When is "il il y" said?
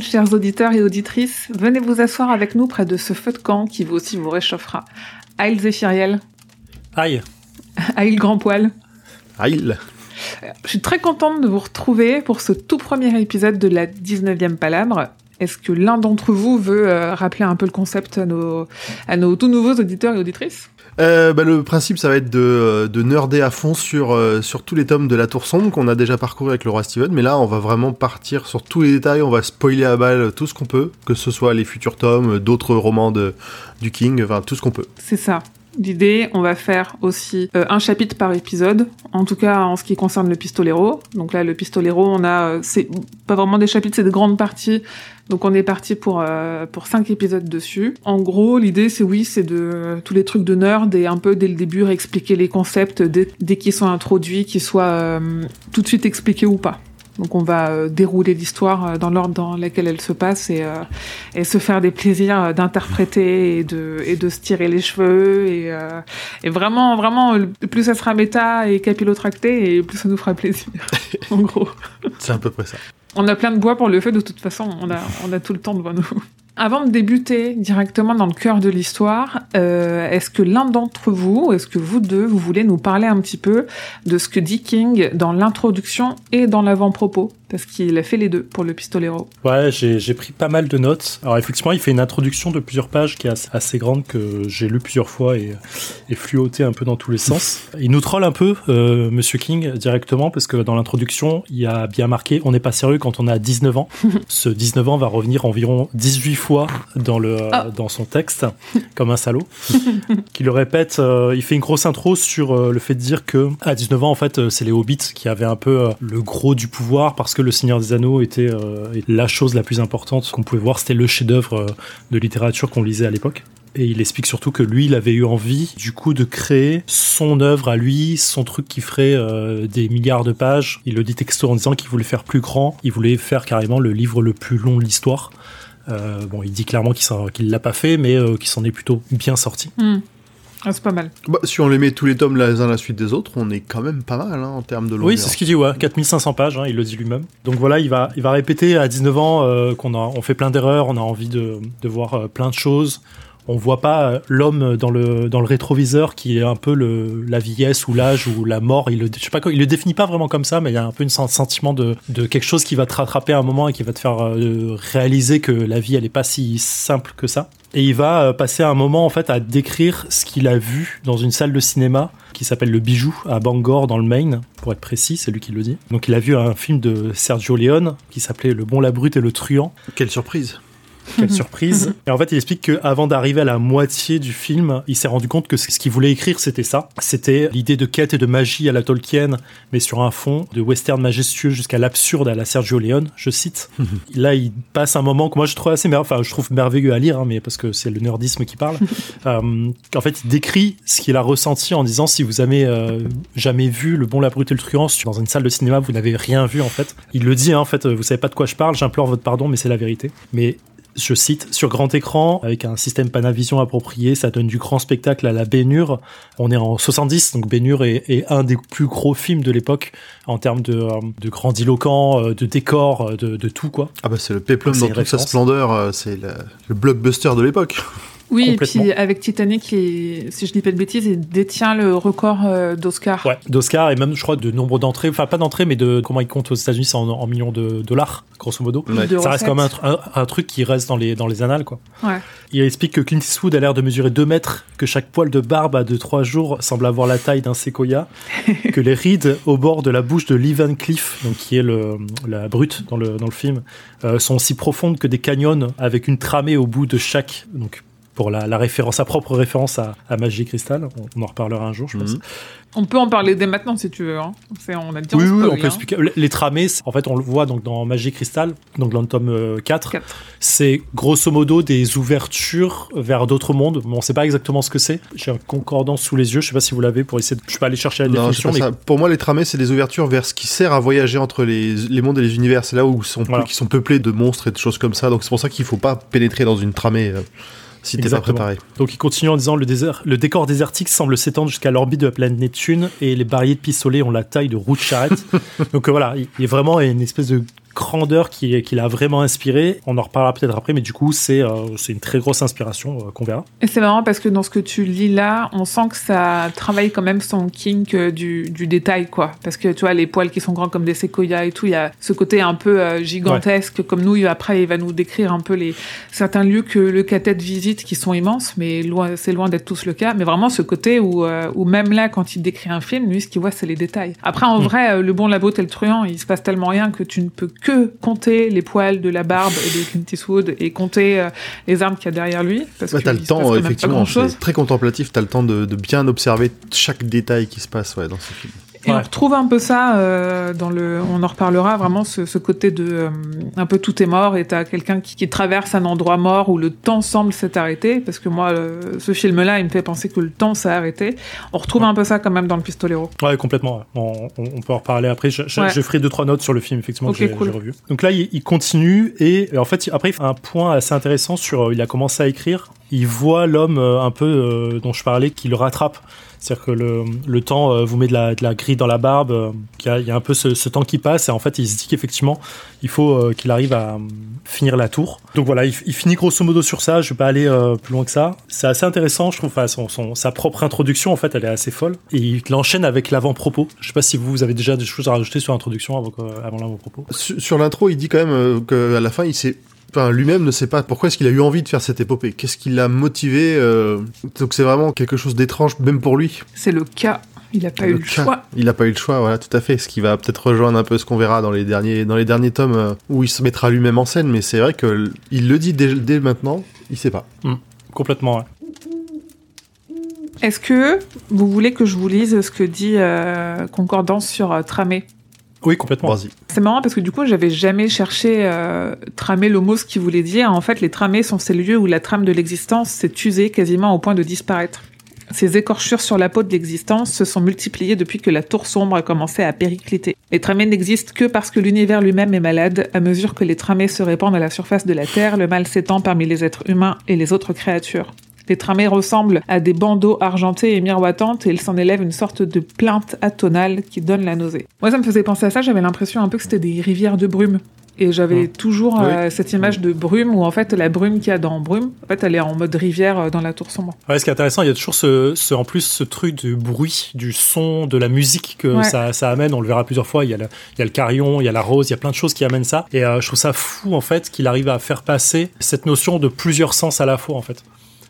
296.16-296.44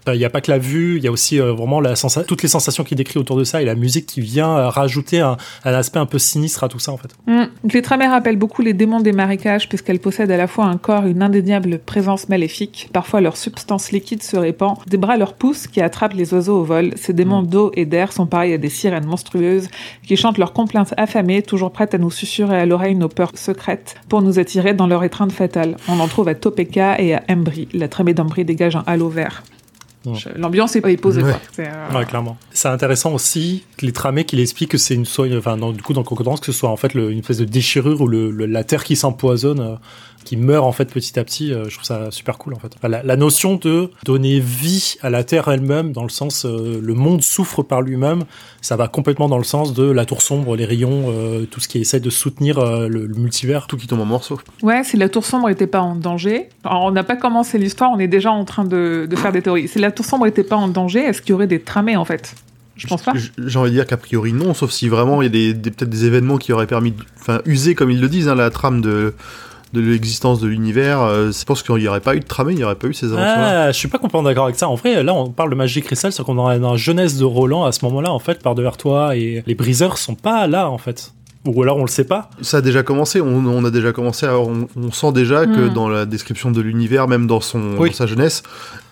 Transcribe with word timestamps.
Il 0.06 0.18
n'y 0.18 0.24
a 0.24 0.30
pas 0.30 0.40
que 0.40 0.50
la 0.50 0.58
vue, 0.58 0.96
il 0.96 1.04
y 1.04 1.08
a 1.08 1.12
aussi 1.12 1.40
euh, 1.40 1.52
vraiment 1.52 1.80
la 1.80 1.94
toutes 2.26 2.42
les 2.42 2.48
sensations 2.48 2.84
qu'il 2.84 2.96
décrit 2.96 3.18
autour 3.18 3.36
de 3.36 3.44
ça 3.44 3.60
et 3.60 3.64
la 3.64 3.74
musique 3.74 4.06
qui 4.06 4.20
vient 4.20 4.56
euh, 4.56 4.68
rajouter 4.68 5.20
un, 5.20 5.36
un 5.64 5.74
aspect 5.74 5.98
un 5.98 6.06
peu 6.06 6.18
sinistre 6.18 6.64
à 6.64 6.68
tout 6.68 6.78
ça 6.78 6.92
en 6.92 6.96
fait. 6.96 7.14
Mm. 7.26 7.44
Les 7.72 7.82
tramées 7.82 8.06
rappellent 8.06 8.36
beaucoup 8.36 8.62
les 8.62 8.72
démons 8.72 9.00
des 9.00 9.12
marécages 9.12 9.68
puisqu'elles 9.68 9.98
possèdent 9.98 10.30
à 10.30 10.36
la 10.36 10.46
fois 10.46 10.66
un 10.66 10.76
corps 10.76 11.06
et 11.06 11.10
une 11.10 11.22
indéniable 11.22 11.78
présence 11.78 12.28
maléfique. 12.28 12.88
Parfois 12.92 13.20
leur 13.20 13.36
substance 13.36 13.90
liquide 13.92 14.22
se 14.22 14.36
répand, 14.36 14.76
des 14.86 14.96
bras 14.96 15.16
leur 15.16 15.34
poussent 15.34 15.66
qui 15.66 15.80
attrapent 15.80 16.14
les 16.14 16.32
oiseaux 16.32 16.60
au 16.60 16.64
vol. 16.64 16.92
Ces 16.96 17.12
démons 17.12 17.42
d'eau 17.42 17.72
et 17.74 17.84
d'air 17.84 18.12
sont 18.12 18.26
pareils 18.26 18.54
à 18.54 18.58
des 18.58 18.70
sirènes 18.70 19.06
monstrueuses 19.06 19.68
qui 20.06 20.16
chantent 20.16 20.38
leurs 20.38 20.52
complaintes 20.52 20.94
affamées, 20.96 21.42
toujours 21.42 21.72
prêtes 21.72 21.94
à 21.94 21.98
nous 21.98 22.10
susurrer 22.10 22.58
à 22.58 22.66
l'oreille 22.66 22.94
nos 22.94 23.08
peurs 23.08 23.32
secrètes 23.34 23.96
pour 24.08 24.22
nous 24.22 24.38
attirer 24.38 24.74
dans 24.74 24.86
leur 24.86 25.04
étreinte 25.04 25.32
fatale. 25.32 25.76
On 25.88 26.00
en 26.00 26.08
trouve 26.08 26.28
à 26.28 26.34
Topeka 26.34 27.00
et 27.00 27.14
à 27.14 27.22
Embry. 27.28 27.68
La 27.72 27.88
tramée 27.88 28.14
d'Embry 28.14 28.44
dégage 28.44 28.76
un 28.76 28.84
halo 28.86 29.08
vert. 29.08 29.42
L'ambiance 30.36 30.76
est 30.76 30.96
posée. 30.96 31.22
Ouais. 31.22 31.32
quoi. 31.56 31.64
Euh, 31.64 31.98
Ouais, 31.98 32.04
clairement. 32.04 32.36
C'est 32.50 32.68
intéressant 32.68 33.12
aussi 33.12 33.64
que 33.76 33.86
les 33.86 33.92
tramés 33.92 34.24
qu'il 34.24 34.40
explique 34.40 34.70
que 34.70 34.78
c'est 34.78 34.94
une 34.94 35.04
soie, 35.04 35.26
enfin, 35.36 35.56
dans, 35.56 35.72
du 35.72 35.82
coup, 35.82 35.92
dans 35.92 36.02
Concordance, 36.02 36.40
que 36.40 36.46
ce 36.46 36.52
soit 36.52 36.70
en 36.70 36.76
fait 36.76 36.94
le- 36.94 37.10
une 37.10 37.18
espèce 37.20 37.38
de 37.38 37.44
déchirure 37.44 38.00
ou 38.00 38.06
le, 38.06 38.30
le- 38.30 38.46
la 38.46 38.64
terre 38.64 38.84
qui 38.84 38.96
s'empoisonne, 38.96 39.60
euh, 39.60 39.74
qui 40.24 40.36
meurt 40.36 40.64
en 40.64 40.72
fait 40.72 40.86
petit 40.92 41.18
à 41.18 41.24
petit. 41.24 41.52
euh, 41.52 41.64
je 41.68 41.74
trouve 41.74 41.84
ça 41.84 42.10
super 42.10 42.36
cool 42.38 42.54
en 42.54 42.58
fait. 42.58 42.72
Enfin, 42.76 42.88
la, 42.88 43.02
la 43.02 43.16
notion 43.16 43.56
de 43.56 43.90
donner 44.04 44.40
vie 44.40 44.96
à 45.02 45.10
la 45.10 45.24
terre 45.24 45.48
elle-même, 45.48 45.92
dans 45.92 46.02
le 46.02 46.08
sens 46.10 46.44
euh, 46.44 46.80
le 46.82 46.94
monde 46.94 47.22
souffre 47.22 47.62
par 47.62 47.80
lui-même, 47.82 48.24
ça 48.60 48.76
va 48.76 48.88
complètement 48.88 49.28
dans 49.28 49.38
le 49.38 49.44
sens 49.44 49.72
de 49.74 49.84
la 49.90 50.04
tour 50.04 50.20
sombre, 50.22 50.56
les 50.56 50.64
rayons, 50.64 51.06
euh, 51.08 51.44
tout 51.46 51.60
ce 51.60 51.68
qui 51.68 51.78
essaie 51.78 52.00
de 52.00 52.10
soutenir 52.10 52.58
euh, 52.58 52.88
le, 52.88 53.06
le 53.06 53.14
multivers. 53.14 53.66
Tout 53.66 53.76
qui 53.76 53.86
tombe 53.86 54.00
en 54.00 54.04
morceaux. 54.04 54.38
Ouais, 54.62 54.84
si 54.84 54.96
la 54.96 55.08
tour 55.08 55.24
sombre 55.24 55.48
n'était 55.48 55.66
pas 55.66 55.80
en 55.80 55.94
danger, 55.96 56.48
alors 56.64 56.84
on 56.84 56.90
n'a 56.90 57.04
pas 57.04 57.16
commencé 57.16 57.58
l'histoire, 57.58 57.90
on 57.92 57.98
est 57.98 58.08
déjà 58.08 58.30
en 58.30 58.44
train 58.44 58.64
de, 58.64 59.06
de 59.08 59.16
faire 59.16 59.32
des 59.32 59.42
théories. 59.42 59.68
Si 59.68 59.78
la 59.78 59.90
tour 59.90 60.04
sombre 60.04 60.26
n'était 60.26 60.44
pas 60.44 60.56
en 60.56 60.68
danger, 60.68 61.00
est-ce 61.00 61.22
qu'il 61.22 61.30
y 61.30 61.32
aurait 61.34 61.46
des 61.46 61.60
tramés 61.60 61.96
en 61.96 62.04
fait? 62.04 62.34
Je 62.76 62.86
pense 62.86 63.02
pas. 63.02 63.12
J'ai 63.44 63.58
envie 63.58 63.70
de 63.70 63.74
dire 63.74 63.86
qu'a 63.86 63.96
priori 63.96 64.32
non, 64.32 64.54
sauf 64.54 64.70
si 64.70 64.88
vraiment 64.88 65.20
il 65.20 65.24
y 65.24 65.26
a 65.26 65.30
des, 65.30 65.52
des- 65.54 65.70
peut-être 65.72 65.90
des 65.90 66.04
événements 66.04 66.36
qui 66.36 66.52
auraient 66.52 66.68
permis, 66.68 66.92
de- 66.92 67.02
enfin 67.18 67.40
user 67.44 67.74
comme 67.74 67.90
ils 67.90 68.00
le 68.00 68.08
disent, 68.08 68.28
hein, 68.28 68.36
la 68.36 68.50
trame 68.50 68.80
de 68.80 69.14
de 69.72 69.80
l'existence 69.80 70.40
de 70.40 70.46
l'univers. 70.48 71.00
euh, 71.02 71.30
je 71.32 71.44
pense 71.44 71.62
qu'il 71.62 71.74
n'y 71.76 71.88
aurait 71.88 72.00
pas 72.00 72.14
eu 72.16 72.20
de 72.20 72.24
tramée, 72.26 72.52
il 72.52 72.56
n'y 72.56 72.64
aurait 72.64 72.74
pas 72.74 72.86
eu 72.88 72.94
ces 72.94 73.06
aventures-là. 73.06 73.64
Ah, 73.66 73.72
je 73.72 73.76
suis 73.78 73.88
pas 73.88 73.98
complètement 73.98 74.22
d'accord 74.22 74.44
avec 74.44 74.56
ça. 74.56 74.68
En 74.68 74.74
vrai, 74.76 75.02
là, 75.02 75.12
on 75.14 75.30
parle 75.30 75.50
de 75.50 75.54
magie 75.54 75.82
cristal, 75.82 76.12
c'est 76.12 76.22
qu'on 76.22 76.50
est 76.50 76.58
dans 76.58 76.70
la 76.72 76.76
jeunesse 76.76 77.16
de 77.18 77.24
Roland 77.24 77.64
à 77.64 77.72
ce 77.72 77.84
moment-là, 77.84 78.10
en 78.12 78.18
fait, 78.18 78.42
par 78.42 78.54
devers 78.54 78.76
toi, 78.76 79.16
et 79.16 79.42
les 79.46 79.54
briseurs 79.54 79.98
sont 79.98 80.14
pas 80.14 80.46
là, 80.46 80.70
en 80.70 80.78
fait. 80.78 81.12
Ou 81.44 81.62
alors 81.62 81.76
on 81.78 81.82
le 81.82 81.88
sait 81.88 82.04
pas. 82.04 82.28
Ça 82.42 82.58
a 82.58 82.60
déjà 82.60 82.82
commencé, 82.82 83.20
on, 83.20 83.46
on 83.46 83.64
a 83.64 83.70
déjà 83.70 83.92
commencé, 83.92 84.26
à, 84.26 84.38
on, 84.38 84.68
on 84.76 84.90
sent 84.90 85.12
déjà 85.12 85.46
que 85.46 85.68
Mm. 85.70 85.72
dans 85.72 85.88
la 85.88 86.04
description 86.04 86.50
de 86.50 86.60
l'univers, 86.60 87.06
même 87.08 87.26
dans, 87.26 87.40
son, 87.40 87.76
Oui. 87.78 87.90
dans 87.90 87.94
sa 87.96 88.06
jeunesse, 88.06 88.42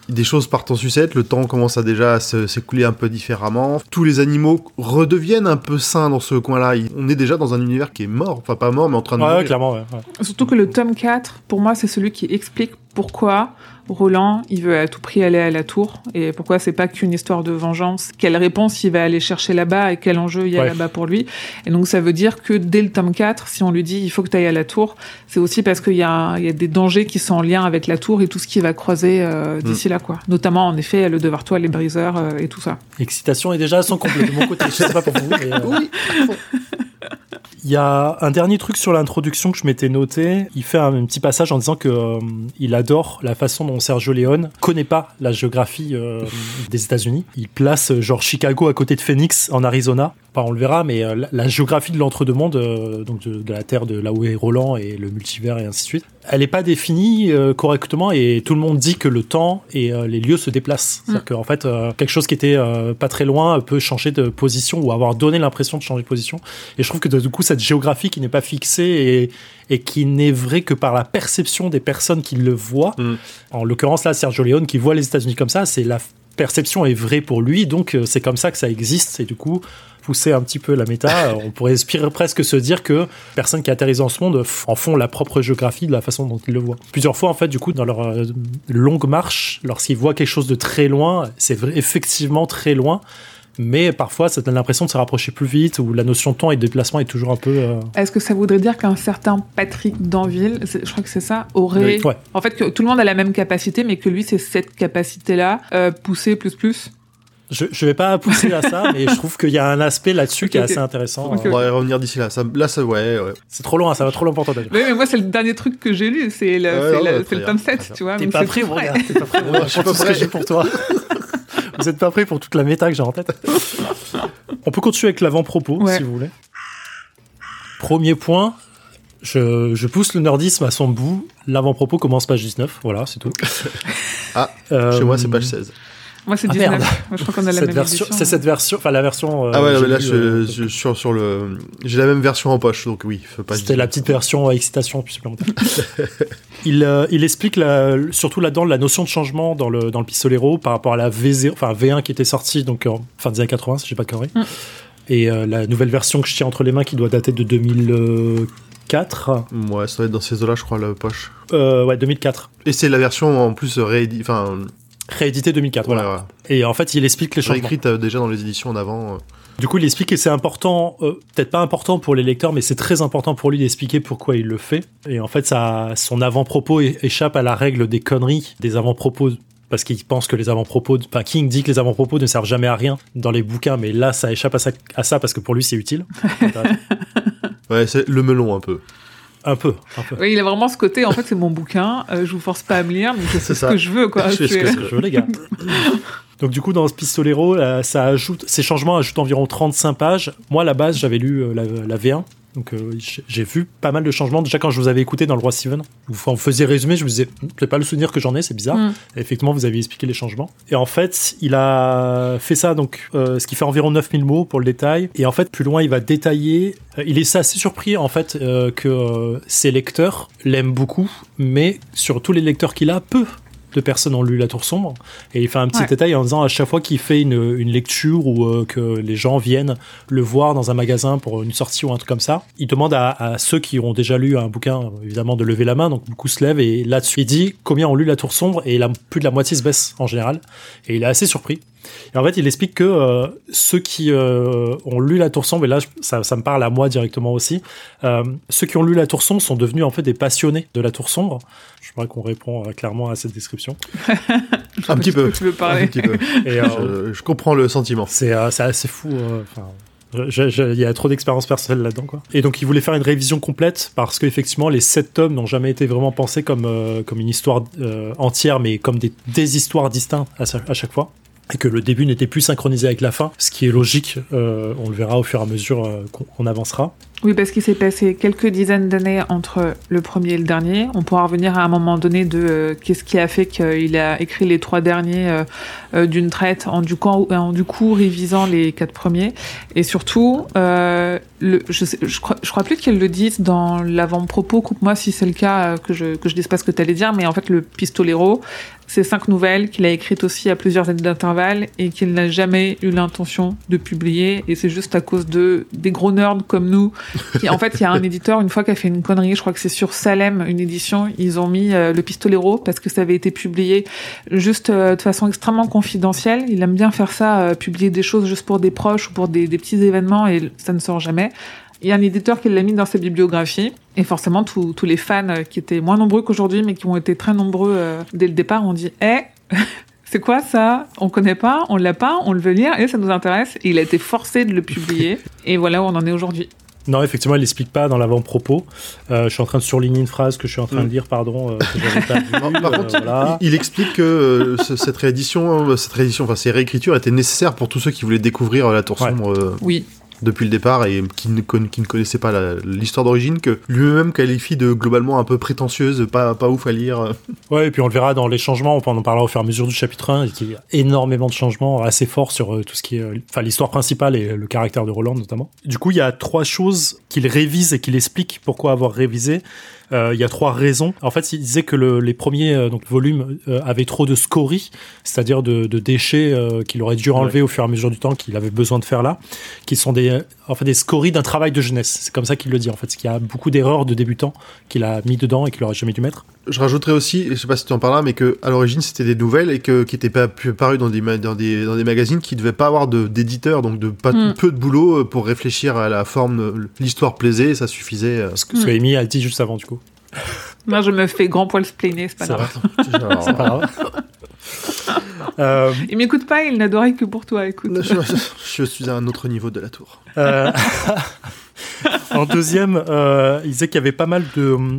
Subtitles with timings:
[0.09, 3.09] des choses partent en sucette, le temps commence à déjà à se- s'écouler un peu
[3.09, 3.81] différemment.
[3.91, 6.75] Tous les animaux redeviennent un peu sains dans ce coin-là.
[6.97, 9.19] On est déjà dans un univers qui est mort, enfin pas mort, mais en train
[9.19, 9.45] de Ouais, mourir.
[9.47, 9.85] clairement, ouais.
[9.93, 10.01] ouais.
[10.25, 13.51] Surtout que le tome 4, pour moi, c'est celui qui explique pourquoi
[13.89, 17.13] Roland, il veut à tout prix aller à la tour et pourquoi c'est pas qu'une
[17.13, 18.11] histoire de vengeance?
[18.19, 20.69] Quelle réponse il va aller chercher là-bas et quel enjeu il y a Ouais.
[20.69, 21.27] là-bas pour lui?
[21.67, 24.11] Et donc, ça veut dire que dès le tome 4, si on lui dit il
[24.11, 24.97] faut que tu ailles à la tour,
[25.29, 27.65] c'est aussi parce qu'il y, a- il y a des dangers qui sont en lien
[27.65, 30.19] avec la tour et tout ce qui va croiser euh, d'ici là, quoi.
[30.29, 32.79] Notamment, en effet, le Devartois, les briseurs euh, et tout ça.
[32.99, 34.65] L'excitation est déjà à son complet de mon côté.
[34.67, 35.29] Je sais pas pour vous.
[35.31, 35.91] mais, euh, Oui.
[37.67, 40.47] Il y a un dernier truc sur l'introduction que je m'étais noté.
[40.55, 42.21] Il fait un, petit passage en disant que euh,
[42.61, 46.23] il adore la façon dont Sergio Leone connaît pas la géographie euh,
[46.71, 47.25] des États-Unis.
[47.35, 50.15] Il place euh, genre Chicago à côté de Phoenix en Arizona.
[50.33, 53.99] Enfin, on le verra, mais la, géographie de l'entre-deux-mondes, donc de, de la Terre de
[53.99, 57.33] là où est Roland et le multivers et ainsi de suite, elle n'est pas définie
[57.33, 60.51] euh, correctement et tout le monde dit que le temps et euh, les lieux se
[60.51, 61.03] déplacent.
[61.05, 64.29] C'est-à-dire qu'en fait, euh, quelque chose qui était euh, pas très loin peut changer de
[64.29, 66.41] position ou avoir donné l'impression de changer de position.
[66.79, 69.31] Et je trouve que du coup, cette géographie qui n'est pas fixée
[69.69, 73.17] et, et qui n'est vraie que par la perception des personnes qui le voient, Mm.
[73.53, 75.99] en l'occurrence là, Sergio Leone qui voit les États-Unis comme ça, c'est la
[76.37, 79.21] perception est vraie pour lui, donc euh, c'est comme ça que ça existe.
[79.21, 79.61] Et du coup,
[80.03, 81.75] pousser un petit peu la méta, on pourrait
[82.13, 85.87] presque se dire que personnes qui atterrissent dans ce monde en font la propre géographie
[85.87, 86.77] de la façon dont ils le voient.
[86.93, 88.25] Plusieurs fois, en fait, du coup, dans leur euh,
[88.69, 93.01] longue marche, lorsqu'ils voient quelque chose de très loin, c'est effectivement très loin,
[93.59, 96.51] mais parfois, ça donne l'impression de se rapprocher plus vite, ou la notion de temps
[96.51, 97.51] et de déplacement est toujours un peu...
[97.51, 101.47] euh, Est-ce que ça voudrait dire qu'un certain Patrick Danville, je crois que c'est ça,
[101.55, 101.85] aurait...
[101.85, 102.01] Oui.
[102.05, 102.17] Ouais.
[102.35, 104.75] En fait, que tout le monde a la même capacité, mais que lui, c'est cette
[104.75, 106.91] capacité-là, euh, poussée plus plus?
[107.49, 110.13] Je, je vais pas pousser à ça, mais je trouve qu'il y a un aspect
[110.13, 111.33] là-dessus qui est assez intéressant.
[111.33, 112.29] Ok, On va y revenir d'ici là.
[112.29, 113.35] Ça, là, ça, ouais, ouais.
[113.47, 114.73] C'est trop loin, ça va trop loin pour toi, Daniel.
[114.75, 116.69] Oui, mais moi, c'est le dernier truc que j'ai lu, c'est le,
[117.05, 117.95] Ouais, le- tome très 7, bien.
[117.95, 118.17] tu vois.
[118.17, 118.95] T'es pas c'est prêt, mon gars.
[119.07, 119.43] T'es pas prêt.
[119.49, 120.15] Ouais, je suis pour pas ce que prêt.
[120.15, 120.67] j'ai pour toi.
[121.79, 123.33] Vous êtes pas prêt pour toute la méta que j'ai en tête.
[124.65, 125.97] On peut continuer avec l'avant-propos, Ouais.
[125.99, 126.31] si vous voulez.
[127.79, 128.55] Premier point.
[129.23, 131.27] Je, je pousse le nerdisme à son bout.
[131.47, 132.81] L'avant-propos commence page 19.
[132.83, 133.33] Voilà, c'est tout.
[134.35, 135.73] Ah, Euh, Chez moi, c'est page 16.
[136.27, 136.71] Moi, c'est Ah, 19.
[136.71, 136.83] merde.
[136.83, 139.47] Moi, je crois qu'on a la cette même version, c'est cette version, enfin la version.
[139.47, 141.59] euh, ah ouais, non, mais là, je, euh, je suis sur, sur le.
[141.85, 143.55] J'ai la même version en poche, donc oui, faut pas.
[143.57, 145.47] C'était la petite version euh, excitation supplémentaire.
[146.65, 150.07] il, euh, il explique la- surtout là-dedans la notion de changement dans le, dans le
[150.07, 153.41] pistolero par rapport à la V0, enfin V1 qui était sortie donc en fin des
[153.41, 154.31] années 80, si j'ai pas de conneries.
[154.35, 154.43] Mm.
[155.09, 157.45] Et euh, la nouvelle version que je tiens entre les mains qui doit dater de
[157.45, 159.45] 2004.
[159.71, 161.31] Ouais, ça doit être dans ces eaux-là, je crois, la poche.
[161.53, 162.51] Euh, ouais, 2004.
[162.67, 164.59] Et c'est la version en plus rééditée, enfin,
[165.09, 166.27] Réédité 2004, voilà.
[166.49, 167.55] Et en fait, il explique les changements.
[167.61, 169.15] réécrite euh, déjà dans les éditions d'avant.
[169.15, 169.19] euh.
[169.59, 172.61] Du coup, il explique que c'est important, euh, peut-être pas important pour les lecteurs, mais
[172.61, 174.85] c'est très important pour lui d'expliquer pourquoi il le fait.
[175.09, 179.31] Et en fait, ça, son avant-propos échappe à la règle des conneries des avant-propos.
[179.69, 182.69] Parce qu'il pense que les avant-propos, enfin King dit que les avant-propos ne servent jamais
[182.69, 185.41] à rien dans les bouquins, mais là ça échappe à ça, à ça parce que
[185.41, 186.05] pour lui c'est utile.
[187.69, 188.81] Ouais, c'est le melon un peu.
[189.47, 190.17] Un peu, un peu.
[190.21, 192.63] Oui, il a vraiment ce côté, en fait, c'est mon bouquin, euh, je vous force
[192.63, 194.29] pas à me lire, mais C'est ce que je veux, quoi.
[194.29, 195.27] Je fais ce C'est- que ce que je veux, les gars.
[196.41, 200.33] Donc du coup, dans ce pistolero, là, ça ajoute, ces changements ajoutent environ 35 pages.
[200.51, 202.25] Moi, à la base, j'avais lu euh, la, la V1.
[202.57, 202.91] Donc euh,
[203.29, 204.43] j'ai- vu pas mal de changements.
[204.43, 207.05] Déjà quand je vous avais écouté dans le Roi Steven, vous on faisiez résumé, je
[207.05, 208.77] me disais, Hm, c'est pas le souvenir que j'en ai, c'est bizarre.
[208.79, 208.95] Mm.
[209.17, 210.51] Et effectivement, vous aviez expliqué les changements.
[210.71, 214.45] Et en fait, il a fait ça, donc euh, ce qui fait environ 9000 mots
[214.45, 215.11] pour le détail.
[215.15, 216.75] Et en fait, plus loin, il va détailler.
[216.99, 222.23] euh, il est assez surpris en fait euh, que ses lecteurs l'aiment beaucoup, mais sur
[222.23, 223.27] tous les lecteurs qu'il a, peu
[223.77, 224.95] de personnes ont lu La Tour Sombre.
[225.35, 225.87] Et il fait un petit Ouais.
[225.89, 229.15] détail en disant à chaque fois qu'il fait une, une lecture ou euh, que les
[229.17, 229.75] gens viennent
[230.11, 232.95] le voir dans un magasin pour une sortie ou un truc comme ça, il demande
[232.95, 235.91] à, à ceux qui ont déjà lu un bouquin, évidemment, de lever la main.
[235.91, 238.63] Donc beaucoup se lèvent et là-dessus, il dit combien ont lu La Tour Sombre?
[238.65, 240.41] Et la, plus de la moitié se baisse en général.
[240.89, 241.61] Et il est assez surpris.
[242.15, 245.65] Et en fait, il explique que euh, ceux qui euh, ont lu La Tour Sombre,
[245.65, 247.63] et là, je- ça, ça me parle à moi directement aussi,
[248.05, 250.81] euh, ceux qui ont lu La Tour Sombre sont devenus en fait des passionnés de
[250.81, 251.39] La Tour Sombre.
[251.83, 253.77] Je crois qu'on répond euh, clairement à cette description.
[254.89, 255.31] Un petit peu.
[255.33, 256.15] Tu veux Un parler petit peu.
[256.45, 258.07] Et euh, Je, je comprends le sentiment.
[258.09, 259.09] c'est euh, assez fou.
[259.11, 259.43] euh,
[260.15, 262.05] Il y a trop d'expérience personnelle là-dedans.
[262.05, 262.23] Quoi.
[262.33, 265.71] Et donc, il voulait faire une révision complète parce qu'effectivement, les sept tomes n'ont jamais
[265.71, 269.91] été vraiment pensés comme, euh, comme une histoire euh, entière, mais comme des, des histoires
[269.91, 271.11] distinctes à chaque fois.
[271.55, 274.75] Et que le début n'était plus synchronisé avec la fin, ce qui est logique, euh,
[274.83, 276.93] on le verra au fur et à mesure euh, qu'on avancera.
[277.23, 280.89] Oui, parce qu'il s'est passé quelques dizaines d'années entre le premier et le dernier.
[280.95, 284.21] On pourra revenir à un moment donné de euh, qu'est-ce qui a fait qu'il a
[284.21, 285.45] écrit les trois derniers
[285.95, 289.33] d'une traite en du, coup, en du coup révisant les quatre premiers.
[289.77, 294.61] Et surtout, je, sais, crois, plus qu'elle le dise dans l'avant-propos.
[294.61, 296.95] Coupe-moi si c'est le cas que je que je dise pas ce que tu allais
[296.95, 298.43] dire, mais en fait le pistolero
[298.87, 302.79] ces cinq nouvelles qu'il a écrites aussi à plusieurs années d'intervalle et qu'il n'a jamais
[302.83, 304.45] eu l'intention de publier.
[304.49, 306.93] Et c'est juste à cause de des gros nerds comme nous.
[307.41, 309.35] Qui, en fait, il y a un éditeur, une fois qu'il a fait une connerie,
[309.35, 312.81] je crois que c'est sur Salem, une édition, ils ont mis euh, le pistolero parce
[312.81, 313.85] que ça avait été publié
[314.31, 316.45] juste euh, de façon extrêmement confidentielle.
[316.49, 319.29] Il aime bien faire ça, euh, publier des choses juste pour des proches ou pour
[319.29, 321.31] des, des petits événements et ça ne sort jamais.
[321.83, 323.73] Il y a un éditeur qui l'a mis dans sa bibliographie.
[323.97, 327.17] Et forcément, tous les fans euh, qui étaient moins nombreux qu'aujourd'hui, mais qui ont été
[327.17, 329.21] très nombreux euh, dès le départ, ont dit Eh,
[330.05, 330.87] c'est quoi ça?
[330.99, 333.57] On connaît pas, on l'a pas, on le veut lire et ça nous intéresse.
[333.63, 335.19] Et il a été forcé de le publier.
[335.45, 336.49] et voilà où on en est aujourd'hui.
[336.89, 338.65] Non, effectivement, il l'explique pas dans l'avant-propos.
[339.11, 340.89] Euh, je suis en train de surligner une phrase que je suis en train de
[340.89, 341.59] lire, pardon.
[342.63, 343.03] Par contre,
[343.41, 347.91] il, explique que cette réédition, cette réédition, enfin ces réécritures étaient nécessaires pour tous ceux
[347.91, 349.57] qui voulaient découvrir la Tour sombre.
[349.63, 349.85] Oui
[350.23, 355.19] depuis le départ et qui ne, connaissait pas l'histoire d'origine, que lui-même qualifie de globalement
[355.19, 357.15] un peu prétentieuse, pas, pas ouf à lire.
[357.51, 359.45] Ouais, et puis on le verra dans les changements, on en parlera au fur et
[359.45, 362.65] à mesure du chapitre 1, il y a énormément de changements assez forts sur euh,
[362.65, 365.51] tout ce qui est, euh, enfin l'histoire principale et le caractère de Roland notamment.
[365.65, 369.43] Du coup, il y a trois choses qu'il révise et qu'il explique pourquoi avoir révisé.
[369.93, 370.95] Euh, il y a trois raisons.
[371.03, 374.15] En fait, il disait que le, les premiers euh, donc, volumes euh, avaient trop de
[374.15, 374.71] scories,
[375.05, 376.35] c'est-à-dire de, de, déchets
[376.67, 378.85] qu'il aurait dû enlever au fur et à mesure du temps qu'il avait besoin de
[378.85, 379.19] faire là,
[379.67, 381.99] qui sont des, en fait, des scories d'un travail de jeunesse.
[382.03, 384.33] C'est comme ça qu'il le dit, en fait, qu'il y a beaucoup d'erreurs de débutants
[384.69, 386.25] qu'il a mis dedans et qu'il aurait jamais dû mettre.
[386.49, 389.05] Je rajouterais aussi, je sais pas si tu en parles mais que à l'origine c'était
[389.05, 392.21] des nouvelles et que qui n'étaient pas parues dans des, dans des dans des magazines
[392.21, 394.35] qui devaient pas avoir d'éditeurs, donc de pas hmm.
[394.35, 398.29] peu de boulot pour réfléchir à la forme, l'histoire plaisait, ça suffisait.
[398.35, 399.81] Ce que, ce que Amy a dit juste avant du coup.
[400.67, 402.59] Moi, je me fais grand poil splainer, c'est pas grave.
[402.85, 403.71] C'est pas grave.
[405.39, 405.73] euh...
[405.89, 407.73] Il m'écoute pas, il n'adorait que pour toi, écoute.
[407.83, 410.03] Je, suis à un autre niveau de la tour.
[410.17, 410.51] Euh...
[412.11, 414.25] en deuxième, euh, il disait qu'il y avait pas mal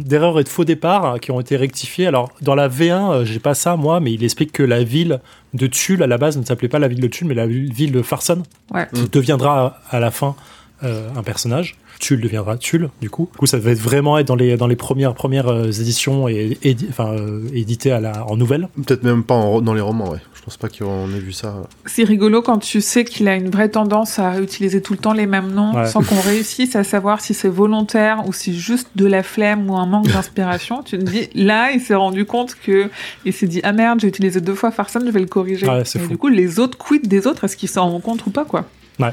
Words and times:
d'erreurs 0.05 0.39
et 0.39 0.43
de 0.43 0.49
faux 0.49 0.65
départs 0.65 1.19
qui 1.19 1.31
ont 1.31 1.39
été 1.39 1.55
rectifiés. 1.55 2.07
Alors, 2.07 2.31
dans 2.41 2.55
la 2.55 2.69
V1, 2.69 2.91
euh, 2.91 3.25
j'ai 3.25 3.39
pas 3.39 3.53
ça, 3.53 3.75
moi, 3.75 3.99
mais 3.99 4.13
il 4.13 4.23
explique 4.23 4.51
que 4.51 4.63
la 4.63 4.83
ville 4.83 5.19
de 5.53 5.67
Tulle, 5.67 6.03
à 6.03 6.07
la 6.07 6.17
base, 6.17 6.37
ne 6.37 6.43
s'appelait 6.43 6.67
pas 6.67 6.79
la 6.79 6.87
ville 6.87 6.99
de 6.99 7.07
Tulle, 7.07 7.27
mais 7.27 7.33
la 7.33 7.47
ville 7.47 7.91
de 7.91 8.01
Farson, 8.01 8.43
ouais. 8.73 8.87
qui 8.93 9.09
deviendra 9.09 9.79
à 9.89 9.99
la 9.99 10.11
fin 10.11 10.35
euh, 10.83 11.09
un 11.15 11.23
personnage. 11.23 11.75
Tulle 11.99 12.21
deviendra 12.21 12.57
Tulle, 12.57 12.89
du 13.01 13.09
coup. 13.09 13.29
Du 13.31 13.37
coup, 13.37 13.45
ça 13.45 13.57
devait 13.57 13.73
vraiment 13.73 14.17
être 14.17 14.27
dans 14.27 14.35
les, 14.35 14.57
dans 14.57 14.67
les 14.67 14.75
premières, 14.75 15.13
premières 15.13 15.47
euh, 15.47 15.71
éditions 15.71 16.27
et, 16.27 16.57
enfin, 16.89 17.13
euh, 17.13 17.47
édité 17.53 17.91
à 17.91 17.99
la, 17.99 18.25
en 18.27 18.37
nouvelle. 18.37 18.67
Peut-être 18.85 19.03
même 19.03 19.23
pas 19.23 19.59
dans 19.61 19.73
les 19.73 19.81
romans, 19.81 20.11
ouais. 20.11 20.19
Je 20.35 20.41
pense 20.41 20.57
pas 20.57 20.69
qu'on 20.69 21.09
ait 21.13 21.19
vu 21.19 21.33
ça. 21.33 21.55
C'est 21.85 22.03
rigolo 22.03 22.41
quand 22.41 22.59
tu 22.59 22.79
sais 22.79 23.03
qu'il 23.03 23.27
a 23.27 23.35
une 23.35 23.49
vraie 23.49 23.69
tendance 23.69 24.17
à 24.17 24.39
utiliser 24.39 24.81
tout 24.81 24.93
le 24.93 24.99
temps 24.99 25.11
les 25.11 25.25
mêmes 25.25 25.51
noms 25.51 25.85
sans 25.85 26.01
qu'on 26.01 26.21
réussisse 26.21 26.75
à 26.77 26.85
savoir 26.85 27.19
si 27.19 27.33
c'est 27.33 27.49
volontaire 27.49 28.23
ou 28.27 28.33
si 28.33 28.57
juste 28.57 28.89
de 28.95 29.05
la 29.05 29.23
flemme 29.23 29.69
ou 29.69 29.75
un 29.75 29.85
manque 29.85 30.07
d'inspiration. 30.07 30.83
tu 30.83 30.97
te 30.97 31.03
dis, 31.03 31.29
là, 31.35 31.71
il 31.71 31.81
s'est 31.81 31.95
rendu 31.95 32.23
compte 32.25 32.55
que, 32.55 32.89
il 33.25 33.33
s'est 33.33 33.47
dit, 33.47 33.59
ah 33.63 33.73
merde, 33.73 33.99
j'ai 33.99 34.07
utilisé 34.07 34.39
deux 34.39 34.55
fois 34.55 34.71
Farson, 34.71 35.01
je 35.05 35.11
vais 35.11 35.19
le 35.19 35.25
corriger. 35.25 35.67
et 35.67 36.07
du 36.07 36.17
coup, 36.17 36.29
les 36.29 36.59
autres 36.59 36.77
quittent 36.77 37.09
des 37.09 37.27
autres, 37.27 37.43
est-ce 37.43 37.57
qu'ils 37.57 37.69
s'en 37.69 37.89
rendent 37.89 38.01
compte 38.01 38.25
ou 38.25 38.29
pas, 38.29 38.45
quoi? 38.45 38.65
Ouais. 38.99 39.11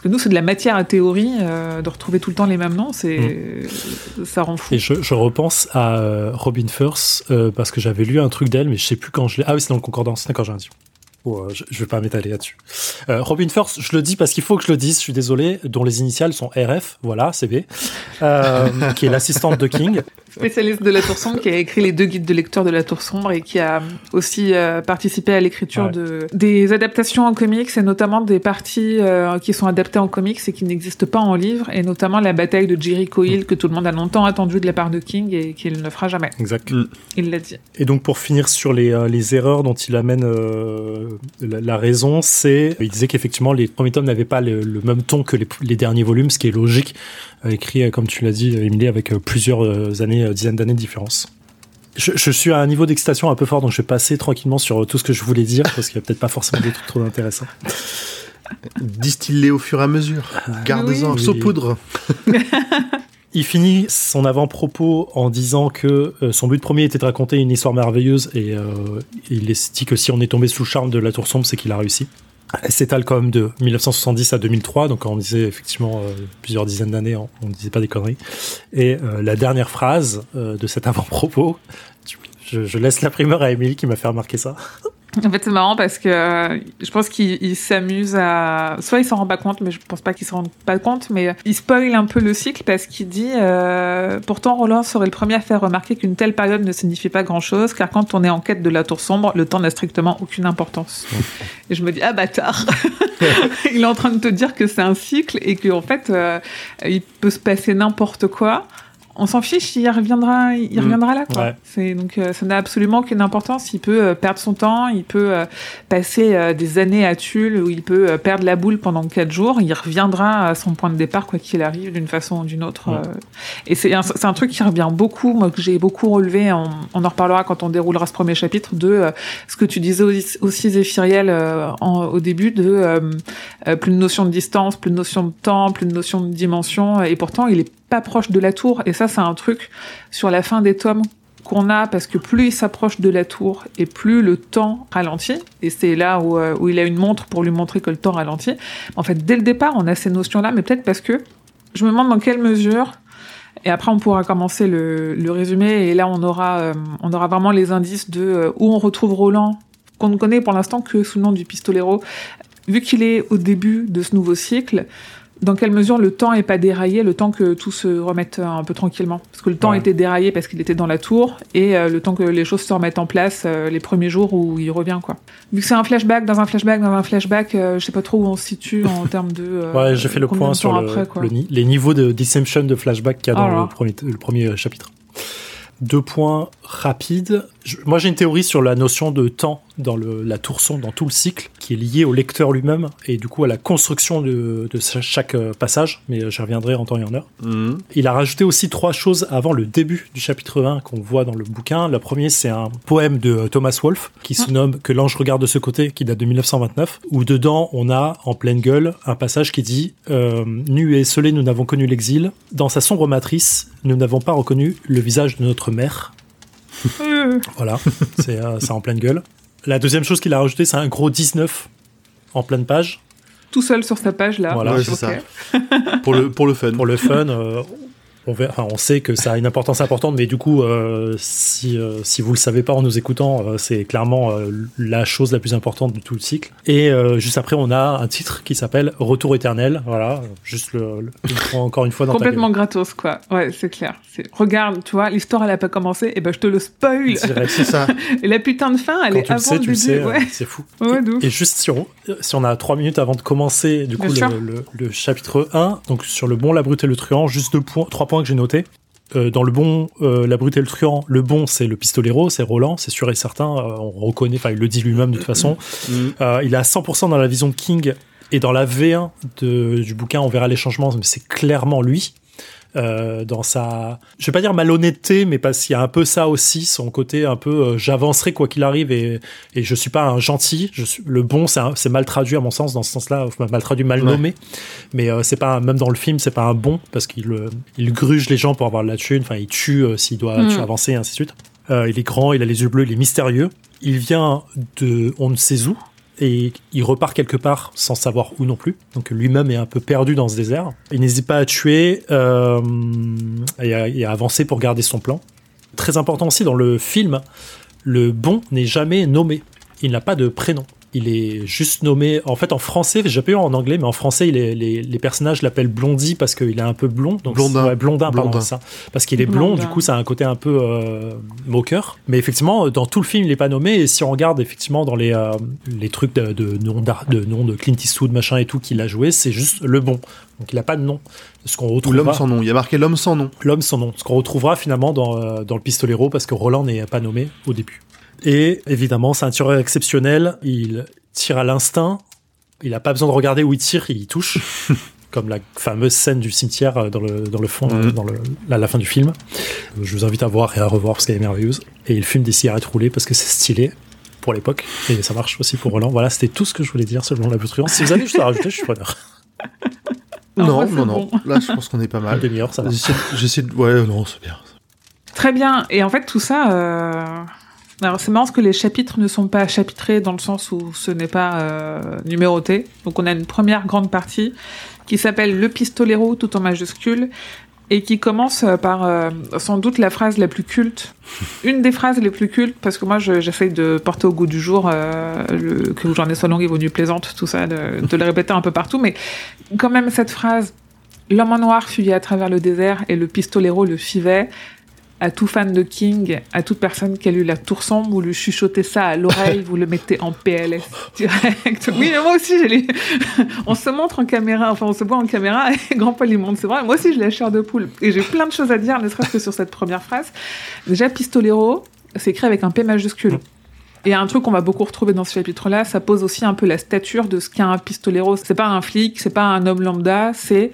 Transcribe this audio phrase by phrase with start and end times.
[0.00, 2.46] Parce que nous, c'est de la matière à théorie, euh, de retrouver tout le temps
[2.46, 4.24] les mêmes noms, c'est mm.
[4.24, 4.72] ça rend fou.
[4.72, 8.48] Et je, je repense à euh, Robin Firth, euh, parce que j'avais lu un truc
[8.48, 9.44] d'elle, mais je sais plus quand je l'ai.
[9.46, 10.58] Ah oui, c'est dans le Concordance, d'accord, j'ai un
[11.26, 12.56] Oh, je, je vais pas m'étaler là-dessus.
[13.10, 15.12] Euh, Robin Firth, je le dis parce qu'il faut que je le dise, je suis
[15.12, 17.66] désolé, dont les initiales sont RF, voilà, CB,
[18.22, 20.00] euh, qui est l'assistante de King.
[20.30, 22.82] Spécialiste de la Tour Sombre, qui a écrit les deux guides de lecture de la
[22.82, 27.70] Tour Sombre et qui a aussi euh, participé à l'écriture de des adaptations en comics
[27.76, 31.34] et notamment des parties euh, qui sont adaptées en comics et qui n'existent pas en
[31.34, 34.60] livre et notamment la bataille de Jericho Hill que tout le monde a longtemps attendu
[34.60, 36.30] de la part de King et qu'il ne fera jamais.
[36.38, 36.72] Exact.
[37.16, 37.56] Il l'a dit.
[37.76, 40.24] Et donc pour finir sur les, les erreurs dont il amène
[41.40, 45.36] la, raison, c'est il disait qu'effectivement les premiers tomes n'avaient pas le, même ton que
[45.36, 48.86] les, derniers volumes, ce qui est logique, euh, écrit euh, comme tu l'as dit, Émilie,
[48.86, 51.26] avec euh, plusieurs années, dizaines d'années de différence.
[51.96, 54.86] Je, suis à un niveau d'excitation un peu fort, donc je vais passer tranquillement sur
[54.86, 56.86] tout ce que je voulais dire, parce qu'il n'y a peut-être pas forcément des trucs
[56.86, 57.46] trop intéressants.
[58.80, 60.30] Distiller au fur et à mesure.
[60.64, 61.22] Gardez-en, oui.
[61.22, 61.76] saupoudre.
[63.32, 67.52] Il finit son avant-propos en disant que euh, son but premier était de raconter une
[67.52, 68.98] histoire merveilleuse et euh,
[69.30, 71.56] il dit que si on est tombé sous le charme de la tour sombre, c'est
[71.56, 72.08] qu'il a réussi.
[72.68, 77.16] S'étale quand même de 1970 à 2003, donc on disait effectivement euh, plusieurs dizaines d'années,
[77.16, 78.16] on, ne disait pas des conneries.
[78.72, 81.58] Et la dernière phrase de cet avant-propos,
[82.46, 84.56] je, je, laisse la primeur à Émilie qui m'a fait remarquer ça.
[85.16, 88.76] En fait, c'est marrant parce que euh, je pense qu'il s'amuse à.
[88.80, 91.10] Soit il s'en rend pas compte, mais je pense pas qu'il s'en rend pas compte,
[91.10, 95.10] mais il spoil un peu le cycle parce qu'il dit euh, Pourtant, Roland serait le
[95.10, 98.22] premier à faire remarquer qu'une telle période ne signifie pas grand chose, car quand on
[98.22, 101.06] est en quête de la tour sombre, le temps n'a strictement aucune importance.
[101.70, 102.66] et je me dis Ah bâtard
[103.74, 106.38] Il est en train de te dire que c'est un cycle et qu'en fait, euh,
[106.86, 108.66] il peut se passer n'importe quoi
[109.22, 110.82] on s'en fiche, il reviendra, il Mm.
[110.84, 111.24] reviendra là.
[111.32, 111.42] Quoi.
[111.42, 111.54] Ouais.
[111.62, 113.72] C'est donc euh, ça n'a absolument aucune importance.
[113.74, 115.44] Il peut euh, perdre son temps, il peut euh,
[115.88, 119.30] passer euh, des années à Tulle, ou il peut euh, perdre la boule pendant quatre
[119.30, 119.58] jours.
[119.60, 122.88] Il reviendra à son point de départ quoi qu'il arrive, d'une façon ou d'une autre.
[122.90, 122.96] Ouais.
[122.96, 123.12] euh.
[123.66, 126.52] Et c'est un, c'est un truc qui revient beaucoup, moi que j'ai beaucoup relevé.
[126.52, 129.10] On, on en reparlera quand on déroulera ce premier chapitre de euh,
[129.48, 133.00] ce que tu disais aussi, aussi Zéphiriel euh, en- au début de euh,
[133.68, 136.32] euh, plus de notion de distance, plus de notion de temps, plus de notion de
[136.32, 137.02] dimension.
[137.02, 138.82] Et pourtant, il est proche de la tour.
[138.86, 139.70] Et ça, c'est un truc
[140.12, 141.02] sur la fin des tomes
[141.42, 145.42] qu'on a parce que plus il s'approche de la tour et plus le temps ralentit.
[145.62, 147.96] Et c'est là où, euh, où il a une montre pour lui montrer que le
[147.96, 148.54] temps ralentit.
[148.96, 151.18] En fait, dès le départ, on a ces notions-là, mais peut-être parce que
[151.74, 152.92] je me demande dans quelle mesure.
[153.64, 155.88] Et après, on pourra commencer le, le résumé.
[155.88, 159.12] Et là, on aura, euh, on aura vraiment les indices de euh, où on retrouve
[159.12, 159.58] Roland,
[159.98, 162.02] qu'on ne connaît pour l'instant que sous le nom du pistolero.
[162.68, 164.86] Vu qu'il est au début de ce nouveau cycle,
[165.42, 168.62] dans quelle mesure le temps est pas déraillé, le temps que tout se remette un
[168.64, 169.78] peu tranquillement Parce que le temps Ouais.
[169.78, 172.60] était déraillé parce qu'il était dans la tour, et euh, le temps que les choses
[172.60, 175.16] se remettent en place euh, les premiers jours où il revient, quoi.
[175.52, 178.02] Vu que c'est un flashback, dans un flashback, dans un flashback, euh, je sais pas
[178.02, 179.44] trop où on se situe en termes de.
[179.48, 183.18] euh, Ouais, j'ai fait le point sur le, après, les niveaux de disemption de flashback
[183.22, 184.90] qu'il y a dans Oh le, premier, le premier chapitre.
[185.80, 187.46] Deux points rapides.
[187.64, 190.80] Je- moi, j'ai une théorie sur la notion de temps dans le, la tour sombre,
[190.82, 193.56] dans tout le cycle, qui est liée au lecteur lui-même et du coup à la
[193.56, 197.12] construction de, de cha- chaque euh, passage, mais euh, j'y reviendrai en temps et en
[197.14, 197.26] heure.
[197.42, 197.78] Mhm.
[197.94, 201.34] Il a rajouté aussi trois choses avant le début du chapitre 1 qu'on voit dans
[201.34, 201.88] le bouquin.
[201.88, 205.40] Le premier, c'est un poème de euh, Thomas Wolfe qui se nomme Que l'ange regarde
[205.42, 209.14] de ce côté, qui date de 1929, où dedans, on a en pleine gueule un
[209.16, 212.30] passage qui dit euh, Nus et esselés, nous n'avons connu l'exil.
[212.52, 216.12] Dans sa sombre matrice, nous n'avons pas reconnu le visage de notre mère.
[217.56, 217.78] Voilà,
[218.18, 219.22] c'est euh, en pleine gueule.
[219.66, 221.68] La deuxième chose qu'il a rajouté, c'est un gros 19
[222.34, 223.00] en pleine page.
[223.50, 224.54] tout seul sur sa page là.
[224.54, 225.10] Voilà, Ouais, c'est ça.
[226.02, 226.72] Pour le, pour le fun.
[226.72, 227.28] pour le fun.
[227.28, 227.62] euh,
[228.30, 231.14] on, verra- enfin, on sait que ça a une importance importante, mais du coup, euh,
[231.18, 234.30] si, euh, si vous le savez pas en nous écoutant, euh, c'est clairement
[234.78, 236.52] la chose la plus importante de tout le cycle.
[236.66, 239.82] Et juste après, on a un titre qui s'appelle Retour éternel.
[239.86, 243.20] Voilà, juste le, le- encore une fois dans Complètement gratos, quoi.
[243.30, 243.94] Ouais, c'est clair.
[244.32, 247.16] Regarde, tu vois, l'histoire, elle a pas commencé, et ben je te le spoil.
[247.48, 247.86] C'est ça.
[248.22, 249.76] Et la putain de fin, elle Quand est tu le avant sais, le tu le
[249.76, 249.86] début.
[249.86, 250.18] sais, ouais.
[250.30, 250.64] c'est fou.
[250.80, 251.24] Ouais, ouf.
[251.24, 251.86] Et juste si on,
[252.20, 254.08] si on a trois minutes avant de commencer du coup
[254.78, 257.86] le chapitre 1, donc sur le bon, la brute et le truand, juste deux points,
[257.90, 258.64] trois points que j'ai notés.
[259.16, 262.30] Euh, dans le bon, euh, la brute et le truand, le bon c'est le pistolero,
[262.30, 265.16] c'est Roland, c'est sûr et certain, euh, on reconnaît, enfin il le dit lui-même de
[265.16, 265.56] toute façon.
[265.88, 266.12] Mhm.
[266.20, 267.94] Euh, il est à 100% dans la vision de King
[268.30, 269.10] et dans la V1
[269.42, 272.14] de- du bouquin, on verra les changements, mais c'est clairement lui.
[272.76, 276.04] Euh, dans sa, je vais pas dire malhonnêteté, mais parce qu'il y a un peu
[276.04, 279.18] ça aussi, son côté un peu, euh, j'avancerai quoi qu'il arrive et,
[279.56, 280.70] et je suis pas un gentil.
[280.72, 283.84] Je suis le bon, c'est mal traduit à mon sens dans ce sens-là, mal traduit,
[283.84, 284.10] mal Ouais.
[284.12, 284.34] nommé.
[284.94, 287.30] Mais euh, c'est pas un- même dans le film, c'est pas un bon parce qu'il
[287.32, 289.22] euh, il gruge les gens pour avoir de la thune.
[289.22, 290.48] Enfin, il tue euh, s'il doit Mm.
[290.48, 291.34] tu- avancer et ainsi de suite.
[291.70, 293.50] Euh, il est grand, il a les yeux bleus, il est mystérieux.
[293.82, 294.42] Il vient
[294.80, 295.76] de on ne sait où
[296.20, 298.76] et il repart quelque part sans savoir où non plus.
[298.94, 300.70] Donc lui-même est un peu perdu dans ce désert.
[300.92, 302.60] Il n'hésite pas à tuer euh,
[303.60, 305.20] et, à, et à avancer pour garder son plan.
[305.76, 307.20] Très important aussi dans le film,
[307.84, 309.42] le bon n'est jamais nommé.
[309.82, 310.64] Il n'a pas de prénom.
[310.92, 312.20] Il est juste nommé.
[312.24, 314.82] En fait, en français, j'ai pas eu en anglais, mais en français, il est- les,
[314.82, 317.16] les personnages l'appellent Blondie parce qu'il est un peu blond.
[317.22, 317.64] Donc Blondin.
[317.66, 318.40] ouais, blondin, pardon, Blondin.
[318.40, 318.60] c'est ça.
[318.92, 319.62] Parce qu'il est blond, Blondin.
[319.62, 321.12] du coup, ça a un côté un peu euh,
[321.46, 321.96] moqueur.
[322.08, 323.74] Mais effectivement, dans tout le film, il n'est pas nommé.
[323.74, 325.32] Et si on regarde effectivement dans les, euh,
[325.68, 328.88] les trucs de, de nom de nom de Clint Eastwood, machin et tout, qu'il a
[328.88, 330.00] joué, c'est juste le bon.
[330.40, 330.98] Donc il n'a pas de nom.
[331.44, 332.02] Ce qu'on Ou retrouvera.
[332.04, 332.42] l'homme sans nom.
[332.42, 333.30] Il y a marqué l'homme sans nom.
[333.42, 333.92] L'homme sans nom.
[333.96, 337.28] Ce qu'on retrouvera finalement dans, euh, dans le pistolero parce que Roland n'est pas nommé
[337.46, 337.80] au début.
[338.24, 340.36] Et évidemment, c'est un tireur exceptionnel.
[340.42, 341.98] Il tire à l'instinct.
[342.62, 344.38] Il n'a pas besoin de regarder où il tire, il y touche.
[345.10, 347.88] Comme la fameuse scène du cimetière euh, dans le, dans le fond, Mhm.
[347.88, 349.12] euh, dans le, à la fin du film.
[349.82, 351.60] Je vous invite à voir et à revoir parce qu'elle est merveilleuse.
[351.88, 353.72] Et il fume des cigarettes roulées parce que c'est stylé
[354.20, 354.64] pour l'époque.
[354.88, 355.88] Et ça marche aussi pour Roland.
[355.88, 357.66] Voilà, c'était tout ce que je voulais dire selon la truand.
[357.66, 358.96] Si vous avez juste à rajouter, je suis preneur.
[360.36, 361.04] Non, Non, moi, non, non.
[361.06, 361.20] bon.
[361.24, 362.20] Là, je pense qu'on est pas Une mal.
[362.20, 362.70] demi-heure, ça va.
[362.70, 363.52] J'essaie de- J'essaie de...
[363.54, 364.36] Ouais, non, c'est bien.
[365.14, 365.66] Très bien.
[365.70, 366.52] Et en fait, tout ça.
[366.52, 367.24] euh,
[367.82, 370.72] Alors, c'est marrant parce que les chapitres ne sont pas chapitrés dans le sens où
[370.74, 372.66] ce n'est pas euh, numéroté.
[372.84, 374.34] Donc, on a une première grande partie
[374.86, 377.08] qui s'appelle Le pistolero tout en majuscule
[377.70, 380.92] et qui commence par euh, sans doute la phrase la plus culte,
[381.44, 384.26] une des phrases les plus cultes, parce que moi je- j'essaie de porter au goût
[384.26, 387.86] du jour euh, le, que j'en ai soit longue et mieux plaisante, tout ça, de,
[387.86, 388.94] de le répéter un peu partout, mais
[389.56, 390.52] quand même cette phrase,
[391.10, 394.30] l'homme en noir fuyait à travers le désert et le pistolero le suivait,
[395.00, 398.00] à tout fan de King, à toute personne qui a lu La Tour Sombre, vous
[398.02, 400.62] lui chuchotez ça à l'oreille, vous le mettez en PLS
[400.96, 401.70] direct.
[401.78, 402.66] Oui, mais moi aussi, j'ai
[403.46, 406.18] on se montre en caméra, enfin, on se voit en caméra, et Grand Paul, il
[406.18, 406.62] monte, c'est vrai.
[406.62, 407.70] Moi aussi, j'ai la chair de poule.
[407.80, 410.12] Et j'ai plein de choses à dire, ne serait-ce que sur cette première phrase.
[410.66, 411.64] Déjà, Pistolero,
[411.96, 413.18] c'est écrit avec un P majuscule.
[413.86, 416.44] Et un truc qu'on va beaucoup retrouver dans ce chapitre-là, ça pose aussi un peu
[416.44, 418.16] la stature de ce qu'est un pistolero.
[418.16, 420.52] C'est pas un flic, c'est pas un homme lambda, c'est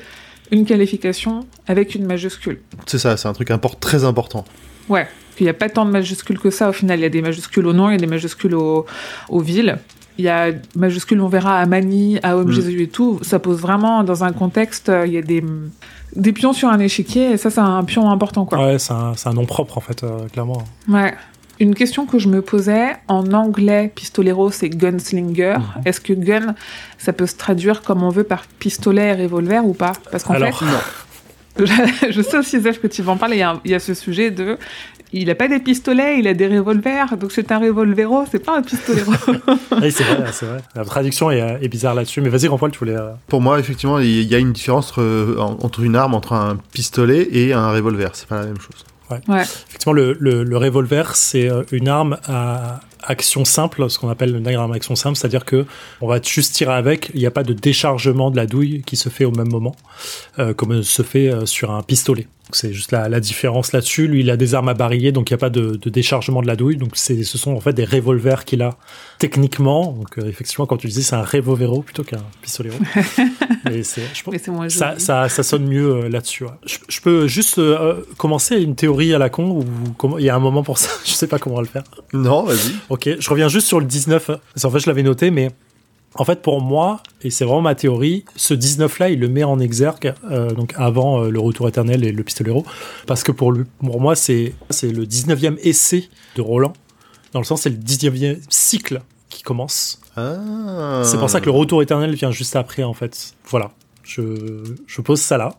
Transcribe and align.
une 0.51 0.65
qualification 0.65 1.47
avec 1.67 1.95
une 1.95 2.07
majuscule. 2.07 2.61
C'est 2.87 2.99
ça, 2.99 3.17
c'est 3.17 3.29
un 3.29 3.33
truc 3.33 3.51
import 3.51 3.79
très 3.79 4.05
important. 4.05 4.45
Ouais, 4.89 5.09
il 5.41 5.45
n'y 5.45 5.49
a 5.49 5.55
pas 5.55 5.69
tant 5.69 5.85
de 5.85 5.91
majuscules 5.91 6.39
que 6.39 6.51
ça 6.51 6.69
au 6.69 6.73
final. 6.73 6.99
Il 6.99 7.03
y 7.03 7.07
a 7.07 7.11
des 7.11 7.23
majuscules 7.23 7.67
au 7.67 7.73
nom, 7.73 7.89
il 7.91 7.93
y 7.93 7.97
a 7.97 7.99
des 7.99 8.07
majuscules 8.07 8.55
aux 8.55 8.87
villes. 9.31 9.79
Il 10.19 10.25
y 10.25 10.29
a 10.29 10.51
majuscules, 10.75 11.21
on 11.21 11.29
verra 11.29 11.61
à 11.61 11.67
Mani, 11.67 12.19
à 12.23 12.37
Homme 12.37 12.49
mm. 12.49 12.53
Jésus 12.53 12.83
et 12.83 12.89
tout. 12.89 13.19
Ça 13.23 13.39
pose 13.39 13.61
vraiment 13.61 14.03
dans 14.03 14.25
un 14.25 14.33
contexte, 14.33 14.91
il 15.05 15.13
y 15.13 15.19
a 15.19 15.23
des, 15.23 15.45
des 16.15 16.33
pions 16.33 16.53
sur 16.53 16.69
un 16.69 16.79
échiquier 16.79 17.33
et 17.33 17.37
ça, 17.37 17.51
c'est 17.51 17.61
un 17.61 17.85
pion 17.85 18.11
important. 18.11 18.47
Quoi. 18.47 18.59
Ouais, 18.59 18.79
c'est 18.79 18.93
un, 18.93 19.13
un, 19.25 19.33
nom 19.35 19.45
propre 19.45 19.77
en 19.77 19.81
fait, 19.81 20.05
euh, 20.05 20.29
clairement. 20.33 20.65
Ouais. 20.89 21.13
Une 21.59 21.75
question 21.75 22.07
que 22.07 22.19
je 22.19 22.29
me 22.29 22.43
posais, 22.43 22.97
en 23.09 23.33
anglais, 23.33 23.91
pistolero, 23.95 24.51
c'est 24.51 24.69
gunslinger. 24.69 25.57
Mhm. 25.59 25.83
Est-ce 25.87 26.01
que 26.01 26.13
gun, 26.13 26.55
ça 26.99 27.13
peut 27.13 27.27
se 27.27 27.37
traduire 27.37 27.83
comme 27.83 28.03
on 28.03 28.11
veut 28.11 28.25
par 28.25 28.47
pistolet 28.59 29.09
et 29.09 29.23
revolver 29.23 29.65
ou 29.65 29.73
pas? 29.73 29.93
Parce 30.11 30.25
qu'en 30.25 30.35
fait, 30.35 30.53
je 32.11 32.23
sais 32.23 32.39
aussi, 32.39 32.61
Zef, 32.61 32.81
que 32.81 32.87
tu 32.87 33.03
vas 33.03 33.13
en 33.13 33.17
parler. 33.17 33.43
Il 33.65 33.71
y, 33.71 33.75
a, 33.75 33.79
ce 33.79 33.95
sujet 33.95 34.31
de. 34.31 34.59
Il 35.13 35.29
n'a 35.29 35.35
pas 35.35 35.49
des 35.49 35.61
pistolets, 35.61 36.19
il 36.19 36.29
a 36.29 36.35
des 36.35 36.49
revolvers, 36.49 37.17
donc 37.17 37.33
c'est 37.33 37.51
un 37.51 37.59
revolvero, 37.59 38.25
c'est 38.31 38.45
pas 38.45 38.59
un 38.59 38.63
pistolero. 38.63 39.13
oui, 39.81 39.91
c'est 39.91 40.03
vrai, 40.03 40.25
c'est 40.33 40.47
vrai. 40.47 40.59
La 40.75 40.85
traduction 40.85 41.31
est, 41.31 41.69
bizarre 41.69 41.95
là-dessus, 41.95 42.21
mais 42.21 42.29
vas-y, 42.29 42.47
Jean-Paul, 42.47 42.71
tu 42.73 42.81
voulais. 42.81 42.97
Euh, 42.97 43.13
Pour 43.29 43.41
moi, 43.41 43.59
effectivement, 43.59 43.99
il 43.99 44.25
y 44.25 44.35
a 44.35 44.39
une 44.39 44.53
différence 44.53 44.93
entre 44.99 45.83
une 45.83 45.97
arme, 45.97 46.15
entre 46.15 46.35
un 46.35 46.59
pistolet 46.73 47.29
et 47.33 47.55
un 47.55 47.71
revolver. 47.71 48.11
C'est 48.13 48.29
pas 48.29 48.41
la 48.41 48.47
même 48.47 48.61
chose. 48.61 48.85
Ouais. 49.11 49.43
Effectivement, 49.43 49.93
le, 49.93 50.17
le, 50.19 50.43
le 50.43 50.57
revolver, 50.57 51.15
c'est 51.15 51.51
euh, 51.51 51.63
une 51.73 51.89
arme 51.89 52.19
à 52.27 52.81
action 53.03 53.45
simple, 53.45 53.89
ce 53.89 53.99
qu'on 53.99 54.09
appelle 54.09 54.35
une 54.35 54.49
arme 54.49 54.73
à 54.73 54.77
action 54.77 54.97
simple, 54.97 55.17
c'est-à-dire 55.17 55.45
que 55.45 55.65
on 56.01 56.09
va 56.09 56.21
juste 56.21 56.55
tirer 56.55 56.73
avec, 56.73 57.11
il 57.15 57.21
n'y 57.21 57.27
a 57.27 57.31
pas 57.31 57.45
de 57.45 57.53
déchargement 57.53 58.31
de 58.31 58.37
la 58.37 58.47
douille 58.47 58.83
qui 58.85 58.97
se 58.97 59.09
fait 59.09 59.25
au 59.25 59.31
même 59.31 59.49
moment, 59.49 59.77
euh, 60.39 60.55
comme 60.55 60.83
se 60.83 61.03
fait 61.03 61.29
euh, 61.29 61.47
sur 61.47 61.71
un 61.71 61.83
pistolet. 61.83 62.27
C'est 62.53 62.73
juste 62.73 62.93
la, 62.93 63.09
la 63.09 63.19
différence 63.19 63.73
là-dessus. 63.73 64.07
Lui, 64.07 64.21
il 64.21 64.31
a 64.31 64.37
des 64.37 64.55
armes 64.55 64.69
à 64.69 64.75
barillet, 64.75 65.11
donc 65.11 65.31
il 65.31 65.33
n'y 65.33 65.37
a 65.37 65.39
pas 65.39 65.51
de, 65.51 65.77
de, 65.77 65.91
déchargement 65.91 66.43
de 66.43 66.47
la 66.47 66.55
douille. 66.55 66.77
Donc 66.77 66.91
c'est, 66.95 67.25
ce 67.25 67.39
sont 67.39 67.53
en 67.53 67.61
fait 67.61 67.73
des 67.73 67.85
revolvers 67.85 68.45
qu'il 68.45 68.63
a 68.63 68.77
techniquement. 69.19 69.93
Donc 69.93 70.19
euh, 70.19 70.29
effectivement, 70.29 70.67
quand 70.67 70.77
tu 70.77 70.87
disais, 70.87 71.03
c'est 71.03 71.17
un 71.17 71.25
revolvero 71.25 71.83
plutôt 71.83 72.05
qu'un 72.05 72.23
pistolet. 72.43 72.71
Mais 73.65 73.83
c'est, 73.83 74.03
je 74.15 74.23
pense, 74.23 74.73
ça, 74.73 74.95
ça, 74.99 75.29
ça, 75.29 75.43
sonne 75.43 75.67
mieux 75.67 76.05
euh, 76.05 76.09
là-dessus. 76.09 76.45
Je, 76.65 76.77
je, 76.89 77.01
peux 77.01 77.27
juste 77.27 77.59
euh, 77.59 78.03
commencer 78.17 78.57
une 78.57 78.77
théorie 78.77 79.13
à 79.13 79.19
la 79.19 79.29
con 79.29 79.51
ou 79.51 80.19
il 80.19 80.25
y 80.25 80.31
a 80.31 80.37
un 80.37 80.41
moment 80.41 80.63
pour 80.63 80.79
ça? 80.79 80.91
je 81.05 81.13
sais 81.13 81.27
pas 81.27 81.39
comment 81.39 81.61
le 81.61 81.67
faire. 81.67 81.85
Non, 82.13 82.45
vas-y. 82.45 82.73
Ok, 82.91 83.09
je 83.19 83.31
reviens 83.31 83.49
juste 83.49 83.67
sur 83.67 83.81
le 83.81 83.87
19. 83.87 84.31
En 84.63 84.71
fait, 84.71 84.79
je 84.79 84.87
l'avais 84.87 85.03
noté, 85.03 85.31
mais 85.33 85.51
en 86.19 86.25
fait, 86.25 86.43
pour 86.43 86.61
moi, 86.61 87.03
et 87.23 87.31
c'est 87.31 87.45
vraiment 87.45 87.63
ma 87.63 87.75
théorie, 87.75 88.25
ce 88.37 88.55
19-là, 88.55 89.11
il 89.11 89.21
le 89.21 89.29
met 89.29 89.45
en 89.45 89.59
exergue, 89.59 90.15
euh, 90.31 90.51
donc 90.53 90.73
avant 90.77 91.23
euh, 91.23 91.31
le 91.31 91.41
retour 91.41 91.69
éternel 91.69 92.05
et 92.05 92.13
le 92.13 92.23
pistolero, 92.23 92.65
parce 93.07 93.23
que 93.23 93.33
pour, 93.33 93.53
lui, 93.53 93.65
pour 93.79 94.01
moi, 94.01 94.15
c'est 94.15 94.55
le 94.83 95.05
19e 95.05 95.59
essai 95.63 96.09
de 96.37 96.43
Roland, 96.43 96.73
dans 97.33 97.41
le 97.41 97.45
sens, 97.45 97.63
c'est 97.63 97.71
le 97.71 97.77
19e 97.77 98.39
cycle 98.49 99.03
qui 99.29 99.43
commence. 99.43 100.01
Ah. 100.17 101.03
C'est 101.05 101.19
pour 101.19 101.29
ça 101.29 101.41
que 101.41 101.47
le 101.47 101.51
retour 101.51 101.83
éternel 101.83 102.15
vient 102.15 102.31
juste 102.31 102.57
après, 102.57 102.83
en 102.83 102.95
fait. 102.95 103.35
Voilà, 103.49 103.73
je, 104.03 104.23
je 104.87 105.01
pose 105.01 105.21
ça 105.21 105.37
là. 105.37 105.51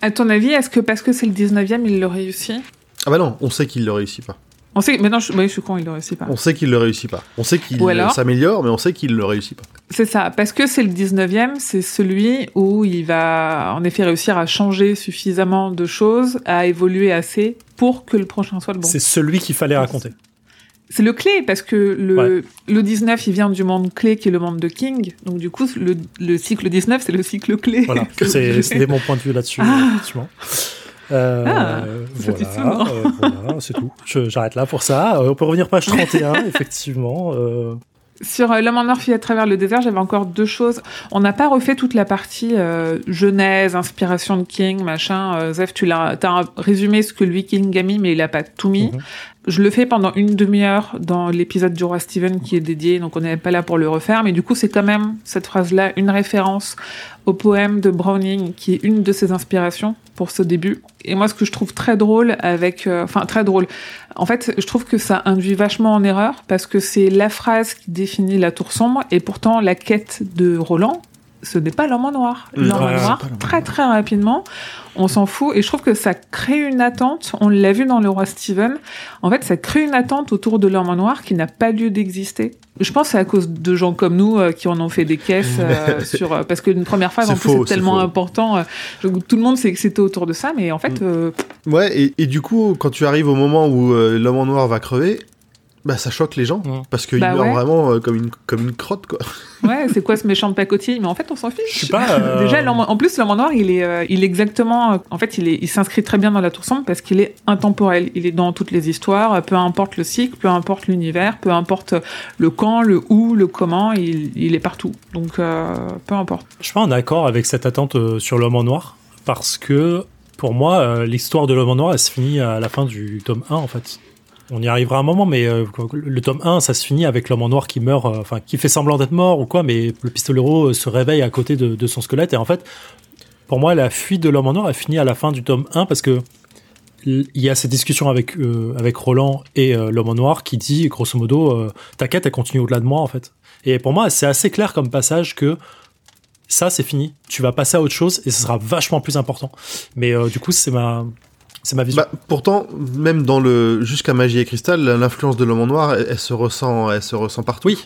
À 0.00 0.10
ton 0.10 0.28
avis, 0.30 0.48
est-ce 0.48 0.68
que 0.68 0.80
parce 0.80 1.02
que 1.02 1.12
c'est 1.12 1.26
le 1.26 1.32
19e, 1.32 1.82
il 1.84 2.00
le 2.00 2.06
réussit? 2.06 2.60
Ah 3.06 3.10
bah 3.10 3.18
non, 3.18 3.36
on 3.40 3.50
sait 3.50 3.66
qu'il 3.66 3.84
le 3.84 3.92
réussit 3.92 4.24
pas. 4.24 4.36
On 4.74 4.80
sait, 4.80 4.96
maintenant, 4.96 5.20
je, 5.20 5.32
je 5.32 5.46
suis 5.48 5.60
con, 5.60 5.76
il 5.76 5.84
le 5.84 5.92
réussit 5.92 6.18
pas. 6.18 6.26
On 6.28 6.36
sait 6.36 6.54
qu'il 6.54 6.70
le 6.70 6.78
réussit 6.78 7.10
pas. 7.10 7.22
On 7.36 7.44
sait 7.44 7.58
qu'il 7.58 7.78
s'améliore, 8.14 8.62
mais 8.64 8.70
on 8.70 8.78
sait 8.78 8.92
qu'il 8.92 9.14
le 9.14 9.24
réussit 9.24 9.56
pas. 9.56 9.64
C'est 9.90 10.06
ça, 10.06 10.30
parce 10.30 10.52
que 10.52 10.66
c'est 10.66 10.82
le 10.82 10.90
19e, 10.90 11.58
c'est 11.58 11.82
celui 11.82 12.48
où 12.54 12.84
il 12.84 13.04
va 13.04 13.74
en 13.76 13.84
effet 13.84 14.04
réussir 14.04 14.38
à 14.38 14.46
changer 14.46 14.94
suffisamment 14.94 15.70
de 15.70 15.84
choses, 15.84 16.38
à 16.46 16.66
évoluer 16.66 17.12
assez 17.12 17.58
pour 17.76 18.06
que 18.06 18.16
le 18.16 18.24
prochain 18.24 18.60
soit 18.60 18.72
le 18.72 18.80
bon. 18.80 18.88
C'est 18.88 18.98
celui 18.98 19.38
qu'il 19.40 19.54
fallait 19.54 19.76
raconter. 19.76 20.10
C'est 20.88 21.02
le 21.02 21.12
clé, 21.12 21.42
parce 21.46 21.62
que 21.62 21.76
le, 21.98 22.44
le 22.68 22.82
19, 22.82 23.26
il 23.26 23.32
vient 23.32 23.50
du 23.50 23.64
monde 23.64 23.92
clé 23.94 24.16
qui 24.16 24.28
est 24.28 24.32
le 24.32 24.38
monde 24.38 24.58
de 24.58 24.68
King. 24.68 25.12
Donc 25.24 25.38
du 25.38 25.50
coup, 25.50 25.66
le, 25.76 25.96
le 26.20 26.38
cycle 26.38 26.68
19, 26.68 27.02
c'est 27.04 27.12
le 27.12 27.22
cycle 27.22 27.56
clé. 27.56 27.84
Voilà, 27.86 28.06
c'est 28.22 28.86
mon 28.86 28.98
point 28.98 29.16
de 29.16 29.22
vue 29.22 29.32
là-dessus, 29.32 29.60
ah. 29.62 29.98
Euh, 31.12 31.44
ah, 31.46 31.82
voilà, 32.14 32.90
euh, 32.90 33.08
voilà 33.20 33.60
c'est 33.60 33.74
tout. 33.74 33.92
J'arrête 34.04 34.54
là 34.54 34.66
pour 34.66 34.82
ça. 34.82 35.16
Euh, 35.16 35.30
on 35.30 35.34
peut 35.34 35.44
revenir 35.44 35.68
page 35.68 35.86
31, 35.86 36.34
effectivement. 36.46 37.32
Euh. 37.34 37.74
Sur 38.20 38.48
L'homme 38.48 38.78
en 38.78 38.88
or 38.88 38.98
à 39.12 39.18
travers 39.18 39.46
le 39.46 39.56
désert, 39.56 39.82
j'avais 39.82 39.98
encore 39.98 40.26
deux 40.26 40.46
choses. 40.46 40.80
On 41.10 41.18
n'a 41.18 41.32
pas 41.32 41.48
refait 41.48 41.74
toute 41.74 41.92
la 41.94 42.04
partie 42.04 42.54
genèse, 43.08 43.74
inspiration 43.74 44.36
de 44.36 44.44
King, 44.44 44.84
machin. 44.84 45.52
Zef, 45.52 45.74
tu 45.74 45.86
l'as, 45.86 46.16
as 46.22 46.44
résumé 46.56 47.02
ce 47.02 47.12
que 47.12 47.24
lui 47.24 47.44
King 47.44 47.76
a 47.76 47.82
mis, 47.82 47.98
mais 47.98 48.12
il 48.12 48.22
a 48.22 48.28
pas 48.28 48.44
tout 48.44 48.68
mis. 48.68 48.92
Mhm. 48.92 49.00
Je 49.48 49.60
le 49.60 49.70
fais 49.70 49.86
pendant 49.86 50.12
une 50.14 50.36
demi-heure 50.36 50.94
dans 51.00 51.28
l'épisode 51.30 51.74
du 51.74 51.82
roi 51.82 51.98
Steven 51.98 52.40
qui 52.40 52.54
est 52.54 52.60
dédié, 52.60 53.00
donc 53.00 53.16
on 53.16 53.20
n'est 53.20 53.36
pas 53.36 53.50
là 53.50 53.64
pour 53.64 53.76
le 53.76 53.88
refaire, 53.88 54.22
mais 54.22 54.30
du 54.30 54.40
coup 54.40 54.54
c'est 54.54 54.68
quand 54.68 54.84
même 54.84 55.16
cette 55.24 55.48
phrase-là 55.48 55.92
une 55.96 56.10
référence 56.10 56.76
au 57.26 57.32
poème 57.32 57.80
de 57.80 57.90
Browning 57.90 58.54
qui 58.54 58.74
est 58.74 58.84
une 58.84 59.02
de 59.02 59.10
ses 59.10 59.32
inspirations 59.32 59.96
pour 60.14 60.30
ce 60.30 60.44
début. 60.44 60.80
Et 61.04 61.16
moi 61.16 61.26
ce 61.26 61.34
que 61.34 61.44
je 61.44 61.50
trouve 61.50 61.74
très 61.74 61.96
drôle 61.96 62.36
avec, 62.38 62.86
euh, 62.86 63.02
enfin 63.02 63.26
très 63.26 63.42
drôle, 63.42 63.66
en 64.14 64.26
fait 64.26 64.54
je 64.56 64.66
trouve 64.66 64.84
que 64.84 64.96
ça 64.96 65.22
induit 65.24 65.54
vachement 65.54 65.92
en 65.92 66.04
erreur 66.04 66.44
parce 66.46 66.66
que 66.66 66.78
c'est 66.78 67.10
la 67.10 67.28
phrase 67.28 67.74
qui 67.74 67.90
définit 67.90 68.38
la 68.38 68.52
tour 68.52 68.70
sombre 68.70 69.02
et 69.10 69.18
pourtant 69.18 69.60
la 69.60 69.74
quête 69.74 70.22
de 70.36 70.56
Roland, 70.56 71.02
ce 71.42 71.58
n'est 71.58 71.70
pas 71.70 71.86
l'homme 71.86 72.04
en 72.04 72.12
noir. 72.12 72.50
L'homme 72.54 72.72
en 72.72 72.90
noir, 72.90 73.20
très 73.38 73.62
très 73.62 73.84
rapidement, 73.84 74.44
on 74.96 75.08
s'en 75.08 75.26
fout. 75.26 75.56
Et 75.56 75.62
je 75.62 75.66
trouve 75.66 75.82
que 75.82 75.94
ça 75.94 76.14
crée 76.14 76.60
une 76.60 76.80
attente. 76.80 77.32
On 77.40 77.48
l'a 77.48 77.72
vu 77.72 77.84
dans 77.84 78.00
Le 78.00 78.08
Roi 78.08 78.26
Steven. 78.26 78.76
En 79.22 79.30
fait, 79.30 79.42
ça 79.42 79.56
crée 79.56 79.82
une 79.82 79.94
attente 79.94 80.32
autour 80.32 80.58
de 80.58 80.68
l'homme 80.68 80.88
en 80.88 80.96
noir 80.96 81.22
qui 81.22 81.34
n'a 81.34 81.46
pas 81.46 81.72
lieu 81.72 81.90
d'exister. 81.90 82.52
Je 82.80 82.90
pense 82.92 83.08
que 83.08 83.12
c'est 83.12 83.18
à 83.18 83.24
cause 83.24 83.48
de 83.50 83.74
gens 83.74 83.92
comme 83.92 84.16
nous 84.16 84.38
euh, 84.38 84.52
qui 84.52 84.66
en 84.66 84.80
ont 84.80 84.88
fait 84.88 85.04
des 85.04 85.18
caisses 85.18 85.58
euh, 85.60 86.00
sur 86.04 86.32
euh, 86.32 86.42
parce 86.42 86.62
qu'une 86.62 86.84
première 86.84 87.12
phase 87.12 87.28
en 87.28 87.36
plus 87.36 87.50
c'est 87.50 87.74
tellement 87.74 87.98
important. 87.98 88.64
tout 89.02 89.36
le 89.36 89.42
monde 89.42 89.58
s'est 89.58 89.68
excité 89.68 90.00
autour 90.00 90.26
de 90.26 90.32
ça, 90.32 90.52
mais 90.56 90.72
en 90.72 90.78
fait. 90.78 91.00
Mm. 91.00 91.32
Ouais, 91.66 91.96
et, 91.96 92.14
et, 92.18 92.26
du 92.26 92.40
coup, 92.40 92.74
quand 92.78 92.90
tu 92.90 93.06
arrives 93.06 93.28
au 93.28 93.34
moment 93.34 93.68
où 93.68 93.92
l'homme 93.92 94.36
en 94.36 94.46
noir 94.46 94.68
va 94.68 94.80
crever, 94.80 95.20
bah 95.84 95.96
ça 95.96 96.10
choque 96.10 96.36
les 96.36 96.44
gens 96.44 96.62
parce 96.90 97.06
qu'il 97.06 97.18
bah 97.18 97.34
meurt 97.34 97.48
vraiment 97.48 97.92
euh, 97.92 97.98
comme 97.98 98.14
une 98.14 98.30
comme 98.46 98.68
une 98.68 98.74
crotte 98.74 99.06
quoi. 99.06 99.18
Ouais, 99.64 99.86
c'est 99.92 100.02
quoi 100.02 100.16
ce 100.16 100.26
méchant 100.26 100.48
de 100.48 100.54
pacotille? 100.54 100.98
Mais 100.98 101.06
en 101.06 101.14
fait, 101.14 101.30
on 101.30 101.36
s'en 101.36 101.50
fiche. 101.50 101.72
Je 101.72 101.86
sais 101.86 101.86
pas. 101.86 102.18
Euh, 102.18 102.40
Déjà, 102.40 102.68
en 102.68 102.96
plus, 102.96 103.16
l'homme 103.16 103.30
en 103.30 103.36
noir, 103.36 103.52
il 103.52 103.70
est 103.70 103.84
euh, 103.84 104.04
il 104.08 104.24
est 104.24 104.26
exactement 104.26 105.00
en 105.08 105.18
fait, 105.18 105.38
il 105.38 105.46
est 105.46 105.58
il 105.62 105.68
s'inscrit 105.68 106.02
très 106.02 106.18
bien 106.18 106.32
dans 106.32 106.40
la 106.40 106.50
tour 106.50 106.64
sombre 106.64 106.82
parce 106.84 107.00
qu'il 107.00 107.20
est 107.20 107.36
intemporel. 107.46 108.10
Il 108.16 108.26
est 108.26 108.32
dans 108.32 108.52
toutes 108.52 108.72
les 108.72 108.88
histoires, 108.88 109.40
peu 109.42 109.54
importe 109.54 109.96
le 109.96 110.04
cycle, 110.04 110.36
peu 110.36 110.48
importe 110.48 110.88
l'univers, 110.88 111.38
peu 111.38 111.50
importe 111.50 111.94
le 112.38 112.50
quand, 112.50 112.82
le 112.82 113.02
où, 113.08 113.34
le 113.34 113.46
comment, 113.46 113.92
il, 113.92 114.32
il 114.36 114.54
est 114.56 114.60
partout. 114.60 114.92
Donc 115.14 115.36
peu 115.36 116.14
importe. 116.14 116.46
Je 116.58 116.64
suis 116.66 116.74
pas 116.74 116.80
en 116.80 116.90
accord 116.90 117.28
avec 117.28 117.46
cette 117.46 117.66
attente 117.66 118.18
sur 118.18 118.38
l'homme 118.38 118.56
en 118.56 118.64
noir 118.64 118.96
parce 119.24 119.58
que 119.58 120.04
pour 120.38 120.54
moi, 120.54 121.04
l'histoire 121.04 121.46
de 121.46 121.54
l'homme 121.54 121.68
en 121.68 121.76
noir, 121.76 121.92
elle 121.92 122.00
se 122.00 122.10
finit 122.10 122.40
à 122.40 122.58
la 122.58 122.68
fin 122.68 122.84
du 122.84 123.22
tome 123.24 123.42
1 123.48 123.54
en 123.54 123.68
fait 123.68 124.00
on 124.52 124.60
y 124.60 124.68
arrivera 124.68 124.98
un 124.98 125.02
moment, 125.02 125.24
mais 125.24 125.46
euh, 125.46 125.64
le 125.92 126.20
tome 126.20 126.40
1, 126.44 126.60
ça 126.60 126.74
se 126.74 126.84
finit 126.84 127.06
avec 127.06 127.30
l'homme 127.30 127.40
en 127.40 127.48
noir 127.48 127.66
qui 127.66 127.80
meurt, 127.80 128.04
euh, 128.04 128.20
enfin, 128.20 128.38
qui 128.38 128.58
fait 128.58 128.68
semblant 128.68 128.98
d'être 128.98 129.10
mort 129.10 129.40
ou 129.40 129.46
quoi, 129.46 129.62
mais 129.62 129.94
le 130.02 130.10
pistolero 130.10 130.68
euh, 130.68 130.72
se 130.74 130.90
réveille 130.90 131.22
à 131.22 131.30
côté 131.30 131.56
de, 131.56 131.86
son 131.86 132.02
squelette. 132.02 132.34
Et 132.34 132.36
en 132.36 132.44
fait, 132.44 132.62
pour 133.46 133.58
moi, 133.58 133.74
la 133.74 133.88
fuite 133.88 134.22
de 134.22 134.28
l'homme 134.28 134.46
en 134.46 134.52
noir, 134.52 134.68
elle 134.68 134.74
finit 134.74 134.98
à 134.98 135.04
la 135.04 135.14
fin 135.14 135.32
du 135.32 135.42
tome 135.42 135.64
1 135.72 135.86
parce 135.86 136.02
que 136.02 136.20
il 137.04 137.26
y 137.34 137.50
a 137.50 137.56
cette 137.56 137.70
discussion 137.72 138.08
avec, 138.08 138.36
avec 138.78 138.96
Roland 138.96 139.42
et 139.56 139.74
l'homme 139.74 140.10
en 140.10 140.14
noir 140.14 140.44
qui 140.44 140.56
dit, 140.56 140.86
grosso 140.86 141.18
modo, 141.18 141.66
ta 141.96 142.06
quête, 142.06 142.26
elle 142.26 142.30
continue 142.30 142.62
au-delà 142.62 142.78
de 142.78 142.84
moi, 142.84 143.00
en 143.00 143.08
fait. 143.08 143.32
Et 143.64 143.80
pour 143.80 143.92
moi, 143.92 144.08
c'est 144.08 144.24
assez 144.24 144.50
clair 144.50 144.72
comme 144.72 144.88
passage 144.88 145.34
que 145.34 145.58
ça, 146.46 146.70
c'est 146.70 146.84
fini. 146.84 147.12
Tu 147.28 147.42
vas 147.42 147.50
passer 147.50 147.76
à 147.76 147.82
autre 147.82 147.92
chose 147.92 148.22
et 148.24 148.30
ce 148.30 148.42
sera 148.42 148.56
vachement 148.56 149.00
plus 149.00 149.16
important. 149.16 149.50
Mais 149.96 150.12
du 150.30 150.38
coup, 150.38 150.52
c'est 150.52 150.70
ma, 150.70 151.04
c'est 151.62 151.76
ma 151.76 151.84
vision. 151.84 152.02
Bah, 152.02 152.08
pourtant, 152.28 152.66
même 152.96 153.24
dans 153.24 153.40
le 153.40 153.82
jusqu'à 153.82 154.14
Magie 154.14 154.38
et 154.38 154.44
Cristal, 154.44 154.80
l'influence 154.82 155.36
de 155.36 155.44
l'homme 155.44 155.60
en 155.60 155.66
noir, 155.66 155.94
elle, 155.94 156.18
se 156.18 156.32
ressent, 156.32 156.90
elle 156.90 157.02
se 157.02 157.16
ressent 157.16 157.42
partout. 157.42 157.68
Oui. 157.68 157.78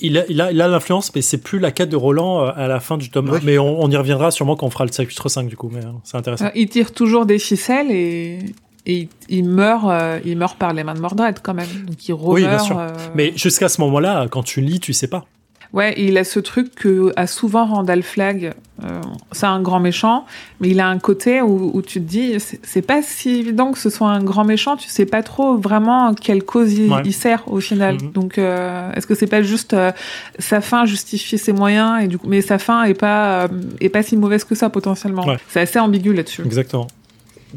Il 0.00 0.18
a, 0.18 0.24
il 0.28 0.40
a, 0.40 0.50
il 0.50 0.60
a 0.60 0.66
l'influence, 0.68 1.14
mais 1.14 1.22
c'est 1.22 1.38
plus 1.38 1.60
la 1.60 1.70
quête 1.70 1.88
de 1.88 1.96
Roland 1.96 2.42
euh, 2.42 2.50
à 2.56 2.66
la 2.66 2.80
fin 2.80 2.96
du 2.96 3.08
tome 3.10 3.32
1. 3.32 3.40
Mais 3.44 3.56
on, 3.58 3.88
y 3.88 3.96
reviendra 3.96 4.30
sûrement 4.32 4.56
quand 4.56 4.66
on 4.66 4.70
fera 4.70 4.84
le 4.84 4.90
chapitre 4.92 5.28
5 5.28 5.46
du 5.48 5.56
coup, 5.56 5.70
mais 5.72 5.84
euh, 5.84 5.90
c'est 6.02 6.16
intéressant. 6.16 6.46
Euh, 6.46 6.50
il 6.56 6.68
tire 6.68 6.92
toujours 6.92 7.24
des 7.24 7.38
ficelles 7.38 7.90
et 7.92 8.40
et 8.86 8.94
il, 9.00 9.08
il 9.28 9.48
meurt, 9.48 9.84
euh, 9.86 10.20
il 10.24 10.38
meurt 10.38 10.56
par 10.56 10.72
les 10.72 10.84
mains 10.84 10.94
de 10.94 11.00
Mordred 11.00 11.40
quand 11.42 11.54
même. 11.54 11.68
Donc 11.86 12.08
il 12.08 12.12
remeurt. 12.12 12.32
Oui, 12.34 12.42
bien 12.42 12.58
sûr. 12.58 12.78
euh, 12.78 12.88
Mais 13.14 13.32
jusqu'à 13.36 13.68
ce 13.68 13.80
moment-là, 13.80 14.26
quand 14.30 14.44
tu 14.44 14.60
lis, 14.60 14.80
tu 14.80 14.92
sais 14.92 15.08
pas. 15.08 15.24
Ouais, 15.72 15.92
et 15.94 16.06
il 16.08 16.16
a 16.18 16.24
ce 16.24 16.40
truc 16.40 16.74
que 16.74 17.12
a 17.16 17.26
souvent 17.26 17.66
Randall 17.66 18.02
Flagg. 18.02 18.54
Euh, 18.84 19.00
c'est 19.32 19.46
un 19.46 19.60
grand 19.60 19.80
méchant, 19.80 20.26
mais 20.60 20.68
il 20.68 20.80
a 20.80 20.88
un 20.88 20.98
côté 20.98 21.40
où, 21.42 21.70
où 21.74 21.82
tu 21.82 21.94
te 22.00 22.06
dis, 22.06 22.34
c'est 22.62 22.82
pas 22.82 23.02
si 23.02 23.30
évident 23.36 23.72
que 23.72 23.78
ce 23.78 23.88
soit 23.90 24.08
un 24.08 24.22
grand 24.22 24.44
méchant. 24.44 24.76
Tu 24.76 24.88
sais 24.88 25.06
pas 25.06 25.22
trop 25.22 25.56
vraiment 25.56 26.14
quelle 26.14 26.44
cause 26.44 26.74
il, 26.74 26.92
Ouais. 26.92 27.02
il 27.04 27.12
sert 27.14 27.42
au 27.50 27.60
final. 27.60 27.96
Mhm. 28.02 28.12
Donc, 28.12 28.38
euh, 28.38 28.92
est-ce 28.92 29.06
que 29.06 29.14
c'est 29.14 29.26
pas 29.26 29.42
juste 29.42 29.72
euh, 29.74 29.92
sa 30.38 30.60
fin 30.60 30.84
justifie 30.86 31.38
ses 31.38 31.52
moyens 31.52 32.02
et 32.04 32.06
du 32.08 32.18
coup, 32.18 32.26
mais 32.28 32.42
sa 32.42 32.58
fin 32.58 32.84
est 32.84 32.94
pas 32.94 33.44
euh, 33.44 33.48
est 33.80 33.88
pas 33.88 34.02
si 34.02 34.16
mauvaise 34.16 34.44
que 34.44 34.54
ça 34.54 34.68
potentiellement. 34.70 35.26
Ouais. 35.26 35.38
C'est 35.48 35.60
assez 35.60 35.78
ambigu 35.78 36.12
là-dessus. 36.12 36.42
Exactement. 36.44 36.86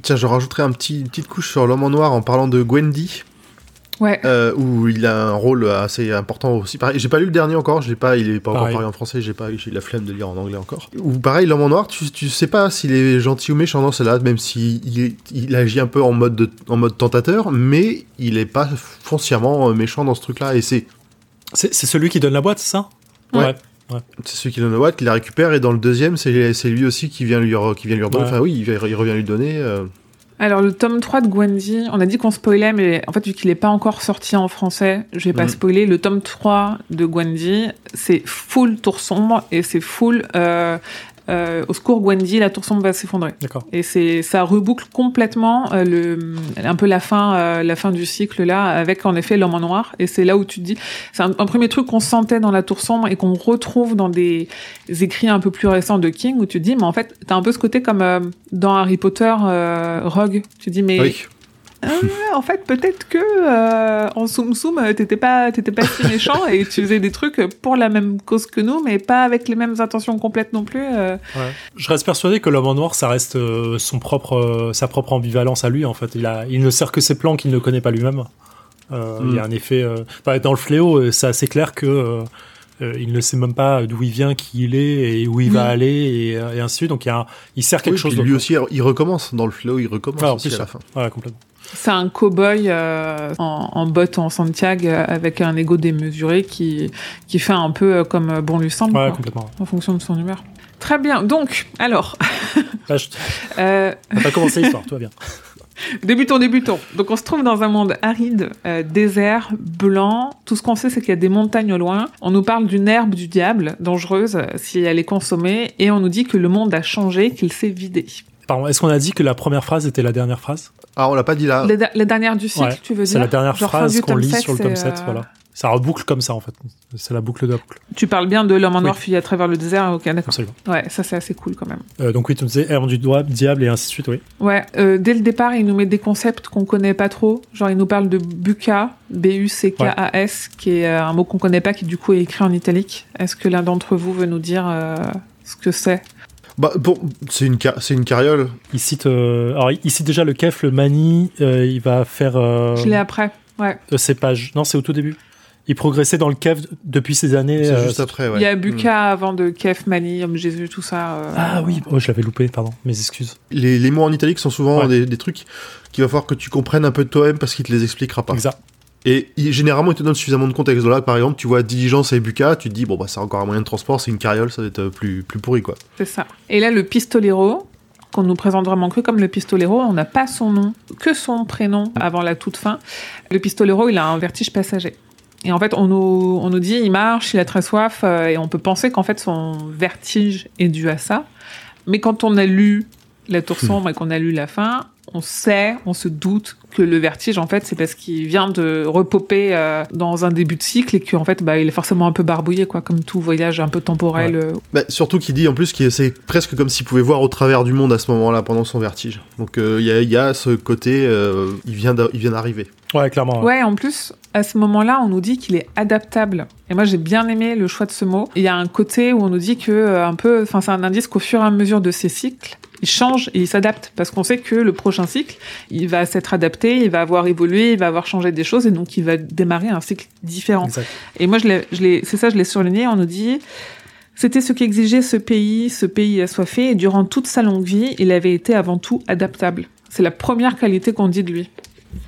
Tiens, 0.02 0.15
je 0.15 0.26
rajouterai 0.26 0.63
un 0.63 0.72
petit, 0.72 1.02
une 1.02 1.10
petite 1.10 1.28
couche 1.28 1.52
sur 1.52 1.67
l'homme 1.67 1.84
en 1.84 1.89
noir 1.89 2.13
en 2.13 2.22
parlant 2.22 2.48
de 2.48 2.63
Gwendy, 2.63 3.24
Ouais. 3.99 4.19
euh, 4.23 4.53
où 4.55 4.88
il 4.88 5.05
a 5.05 5.27
un 5.27 5.33
rôle 5.33 5.69
assez 5.69 6.12
important 6.13 6.55
aussi. 6.55 6.77
Pareil, 6.77 6.97
j'ai 6.99 7.09
pas 7.09 7.19
lu 7.19 7.25
le 7.25 7.31
dernier 7.31 7.55
encore, 7.55 7.81
je 7.81 7.89
l'ai 7.89 7.95
pas, 7.97 8.15
il 8.15 8.29
est 8.29 8.39
pas 8.39 8.51
encore 8.51 8.62
Pareil. 8.62 8.75
paru 8.75 8.85
en 8.85 8.91
français, 8.93 9.21
j'ai 9.21 9.33
pas, 9.33 9.53
j'ai 9.55 9.71
la 9.71 9.81
flemme 9.81 10.05
de 10.05 10.13
lire 10.13 10.29
en 10.29 10.38
anglais 10.38 10.55
encore. 10.57 10.89
Ou 10.97 11.19
pareil, 11.19 11.45
l'homme 11.47 11.62
en 11.63 11.69
noir, 11.69 11.88
tu, 11.88 12.09
tu 12.12 12.29
sais 12.29 12.47
pas 12.47 12.69
s'il 12.69 12.93
est 12.93 13.19
gentil 13.19 13.51
ou 13.51 13.55
méchant 13.55 13.81
dans 13.81 13.91
celle-là, 13.91 14.19
même 14.19 14.38
s'il 14.38 14.85
il, 14.97 15.15
il 15.33 15.55
agit 15.55 15.79
un 15.81 15.88
peu 15.88 16.01
en 16.01 16.13
mode, 16.13 16.35
de- 16.35 16.49
en 16.69 16.77
mode 16.77 16.97
tentateur, 16.97 17.51
mais 17.51 18.05
il 18.19 18.38
est 18.38 18.45
pas 18.45 18.69
foncièrement 19.01 19.69
euh, 19.69 19.73
méchant 19.73 20.05
dans 20.05 20.15
ce 20.15 20.21
truc-là, 20.21 20.55
et 20.55 20.62
c'est 20.62 20.85
C'est 21.53 21.73
celui 21.73 22.09
qui 22.09 22.19
donne 22.21 22.33
la 22.33 22.41
boîte, 22.41 22.59
c'est 22.59 22.69
ça? 22.71 22.88
Ouais. 23.33 23.55
c'est 24.23 24.35
celui 24.38 24.53
qui 24.53 24.59
donne 24.62 24.71
la 24.71 24.77
boîte, 24.77 24.95
qui 24.95 25.03
la 25.03 25.13
récupère, 25.13 25.51
et 25.53 25.59
dans 25.59 25.71
le 25.73 25.77
deuxième, 25.79 26.15
c'est 26.15 26.31
lui 26.69 26.85
aussi 26.85 27.09
qui 27.09 27.25
vient 27.25 27.39
lui, 27.39 27.53
qui 27.75 27.88
vient 27.88 27.97
lui 27.97 28.03
redonner. 28.05 28.23
Ouais. 28.23 28.29
Enfin 28.29 28.39
oui, 28.39 28.53
il, 28.65 28.69
il 28.88 28.95
revient 28.95 29.13
lui 29.13 29.23
donner. 29.23 29.57
euh, 29.57 29.83
Alors 30.41 30.62
le 30.62 30.71
tome 30.71 31.02
3 31.02 31.19
de 31.21 31.28
Gwendy, 31.28 31.84
on 31.91 31.99
a 31.99 32.06
dit 32.06 32.17
qu'on 32.17 32.32
spoilait, 32.32 32.71
mais 32.71 33.02
en 33.08 33.12
fait 33.12 33.25
vu 33.28 33.34
qu'il 33.34 33.49
n'est 33.49 33.56
pas 33.56 33.67
encore 33.67 34.02
sorti 34.02 34.38
en 34.38 34.47
français, 34.47 35.06
je 35.12 35.25
vais 35.25 35.34
pas 35.34 35.43
Mhm. 35.43 35.49
spoiler. 35.49 35.86
Le 35.86 35.97
tome 35.97 36.21
3 36.21 36.78
de 36.91 37.06
Gwendy, 37.06 37.67
c'est 37.93 38.21
full 38.25 38.78
tour 38.78 39.02
sombre 39.02 39.43
et 39.52 39.63
c'est 39.63 39.82
full 39.82 40.25
euh, 40.38 40.78
euh, 41.30 41.63
au 41.68 41.74
secours 41.74 42.02
Gwendy, 42.02 42.39
la 42.39 42.50
tour 42.50 42.65
sombre 42.65 42.82
va 42.84 42.94
s'effondrer. 42.94 43.34
D'accord. 43.42 43.63
Et 43.72 43.84
c'est 43.84 44.22
ça 44.22 44.44
reboucle 44.44 44.86
complètement 44.92 45.72
euh, 45.74 45.84
le 45.84 46.36
un 46.63 46.76
peu 46.76 46.86
la 46.86 47.00
fin 47.00 47.36
euh, 47.36 47.63
la 47.63 47.76
fin 47.76 47.92
du 47.92 48.06
cycle 48.06 48.44
là 48.44 48.65
avec 48.65 49.06
en 49.06 49.15
effet 49.15 49.38
l'homme 49.38 49.54
en 49.54 49.60
noir 49.60 49.96
et 50.00 50.08
c'est 50.08 50.26
là 50.26 50.38
où 50.38 50.46
tu 50.46 50.60
te 50.60 50.65
dis 50.65 50.78
c'est 51.13 51.24
un, 51.24 51.32
un 51.38 51.46
premier 51.46 51.70
truc 51.70 51.88
qu'on 51.88 52.00
sentait 52.00 52.39
dans 52.39 52.52
la 52.52 52.63
tour 52.63 52.80
sombre 52.80 53.08
et 53.08 53.15
qu'on 53.15 53.34
retrouve 53.34 53.96
dans 53.96 54.10
des 54.10 54.48
écrits 54.89 55.30
un 55.30 55.39
peu 55.39 55.52
plus 55.52 55.68
récents 55.68 56.00
de 56.00 56.10
King 56.10 56.38
où 56.38 56.46
tu 56.46 56.60
te 56.60 56.63
dis 56.63 56.76
mais 56.76 56.84
en 56.84 56.92
fait 56.94 57.15
t'as 57.28 57.36
un 57.36 57.42
peu 57.42 57.52
ce 57.52 57.60
côté 57.60 57.82
comme 57.82 58.02
euh, 58.02 58.20
dans 58.52 58.76
Harry 58.76 58.98
Potter 58.98 59.34
euh, 59.44 60.02
Rogue 60.06 60.44
tu 60.60 60.65
te 60.65 60.70
dis 60.70 60.84
mais 60.84 61.00
Oui. 61.00 61.15
Ah, 61.82 62.36
en 62.36 62.42
fait 62.42 62.65
peut-être 62.65 63.08
que 63.08 63.18
euh, 63.18 64.10
en 64.15 64.28
soum 64.28 64.54
soum 64.54 64.78
euh, 64.80 64.92
t'étais 64.94 65.15
pas 65.18 65.52
t'étais 65.52 65.72
pas 65.72 65.84
si 65.84 66.06
méchant 66.08 66.46
et 66.48 66.65
tu 66.65 66.82
faisais 66.82 67.00
des 67.00 67.12
trucs 67.12 67.42
pour 67.62 67.76
la 67.78 67.88
même 67.89 68.22
cause 68.22 68.46
que 68.48 68.60
nous 68.60 68.82
mais 68.84 69.00
pas 69.00 69.24
avec 69.24 69.48
les 69.48 69.56
mêmes 69.56 69.76
intentions 69.80 70.20
complètes 70.20 70.52
non 70.52 70.63
plus 70.65 70.84
euh. 70.84 71.15
Je 71.78 71.88
reste 71.88 72.06
persuadé 72.06 72.39
que 72.42 72.50
l'homme 72.50 72.68
en 72.68 72.76
noir, 72.76 72.96
ça 72.96 73.08
reste 73.08 73.36
euh, 73.38 73.78
son 73.80 74.00
propre, 74.00 74.36
euh, 74.38 74.74
sa 74.74 74.88
propre 74.89 75.13
ambivalence 75.13 75.63
à 75.63 75.70
lui. 75.70 75.86
En 75.86 75.94
fait, 75.94 76.15
il 76.15 76.26
a, 76.26 76.46
il 76.50 76.62
ne 76.62 76.70
sert 76.70 76.92
que 76.92 77.00
ses 77.02 77.18
plans 77.18 77.36
qu'il 77.38 77.52
ne 77.52 77.60
connaît 77.60 77.82
pas 77.82 77.92
lui-même. 77.92 78.24
Euh, 78.92 79.20
Mm. 79.20 79.30
Il 79.30 79.36
y 79.36 79.39
a 79.39 79.44
un 79.44 79.52
effet. 79.52 79.82
euh, 79.84 79.98
bah, 80.26 80.39
dans 80.39 80.52
le 80.52 80.58
fléau, 80.58 81.12
c'est 81.12 81.28
assez 81.28 81.48
clair 81.48 81.74
que 81.74 81.86
euh, 81.86 82.22
euh, 82.82 82.94
il 83.00 83.12
ne 83.13 83.22
sait 83.22 83.38
même 83.38 83.54
pas 83.54 83.86
d'où 83.86 84.02
il 84.04 84.10
vient, 84.10 84.34
qui 84.36 84.63
il 84.63 84.74
est 84.76 85.22
et 85.22 85.28
où 85.28 85.39
il 85.42 85.52
va 85.52 85.65
Oui. 85.65 85.70
aller 85.72 85.86
et, 85.88 86.32
et 86.32 86.60
ainsi 86.60 86.76
de 86.76 86.78
suite. 86.78 86.89
Donc 86.89 87.06
il, 87.06 87.10
y 87.10 87.12
a 87.12 87.20
un- 87.20 87.26
il 87.56 87.63
sert 87.63 87.82
quelque 87.84 87.96
Oui, 87.96 88.00
chose. 88.02 88.18
lui 88.18 88.34
aussi, 88.34 88.56
il 88.72 88.82
recommence 88.82 89.34
dans 89.36 89.46
le 89.46 89.52
flow, 89.52 89.78
il 89.80 89.88
recommence 89.88 90.22
Ah, 90.24 90.34
aussi 90.34 90.54
à 90.54 90.58
la 90.58 90.65
fin. 90.65 90.80
Ouais, 90.96 91.10
complètement. 91.10 91.39
C'est 91.73 91.91
un 91.91 92.10
cow-boy 92.10 92.63
euh, 92.67 93.34
en, 93.38 93.69
en 93.73 93.86
bottes 93.88 94.17
en 94.19 94.29
Santiago 94.29 94.88
euh, 94.88 95.05
avec 95.08 95.39
un 95.41 95.55
ego 95.55 95.77
démesuré 95.77 96.43
qui, 96.43 96.91
qui 97.27 97.39
fait 97.39 97.53
un 97.53 97.71
peu 97.71 97.95
euh, 97.97 98.03
comme 98.03 98.29
euh, 98.29 98.41
bon 98.41 98.58
lui 98.58 98.71
semble, 98.71 98.97
Ouais, 98.97 99.08
quoi, 99.08 99.15
complètement. 99.15 99.49
en 99.60 99.65
fonction 99.65 99.93
de 99.93 100.01
son 100.01 100.17
humeur. 100.19 100.43
Très 100.79 100.97
bien. 100.97 101.23
Donc, 101.23 101.67
alors, 101.77 102.17
Là, 102.89 102.97
je... 102.97 103.08
euh, 103.58 103.93
on 104.15 104.21
pas 104.21 104.32
commencé 104.32 104.62
l'histoire, 104.62 104.84
tout 104.84 104.95
va 104.95 104.99
bien. 104.99 105.10
débutons, 106.03 106.39
débutons. 106.39 106.79
Donc, 106.95 107.12
on 107.12 107.15
se 107.15 107.23
trouve 107.23 107.43
dans 107.43 107.62
un 107.63 107.67
monde 107.67 107.97
aride, 108.01 108.49
euh, 108.65 108.82
désert, 108.84 109.49
blanc. 109.60 110.32
Tout 110.45 110.55
ce 110.55 110.62
qu'on 110.63 110.75
sait, 110.75 110.89
c'est 110.89 111.01
qu'il 111.01 111.10
y 111.10 111.13
a 111.13 111.17
des 111.17 111.29
montagnes 111.29 111.73
au 111.73 111.77
loin. 111.77 112.08
On 112.21 112.32
nous 112.32 112.43
parle 112.43 112.65
d'une 112.67 112.88
herbe 112.88 113.13
du 113.13 113.27
diable, 113.27 113.75
dangereuse 113.79 114.38
si 114.55 114.79
elle 114.79 114.99
est 114.99 115.03
consommée, 115.03 115.71
et 115.79 115.91
on 115.91 115.99
nous 115.99 116.10
dit 116.10 116.23
que 116.23 116.38
le 116.38 116.47
monde 116.49 116.73
a 116.73 116.82
changé, 116.82 117.32
qu'il 117.32 117.51
s'est 117.53 117.69
vidé. 117.69 118.05
Pardon, 118.47 118.65
est-ce 118.67 118.79
qu'on 118.79 118.88
a 118.88 118.97
dit 118.99 119.12
que 119.12 119.21
la 119.23 119.36
première 119.36 119.63
phrase 119.63 119.86
était 119.86 120.01
la 120.01 120.12
dernière 120.12 120.39
phrase? 120.39 120.71
Ah, 120.95 121.10
on 121.10 121.13
l'a 121.15 121.23
pas 121.23 121.36
dit 121.36 121.45
là. 121.47 121.65
La, 121.67 121.75
da- 121.78 121.89
la 121.95 122.06
dernière 122.06 122.36
du 122.36 122.49
cycle, 122.49 122.65
Ouais, 122.65 122.80
tu 122.82 122.93
veux 122.93 123.04
dire 123.04 123.13
C'est 123.13 123.19
la 123.19 123.28
dernière 123.28 123.56
Genre 123.56 123.69
phrase 123.69 123.99
qu'on 124.02 124.15
lit 124.15 124.30
7, 124.30 124.41
sur 124.41 124.54
le 124.54 124.60
tome 124.60 124.75
c'est, 124.75 124.84
7, 124.84 124.99
euh, 124.99 125.02
voilà. 125.06 125.21
Ça 125.52 125.67
reboucle 125.69 126.04
comme 126.06 126.21
ça, 126.21 126.34
en 126.34 126.39
fait. 126.39 126.54
C'est 126.95 127.13
la 127.13 127.19
boucle 127.19 127.45
de 127.45 127.52
la 127.52 127.58
boucle. 127.58 127.80
Tu 127.95 128.08
parles 128.08 128.28
bien 128.28 128.45
de 128.45 128.56
l'homme 128.56 128.78
en 128.78 128.82
noir 128.82 128.95
Oui. 128.95 129.02
fuyé 129.02 129.17
à 129.17 129.21
travers 129.21 129.47
le 129.47 129.58
désert, 129.58 129.91
ok, 129.91 130.06
d'accord. 130.06 130.23
Absolument. 130.28 130.54
Ouais, 130.67 130.86
ça 130.89 131.04
c'est 131.04 131.17
assez 131.17 131.34
cool 131.34 131.56
quand 131.56 131.67
même. 131.67 131.82
Euh, 131.99 132.13
donc 132.13 132.30
oui, 132.30 132.36
tu 132.36 132.45
nous 132.45 132.47
disais 132.47 132.65
herbe 132.69 132.88
du 132.88 132.97
doigt, 132.97 133.23
diable 133.23 133.63
et 133.63 133.67
ainsi 133.67 133.88
de 133.88 133.91
suite, 133.91 134.08
oui. 134.08 134.21
Ouais, 134.39 134.65
euh, 134.78 134.97
dès 134.97 135.13
le 135.13 135.19
départ, 135.19 135.54
il 135.56 135.65
nous 135.65 135.75
met 135.75 135.86
des 135.86 135.99
concepts 135.99 136.47
qu'on 136.47 136.63
connaît 136.63 136.93
pas 136.93 137.10
trop. 137.10 137.41
Genre, 137.54 137.69
il 137.69 137.75
nous 137.78 137.86
parle 137.88 138.08
de 138.08 138.17
buka, 138.19 138.91
B-U-C-K-A-S, 139.10 140.49
qui 140.58 140.71
est 140.80 140.88
euh, 140.88 141.04
un 141.04 141.13
mot 141.13 141.23
qu'on 141.23 141.38
connaît 141.39 141.62
pas, 141.62 141.73
qui 141.73 141.86
du 141.86 141.97
coup 141.97 142.13
est 142.13 142.21
écrit 142.21 142.43
en 142.43 142.54
italique. 142.54 143.08
Est-ce 143.17 143.36
que 143.36 143.49
l'un 143.49 143.63
d'entre 143.63 143.95
vous 143.95 144.13
veut 144.13 144.25
nous 144.28 144.39
dire 144.39 144.65
euh, 144.67 144.95
ce 145.43 145.56
que 145.56 145.71
c'est? 145.71 146.02
Bah, 146.60 146.72
bon, 146.78 147.00
c'est 147.30 147.45
une, 147.45 147.58
c'est 147.80 147.93
une 147.95 148.04
carriole. 148.06 148.50
Il 148.74 148.80
cite, 148.80 149.06
euh, 149.08 149.52
alors 149.54 149.72
il 149.72 149.89
cite 149.91 150.06
déjà 150.06 150.24
le 150.26 150.34
kef, 150.34 150.62
le 150.62 150.72
mani, 150.72 151.32
euh, 151.41 151.65
il 151.65 151.80
va 151.80 152.04
faire 152.06 152.36
euh, 152.36 152.76
Je 152.76 152.86
l'ai 152.86 152.95
après. 152.98 153.32
Ouais. 153.58 153.78
euh, 153.93 153.98
ses 153.98 154.13
pages. 154.13 154.52
Non, 154.56 154.63
c'est 154.65 154.78
au 154.78 154.82
tout 154.82 154.93
début. 154.93 155.15
Il 155.67 155.76
progressait 155.76 156.17
dans 156.17 156.30
le 156.30 156.36
kef 156.36 156.60
depuis 156.84 157.15
ces 157.15 157.34
années. 157.36 157.63
C'est 157.63 157.72
euh, 157.72 157.88
juste 157.88 158.00
après, 158.00 158.28
ouais. 158.28 158.39
Il 158.39 158.41
y 158.41 158.45
a 158.45 158.56
buka 158.56 159.12
avant 159.12 159.34
de 159.34 159.50
Kef, 159.52 159.86
Mani, 159.88 160.24
Homme 160.24 160.36
Jésus, 160.36 160.67
tout 160.67 160.82
ça. 160.82 161.15
euh, 161.17 161.34
Ah 161.38 161.62
oui, 161.65 161.80
oh, 161.91 162.00
je 162.00 162.08
l'avais 162.08 162.24
loupé, 162.24 162.48
pardon, 162.48 162.72
mes 162.86 162.98
excuses. 163.00 163.38
Les, 163.52 163.78
les 163.80 163.91
mots 163.91 164.04
en 164.04 164.12
italique 164.12 164.39
sont 164.39 164.50
souvent 164.50 164.80
Ouais. 164.82 164.88
des, 164.88 165.06
des 165.06 165.17
trucs 165.17 165.45
qu'il 165.91 166.04
va 166.04 166.08
falloir 166.08 166.26
que 166.26 166.34
tu 166.36 166.50
comprennes 166.50 166.86
un 166.86 166.91
peu 166.91 167.04
de 167.06 167.10
toi-même 167.10 167.38
parce 167.38 167.54
qu'il 167.56 167.65
te 167.65 167.72
les 167.72 167.84
expliquera 167.84 168.24
pas. 168.26 168.34
Exact. 168.34 168.58
Et 169.05 169.29
il- 169.38 169.53
généralement, 169.53 169.91
il 169.91 169.95
te 169.95 170.03
donne 170.03 170.15
suffisamment 170.15 170.47
de 170.47 170.53
contexte. 170.53 170.85
Là, 170.85 171.01
par 171.01 171.15
exemple, 171.15 171.38
tu 171.38 171.47
vois 171.47 171.63
diligence 171.63 172.12
et 172.13 172.19
buka, 172.19 172.55
tu 172.55 172.69
te 172.69 172.73
dis, 172.73 172.85
bon, 172.85 172.97
bah, 172.97 173.05
c'est 173.07 173.19
encore 173.19 173.39
un 173.41 173.45
moyen 173.45 173.62
de 173.62 173.65
transport, 173.65 174.01
c'est 174.01 174.12
une 174.12 174.17
carriole, 174.17 174.51
ça 174.51 174.62
doit 174.62 174.67
être 174.67 174.79
euh, 174.79 174.89
plus, 174.89 175.23
plus 175.23 175.39
pourri, 175.39 175.62
quoi. 175.62 175.75
C'est 175.97 176.05
ça. 176.05 176.25
Et 176.49 176.59
là, 176.59 176.69
le 176.71 176.83
pistolero, 176.83 177.67
qu'on 178.12 178.23
nous 178.23 178.33
présente 178.35 178.65
vraiment 178.65 178.89
que 178.89 178.99
comme 179.01 179.17
le 179.19 179.27
pistolero, 179.27 179.79
on 179.81 179.93
n'a 179.93 180.03
pas 180.05 180.25
son 180.27 180.51
nom, 180.51 180.73
que 180.99 181.13
son 181.13 181.45
prénom 181.45 181.91
avant 181.95 182.21
la 182.23 182.35
toute 182.35 182.57
fin. 182.57 182.79
Le 183.31 183.39
pistolero, 183.39 183.88
il 183.88 183.97
a 183.99 184.05
un 184.05 184.17
vertige 184.17 184.51
passager. 184.51 184.95
Et 185.45 185.51
en 185.53 185.59
fait, 185.59 185.73
on 185.75 185.88
nous, 185.88 186.39
on 186.41 186.49
nous 186.49 186.59
dit, 186.59 186.79
il 186.83 186.91
marche, 186.91 187.33
il 187.33 187.39
a 187.39 187.45
très 187.45 187.62
soif, 187.62 188.01
euh, 188.03 188.27
et 188.27 188.38
on 188.38 188.47
peut 188.49 188.57
penser 188.57 188.91
qu'en 188.91 189.03
fait, 189.03 189.19
son 189.19 189.53
vertige 189.69 190.49
est 190.59 190.67
dû 190.67 190.89
à 190.89 190.97
ça. 190.97 191.25
Mais 191.88 191.99
quand 191.99 192.23
on 192.25 192.35
a 192.35 192.45
lu 192.45 192.88
La 193.29 193.41
Tour 193.41 193.57
Sombre 193.62 193.89
et 193.89 193.93
qu'on 193.93 194.09
a 194.09 194.19
lu 194.19 194.31
la 194.33 194.47
fin, 194.47 194.88
on 195.13 195.22
sait, 195.22 195.76
on 195.86 195.93
se 195.93 196.08
doute 196.08 196.58
que 196.72 196.82
le 196.82 196.98
vertige, 196.98 197.38
en 197.38 197.48
fait, 197.48 197.65
c'est 197.65 197.76
parce 197.76 197.95
qu'il 197.95 198.28
vient 198.28 198.50
de 198.50 198.84
repoper 198.86 199.56
euh, 199.56 199.84
dans 199.91 200.26
un 200.26 200.30
début 200.30 200.56
de 200.56 200.62
cycle 200.63 200.95
et 200.95 201.00
qu'en 201.00 201.26
fait, 201.26 201.41
bah, 201.43 201.58
il 201.58 201.67
est 201.67 201.72
forcément 201.72 202.06
un 202.08 202.12
peu 202.12 202.22
barbouillé, 202.24 202.65
quoi, 202.67 202.82
comme 202.82 203.04
tout 203.04 203.19
voyage 203.19 203.60
un 203.60 203.67
peu 203.69 203.82
temporel. 203.82 204.36
euh, 204.36 204.52
Bah, 204.74 204.82
surtout 204.88 205.17
qu'il 205.19 205.34
dit 205.36 205.48
en 205.48 205.54
plus 205.54 205.74
que 205.74 205.89
c'est 205.89 206.12
presque 206.26 206.56
comme 206.56 206.69
s'il 206.69 206.86
pouvait 206.86 207.02
voir 207.02 207.22
au 207.22 207.28
travers 207.28 207.63
du 207.63 207.74
monde 207.74 207.91
à 207.91 207.98
ce 207.98 208.12
moment-là 208.12 208.43
pendant 208.43 208.63
son 208.63 208.78
vertige. 208.80 209.19
Donc 209.39 209.58
euh, 209.58 209.78
il 209.80 209.86
y, 209.88 209.91
a, 209.91 210.02
il 210.02 210.10
y 210.10 210.17
a 210.17 210.34
ce 210.36 210.52
côté, 210.52 211.06
euh, 211.08 211.52
il 211.65 211.74
vient 211.74 211.93
d'a- 211.95 212.10
il 212.13 212.19
vient 212.19 212.32
d'arriver. 212.32 212.67
Ouais, 212.93 213.10
clairement. 213.10 213.39
ouais. 213.41 213.45
Ouais, 213.58 213.63
en 213.63 213.74
plus, 213.76 214.13
à 214.36 214.43
ce 214.43 214.58
moment-là, 214.60 215.02
on 215.04 215.10
nous 215.10 215.22
dit 215.22 215.38
qu'il 215.39 215.56
est 215.56 215.67
adaptable. 215.76 216.48
Et 216.69 216.76
moi, 216.76 216.84
j'ai 216.84 216.98
bien 216.98 217.28
aimé 217.28 217.56
le 217.56 217.67
choix 217.67 217.88
de 217.88 217.91
ce 217.91 218.06
mot. 218.06 218.28
Il 218.36 218.43
y 218.43 218.48
a 218.48 218.56
un 218.56 218.67
côté 218.67 219.12
où 219.13 219.24
on 219.24 219.30
nous 219.30 219.38
dit 219.39 219.58
que, 219.58 219.98
un 219.98 220.13
peu, 220.13 220.43
enfin, 220.43 220.62
c'est 220.62 220.69
un 220.72 220.84
indice 220.84 221.08
qu'au 221.08 221.17
fur 221.19 221.41
et 221.41 221.43
à 221.45 221.50
mesure 221.52 221.82
de 221.82 221.89
ces 221.89 222.10
cycles, 222.10 222.58
il 222.82 222.89
change 222.89 223.30
et 223.34 223.39
il 223.39 223.48
s'adapte. 223.48 223.92
Parce 223.96 224.12
qu'on 224.12 224.24
sait 224.24 224.38
que 224.38 224.56
le 224.56 224.74
prochain 224.74 225.06
cycle, 225.06 225.38
il 225.72 225.88
va 225.88 226.06
s'être 226.06 226.34
adapté, 226.34 226.78
il 226.78 226.89
va 226.89 227.02
avoir 227.02 227.28
évolué, 227.28 227.74
il 227.74 227.80
va 227.80 227.88
avoir 227.88 228.08
changé 228.08 228.32
des 228.32 228.44
choses 228.44 228.65
et 228.65 228.72
donc 228.72 228.98
il 228.98 229.04
va 229.04 229.18
démarrer 229.18 229.70
un 229.70 229.82
cycle 229.82 230.08
différent. 230.24 230.65
Exact. 230.65 230.88
Et 231.20 231.28
moi, 231.28 231.38
je 231.38 232.00
c'est 232.04 232.18
ça, 232.18 232.30
je 232.30 232.36
l'ai 232.36 232.44
surligné. 232.44 232.88
On 232.88 232.96
nous 232.96 233.06
dit, 233.06 233.39
c'était 234.20 234.42
ce 234.42 234.52
qu'exigeait 234.52 235.02
ce 235.02 235.15
pays, 235.15 235.70
ce 235.70 235.86
pays 235.86 236.22
assoiffé, 236.22 236.72
et 236.72 236.76
durant 236.76 237.06
toute 237.06 237.26
sa 237.26 237.42
longue 237.42 237.63
vie, 237.63 237.96
il 238.00 238.12
avait 238.12 238.34
été 238.34 238.54
avant 238.54 238.78
tout 238.78 239.02
adaptable. 239.08 239.68
C'est 239.89 240.04
la 240.04 240.12
première 240.12 240.58
qualité 240.58 240.92
qu'on 240.92 241.08
dit 241.08 241.24
de 241.24 241.32
lui. 241.32 241.50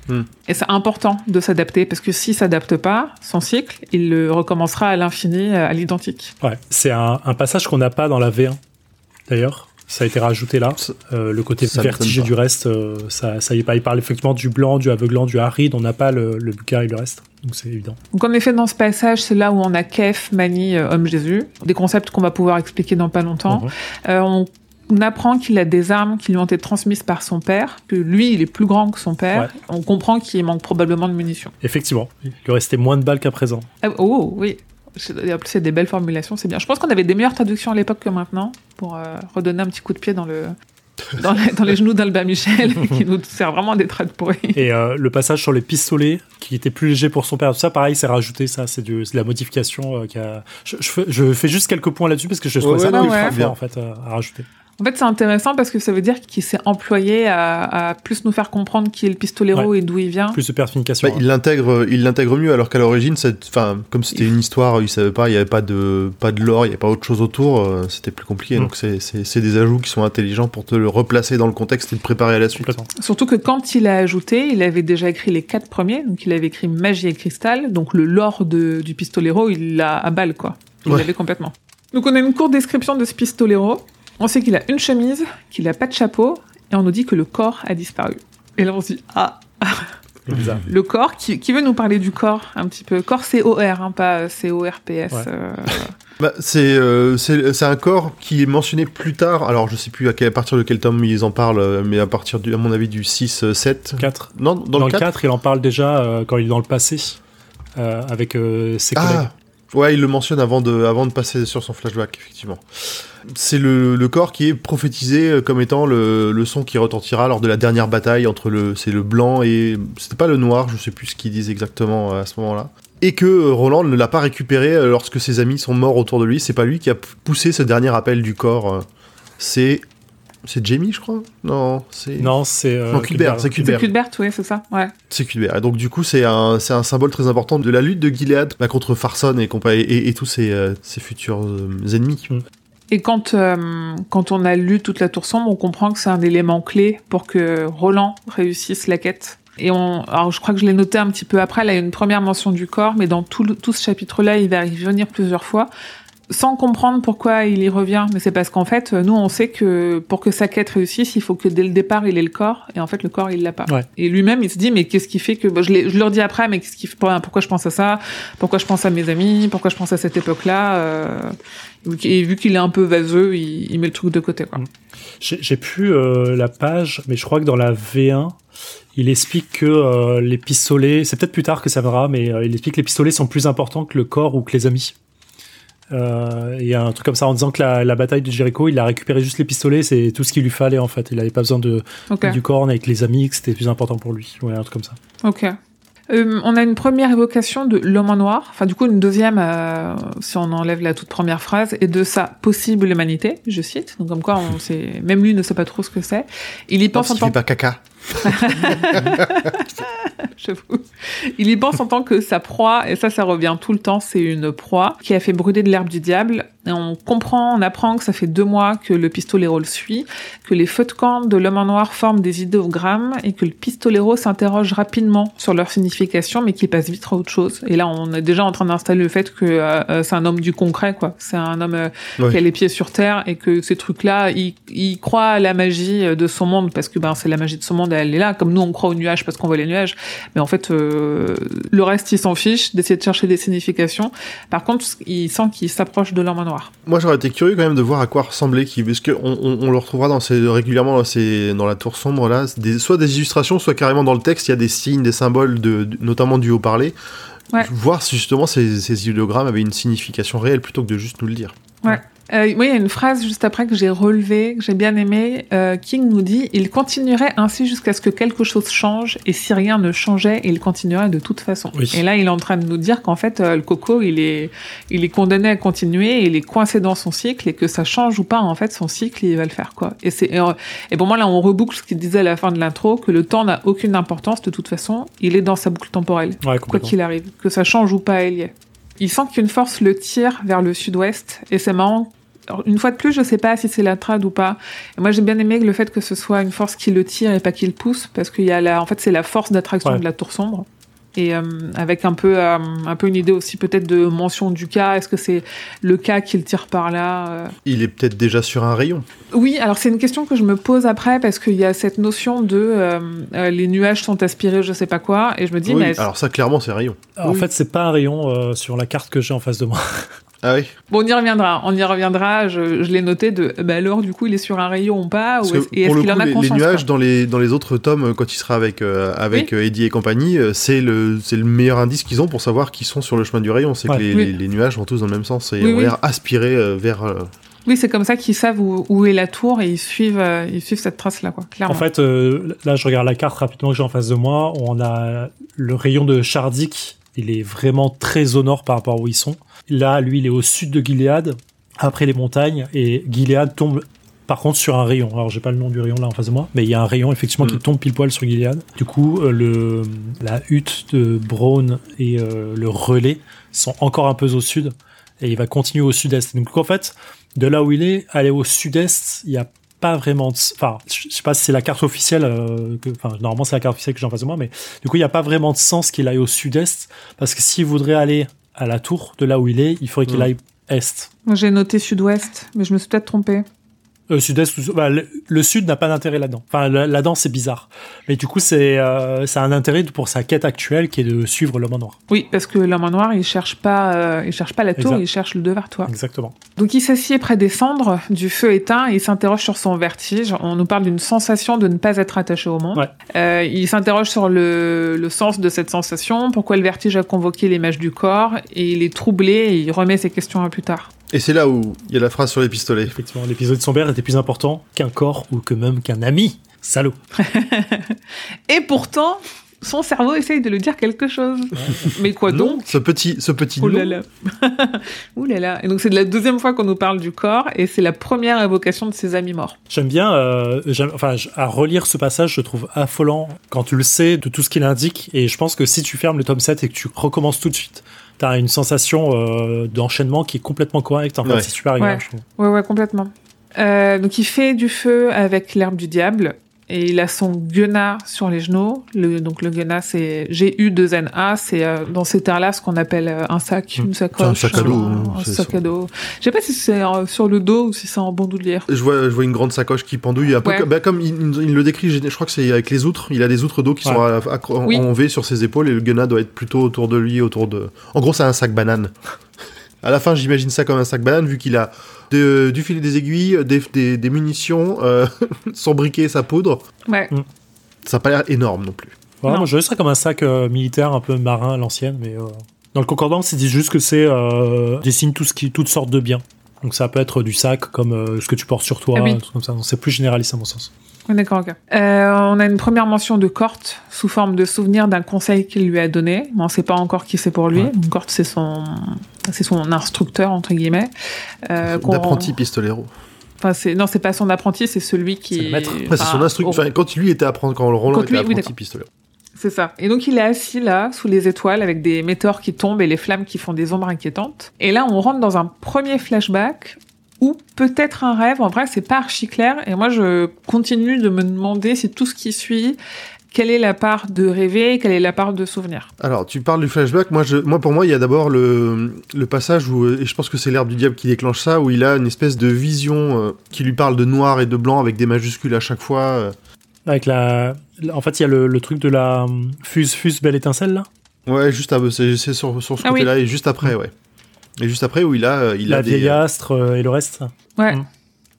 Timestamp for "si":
200.20-200.36, 258.02-258.16, 269.34-269.52, 293.56-293.68, 371.34-371.44, 435.66-435.82, 456.40-456.52, 457.72-457.86, 521.76-521.88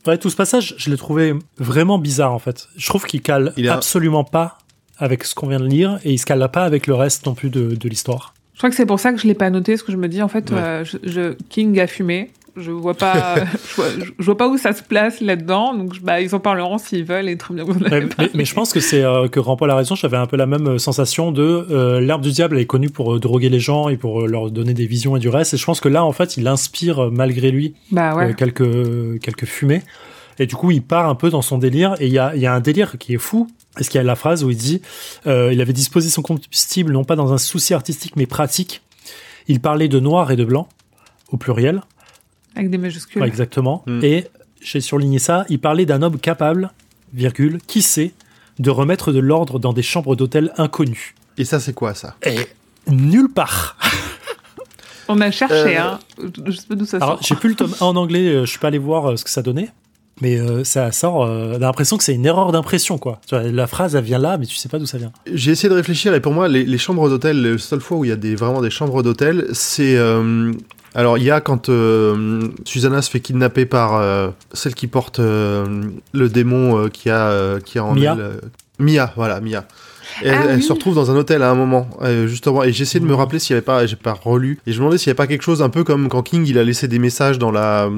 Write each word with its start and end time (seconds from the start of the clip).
Ouais, 0.05 0.17
tout 0.17 0.29
ce 0.29 0.35
passage, 0.35 0.75
je 0.77 0.89
l'ai 0.89 0.97
trouvé 0.97 1.33
vraiment 1.57 1.97
bizarre 1.97 2.33
en 2.33 2.39
fait. 2.39 2.67
Je 2.75 2.85
trouve 2.87 3.05
qu'il 3.05 3.21
cale 3.21 3.53
Il 3.57 3.69
a- 3.69 3.73
absolument 3.75 4.23
pas 4.25 4.57
avec 4.97 5.23
ce 5.23 5.33
qu'on 5.33 5.47
vient 5.47 5.59
de 5.59 5.65
lire 5.67 5.99
et 6.03 6.11
il 6.11 6.17
se 6.19 6.25
cale 6.25 6.47
pas 6.51 6.65
avec 6.65 6.87
le 6.87 6.93
reste 6.93 7.25
non 7.25 7.33
plus 7.33 7.49
de, 7.49 7.75
de 7.75 7.89
l'histoire. 7.89 8.33
Je 8.53 8.59
crois 8.59 8.69
que 8.69 8.75
c'est 8.75 8.85
pour 8.85 8.99
ça 8.99 9.11
que 9.11 9.17
je 9.19 9.25
l'ai 9.27 9.33
pas 9.33 9.49
noté, 9.49 9.71
parce 9.73 9.81
que 9.83 9.91
je 9.91 9.97
me 9.97 10.07
dis 10.07 10.21
en 10.21 10.27
fait, 10.27 10.51
Ouais. 10.51 10.57
euh, 10.59 10.83
je, 10.85 10.97
je- 11.03 11.33
King 11.49 11.79
a 11.79 11.87
fumé. 11.87 12.31
Je 12.55 12.71
vois 12.71 12.93
pas, 12.93 13.35
je, 13.69 13.75
vois, 13.75 13.85
je 14.19 14.23
vois 14.25 14.37
pas 14.37 14.47
où 14.47 14.57
ça 14.57 14.73
se 14.73 14.83
place 14.83 15.21
là-dedans. 15.21 15.73
Donc, 15.73 15.99
bah, 16.01 16.21
ils 16.21 16.35
en 16.35 16.39
parleront 16.39 16.77
s'ils 16.77 17.03
veulent 17.03 17.27
et 17.29 17.35
très 17.37 17.53
bien. 17.53 17.63
vous 17.63 17.73
en 17.73 17.85
avez 17.85 18.01
mais, 18.01 18.07
parlé. 18.07 18.29
mais- 18.33 18.37
mais 18.39 18.45
je 18.45 18.53
pense 18.53 18.73
que 18.73 18.79
c'est 18.79 19.03
euh, 19.03 19.27
que 19.27 19.39
Rampol 19.39 19.69
a 19.71 19.75
raison. 19.75 19.95
J'avais 19.95 20.17
un 20.17 20.27
peu 20.27 20.37
la 20.37 20.45
même 20.45 20.67
euh, 20.67 20.77
sensation 20.77 21.31
de 21.31 21.41
euh, 21.71 21.99
l'herbe 21.99 22.21
du 22.21 22.31
diable 22.31 22.55
elle 22.57 22.61
est 22.61 22.67
connue 22.67 22.89
pour 22.91 23.15
euh, 23.15 23.19
droguer 23.19 23.49
les 23.49 23.59
gens 23.59 23.89
et 23.89 23.97
pour 23.97 24.21
euh, 24.21 24.27
leur 24.27 24.51
donner 24.51 24.73
des 24.73 24.85
visions 24.85 25.15
et 25.15 25.19
du 25.19 25.29
reste. 25.29 25.53
Et 25.55 25.57
je 25.57 25.65
pense 25.65 25.79
que 25.79 25.89
là 25.89 26.05
en 26.05 26.11
fait 26.11 26.37
il 26.37 26.47
inspire 26.47 27.09
malgré 27.11 27.49
lui 27.51 27.73
Bah 27.91 28.15
ouais. 28.15 28.33
quelques 28.35 29.19
quelques 29.21 29.45
fumées. 29.45 29.81
Et 30.39 30.47
du 30.47 30.55
coup, 30.55 30.71
il 30.71 30.81
part 30.81 31.07
un 31.07 31.13
peu 31.15 31.29
dans 31.29 31.43
son 31.43 31.59
délire. 31.59 31.95
Et 31.99 32.07
il 32.07 32.11
y 32.13 32.17
a, 32.17 32.35
il 32.35 32.41
y 32.41 32.47
a 32.47 32.53
un 32.55 32.59
délire 32.59 32.97
qui 32.97 33.13
est 33.13 33.19
fou. 33.19 33.47
Est-ce 33.79 33.89
qu'il 33.91 33.99
y 33.99 34.01
a 34.01 34.03
la 34.03 34.15
phrase 34.15 34.43
où 34.43 34.49
il 34.49 34.57
dit 34.57 34.81
euh, 35.27 35.51
il 35.53 35.61
avait 35.61 35.73
disposé 35.73 36.09
son 36.09 36.21
combustible 36.23 36.91
non 36.91 37.03
pas 37.03 37.15
dans 37.15 37.33
un 37.33 37.37
souci 37.37 37.73
artistique 37.73 38.13
mais 38.15 38.25
pratique. 38.25 38.81
Il 39.47 39.59
parlait 39.59 39.87
de 39.89 39.99
noir 39.99 40.31
et 40.31 40.35
de 40.35 40.43
blanc 40.45 40.67
au 41.31 41.37
pluriel. 41.37 41.81
Avec 42.55 42.69
des 42.69 42.77
majuscules. 42.77 43.21
Ouais, 43.21 43.27
exactement. 43.27 43.83
Mm. 43.87 43.99
Et 44.03 44.27
j'ai 44.61 44.81
surligné 44.81 45.19
ça. 45.19 45.45
Il 45.49 45.59
parlait 45.59 45.85
d'un 45.85 46.01
homme 46.01 46.19
capable, 46.19 46.71
virgule, 47.13 47.59
qui 47.67 47.81
sait, 47.81 48.13
de 48.59 48.69
remettre 48.69 49.11
de 49.11 49.19
l'ordre 49.19 49.59
dans 49.59 49.73
des 49.73 49.81
chambres 49.81 50.15
d'hôtel 50.15 50.51
inconnues. 50.57 51.15
Et 51.37 51.45
ça, 51.45 51.59
c'est 51.59 51.73
quoi 51.73 51.93
ça? 51.95 52.15
Et 52.25 52.37
nulle 52.87 53.29
part. 53.29 53.77
On 55.09 55.19
a 55.19 55.31
cherché, 55.31 55.77
Euh, 55.77 55.81
hein. 55.81 55.99
Je 56.45 56.51
sais 56.51 56.67
pas 56.67 56.75
d'où 56.75 56.85
ça 56.85 56.97
Alors, 56.97 57.09
sort. 57.15 57.19
j'ai 57.23 57.35
plus 57.35 57.49
le 57.49 57.55
tome 57.55 57.73
1 57.81 57.85
en 57.85 57.95
anglais, 57.95 58.27
euh, 58.27 58.45
je 58.45 58.51
suis 58.51 58.59
pas 58.59 58.67
allé 58.69 58.77
voir 58.77 59.11
euh, 59.11 59.15
ce 59.17 59.23
que 59.25 59.29
ça 59.29 59.41
donnait. 59.41 59.69
Mais 60.21 60.39
euh, 60.39 60.63
ça 60.63 60.91
sort, 60.91 61.23
euh, 61.23 61.53
on 61.53 61.55
a 61.55 61.59
l'impression 61.59 61.97
que 61.97 62.03
c'est 62.03 62.13
une 62.13 62.25
erreur 62.25 62.51
d'impression, 62.51 62.97
quoi. 62.99 63.19
La 63.31 63.65
phrase, 63.67 63.95
elle 63.95 64.03
vient 64.03 64.19
là, 64.19 64.37
mais 64.37 64.45
tu 64.45 64.55
sais 64.55 64.69
pas 64.69 64.77
d'où 64.79 64.85
ça 64.85 64.97
vient. 64.99 65.11
J'ai 65.31 65.51
essayé 65.51 65.69
de 65.69 65.73
réfléchir 65.73 66.13
et 66.13 66.21
pour 66.21 66.31
moi, 66.33 66.47
les, 66.47 66.63
les 66.63 66.77
chambres 66.77 67.09
d'hôtel, 67.09 67.41
la 67.41 67.57
seule 67.57 67.81
fois 67.81 67.97
où 67.97 68.05
il 68.05 68.09
y 68.09 68.11
a 68.11 68.15
des, 68.15 68.35
vraiment 68.35 68.61
des 68.61 68.69
chambres 68.69 69.01
d'hôtel, 69.03 69.47
c'est 69.53 69.97
euh, 69.97 70.53
Alors 70.95 71.17
il 71.17 71.23
y 71.23 71.31
a 71.31 71.41
quand 71.41 71.69
euh, 71.69 72.47
Susanna 72.65 73.01
se 73.01 73.09
fait 73.09 73.19
kidnapper 73.19 73.65
par 73.65 73.95
euh, 73.95 74.29
celle 74.53 74.75
qui 74.75 74.87
porte 74.87 75.19
euh, 75.19 75.65
le 76.13 76.29
démon 76.29 76.77
euh, 76.77 76.87
qui 76.89 77.09
a 77.09 77.27
euh, 77.29 77.59
qui 77.59 77.79
a 77.79 77.83
en 77.85 77.95
Mia. 77.95 78.13
elle, 78.13 78.21
euh, 78.21 78.33
Mia, 78.79 79.11
voilà 79.15 79.39
Mia. 79.39 79.65
Elle, 80.21 80.35
Ah 80.37 80.43
elle 80.49 80.55
oui. 80.57 80.61
se 80.63 80.71
retrouve 80.73 80.93
dans 80.93 81.09
un 81.09 81.15
hôtel 81.15 81.41
à 81.41 81.49
un 81.49 81.55
moment, 81.55 81.87
euh, 82.03 82.27
justement. 82.27 82.63
Et 82.63 82.71
j'essaie 82.71 82.99
de 82.99 83.05
me 83.05 83.15
rappeler 83.15 83.39
s'il 83.39 83.53
y 83.53 83.57
avait 83.57 83.61
pas, 83.65 83.85
j'ai 83.87 83.95
pas 83.95 84.13
relu. 84.13 84.59
Et 84.67 84.71
je 84.71 84.77
me 84.77 84.81
demandais 84.81 84.97
s'il 84.99 85.07
y 85.07 85.09
avait 85.11 85.15
pas 85.17 85.25
quelque 85.27 85.41
chose 85.43 85.61
un 85.63 85.69
peu 85.69 85.83
comme 85.83 86.07
quand 86.09 86.21
King 86.21 86.45
il 86.45 86.57
a 86.59 86.63
laissé 86.63 86.87
des 86.87 86.99
messages 86.99 87.39
dans 87.39 87.51
la 87.51 87.89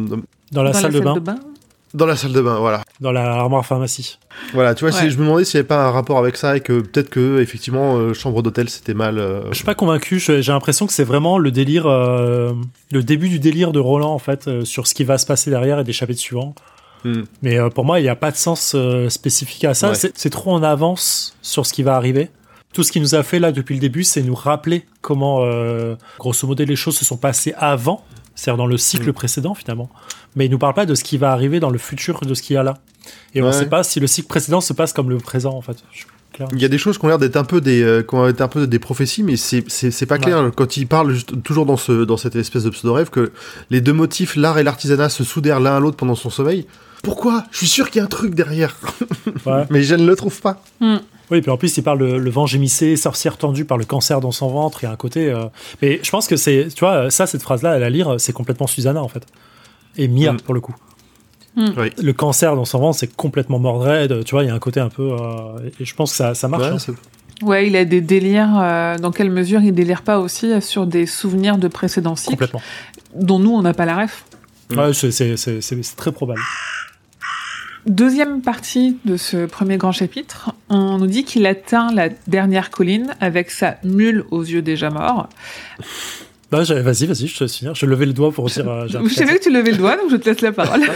Dans 0.52 0.64
la 0.64 0.72
Dans 0.72 0.80
salle 0.80 0.94
de 0.94 1.00
bain, 1.02 1.16
dans 1.96 2.06
la 2.06 2.16
salle 2.16 2.34
de 2.34 2.42
bain, 2.42 2.60
voilà. 2.60 2.82
dans 3.02 3.12
la 3.12 3.24
armoire 3.34 3.66
pharmacie. 3.66 4.20
Voilà, 4.54 4.76
tu 4.76 4.86
vois, 4.86 4.94
Ouais. 4.94 5.10
je 5.10 5.18
me 5.18 5.24
demandais 5.24 5.46
s'il 5.46 5.58
n'y 5.58 5.62
avait 5.62 5.68
pas 5.68 5.86
un 5.88 5.92
rapport 5.92 6.18
avec 6.20 6.36
ça 6.38 6.58
et 6.58 6.60
que 6.60 6.82
peut-être 6.82 7.10
que 7.10 7.40
effectivement 7.42 7.96
euh, 7.98 8.14
chambre 8.14 8.42
d'hôtel 8.44 8.70
c'était 8.70 8.94
mal. 8.94 9.18
euh, 9.18 9.42
Je 9.50 9.56
suis 9.56 9.64
pas 9.66 9.76
convaincu. 9.76 10.20
J'ai 10.20 10.42
l'impression 10.52 10.86
que 10.88 10.94
c'est 10.94 11.04
vraiment 11.04 11.38
le 11.38 11.52
délire, 11.52 11.88
euh, 11.88 12.54
le 12.92 13.02
début 13.04 13.30
du 13.30 13.40
délire 13.40 13.72
de 13.72 13.80
Roland 13.80 14.12
en 14.14 14.20
fait 14.20 14.48
euh, 14.48 14.66
sur 14.66 14.88
ce 14.88 14.94
qui 14.94 15.04
va 15.04 15.18
se 15.18 15.26
passer 15.26 15.50
derrière 15.50 15.80
et 15.80 15.84
des 15.84 15.94
chapitres 15.94 16.20
suivants. 16.22 16.54
hmm. 17.06 17.24
Mais 17.42 17.58
euh, 17.58 17.70
pour 17.70 17.86
moi, 17.86 18.00
il 18.00 18.04
n'y 18.04 18.10
a 18.10 18.16
pas 18.16 18.32
de 18.32 18.38
sens 18.38 18.74
euh, 18.76 19.10
spécifique 19.10 19.64
à 19.64 19.74
ça. 19.74 19.90
Ouais. 19.90 19.96
C'est 19.96 20.12
c'est 20.18 20.30
trop 20.30 20.52
en 20.52 20.64
avance 20.64 21.36
sur 21.42 21.66
ce 21.66 21.74
qui 21.74 21.82
va 21.84 21.96
arriver. 21.96 22.30
Tout 22.74 22.84
ce 22.84 22.92
qui 22.92 23.00
nous 23.00 23.16
a 23.16 23.24
fait 23.24 23.40
là 23.40 23.54
depuis 23.54 23.74
le 23.76 23.80
début, 23.80 24.04
c'est 24.04 24.22
nous 24.22 24.36
rappeler 24.36 24.86
comment, 25.00 25.40
euh, 25.44 25.96
grosso 26.20 26.46
modo, 26.46 26.66
les 26.66 26.76
choses 26.76 26.98
se 26.98 27.06
sont 27.06 27.16
passées 27.16 27.54
avant, 27.58 28.04
c'est-à-dire 28.36 28.58
dans 28.58 28.68
le 28.68 28.76
cycle 28.78 29.10
Mm. 29.12 29.14
précédent 29.14 29.54
finalement. 29.54 29.90
Mais 30.36 30.46
il 30.46 30.52
nous 30.52 30.58
parle 30.60 30.74
pas 30.74 30.86
de 30.86 30.96
ce 30.96 31.04
qui 31.04 31.18
va 31.18 31.32
arriver 31.32 31.60
dans 31.60 31.70
le 31.70 31.78
futur 31.78 32.20
de 32.22 32.34
ce 32.34 32.42
qu'il 32.42 32.56
y 32.56 32.58
a 32.58 32.64
là. 32.64 32.76
Et 33.34 33.42
on 33.42 33.48
ne 33.48 33.52
sait 33.52 33.68
pas 33.68 33.84
si 33.84 34.00
le 34.00 34.08
cycle 34.08 34.28
précédent 34.28 34.62
se 34.62 34.74
passe 34.74 34.92
comme 34.94 35.10
le 35.10 35.18
présent 35.18 35.54
en 35.54 35.62
fait. 35.62 35.78
Il 36.52 36.62
y 36.62 36.66
a 36.66 36.68
des 36.68 36.78
choses 36.78 36.98
qui 36.98 37.06
ont 37.06 37.08
l'air 37.08 37.18
d'être 37.18 37.38
un 37.38 37.46
peu 37.46 37.62
des, 37.62 37.82
euh, 37.82 38.02
qui 38.04 38.14
ont 38.14 38.28
été 38.28 38.44
un 38.44 38.50
peu 38.50 38.68
des 38.68 38.78
prophéties, 38.80 39.24
mais 39.24 39.38
c'est 39.38 39.64
c'est 39.70 39.90
c'est 39.90 40.06
pas 40.06 40.16
Ouais. 40.16 40.22
clair 40.22 40.52
quand 40.54 40.76
il 40.76 40.86
parle 40.86 41.14
juste, 41.14 41.42
toujours 41.44 41.66
dans 41.66 41.78
ce 41.78 42.04
dans 42.04 42.18
cette 42.18 42.36
espèce 42.36 42.64
de 42.64 42.70
pseudo 42.72 42.94
rêve 42.94 43.10
que 43.10 43.32
les 43.70 43.80
deux 43.80 43.94
motifs, 43.94 44.36
l'art 44.36 44.58
et 44.60 44.64
l'artisanat, 44.64 45.08
se 45.08 45.24
soudèrent 45.24 45.62
l'un 45.62 45.78
à 45.78 45.80
l'autre 45.80 45.96
pendant 45.96 46.16
son 46.16 46.30
sommeil. 46.30 46.66
Pourquoi? 47.04 47.46
Je 47.52 47.60
suis 47.60 47.68
sûr 47.68 47.90
qu'il 47.90 48.00
y 48.00 48.02
a 48.02 48.04
un 48.06 48.08
truc 48.10 48.36
derrière, 48.36 48.76
Ouais. 49.46 49.64
mais 49.70 49.84
je 49.84 49.96
ne 49.96 50.06
le 50.06 50.16
trouve 50.18 50.42
pas. 50.42 50.62
Oui, 51.32 51.42
puis 51.42 51.50
en 51.52 51.58
plus, 51.58 51.78
il 51.78 51.84
parle 51.84 52.00
de 52.00 52.06
le 52.18 52.30
vent 52.30 52.46
gémissé, 52.48 52.98
sorcière 52.98 53.38
tendue 53.38 53.64
par 53.64 53.78
le 53.78 53.86
cancer 53.86 54.20
dans 54.20 54.32
son 54.34 54.50
ventre. 54.50 54.80
Il 54.84 54.88
y 54.88 54.90
a 54.90 54.92
un 54.92 54.96
côté. 54.98 55.32
euh, 55.32 55.46
Mais 55.82 56.00
je 56.04 56.10
pense 56.12 56.28
que 56.28 56.36
c'est. 56.36 56.68
Tu 56.76 56.82
vois, 56.82 57.10
ça, 57.12 57.28
cette 57.28 57.42
phrase-là, 57.44 57.72
à 57.72 57.80
la 57.80 57.90
lire, 57.90 58.16
c'est 58.20 58.34
complètement 58.34 58.68
Susanna, 58.68 59.02
en 59.02 59.08
fait. 59.08 59.26
Et 59.98 60.08
Mia, 60.08 60.34
Mm. 60.34 60.42
pour 60.42 60.54
le 60.54 60.62
coup. 60.62 60.76
Oui. 61.58 61.90
Le 62.04 62.12
cancer 62.12 62.56
dans 62.58 62.66
son 62.66 62.80
ventre, 62.80 63.00
c'est 63.00 63.16
complètement 63.16 63.60
Mordred. 63.60 64.24
Tu 64.26 64.36
vois, 64.36 64.44
il 64.44 64.48
y 64.48 64.50
a 64.50 64.54
un 64.54 64.60
côté 64.60 64.82
un 64.82 64.90
peu. 64.90 65.12
euh, 65.14 65.70
Et 65.80 65.86
je 65.86 65.96
pense 65.96 66.12
que 66.12 66.18
ça, 66.18 66.34
ça 66.36 66.48
marche. 66.50 66.64
Ouais, 66.64 66.92
hein. 66.92 66.96
Ouais, 67.42 67.68
il 67.68 67.76
a 67.78 67.86
des 67.86 68.02
délires. 68.02 68.54
euh, 68.60 68.98
dans 68.98 69.12
quelle 69.12 69.32
mesure 69.32 69.62
il 69.62 69.74
délire 69.74 70.02
pas 70.02 70.20
aussi 70.20 70.62
sur 70.62 70.86
des 70.86 71.06
souvenirs 71.06 71.58
de 71.58 71.68
précédents 71.70 72.16
cycles 72.18 72.32
Complètement. 72.34 72.62
dont 73.16 73.40
nous 73.40 73.52
on 73.52 73.62
n'a 73.62 73.74
pas 73.74 73.86
la 73.86 74.04
ref. 74.04 74.26
Mm. 74.72 74.80
Ouais, 74.80 74.94
c'est 74.94 75.96
très 75.96 76.12
probable. 76.12 76.42
Deuxième 77.86 78.42
partie 78.42 78.98
de 79.06 79.16
ce 79.16 79.46
premier 79.46 79.78
grand 79.78 79.92
chapitre, 79.92 80.52
on 80.70 80.98
nous 80.98 81.06
dit 81.08 81.24
qu'il 81.24 81.46
atteint 81.46 81.94
la 81.94 82.10
dernière 82.28 82.72
colline 82.72 83.16
avec 83.22 83.52
sa 83.52 83.76
mule 83.84 84.26
aux 84.32 84.42
yeux 84.44 84.64
déjà 84.64 84.90
morts. 84.90 85.30
Bah, 86.58 86.82
vas-y, 86.82 87.06
vas-y, 87.06 87.28
je 87.28 87.38
te 87.38 87.44
laisse 87.44 87.56
finir. 87.58 87.76
Je 87.76 87.86
levais 87.86 88.06
le 88.06 88.14
doigt 88.14 88.32
pour 88.32 88.46
dire. 88.48 88.68
euh, 88.70 88.88
Je 88.88 89.14
savais 89.14 89.38
que 89.38 89.44
tu 89.44 89.52
levais 89.52 89.72
le 89.72 89.78
doigt, 89.78 89.96
donc 89.98 90.10
je 90.12 90.16
te 90.18 90.30
laisse 90.30 90.42
la 90.42 90.52
parole. 90.52 90.80
dire. 90.82 90.92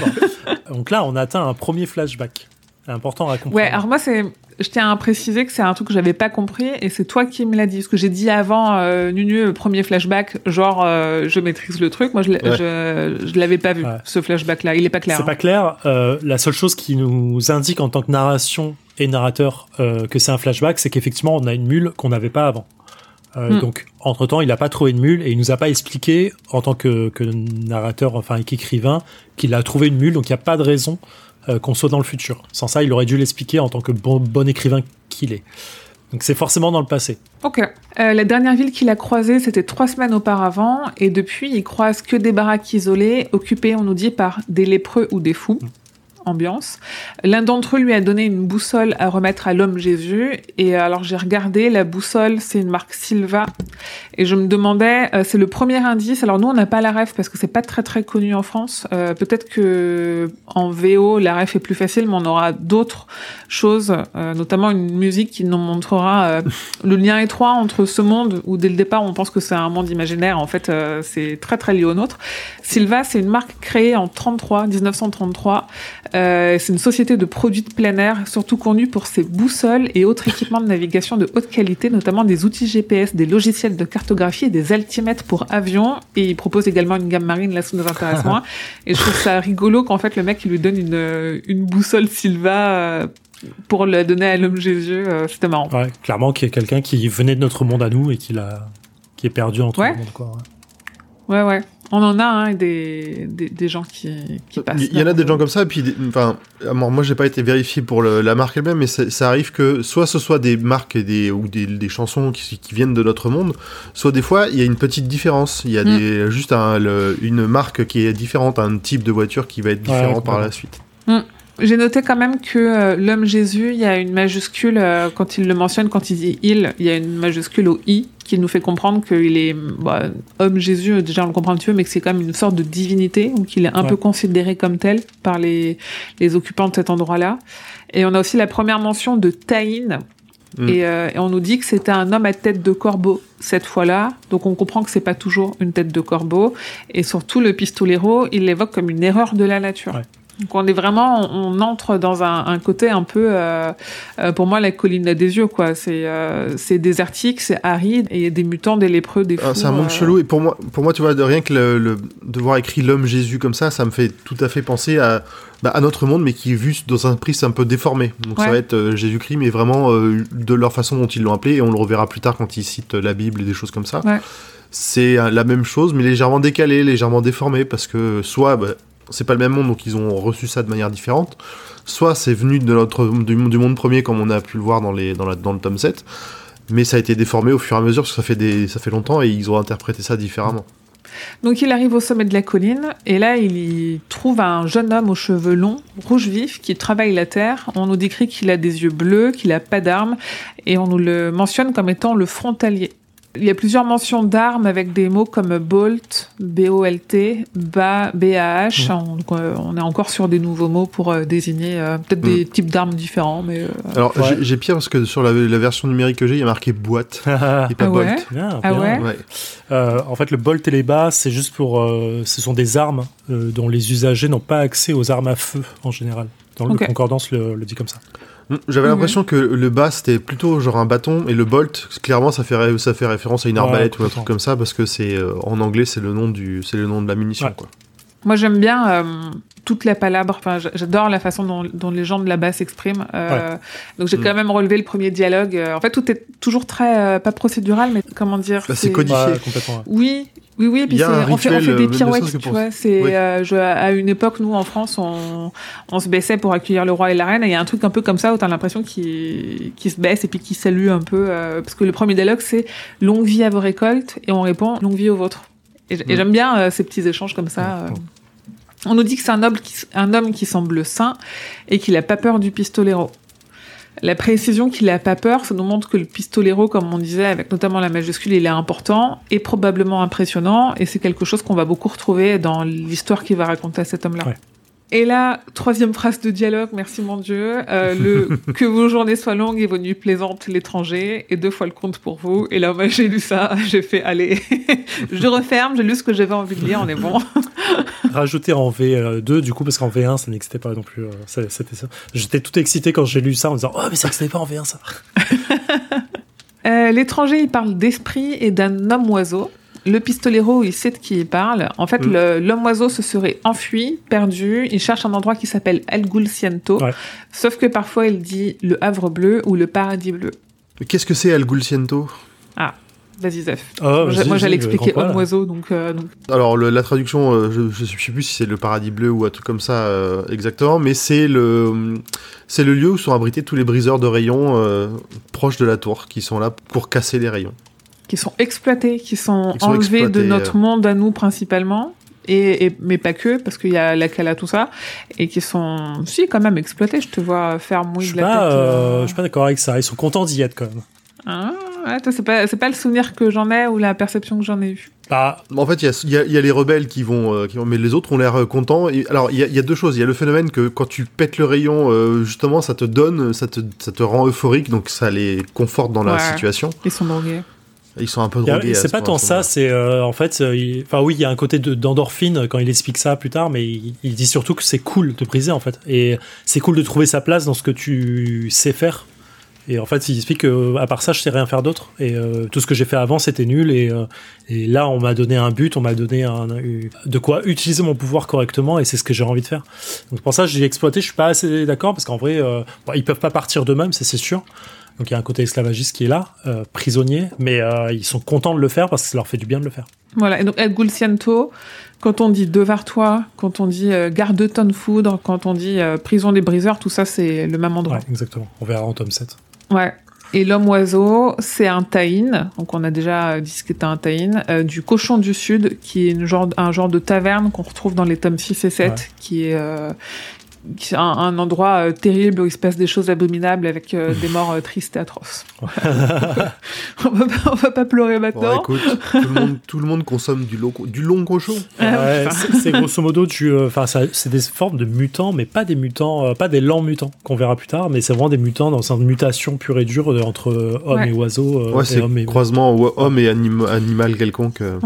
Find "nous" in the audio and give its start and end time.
16.95-17.51, 25.37-25.51, 43.83-43.93, 56.39-56.47, 65.43-65.57, 87.77-87.87, 97.89-98.11, 128.37-128.47, 141.29-141.39, 197.87-197.95, 200.87-200.97, 254.41-254.53, 268.95-269.03, 275.53-275.63, 340.93-341.11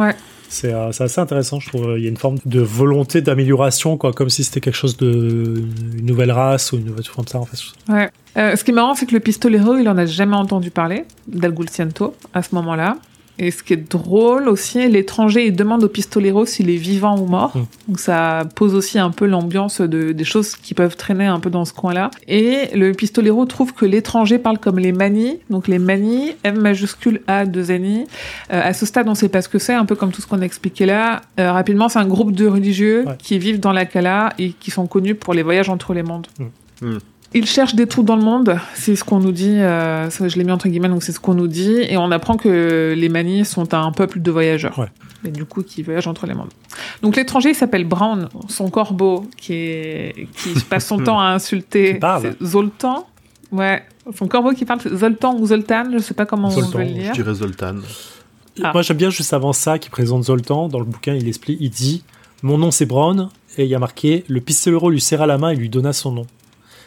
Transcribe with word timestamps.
C'est 0.53 0.71
euh, 0.71 0.91
c'est 0.91 1.05
assez 1.05 1.19
intéressant, 1.19 1.59
je 1.59 1.67
trouve. 1.67 1.95
Il 1.97 2.03
y 2.03 2.05
a 2.05 2.09
une 2.09 2.17
forme 2.17 2.37
de 2.45 2.61
volonté 2.61 3.21
d'amélioration, 3.21 3.97
quoi, 3.97 4.13
comme 4.13 4.29
si 4.29 4.43
c'était 4.43 4.61
quelque 4.61 4.75
chose 4.75 4.97
de 4.97 5.63
une 5.97 6.05
nouvelle 6.05 6.31
race 6.31 6.71
ou 6.71 6.77
une 6.77 6.85
nouvelle 6.85 7.05
forme 7.05 7.27
ça, 7.27 7.39
en 7.39 7.45
fait. 7.45 7.57
Ouais. 7.91 8.11
Euh, 8.37 8.55
ce 8.55 8.63
qui 8.63 8.69
est 8.69 8.73
marrant, 8.73 8.93
c'est 8.93 9.07
que 9.07 9.13
le 9.13 9.19
pistolero, 9.19 9.77
il 9.77 9.89
en 9.89 9.97
a 9.97 10.05
jamais 10.05 10.35
entendu 10.35 10.69
parler, 10.69 11.05
d'Algulciento, 11.27 12.15
à 12.35 12.43
ce 12.43 12.53
moment-là. 12.53 12.97
Et 13.39 13.49
ce 13.51 13.63
qui 13.63 13.73
est 13.73 13.91
drôle 13.91 14.47
aussi, 14.47 14.87
l'étranger, 14.87 15.47
il 15.47 15.55
demande 15.55 15.83
au 15.83 15.87
pistolero 15.87 16.45
s'il 16.45 16.69
est 16.69 16.75
vivant 16.75 17.17
ou 17.17 17.25
mort. 17.25 17.57
Mm. 17.57 17.65
Donc 17.87 17.99
ça 17.99 18.43
pose 18.55 18.75
aussi 18.75 18.99
un 18.99 19.09
peu 19.09 19.25
l'ambiance 19.25 19.81
de, 19.81 20.11
des 20.11 20.23
choses 20.23 20.55
qui 20.55 20.73
peuvent 20.73 20.95
traîner 20.95 21.25
un 21.25 21.39
peu 21.39 21.49
dans 21.49 21.65
ce 21.65 21.73
coin-là. 21.73 22.11
Et 22.27 22.69
le 22.75 22.91
pistolero 22.91 23.45
trouve 23.45 23.73
que 23.73 23.85
l'étranger 23.85 24.37
parle 24.37 24.59
comme 24.59 24.77
les 24.79 24.91
manis. 24.91 25.39
Donc 25.49 25.67
les 25.67 25.79
manis, 25.79 26.35
M 26.43 26.59
majuscule 26.59 27.21
A 27.27 27.45
2 27.45 27.71
N 27.71 27.83
Euh, 27.83 28.61
à 28.63 28.73
ce 28.73 28.85
stade, 28.85 29.09
on 29.09 29.15
sait 29.15 29.29
pas 29.29 29.41
ce 29.41 29.49
que 29.49 29.59
c'est, 29.59 29.73
un 29.73 29.85
peu 29.85 29.95
comme 29.95 30.11
tout 30.11 30.21
ce 30.21 30.27
qu'on 30.27 30.41
a 30.41 30.45
expliqué 30.45 30.85
là. 30.85 31.21
Euh, 31.39 31.51
rapidement, 31.51 31.89
c'est 31.89 31.99
un 31.99 32.05
groupe 32.07 32.31
de 32.33 32.47
religieux 32.47 33.03
Ouais. 33.07 33.15
qui 33.17 33.39
vivent 33.39 33.59
dans 33.59 33.73
la 33.73 33.85
Kala 33.85 34.33
et 34.37 34.51
qui 34.51 34.71
sont 34.71 34.87
connus 34.87 35.15
pour 35.15 35.33
les 35.33 35.43
voyages 35.43 35.69
entre 35.69 35.93
les 35.93 36.03
mondes. 36.03 36.27
Mm. 36.81 36.97
Ils 37.35 37.47
cherchent 37.47 37.75
des 37.75 37.87
trous 37.87 38.03
dans 38.03 38.15
le 38.15 38.21
monde, 38.21 38.59
c'est 38.75 38.95
ce 38.95 39.03
qu'on 39.03 39.19
nous 39.19 39.31
dit, 39.31 39.55
euh, 39.59 40.09
ça, 40.09 40.27
je 40.27 40.37
l'ai 40.37 40.43
mis 40.43 40.51
entre 40.51 40.67
guillemets, 40.67 40.89
donc 40.89 41.01
c'est 41.01 41.11
ce 41.11 41.19
qu'on 41.19 41.33
nous 41.33 41.47
dit, 41.47 41.77
et 41.89 41.97
on 41.97 42.11
apprend 42.11 42.37
que 42.37 42.93
les 42.95 43.09
Manis 43.09 43.45
sont 43.45 43.73
un 43.73 43.91
peuple 43.91 44.21
de 44.21 44.31
voyageurs. 44.31 44.77
Ouais. 44.77 44.87
mais 45.23 45.31
du 45.31 45.45
coup 45.45 45.63
qui 45.63 45.81
voyage 45.83 46.07
entre 46.07 46.27
les 46.27 46.33
mondes. 46.33 46.51
Donc 47.01 47.15
l'étranger 47.15 47.49
il 47.49 47.55
s'appelle 47.55 47.85
Brown, 47.85 48.29
son 48.49 48.69
corbeau 48.69 49.25
qui 49.37 49.53
est 49.53 50.27
qui 50.35 50.59
passe 50.69 50.85
son 50.85 50.99
temps 50.99 51.19
à 51.19 51.25
insulter 51.25 51.99
c'est 52.21 52.43
Zoltan. 52.43 53.07
Ouais, 53.51 53.83
son 54.15 54.27
corbeau 54.27 54.51
qui 54.53 54.65
parle 54.65 54.81
c'est 54.81 54.95
Zoltan 54.95 55.35
ou 55.35 55.47
Zoltan, 55.47 55.85
je 55.93 55.99
sais 55.99 56.13
pas 56.13 56.25
comment 56.25 56.49
on 56.49 56.61
veut 56.61 56.83
le 56.83 56.91
dire. 56.91 57.13
Je 57.13 57.21
dirais 57.21 57.35
Zoltan. 57.35 57.77
Ah. 58.61 58.71
Moi 58.73 58.81
j'aime 58.83 58.97
bien 58.97 59.09
juste 59.09 59.33
avant 59.33 59.53
ça 59.53 59.79
qui 59.79 59.89
présente 59.89 60.25
Zoltan 60.25 60.67
dans 60.67 60.79
le 60.79 60.85
bouquin, 60.85 61.15
il 61.15 61.27
explique, 61.27 61.57
il 61.59 61.69
dit 61.71 62.03
mon 62.43 62.57
nom 62.57 62.69
c'est 62.69 62.85
Brown 62.85 63.29
et 63.57 63.63
il 63.63 63.69
y 63.69 63.75
a 63.75 63.79
marqué 63.79 64.23
le 64.27 64.41
pistolero 64.41 64.89
lui 64.89 65.01
serra 65.01 65.25
la 65.25 65.37
main 65.37 65.49
et 65.49 65.55
lui 65.55 65.69
donna 65.69 65.93
son 65.93 66.11
nom. 66.11 66.27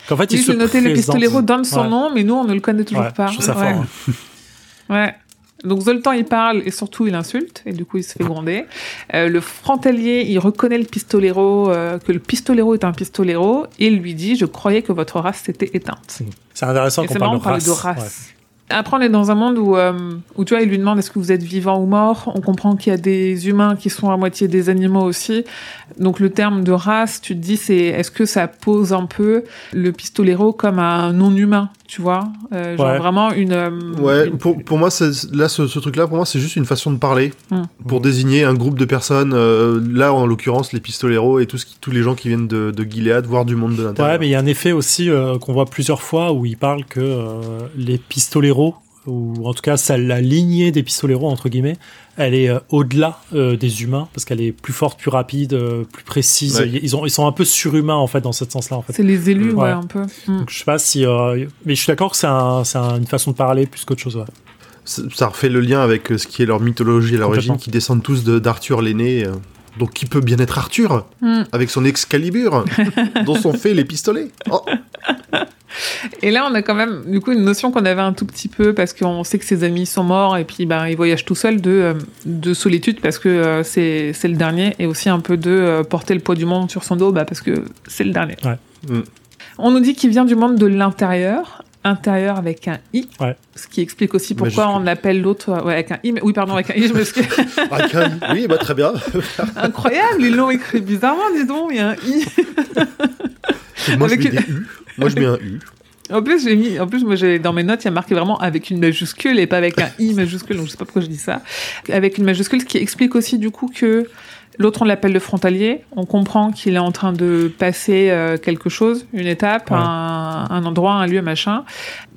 Qu'en 0.08 0.16
fait, 0.16 0.32
il 0.32 0.42
se 0.42 0.52
noté 0.52 0.80
le 0.80 0.92
pistolero 0.92 1.42
donne 1.42 1.64
son 1.64 1.84
nom, 1.84 2.10
mais 2.12 2.24
nous 2.24 2.34
on 2.34 2.44
ne 2.44 2.54
le 2.54 2.60
connaît 2.60 2.84
toujours 2.84 3.12
pas. 3.12 3.26
Je 3.28 3.40
ça 3.40 3.56
ouais. 3.56 3.72
Fort, 3.72 3.84
hein. 4.08 4.12
ouais. 4.94 5.14
Donc 5.64 5.80
Zoltan 5.80 6.12
il 6.12 6.24
parle 6.24 6.62
et 6.64 6.70
surtout 6.70 7.06
il 7.06 7.14
insulte 7.14 7.62
et 7.64 7.72
du 7.72 7.84
coup 7.84 7.96
il 7.96 8.04
se 8.04 8.12
fait 8.12 8.24
gronder. 8.24 8.66
Euh, 9.14 9.28
le 9.28 9.40
frontalier 9.40 10.24
il 10.28 10.38
reconnaît 10.38 10.78
le 10.78 10.84
pistolero 10.84 11.70
euh, 11.70 11.98
que 11.98 12.12
le 12.12 12.18
pistolero 12.18 12.74
est 12.74 12.84
un 12.84 12.92
pistolero 12.92 13.66
et 13.78 13.86
il 13.86 13.98
lui 13.98 14.14
dit 14.14 14.36
je 14.36 14.44
croyais 14.44 14.82
que 14.82 14.92
votre 14.92 15.18
race 15.18 15.38
s'était 15.38 15.70
éteinte. 15.72 16.20
C'est 16.52 16.66
intéressant 16.66 17.06
qu'on 17.06 17.14
parle, 17.14 17.40
parle, 17.40 17.62
de 17.62 17.70
race. 17.70 18.28
Après, 18.68 18.96
on 18.96 19.00
est 19.00 19.08
dans 19.08 19.30
un 19.30 19.36
monde 19.36 19.58
où, 19.58 19.76
euh, 19.76 20.16
où 20.34 20.44
tu 20.44 20.54
vois, 20.54 20.62
il 20.62 20.68
lui 20.68 20.78
demande 20.78 20.98
est-ce 20.98 21.10
que 21.10 21.20
vous 21.20 21.30
êtes 21.30 21.42
vivant 21.42 21.80
ou 21.80 21.86
mort? 21.86 22.32
On 22.34 22.40
comprend 22.40 22.74
qu'il 22.74 22.90
y 22.90 22.94
a 22.94 22.98
des 22.98 23.48
humains 23.48 23.76
qui 23.76 23.90
sont 23.90 24.10
à 24.10 24.16
moitié 24.16 24.48
des 24.48 24.68
animaux 24.68 25.02
aussi. 25.02 25.44
Donc 25.98 26.18
le 26.18 26.30
terme 26.30 26.64
de 26.64 26.72
race, 26.72 27.20
tu 27.20 27.34
te 27.36 27.40
dis, 27.40 27.56
c'est 27.56 27.76
est-ce 27.76 28.10
que 28.10 28.24
ça 28.24 28.48
pose 28.48 28.92
un 28.92 29.06
peu 29.06 29.44
le 29.72 29.92
pistolero 29.92 30.52
comme 30.52 30.80
un 30.80 31.12
non-humain, 31.12 31.70
tu 31.86 32.02
vois 32.02 32.28
euh, 32.52 32.76
Genre 32.76 32.96
vraiment 32.96 33.32
une. 33.32 33.52
Euh, 33.52 33.70
ouais. 33.98 34.30
Pour, 34.30 34.62
pour 34.62 34.78
moi, 34.78 34.88
là, 35.32 35.48
ce, 35.48 35.66
ce 35.66 35.78
truc-là, 35.78 36.06
pour 36.06 36.16
moi, 36.16 36.26
c'est 36.26 36.40
juste 36.40 36.56
une 36.56 36.64
façon 36.64 36.92
de 36.92 36.98
parler 36.98 37.32
hum. 37.50 37.66
pour 37.86 38.00
désigner 38.00 38.44
un 38.44 38.54
groupe 38.54 38.78
de 38.78 38.84
personnes. 38.84 39.34
là, 39.92 40.12
en 40.12 40.26
l'occurrence, 40.26 40.72
les 40.72 40.80
pistoleros 40.80 41.40
et 41.40 41.46
tout 41.46 41.58
ce 41.58 41.66
qui, 41.66 41.76
tous 41.80 41.90
les 41.90 42.02
gens 42.02 42.14
qui 42.14 42.28
viennent 42.28 42.48
de, 42.48 42.70
de 42.70 42.84
Gilead, 42.84 43.26
voire 43.26 43.44
du 43.44 43.56
monde 43.56 43.76
de 43.76 43.84
l'intérieur. 43.84 44.14
Ouais, 44.14 44.18
mais 44.18 44.26
il 44.28 44.30
y 44.30 44.34
a 44.34 44.40
un 44.40 44.46
effet 44.46 44.72
aussi 44.72 45.08
qu'on 45.40 45.52
voit 45.52 45.66
plusieurs 45.66 46.02
fois 46.02 46.32
où 46.32 46.46
il 46.46 46.56
parle 46.56 46.84
que 46.84 47.28
les 47.76 47.98
pistoleros 47.98 48.74
ou 49.06 49.46
en 49.46 49.54
tout 49.54 49.62
cas 49.62 49.76
ça, 49.76 49.96
la 49.96 50.20
lignée 50.20 50.72
des 50.72 50.82
pistoleros 50.82 51.28
entre 51.28 51.48
guillemets, 51.48 51.76
elle 52.16 52.34
est 52.34 52.48
euh, 52.48 52.58
au-delà 52.70 53.20
euh, 53.34 53.56
des 53.56 53.82
humains 53.82 54.08
parce 54.12 54.24
qu'elle 54.24 54.40
est 54.40 54.52
plus 54.52 54.72
forte, 54.72 54.98
plus 54.98 55.10
rapide, 55.10 55.54
euh, 55.54 55.84
plus 55.84 56.04
précise. 56.04 56.62
Ils, 56.82 56.96
ont, 56.96 57.04
ils 57.04 57.10
sont 57.10 57.26
un 57.26 57.32
peu 57.32 57.44
surhumains 57.44 57.94
en 57.94 58.06
fait 58.06 58.20
dans 58.20 58.32
ce 58.32 58.44
sens-là. 58.48 58.78
En 58.78 58.82
fait. 58.82 58.92
C'est 58.94 59.02
les 59.02 59.30
élus, 59.30 59.52
ouais, 59.52 59.70
un 59.70 59.82
peu. 59.82 60.02
Mm. 60.26 60.38
Donc, 60.38 60.50
je 60.50 60.58
sais 60.58 60.64
pas 60.64 60.78
si, 60.78 61.04
mais 61.64 61.74
je 61.74 61.80
suis 61.80 61.86
d'accord 61.86 62.10
que 62.10 62.16
c'est 62.16 62.26
un, 62.26 62.64
une 62.96 63.06
façon 63.06 63.32
de 63.32 63.36
parler 63.36 63.66
plus 63.66 63.84
qu'autre 63.84 64.00
chose. 64.00 64.24
Ça 64.84 65.26
refait 65.26 65.48
le 65.48 65.60
lien 65.60 65.80
avec 65.80 66.08
ce 66.16 66.26
qui 66.26 66.42
est 66.42 66.46
leur 66.46 66.60
mythologie 66.60 67.16
à 67.16 67.18
l'origine, 67.18 67.56
qui 67.56 67.70
descendent 67.70 68.02
tous 68.02 68.24
d'Arthur 68.24 68.82
l'aîné. 68.82 69.26
Donc 69.78 69.92
qui 69.92 70.06
peut 70.06 70.22
bien 70.22 70.38
être 70.38 70.56
Arthur 70.56 71.04
mm. 71.20 71.42
avec 71.52 71.68
son 71.68 71.84
Excalibur 71.84 72.64
dont 73.26 73.36
sont 73.36 73.52
faits 73.52 73.76
les 73.76 73.84
pistolets. 73.84 74.30
Oh. 74.50 74.62
Et 76.22 76.30
là, 76.30 76.46
on 76.50 76.54
a 76.54 76.62
quand 76.62 76.74
même, 76.74 77.02
du 77.06 77.20
coup, 77.20 77.32
une 77.32 77.44
notion 77.44 77.70
qu'on 77.70 77.84
avait 77.84 78.02
un 78.02 78.12
tout 78.12 78.26
petit 78.26 78.48
peu 78.48 78.72
parce 78.72 78.92
qu'on 78.92 79.24
sait 79.24 79.38
que 79.38 79.44
ses 79.44 79.64
amis 79.64 79.86
sont 79.86 80.04
morts 80.04 80.36
et 80.36 80.44
puis, 80.44 80.66
ben, 80.66 80.86
il 80.86 80.96
voyage 80.96 81.24
tout 81.24 81.34
seul 81.34 81.60
de, 81.60 81.70
euh, 81.70 81.94
de 82.24 82.54
solitude 82.54 83.00
parce 83.00 83.18
que 83.18 83.28
euh, 83.28 83.62
c'est, 83.62 84.12
c'est 84.12 84.28
le 84.28 84.36
dernier 84.36 84.74
et 84.78 84.86
aussi 84.86 85.08
un 85.08 85.20
peu 85.20 85.36
de 85.36 85.50
euh, 85.50 85.82
porter 85.82 86.14
le 86.14 86.20
poids 86.20 86.34
du 86.34 86.46
monde 86.46 86.70
sur 86.70 86.84
son 86.84 86.96
dos 86.96 87.12
bah, 87.12 87.24
parce 87.24 87.40
que 87.40 87.64
c'est 87.86 88.04
le 88.04 88.12
dernier. 88.12 88.36
Mm. 88.88 89.00
On 89.58 89.70
nous 89.70 89.80
dit 89.80 89.94
qu'il 89.94 90.10
vient 90.10 90.24
du 90.24 90.36
monde 90.36 90.56
de 90.56 90.66
l'intérieur, 90.66 91.62
intérieur 91.86 92.36
avec 92.36 92.66
un 92.68 92.78
i, 92.92 93.08
ce 93.54 93.68
qui 93.68 93.80
explique 93.80 94.14
aussi 94.14 94.34
pourquoi 94.34 94.68
on 94.70 94.86
appelle 94.86 95.22
l'autre 95.22 95.62
ouais, 95.64 95.74
avec 95.74 95.92
un 95.92 95.98
i. 96.02 96.12
Mais, 96.12 96.20
oui, 96.22 96.32
pardon, 96.32 96.54
avec 96.54 96.70
un 96.70 96.74
i, 96.74 96.88
je 96.88 96.92
me 96.92 97.04
suis. 97.04 97.20
avec 97.70 97.94
un 97.94 98.08
i, 98.08 98.32
oui, 98.32 98.46
bah, 98.48 98.58
très 98.58 98.74
bien. 98.74 98.92
Incroyable, 99.56 100.20
ils 100.20 100.34
l'ont 100.34 100.50
écrit 100.50 100.80
bizarrement, 100.80 101.30
dis 101.34 101.46
donc, 101.46 101.70
il 101.70 101.76
y 101.76 101.80
a 101.80 101.90
un 101.90 101.94
i. 101.94 102.26
moi, 103.98 104.08
je 104.08 104.14
mets 104.16 104.30
des 104.30 104.36
u. 104.38 104.66
Moi, 104.98 105.08
je 105.08 105.16
mets 105.16 105.26
un 105.26 105.36
u. 105.36 105.60
En 106.10 106.22
plus, 106.22 106.44
j'ai 106.44 106.54
mis, 106.54 106.78
en 106.78 106.86
plus, 106.86 107.04
moi, 107.04 107.16
j'ai, 107.16 107.38
dans 107.38 107.52
mes 107.52 107.64
notes, 107.64 107.82
il 107.82 107.86
y 107.86 107.88
a 107.88 107.92
marqué 107.92 108.14
vraiment 108.14 108.38
avec 108.38 108.70
une 108.70 108.78
majuscule 108.78 109.38
et 109.38 109.46
pas 109.46 109.56
avec 109.56 109.80
un 109.80 109.90
i 109.98 110.14
majuscule, 110.14 110.56
donc 110.56 110.66
je 110.66 110.72
sais 110.72 110.76
pas 110.76 110.84
pourquoi 110.84 111.02
je 111.02 111.08
dis 111.08 111.16
ça. 111.16 111.42
Avec 111.90 112.18
une 112.18 112.24
majuscule, 112.24 112.60
ce 112.60 112.66
qui 112.66 112.78
explique 112.78 113.14
aussi, 113.14 113.38
du 113.38 113.50
coup, 113.50 113.70
que 113.74 114.08
l'autre, 114.58 114.82
on 114.82 114.84
l'appelle 114.84 115.12
le 115.12 115.20
frontalier. 115.20 115.82
On 115.92 116.04
comprend 116.04 116.50
qu'il 116.50 116.74
est 116.74 116.78
en 116.78 116.92
train 116.92 117.12
de 117.12 117.52
passer 117.58 118.10
euh, 118.10 118.36
quelque 118.36 118.68
chose, 118.68 119.06
une 119.12 119.26
étape, 119.26 119.70
un, 119.72 120.46
un, 120.50 120.64
endroit, 120.64 120.92
un 120.92 121.06
lieu, 121.06 121.22
machin. 121.22 121.64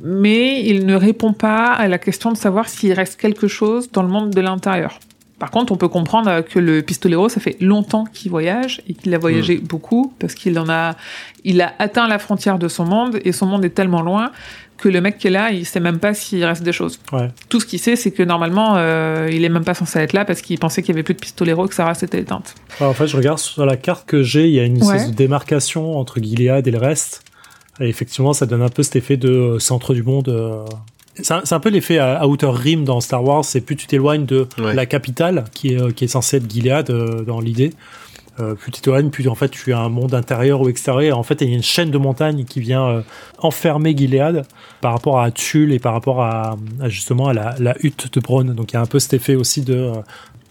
Mais 0.01 0.63
il 0.65 0.85
ne 0.85 0.95
répond 0.95 1.33
pas 1.33 1.67
à 1.73 1.87
la 1.87 1.97
question 1.97 2.31
de 2.31 2.37
savoir 2.37 2.67
s'il 2.69 2.93
reste 2.93 3.19
quelque 3.19 3.47
chose 3.47 3.91
dans 3.91 4.03
le 4.03 4.09
monde 4.09 4.31
de 4.31 4.41
l'intérieur. 4.41 4.99
Par 5.39 5.51
contre, 5.51 5.71
on 5.71 5.77
peut 5.77 5.87
comprendre 5.87 6.41
que 6.41 6.59
le 6.59 6.81
pistolero, 6.81 7.29
ça 7.29 7.39
fait 7.39 7.55
longtemps 7.61 8.03
qu'il 8.03 8.29
voyage 8.29 8.81
et 8.89 8.93
qu'il 8.93 9.13
a 9.15 9.17
voyagé 9.17 9.57
mm. 9.57 9.61
beaucoup 9.61 10.13
parce 10.19 10.35
qu'il 10.35 10.59
en 10.59 10.69
a, 10.69 10.95
il 11.45 11.61
a 11.61 11.73
atteint 11.79 12.07
la 12.07 12.19
frontière 12.19 12.59
de 12.59 12.67
son 12.67 12.85
monde 12.85 13.19
et 13.23 13.31
son 13.31 13.45
monde 13.45 13.63
est 13.63 13.69
tellement 13.69 14.01
loin 14.01 14.31
que 14.79 14.89
le 14.89 15.01
mec 15.01 15.17
qui 15.17 15.27
est 15.27 15.31
là, 15.31 15.51
il 15.51 15.65
sait 15.65 15.79
même 15.79 15.99
pas 15.99 16.13
s'il 16.13 16.43
reste 16.45 16.63
des 16.63 16.71
choses. 16.71 16.99
Tout 17.49 17.59
ce 17.59 17.65
qu'il 17.65 17.79
sait, 17.79 17.95
c'est 17.95 18.11
que 18.11 18.23
normalement, 18.23 18.75
euh, 18.77 19.29
il 19.31 19.43
est 19.43 19.49
même 19.49 19.63
pas 19.63 19.73
censé 19.73 19.99
être 19.99 20.13
là 20.13 20.25
parce 20.25 20.41
qu'il 20.41 20.57
pensait 20.57 20.81
qu'il 20.81 20.93
y 20.93 20.95
avait 20.95 21.03
plus 21.03 21.13
de 21.13 21.19
pistolero 21.19 21.67
que 21.67 21.75
Sarah 21.75 21.93
s'était 21.93 22.19
éteinte. 22.19 22.55
en 22.79 22.93
fait, 22.93 23.07
je 23.07 23.17
regarde 23.17 23.39
sur 23.39 23.65
la 23.65 23.77
carte 23.77 24.07
que 24.07 24.23
j'ai, 24.23 24.47
il 24.47 24.53
y 24.53 24.59
a 24.59 24.63
une 24.63 24.79
de 24.79 25.11
démarcation 25.11 25.97
entre 25.97 26.19
Gilead 26.19 26.67
et 26.67 26.71
le 26.71 26.77
reste. 26.77 27.23
Et 27.79 27.87
effectivement, 27.87 28.33
ça 28.33 28.45
donne 28.45 28.61
un 28.61 28.69
peu 28.69 28.83
cet 28.83 28.95
effet 28.95 29.17
de 29.17 29.29
euh, 29.29 29.59
centre 29.59 29.93
du 29.93 30.03
monde. 30.03 30.29
Euh, 30.29 30.65
c'est 31.21 31.53
un, 31.53 31.59
peu 31.59 31.69
l'effet 31.69 31.99
Outer 32.23 32.51
Rim 32.53 32.85
dans 32.85 33.01
Star 33.01 33.23
Wars, 33.23 33.43
c'est 33.43 33.59
plus 33.59 33.75
tu 33.75 33.87
t'éloignes 33.87 34.25
de 34.25 34.47
la 34.57 34.85
capitale, 34.85 35.43
qui 35.53 35.73
est, 35.73 35.93
qui 35.93 36.05
est 36.05 36.07
censée 36.07 36.37
être 36.37 36.49
Gilead 36.49 36.89
euh, 36.89 37.23
dans 37.23 37.41
l'idée, 37.41 37.73
euh, 38.39 38.55
plus 38.55 38.71
tu 38.71 38.81
t'éloignes, 38.81 39.09
plus 39.09 39.27
en 39.27 39.35
fait 39.35 39.49
tu 39.49 39.73
as 39.73 39.79
un 39.79 39.89
monde 39.89 40.13
intérieur 40.13 40.61
ou 40.61 40.69
extérieur. 40.69 41.17
En 41.17 41.23
fait, 41.23 41.41
il 41.41 41.49
y 41.49 41.51
a 41.51 41.55
une 41.55 41.63
chaîne 41.63 41.91
de 41.91 41.97
montagnes 41.97 42.45
qui 42.45 42.59
vient 42.59 42.87
euh, 42.87 43.01
enfermer 43.39 43.95
Gilead 43.95 44.43
par 44.81 44.93
rapport 44.93 45.19
à 45.19 45.31
Tulle 45.31 45.73
et 45.73 45.79
par 45.79 45.93
rapport 45.93 46.21
à, 46.21 46.57
justement 46.85 47.27
à 47.27 47.33
la, 47.33 47.55
la, 47.59 47.75
hutte 47.81 48.13
de 48.13 48.19
Braun. 48.19 48.45
Donc 48.45 48.71
il 48.71 48.75
y 48.75 48.77
a 48.77 48.81
un 48.81 48.85
peu 48.85 48.99
cet 48.99 49.13
effet 49.13 49.35
aussi 49.35 49.61
de, 49.61 49.91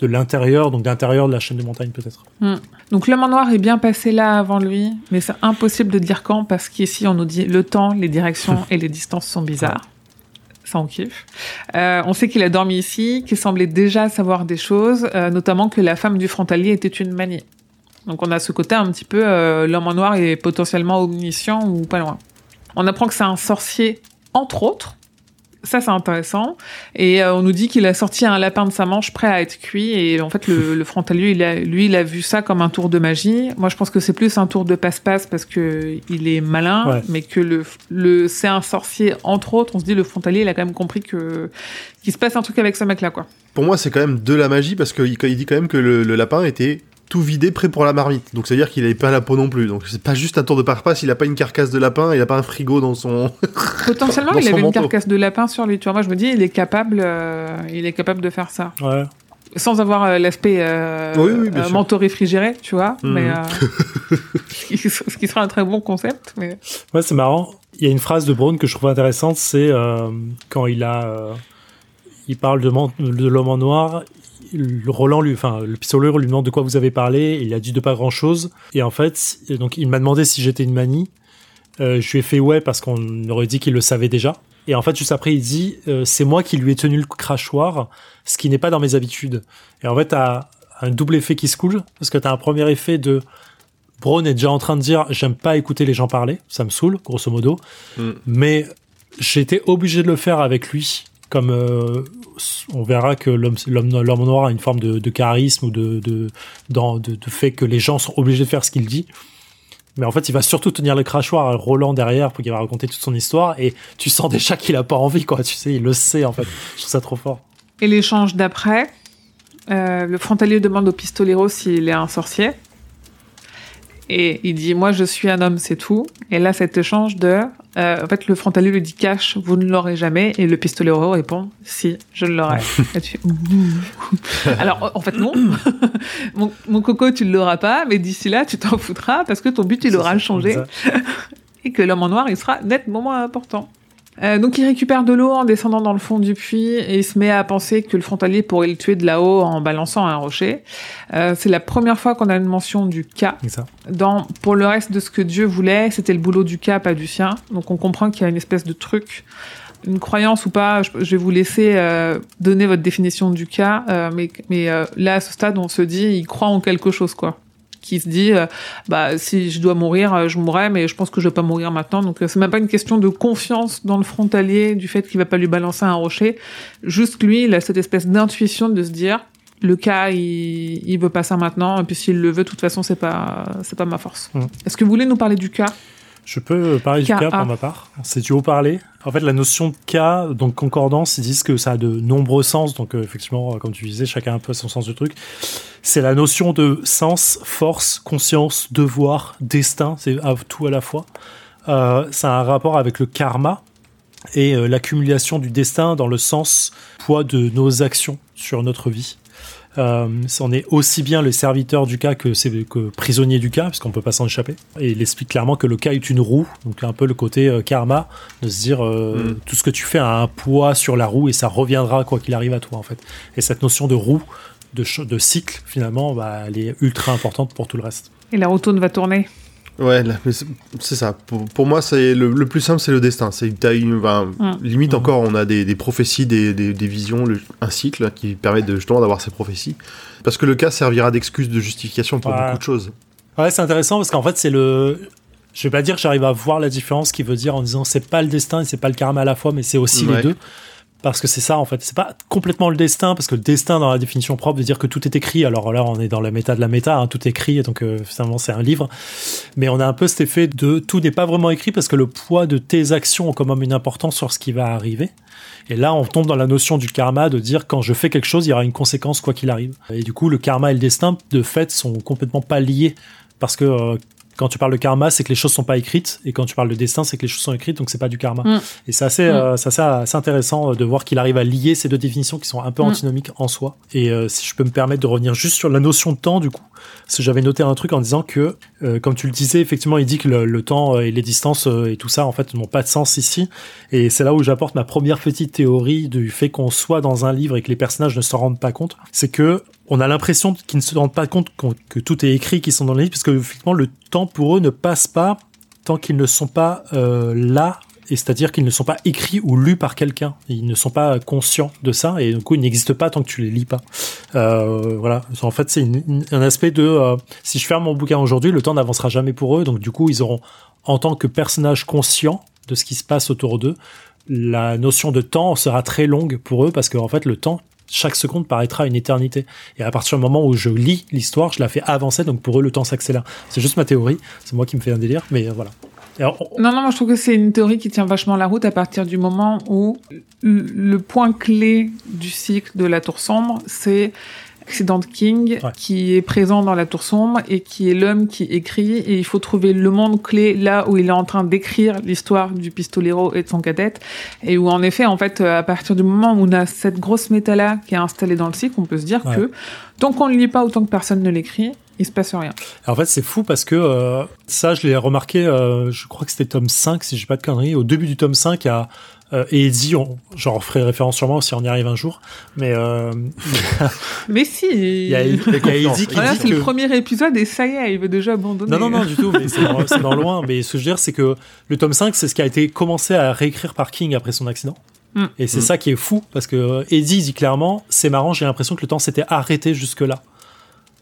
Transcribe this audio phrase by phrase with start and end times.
[0.01, 2.25] de l'intérieur, donc d'intérieur de la chaîne de montagnes peut-être.
[2.41, 2.57] Hmm.
[2.91, 6.23] Donc l'homme en noir est bien passé là avant lui, mais c'est impossible de dire
[6.23, 9.89] quand parce qu'ici on nous dit le temps, les directions et les distances sont bizarres
[10.69, 11.27] ça on kiffe.
[11.75, 15.69] Euh, on sait qu'il a dormi ici, qu'il semblait déjà savoir des choses, euh, notamment
[15.69, 17.43] que la femme du frontalier était une manie.
[18.09, 21.61] Donc on a ce côté un petit peu euh, l'homme en noir est potentiellement omniscient
[21.69, 22.19] ou pas loin.
[22.75, 24.01] On apprend que c'est un sorcier
[24.35, 24.99] entre autres,
[25.65, 26.57] ça, c'est intéressant.
[26.95, 29.43] Et euh, on nous dit qu'il a sorti un lapin de sa manche prêt à
[29.43, 29.91] être cuit.
[29.93, 32.69] Et en fait, le, le frontalier, il a, lui, il a vu ça comme un
[32.69, 33.51] tour de magie.
[33.57, 37.03] Moi, je pense que c'est plus un tour de passe-passe parce que il est malin,
[37.09, 39.75] mais que le, le c'est un sorcier entre autres.
[39.75, 41.51] On se dit le frontalier, il a quand même compris que
[42.03, 43.27] qu'il se passe un truc avec ce mec-là, quoi.
[43.55, 45.77] Pour moi, c'est quand même de la magie parce qu'il il dit quand même que
[45.77, 48.35] le, le lapin était tout vidé, prêt pour la marmite.
[48.35, 49.67] Donc ça veut dire qu'il avait pas la peau non plus.
[49.67, 52.15] Donc c'est pas juste un tour de passe il a pas une carcasse de lapin,
[52.15, 53.31] il a pas un frigo dans son.
[53.87, 55.79] Potentiellement, il avait une carcasse de lapin sur lui.
[55.79, 58.51] Tu vois, moi je me dis, il est capable, euh, il est capable de faire
[58.51, 58.73] ça.
[58.81, 59.05] Ouais.
[59.57, 61.15] Sans avoir euh, l'aspect euh,
[61.71, 62.97] manteau réfrigéré, tu vois.
[63.03, 63.13] Mhm.
[63.13, 63.33] Mais
[64.77, 66.35] ce qui sera un très bon concept.
[66.37, 66.59] Mais...
[66.93, 67.51] Ouais, c'est marrant.
[67.79, 69.71] Il y a une phrase de Brown que je trouve intéressante, c'est
[70.49, 71.35] quand il a
[72.29, 74.03] il parle de, de l'homme en noir,
[74.87, 77.41] Roland lui, enfin, le pistolet lui demande de quoi vous avez parlé.
[77.43, 78.51] Il a dit de pas grand chose.
[78.75, 81.11] Et en fait, donc il m'a demandé si j'étais une manie.
[81.81, 84.35] Euh, je lui ai fait ouais parce qu'on aurait dit qu'il le savait déjà.
[84.67, 87.07] Et en fait, juste après, il dit euh, c'est moi qui lui ai tenu le
[87.07, 87.89] crachoir,
[88.25, 89.43] ce qui n'est pas dans mes habitudes.
[89.83, 90.49] Et en fait, t'as
[90.81, 93.21] un double effet qui se coule parce que t'as un premier effet de
[94.01, 96.71] Braun est déjà en train de dire j'aime pas écouter les gens parler, ça me
[96.71, 97.59] saoule, grosso modo.
[97.97, 98.11] Mm.
[98.27, 98.67] Mais
[99.19, 102.05] j'ai été obligé de le faire avec lui comme euh,
[102.73, 106.29] on verra que l'homme noir a une forme de, charisme ou de
[107.29, 109.07] fait que les gens sont obligés de faire ce qu'il dit.
[109.99, 112.61] Mais en fait, il va surtout tenir le crachoir à Roland derrière pour qu'il va
[112.61, 115.43] raconter toute son histoire et tu sens déjà qu'il a pas envie quoi.
[115.43, 116.45] Tu sais, il le sait en fait.
[116.77, 117.41] Je trouve ça trop fort.
[117.81, 118.91] Et l'échange d'après,
[119.71, 122.53] euh, le frontalier demande au pistolero s'il est un sorcier.
[124.11, 126.07] Et il dit Moi, je suis un homme, c'est tout.
[126.31, 127.41] Et là, cet échange de.
[127.77, 130.33] euh, en fait, le frontalier lui dit Cache, vous ne l'aurez jamais.
[130.39, 132.59] Et le pistolero répond Si, je l'aurai.
[133.03, 133.19] Tu.
[134.59, 135.33] Alors, en fait, non.
[136.35, 137.85] mon, mon coco, tu ne l'auras pas.
[137.89, 140.57] Mais d'ici là, tu t'en foutras parce que ton but, il aura changé.
[141.65, 143.69] et que l'homme en noir, il sera nettement moins important.
[144.23, 147.05] Euh, donc il récupère de l'eau en descendant dans le fond du puits et il
[147.05, 150.17] se met à penser que le frontalier pourrait le tuer de là-haut en balançant un
[150.17, 150.63] rocher.
[151.15, 153.37] Euh, c'est la première fois qu'on a une mention du cas.
[153.47, 153.67] Ça.
[153.89, 156.95] Dans, pour le reste de ce que Dieu voulait, c'était le boulot du cas, pas
[156.95, 157.37] du sien.
[157.53, 159.25] Donc on comprend qu'il y a une espèce de truc,
[159.87, 160.83] une croyance ou pas.
[160.83, 164.85] Je, je vais vous laisser euh, donner votre définition du cas, euh, mais, mais euh,
[164.97, 167.39] là à ce stade, on se dit, il croit en quelque chose, quoi.
[167.89, 168.45] Qui se dit, euh,
[168.91, 171.41] bah si je dois mourir, euh, je mourrai, mais je pense que je vais pas
[171.41, 172.03] mourir maintenant.
[172.03, 175.17] Donc euh, c'est même pas une question de confiance dans le frontalier, du fait qu'il
[175.17, 176.37] va pas lui balancer un rocher.
[176.83, 179.25] Juste lui, il a cette espèce d'intuition de se dire,
[179.63, 182.61] le cas, il, il veut pas ça maintenant, et puis s'il le veut, de toute
[182.61, 184.29] façon, c'est pas, c'est pas ma force.
[184.35, 184.49] Mhm.
[184.67, 185.73] Est-ce que vous voulez nous parler du cas?
[186.29, 187.89] Je peux parler du cas pour ma part.
[188.03, 188.81] C'est du haut parler.
[189.03, 192.43] En fait, la notion de cas, donc concordance, ils disent que ça a de nombreux
[192.43, 192.75] sens.
[192.75, 195.15] Donc, euh, effectivement, comme tu disais, chacun a un peu son sens du truc.
[195.81, 199.97] C'est la notion de sens, force, conscience, devoir, destin.
[199.99, 200.19] C'est
[200.49, 201.07] tout à la fois.
[201.67, 203.63] Euh, ça a un rapport avec le karma
[204.35, 209.17] et euh, l'accumulation du destin dans le sens poids de nos actions sur notre vie.
[209.77, 213.65] Euh, c'en est aussi bien le serviteur du cas que, c'est- que prisonnier du cas,
[213.65, 214.57] parce qu'on peut pas s'en échapper.
[214.81, 217.49] Et il explique clairement que le cas est une roue, donc un peu le côté
[217.49, 218.09] euh, karma,
[218.43, 219.37] de se dire euh, Mm.
[219.45, 222.19] tout ce que tu fais a un poids sur la roue et ça reviendra quoi
[222.19, 222.99] qu'il arrive à toi en fait.
[223.37, 224.23] Et cette notion de roue,
[224.75, 228.11] de, ch- de cycle finalement, bah, elle est ultra importante pour tout le reste.
[228.33, 229.29] Et la roue tourne va tourner.
[229.79, 230.03] Ouais,
[230.81, 231.13] c'est ça.
[231.13, 233.31] Pour, pour moi, c'est le, le plus simple, c'est le destin.
[233.31, 234.57] C'est t'as une- enfin, Mm.
[234.63, 238.35] limite encore, on a des, des prophéties, des, des, des visions, le- un cycle qui
[238.35, 239.77] permet de, justement d'avoir ces prophéties.
[240.25, 242.39] Parce que le cas servira d'excuse de justification pour Ouais.
[242.47, 242.91] beaucoup de choses.
[243.39, 244.99] Ouais, c'est intéressant parce qu'en fait, c'est le.
[245.55, 247.85] Je vais pas dire que j'arrive à voir la différence qui veut dire en disant
[247.85, 250.07] c'est pas le destin et c'est pas le karma à la fois, mais c'est aussi
[250.07, 250.17] Ouais.
[250.17, 250.37] les deux.
[251.03, 253.79] Parce que c'est ça en fait, c'est pas complètement le destin, parce que le destin
[253.79, 255.45] dans la définition propre veut dire que tout est écrit.
[255.45, 257.83] Alors là, on est dans la méta de la méta, hein, tout est écrit, donc
[257.83, 258.89] euh, finalement c'est un livre.
[259.57, 261.97] Mais on a un peu cet effet de tout n'est pas vraiment écrit parce que
[261.97, 265.11] le poids de tes actions ont quand même une importance sur ce qui va arriver.
[265.71, 268.27] Et là, on tombe dans la notion du karma, de dire quand je fais quelque
[268.27, 269.77] chose, il y aura une conséquence quoi qu'il arrive.
[269.91, 272.95] Et du coup, le karma et le destin, de fait, sont complètement pas liés
[273.39, 273.97] parce que euh,
[274.39, 276.55] quand tu parles de karma, c'est que les choses sont pas écrites, et quand tu
[276.55, 278.45] parles de destin, c'est que les choses sont écrites, donc c'est pas du karma.
[278.45, 278.61] Mm.
[278.87, 279.35] Et c'est assez, Mm.
[279.35, 282.39] euh, c'est assez, assez intéressant euh, de voir qu'il arrive à lier ces deux définitions
[282.39, 282.87] qui sont un peu Mm.
[282.87, 283.77] antinomiques en soi.
[283.93, 286.39] Et euh, si je peux me permettre de revenir juste sur la notion de temps,
[286.41, 286.63] du coup,
[287.19, 290.19] j'avais noté un truc en disant que, euh, comme tu le disais, effectivement, il dit
[290.19, 292.83] que le, temps euh, et les distances euh, et tout ça, en fait, n'ont pas
[292.83, 293.49] de sens ici.
[293.93, 297.33] Et c'est là où j'apporte ma première petite théorie du fait qu'on soit dans un
[297.33, 298.97] livre et que les personnages ne s'en rendent pas compte.
[299.13, 301.49] C'est que on a l'impression qu'ils ne se rendent pas compte
[301.89, 304.57] que tout est écrit, qu'ils sont dans le livre, parce que effectivement, le temps pour
[304.57, 305.39] eux ne passe pas
[305.85, 307.81] tant qu'ils ne sont pas là.
[308.11, 310.35] Et c'est-à-dire qu'ils ne sont pas écrits ou lus par quelqu'un.
[310.49, 313.29] Ils ne sont pas conscients de ça et du coup ils n'existent pas tant que
[313.29, 313.81] tu les lis pas.
[314.35, 315.23] Euh, voilà.
[315.43, 315.87] En fait, c'est
[316.33, 319.59] un aspect de euh, si je ferme mon bouquin aujourd'hui, le temps n'avancera jamais pour
[319.59, 319.65] eux.
[319.65, 320.41] Donc du coup, ils auront
[320.85, 323.75] en tant que personnages conscients de ce qui se passe autour d'eux,
[324.29, 327.61] la notion de temps sera très longue pour eux parce qu'en en fait, le temps
[327.91, 329.47] chaque seconde paraîtra une éternité.
[329.79, 332.61] Et à partir du moment où je lis l'histoire, je la fais avancer, donc pour
[332.61, 333.25] eux, le temps s'accélère.
[333.49, 335.71] C'est juste ma théorie, c'est moi qui me fais un délire, mais euh, voilà.
[336.19, 338.37] Et alors, on- Non, non, moi je trouve que c'est une théorie qui tient vachement
[338.37, 339.97] la route à partir du moment où
[340.43, 344.13] le point clé du cycle de la tour sombre, c'est
[344.63, 345.71] Accident King Ouais.
[345.75, 349.25] qui est présent dans la tour sombre et qui est l'homme qui écrit et il
[349.25, 353.33] faut trouver le monde clé là où il est en train d'écrire l'histoire du pistolero
[353.33, 353.99] et de son cadette
[354.43, 357.01] et où en effet en fait euh, à partir du moment où on a cette
[357.01, 359.37] grosse méta là qui est installée dans le cycle on peut se dire Ouais.
[359.37, 359.51] que
[360.01, 362.51] tant qu'on ne lit pas ou tant que personne ne l'écrit il se passe rien.
[362.87, 366.31] En fait, c'est fou parce que euh, ça, je l'ai remarqué, euh, je crois que
[366.31, 367.75] c'était tome 5, si j'ai pas de conneries.
[367.75, 368.89] Au début du tome 5, il y a
[369.35, 372.23] euh, Eddie, on, j'en ferai référence sûrement si on y arrive un jour,
[372.57, 373.13] mais euh,
[374.29, 376.55] Mais si il y a, il y a Eddie qui Voilà, dit c'est que...
[376.55, 378.71] le premier épisode et ça y est, il veut déjà abandonner.
[378.71, 380.43] Non, non, non, du tout, mais c'est dans, c'est dans loin.
[380.49, 381.35] Mais ce que je veux dire, c'est que
[381.69, 384.47] le tome 5, c'est ce qui a été commencé à réécrire par King après son
[384.47, 384.77] accident.
[385.15, 385.25] Mm.
[385.39, 385.63] Et c'est Mm.
[385.63, 388.89] ça qui est fou, parce que Eddie dit clairement, c'est marrant, j'ai l'impression que le
[388.89, 390.23] temps s'était arrêté jusque-là.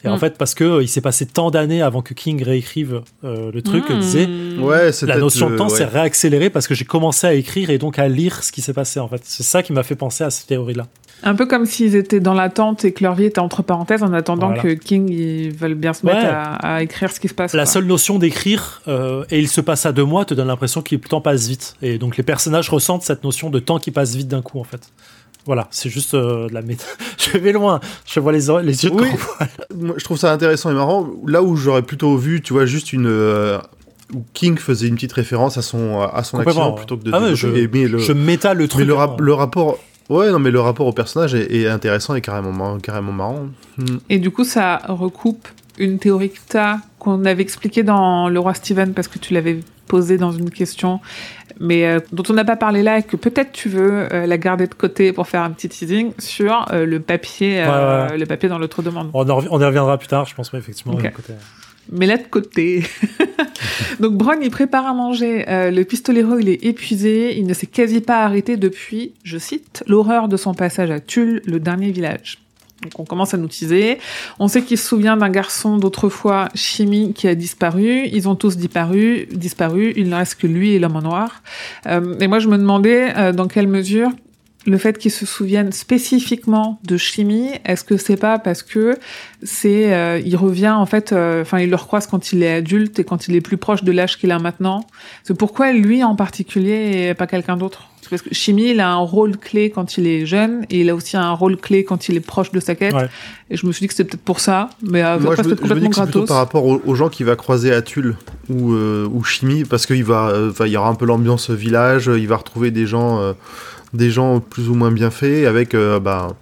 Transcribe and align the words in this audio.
Et 0.07 0.09
en 0.09 0.16
Mm. 0.16 0.20
fait, 0.20 0.38
parce 0.38 0.54
que 0.54 0.64
euh, 0.64 0.82
il 0.82 0.88
s'est 0.88 1.00
passé 1.00 1.26
tant 1.26 1.50
d'années 1.50 1.82
avant 1.82 2.00
que 2.00 2.14
King 2.14 2.42
réécrive 2.42 3.02
euh, 3.24 3.50
le 3.52 3.61
truc, 3.62 3.90
Mm. 3.90 3.98
disait 4.00 4.28
Ouais, 4.61 4.92
c'est 4.92 5.07
la 5.07 5.18
notion 5.18 5.50
de 5.50 5.57
temps 5.57 5.68
ouais. 5.68 5.76
s'est 5.76 5.84
réaccélérée 5.84 6.48
parce 6.50 6.66
que 6.66 6.74
j'ai 6.74 6.84
commencé 6.84 7.26
à 7.26 7.34
écrire 7.34 7.70
et 7.70 7.78
donc 7.78 7.98
à 7.98 8.09
lire 8.09 8.42
ce 8.42 8.52
qui 8.52 8.62
s'est 8.62 8.72
passé 8.72 9.00
en 9.00 9.09
fait. 9.09 9.20
C'est 9.24 9.42
ça 9.42 9.62
qui 9.62 9.72
m'a 9.72 9.82
fait 9.82 9.96
penser 9.96 10.24
à 10.24 10.30
cette 10.30 10.46
théorie-là. 10.46 10.86
Un 11.22 11.34
peu 11.34 11.46
comme 11.46 11.64
s'ils 11.64 11.96
étaient 11.96 12.20
dans 12.20 12.34
l'attente 12.34 12.84
et 12.84 12.92
que 12.92 13.02
leur 13.02 13.14
vie 13.14 13.24
était 13.24 13.38
entre 13.38 13.62
parenthèses 13.62 14.02
en 14.02 14.12
attendant 14.12 14.48
Voilà. 14.48 14.62
que 14.62 14.68
King 14.74 15.09
ils 15.11 15.50
veulent 15.50 15.74
bien 15.74 15.94
se 15.94 16.04
mettre 16.04 16.18
Ouais. 16.20 16.26
à, 16.28 16.54
à 16.76 16.82
écrire 16.82 17.11
ce 17.11 17.18
qui 17.20 17.28
se 17.28 17.34
passe. 17.34 17.54
La 17.54 17.62
quoi. 17.62 17.72
seule 17.72 17.86
notion 17.86 18.18
d'écrire 18.18 18.82
euh, 18.86 19.24
et 19.30 19.38
il 19.38 19.48
se 19.48 19.62
passe 19.62 19.86
à 19.86 19.92
deux 19.92 20.04
mois 20.04 20.24
te 20.26 20.34
donne 20.34 20.48
l'impression 20.48 20.82
que 20.82 20.94
le 20.94 21.00
temps 21.00 21.22
passe 21.22 21.48
vite. 21.48 21.74
Et 21.80 21.96
donc 21.98 22.16
les 22.18 22.22
personnages 22.22 22.68
ressentent 22.68 23.02
cette 23.02 23.24
notion 23.24 23.48
de 23.48 23.59
temps 23.59 23.78
qui 23.78 23.90
passe 23.90 24.14
vite 24.14 24.28
d'un 24.28 24.42
coup 24.42 24.61
en 24.61 24.64
fait. 24.64 24.90
Voilà, 25.47 25.68
c'est 25.70 25.88
juste 25.90 26.14
euh, 26.14 26.49
de 26.49 26.55
la 26.55 26.62
méta. 26.62 26.84
je 27.18 27.38
vais 27.38 27.53
loin, 27.53 27.80
je 28.05 28.20
vois 28.20 28.32
les, 28.32 28.49
yeux 28.49 28.90
de 28.90 28.94
Oui. 29.01 29.09
Moi, 29.76 29.94
je 29.97 30.05
trouve 30.05 30.18
ça 30.18 30.32
intéressant 30.32 30.70
et 30.70 30.74
marrant. 30.74 31.09
Là 31.26 31.42
où 31.42 31.57
j'aurais 31.57 31.82
plutôt 31.82 32.16
vu, 32.16 32.42
tu 32.42 32.53
vois, 32.53 32.66
juste 32.66 32.92
une. 32.92 33.07
euh, 33.07 33.59
où 34.14 34.24
King 34.34 34.57
faisait 34.59 34.86
une 34.88 34.94
petite 34.94 35.12
référence 35.12 35.57
à 35.59 35.62
son, 35.62 36.01
à 36.03 36.22
son 36.22 36.42
plutôt 36.74 36.97
que 36.97 37.05
de. 37.05 37.11
Ah 37.12 37.20
ouais, 37.20 37.34
je- 37.36 37.49
Et- 37.49 37.68
mais 37.72 37.88
le, 37.88 37.99
Je 37.99 38.12
m'étale 38.12 38.59
le 38.59 38.68
truc. 38.68 38.80
mais 38.80 38.86
le, 38.86 38.94
rap- 38.94 39.11
vraiment. 39.11 39.24
le 39.24 39.34
rapport. 39.34 39.78
Ouais, 40.09 40.30
non, 40.30 40.38
mais 40.38 40.53
le 40.53 40.61
rapport 40.61 40.86
au 40.86 40.92
personnage 40.92 41.34
est, 41.34 41.53
est 41.53 41.66
intéressant 41.68 42.14
et 42.14 42.20
carrément, 42.20 42.78
carrément 42.78 43.12
marrant. 43.12 43.47
Hmm. 43.78 43.97
Et 44.09 44.18
du 44.18 44.30
coup, 44.30 44.44
ça 44.44 44.80
recoupe 44.88 45.49
une 45.78 45.99
théorie 45.99 46.30
que 46.30 46.76
qu'on 46.99 47.24
avait 47.24 47.42
expliquée 47.42 47.82
dans 47.82 48.28
Le 48.28 48.38
Roi 48.40 48.55
Steven, 48.55 48.94
parce 48.94 49.09
que 49.09 49.18
tu 49.18 49.34
l'avais 49.34 49.61
posée 49.88 50.16
dans 50.18 50.32
une 50.32 50.51
question, 50.51 51.01
mais 51.61 51.86
euh, 51.86 52.00
dont 52.12 52.22
on 52.28 52.32
n'a 52.32 52.44
pas 52.44 52.57
parlé 52.57 52.82
là, 52.82 52.98
et 52.98 53.02
que 53.02 53.16
peut-être 53.16 53.52
tu 53.52 53.68
veux 53.68 54.12
euh, 54.12 54.26
la 54.26 54.38
garder 54.38 54.66
de 54.66 54.74
côté 54.74 55.12
pour 55.12 55.26
faire 55.26 55.42
un 55.42 55.50
petit 55.50 55.68
teasing 55.68 56.12
sur 56.18 56.66
euh, 56.72 56.86
le 56.86 57.00
papier, 57.00 57.62
euh, 57.62 58.07
Ouais, 58.07 58.12
ouais. 58.12 58.18
le 58.18 58.26
papier 58.26 58.48
dans 58.48 58.59
l'autre 58.59 58.82
demande. 58.82 59.11
On, 59.14 59.26
y 59.26 59.64
reviendra 59.64 59.98
plus 59.98 60.09
tard, 60.09 60.26
je 60.26 60.34
pense, 60.34 60.52
mais 60.52 60.59
effectivement. 60.59 60.94
Côté. 60.96 61.34
Mais 61.90 62.07
là 62.07 62.16
de 62.16 62.24
côté. 62.24 62.84
Donc 64.00 64.14
Bron, 64.14 64.36
il 64.42 64.50
prépare 64.50 64.86
à 64.86 64.94
manger. 64.94 65.48
Euh, 65.48 65.70
le 65.70 65.84
pistolero, 65.84 66.38
il 66.38 66.48
est 66.48 66.64
épuisé. 66.64 67.38
Il 67.38 67.46
ne 67.46 67.54
s'est 67.54 67.66
quasi 67.66 68.00
pas 68.00 68.24
arrêté 68.24 68.57
depuis, 68.57 69.12
je 69.22 69.38
cite, 69.38 69.84
l'horreur 69.86 70.28
de 70.28 70.36
son 70.36 70.54
passage 70.54 70.90
à 70.90 71.00
Tulle, 71.00 71.42
le 71.46 71.61
dernier 71.61 71.90
village. 71.90 72.38
Donc 72.87 73.01
on 73.01 73.05
commence 73.05 73.34
à 73.34 73.37
nous 73.37 73.49
teaser. 73.49 73.99
On 74.39 74.49
sait 74.49 74.62
qu'il 74.62 74.78
se 74.78 74.87
souvient 74.87 75.16
d'un 75.16 75.30
garçon 75.30 75.76
d'autrefois, 75.76 76.49
Chimie, 76.55 77.12
qui 77.12 77.28
a 77.28 77.34
disparu. 77.34 78.07
Ils 78.12 78.28
ont 78.28 78.34
tous 78.34 78.57
disparu. 78.57 79.28
disparu. 79.32 79.93
Il 79.97 80.09
ne 80.09 80.16
reste 80.16 80.37
que 80.37 80.47
lui 80.47 80.72
et 80.72 80.78
l'homme 80.78 80.97
en 80.97 81.03
noir. 81.03 81.43
Euh, 81.87 82.18
et 82.20 82.26
moi, 82.26 82.39
je 82.39 82.49
me 82.49 82.59
demandais 82.59 83.16
euh, 83.16 83.32
dans 83.32 83.49
quelle 83.49 83.68
mesure 83.68 84.11
le 84.66 84.78
fait 84.78 84.98
qu'il 84.98 85.10
se 85.10 85.24
souvienne 85.24 85.72
spécifiquement 85.72 86.80
de 86.84 86.96
chimie, 86.96 87.50
est-ce 87.64 87.84
que 87.84 87.96
c'est 87.96 88.16
pas 88.16 88.38
parce 88.38 88.62
que 88.62 88.98
c'est, 89.42 89.94
euh, 89.94 90.20
il 90.24 90.36
revient 90.36 90.70
en 90.70 90.86
fait, 90.86 91.12
euh, 91.12 91.42
enfin 91.42 91.60
il 91.60 91.70
le 91.70 91.76
recroise 91.76 92.06
quand 92.06 92.32
il 92.32 92.42
est 92.42 92.54
adulte 92.54 92.98
et 92.98 93.04
quand 93.04 93.28
il 93.28 93.36
est 93.36 93.40
plus 93.40 93.56
proche 93.56 93.84
de 93.84 93.92
l'âge 93.92 94.18
qu'il 94.18 94.32
a 94.32 94.38
maintenant? 94.38 94.84
C'est 95.22 95.36
pourquoi 95.36 95.72
lui 95.72 96.02
en 96.02 96.16
particulier 96.16 97.08
et 97.08 97.14
pas 97.14 97.26
quelqu'un 97.26 97.56
d'autre? 97.56 97.88
Parce 98.08 98.22
que 98.22 98.32
chimie, 98.32 98.70
il 98.70 98.80
a 98.80 98.90
un 98.92 98.98
rôle 98.98 99.36
clé 99.36 99.70
quand 99.70 99.98
il 99.98 100.06
est 100.06 100.26
jeune 100.26 100.64
et 100.70 100.82
il 100.82 100.90
a 100.90 100.94
aussi 100.94 101.16
un 101.16 101.32
rôle 101.32 101.56
clé 101.56 101.82
quand 101.82 102.08
il 102.08 102.16
est 102.16 102.20
proche 102.20 102.52
de 102.52 102.60
sa 102.60 102.76
quête. 102.76 102.94
Ouais. 102.94 103.08
Et 103.50 103.56
je 103.56 103.66
me 103.66 103.72
suis 103.72 103.80
dit 103.80 103.88
que 103.88 103.94
c'était 103.94 104.10
peut-être 104.10 104.24
pour 104.24 104.38
ça, 104.38 104.70
mais 104.82 105.02
euh, 105.02 105.18
Moi, 105.18 105.34
je 105.34 105.42
me, 105.42 105.48
c'était 105.50 105.66
je 105.66 105.74
me 105.74 105.80
dis 105.80 105.88
complètement 105.88 105.90
que 105.90 105.96
c'est 105.96 106.02
plutôt 106.02 106.18
gratos. 106.20 106.28
par 106.28 106.36
rapport 106.36 106.66
aux, 106.66 106.80
aux 106.84 106.94
gens 106.94 107.08
qu'il 107.08 107.26
va 107.26 107.34
croiser 107.34 107.72
à 107.72 107.82
Tulle 107.82 108.16
ou, 108.48 108.74
euh, 108.74 109.08
ou 109.10 109.24
Chimie, 109.24 109.64
parce 109.64 109.86
qu'il 109.86 110.04
va, 110.04 110.28
euh, 110.28 110.50
enfin, 110.50 110.66
il 110.66 110.72
y 110.72 110.76
aura 110.76 110.88
un 110.88 110.94
peu 110.94 111.04
l'ambiance 111.04 111.50
village, 111.50 112.08
il 112.14 112.28
va 112.28 112.36
retrouver 112.36 112.70
des 112.70 112.86
gens, 112.86 113.18
euh, 113.18 113.32
des 113.95 114.11
gens 114.11 114.41
plus 114.41 114.68
ou 114.68 114.74
moins 114.74 114.91
bien 114.91 115.11
faits, 115.11 115.47
avec, 115.47 115.74
euh, 115.74 116.01
bah, 116.01 116.34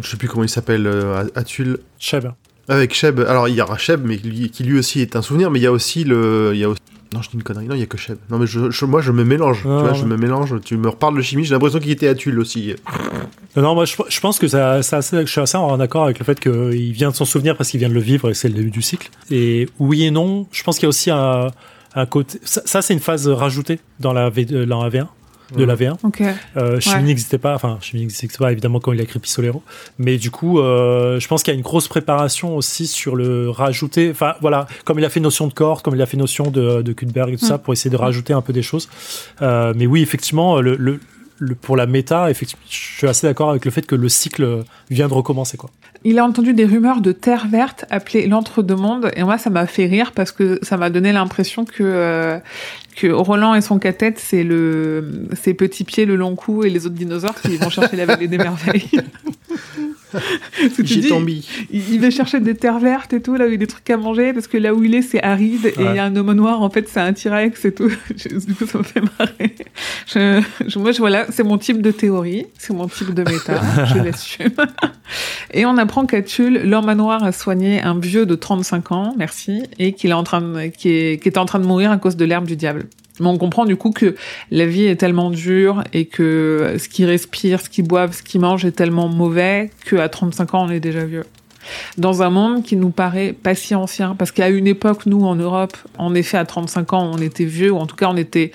je 0.00 0.08
sais 0.08 0.16
plus 0.16 0.28
comment 0.28 0.44
il 0.44 0.48
s'appelle 0.48 0.86
euh, 0.86 1.24
Tulle. 1.44 1.78
Cheb. 1.98 2.26
Avec 2.68 2.94
Sheb, 2.94 3.20
alors 3.20 3.48
il 3.48 3.54
y 3.54 3.62
aura 3.62 3.78
Sheb, 3.78 4.02
mais 4.04 4.16
lui- 4.16 4.50
qui 4.50 4.64
lui 4.64 4.78
aussi 4.78 5.00
est 5.00 5.14
un 5.16 5.22
souvenir, 5.22 5.50
mais 5.50 5.60
il 5.60 5.62
y 5.62 5.66
a 5.66 5.72
aussi 5.72 6.02
le. 6.04 6.50
Il 6.54 6.58
y 6.58 6.64
a 6.64 6.68
aussi... 6.68 6.80
Non, 7.14 7.22
je 7.22 7.28
dis 7.30 7.36
une 7.36 7.44
connerie, 7.44 7.66
non, 7.66 7.76
il 7.76 7.78
y 7.80 7.84
a 7.84 7.86
que 7.86 7.96
Sheb. 7.96 8.18
Non, 8.28 8.38
mais 8.40 8.48
je, 8.48 8.68
je- 8.72 8.84
moi 8.84 9.00
je 9.00 9.12
me 9.12 9.22
mélange, 9.22 9.64
Non, 9.64 9.78
tu 9.78 9.84
vois, 9.84 9.94
je 9.94 10.02
ouais. 10.02 10.08
me 10.08 10.16
mélange, 10.16 10.56
tu 10.64 10.76
me 10.76 10.88
reparles 10.88 11.16
de 11.16 11.22
chimie, 11.22 11.44
j'ai 11.44 11.54
l'impression 11.54 11.78
qu'il 11.78 11.92
était 11.92 12.08
à 12.08 12.16
Tulle 12.16 12.40
aussi. 12.40 12.74
Non, 13.54 13.62
non, 13.62 13.74
moi 13.76 13.84
je, 13.84 13.94
je 14.08 14.20
pense 14.20 14.40
que 14.40 14.48
ça, 14.48 14.82
ça, 14.82 15.00
je 15.00 15.24
suis 15.24 15.40
assez 15.40 15.56
en 15.56 15.78
accord 15.78 16.02
avec 16.04 16.18
le 16.18 16.24
fait 16.24 16.40
qu'il 16.40 16.92
vient 16.92 17.10
de 17.10 17.14
s'en 17.14 17.24
souvenir 17.24 17.56
parce 17.56 17.70
qu'il 17.70 17.78
vient 17.78 17.88
de 17.88 17.94
le 17.94 18.00
vivre 18.00 18.28
et 18.30 18.34
c'est 18.34 18.48
le 18.48 18.54
début 18.54 18.70
du 18.72 18.82
cycle. 18.82 19.08
Et 19.30 19.68
oui 19.78 20.02
et 20.04 20.10
non, 20.10 20.48
je 20.50 20.64
pense 20.64 20.76
qu'il 20.78 20.82
y 20.84 20.86
a 20.86 20.88
aussi 20.88 21.12
un, 21.12 21.46
un 21.94 22.06
côté. 22.06 22.40
Ça, 22.42 22.62
ça, 22.64 22.82
c'est 22.82 22.92
une 22.92 23.00
phase 23.00 23.28
rajoutée 23.28 23.78
dans 24.00 24.12
la, 24.12 24.28
v, 24.28 24.44
euh, 24.50 24.66
dans 24.66 24.82
la 24.82 24.90
V1. 24.90 25.06
De 25.54 25.64
la 25.64 25.76
V1. 25.76 25.96
Ok. 26.02 26.22
Euh, 26.56 26.80
Chimie 26.80 26.94
Ouais. 26.96 27.02
n'existait 27.02 27.38
pas, 27.38 27.54
enfin, 27.54 27.78
Chimie 27.80 28.02
n'existait 28.02 28.28
pas 28.38 28.50
évidemment 28.50 28.80
quand 28.80 28.92
il 28.92 29.00
a 29.00 29.04
écrit 29.04 29.18
Pistolero. 29.20 29.62
Mais 29.98 30.16
du 30.18 30.30
coup, 30.32 30.58
euh, 30.58 31.20
je 31.20 31.28
pense 31.28 31.42
qu'il 31.42 31.52
y 31.52 31.56
a 31.56 31.58
une 31.58 31.62
grosse 31.62 31.86
préparation 31.86 32.56
aussi 32.56 32.86
sur 32.88 33.14
le 33.14 33.48
rajouter. 33.50 34.10
Enfin, 34.10 34.34
voilà, 34.40 34.66
comme 34.84 34.98
il 34.98 35.04
a 35.04 35.08
fait 35.08 35.20
notion 35.20 35.46
de 35.46 35.52
corps, 35.52 35.82
comme 35.82 35.94
il 35.94 36.02
a 36.02 36.06
fait 36.06 36.16
notion 36.16 36.50
de, 36.50 36.82
de 36.82 36.92
Kuhnberg 36.92 37.32
et 37.34 37.36
tout 37.36 37.44
Mm. 37.44 37.48
ça, 37.48 37.58
pour 37.58 37.72
essayer 37.72 37.90
de 37.90 37.96
rajouter 37.96 38.32
un 38.32 38.40
peu 38.42 38.52
des 38.52 38.62
choses. 38.62 38.88
Euh, 39.42 39.72
mais 39.76 39.86
oui, 39.86 40.02
effectivement, 40.02 40.60
le, 40.60 40.74
le, 40.76 40.98
le- 41.38 41.54
pour 41.54 41.76
la 41.76 41.86
méta, 41.86 42.30
effectivement, 42.30 42.64
je 42.68 42.76
suis 42.98 43.06
assez 43.06 43.26
d'accord 43.26 43.50
avec 43.50 43.64
le 43.64 43.70
fait 43.70 43.82
que 43.86 43.94
le 43.94 44.08
cycle 44.08 44.64
vient 44.90 45.06
de 45.06 45.14
recommencer, 45.14 45.56
quoi. 45.56 45.70
Il 46.08 46.18
a 46.20 46.24
entendu 46.24 46.52
des 46.54 46.64
rumeurs 46.64 47.00
de 47.00 47.10
terre 47.12 47.48
verte 47.48 47.84
appelée 47.90 48.26
l'entre-deux-mondes 48.28 49.10
et 49.16 49.24
moi 49.24 49.38
ça 49.38 49.50
m'a 49.50 49.66
fait 49.66 49.86
rire 49.86 50.12
parce 50.12 50.30
que 50.30 50.58
ça 50.62 50.76
m'a 50.76 50.88
donné 50.88 51.12
l'impression 51.12 51.64
que 51.64 51.82
euh, 51.82 52.38
que 52.94 53.08
Roland 53.08 53.54
et 53.56 53.60
son 53.60 53.78
cathète 53.80 54.18
c'est 54.18 54.44
le 54.44 55.26
ses 55.42 55.52
petits 55.52 55.82
pieds 55.84 56.04
le 56.06 56.14
long 56.16 56.36
cou 56.36 56.62
et 56.64 56.70
les 56.70 56.86
autres 56.86 56.94
dinosaures 56.94 57.34
qui 57.34 57.56
vont 57.56 57.70
chercher 57.70 57.96
la 57.96 58.06
vallée 58.06 58.28
des 58.28 58.38
merveilles. 58.38 58.88
Tombé. 61.08 61.42
il, 61.70 61.94
il 61.94 62.00
va 62.00 62.10
chercher 62.10 62.40
des 62.40 62.54
terres 62.54 62.78
vertes 62.78 63.12
et 63.12 63.20
tout 63.20 63.34
là 63.34 63.44
où 63.44 63.48
il 63.48 63.52
y 63.52 63.54
a 63.56 63.58
des 63.58 63.66
trucs 63.66 63.90
à 63.90 63.96
manger 63.98 64.32
parce 64.32 64.46
que 64.46 64.56
là 64.56 64.72
où 64.72 64.82
il 64.82 64.94
est 64.94 65.02
c'est 65.02 65.22
aride 65.22 65.66
et 65.66 65.74
il 65.78 65.94
y 65.94 65.98
a 65.98 66.04
un 66.04 66.16
homme 66.16 66.32
noir 66.32 66.62
en 66.62 66.70
fait 66.70 66.88
c'est 66.88 67.00
un 67.00 67.12
T-Rex 67.12 67.64
et 67.66 67.72
tout. 67.74 67.90
Je- 68.16 68.38
du 68.46 68.54
coup 68.54 68.64
ça 68.66 68.78
me 68.78 68.82
fait 68.84 69.00
marrer. 69.18 69.54
Je, 70.06 70.42
je- 70.66 70.78
moi 70.78 70.92
je 70.92 70.98
voilà 70.98 71.26
c'est 71.30 71.42
mon 71.42 71.58
type 71.58 71.82
de 71.82 71.90
théorie, 71.90 72.46
c'est 72.56 72.72
mon 72.72 72.88
type 72.88 73.12
de 73.12 73.22
méta, 73.24 73.60
je 73.94 73.98
l'assume. 74.02 74.52
Et 75.52 75.66
on 75.66 75.76
apprend 75.76 75.95
qu'à 76.04 76.20
Tulle, 76.22 76.60
l'homme 76.64 76.86
manoir 76.86 77.24
a 77.24 77.32
soigné 77.32 77.80
un 77.80 77.98
vieux 77.98 78.26
de 78.26 78.34
35 78.34 78.92
ans, 78.92 79.14
merci, 79.16 79.62
et 79.78 79.92
qu'il 79.92 80.10
est 80.10 80.14
en 80.14 80.24
train 80.24 80.42
de, 80.42 80.66
qui, 80.66 80.90
est, 80.90 81.38
en 81.38 81.46
train 81.46 81.58
de 81.58 81.66
mourir 81.66 81.90
à 81.90 81.96
cause 81.96 82.16
de 82.16 82.24
l'herbe 82.24 82.46
du 82.46 82.56
diable. 82.56 82.86
Mais 83.18 83.26
on 83.28 83.38
comprend 83.38 83.64
du 83.64 83.76
coup 83.76 83.92
que 83.92 84.14
la 84.50 84.66
vie 84.66 84.84
est 84.84 84.96
tellement 84.96 85.30
dure 85.30 85.82
et 85.94 86.04
que 86.04 86.76
ce 86.78 86.88
qu'ils 86.88 87.06
respirent, 87.06 87.62
ce 87.62 87.70
qu'ils 87.70 87.86
boivent, 87.86 88.12
ce 88.12 88.22
qu'ils 88.22 88.42
mangent 88.42 88.66
est 88.66 88.72
tellement 88.72 89.08
mauvais 89.08 89.70
qu'à 89.88 90.08
35 90.08 90.54
ans, 90.54 90.66
on 90.66 90.70
est 90.70 90.80
déjà 90.80 91.04
vieux. 91.04 91.24
Dans 91.98 92.22
un 92.22 92.30
monde 92.30 92.62
qui 92.62 92.76
nous 92.76 92.90
paraît 92.90 93.32
pas 93.32 93.54
si 93.54 93.74
ancien, 93.74 94.14
parce 94.14 94.32
qu'à 94.32 94.48
une 94.48 94.66
époque, 94.66 95.06
nous, 95.06 95.24
en 95.24 95.34
Europe, 95.34 95.76
en 95.98 96.14
effet, 96.14 96.36
à 96.36 96.44
35 96.44 96.92
ans, 96.92 97.10
on 97.12 97.18
était 97.18 97.44
vieux, 97.44 97.72
ou 97.72 97.78
en 97.78 97.86
tout 97.86 97.96
cas, 97.96 98.08
on 98.08 98.16
était 98.16 98.52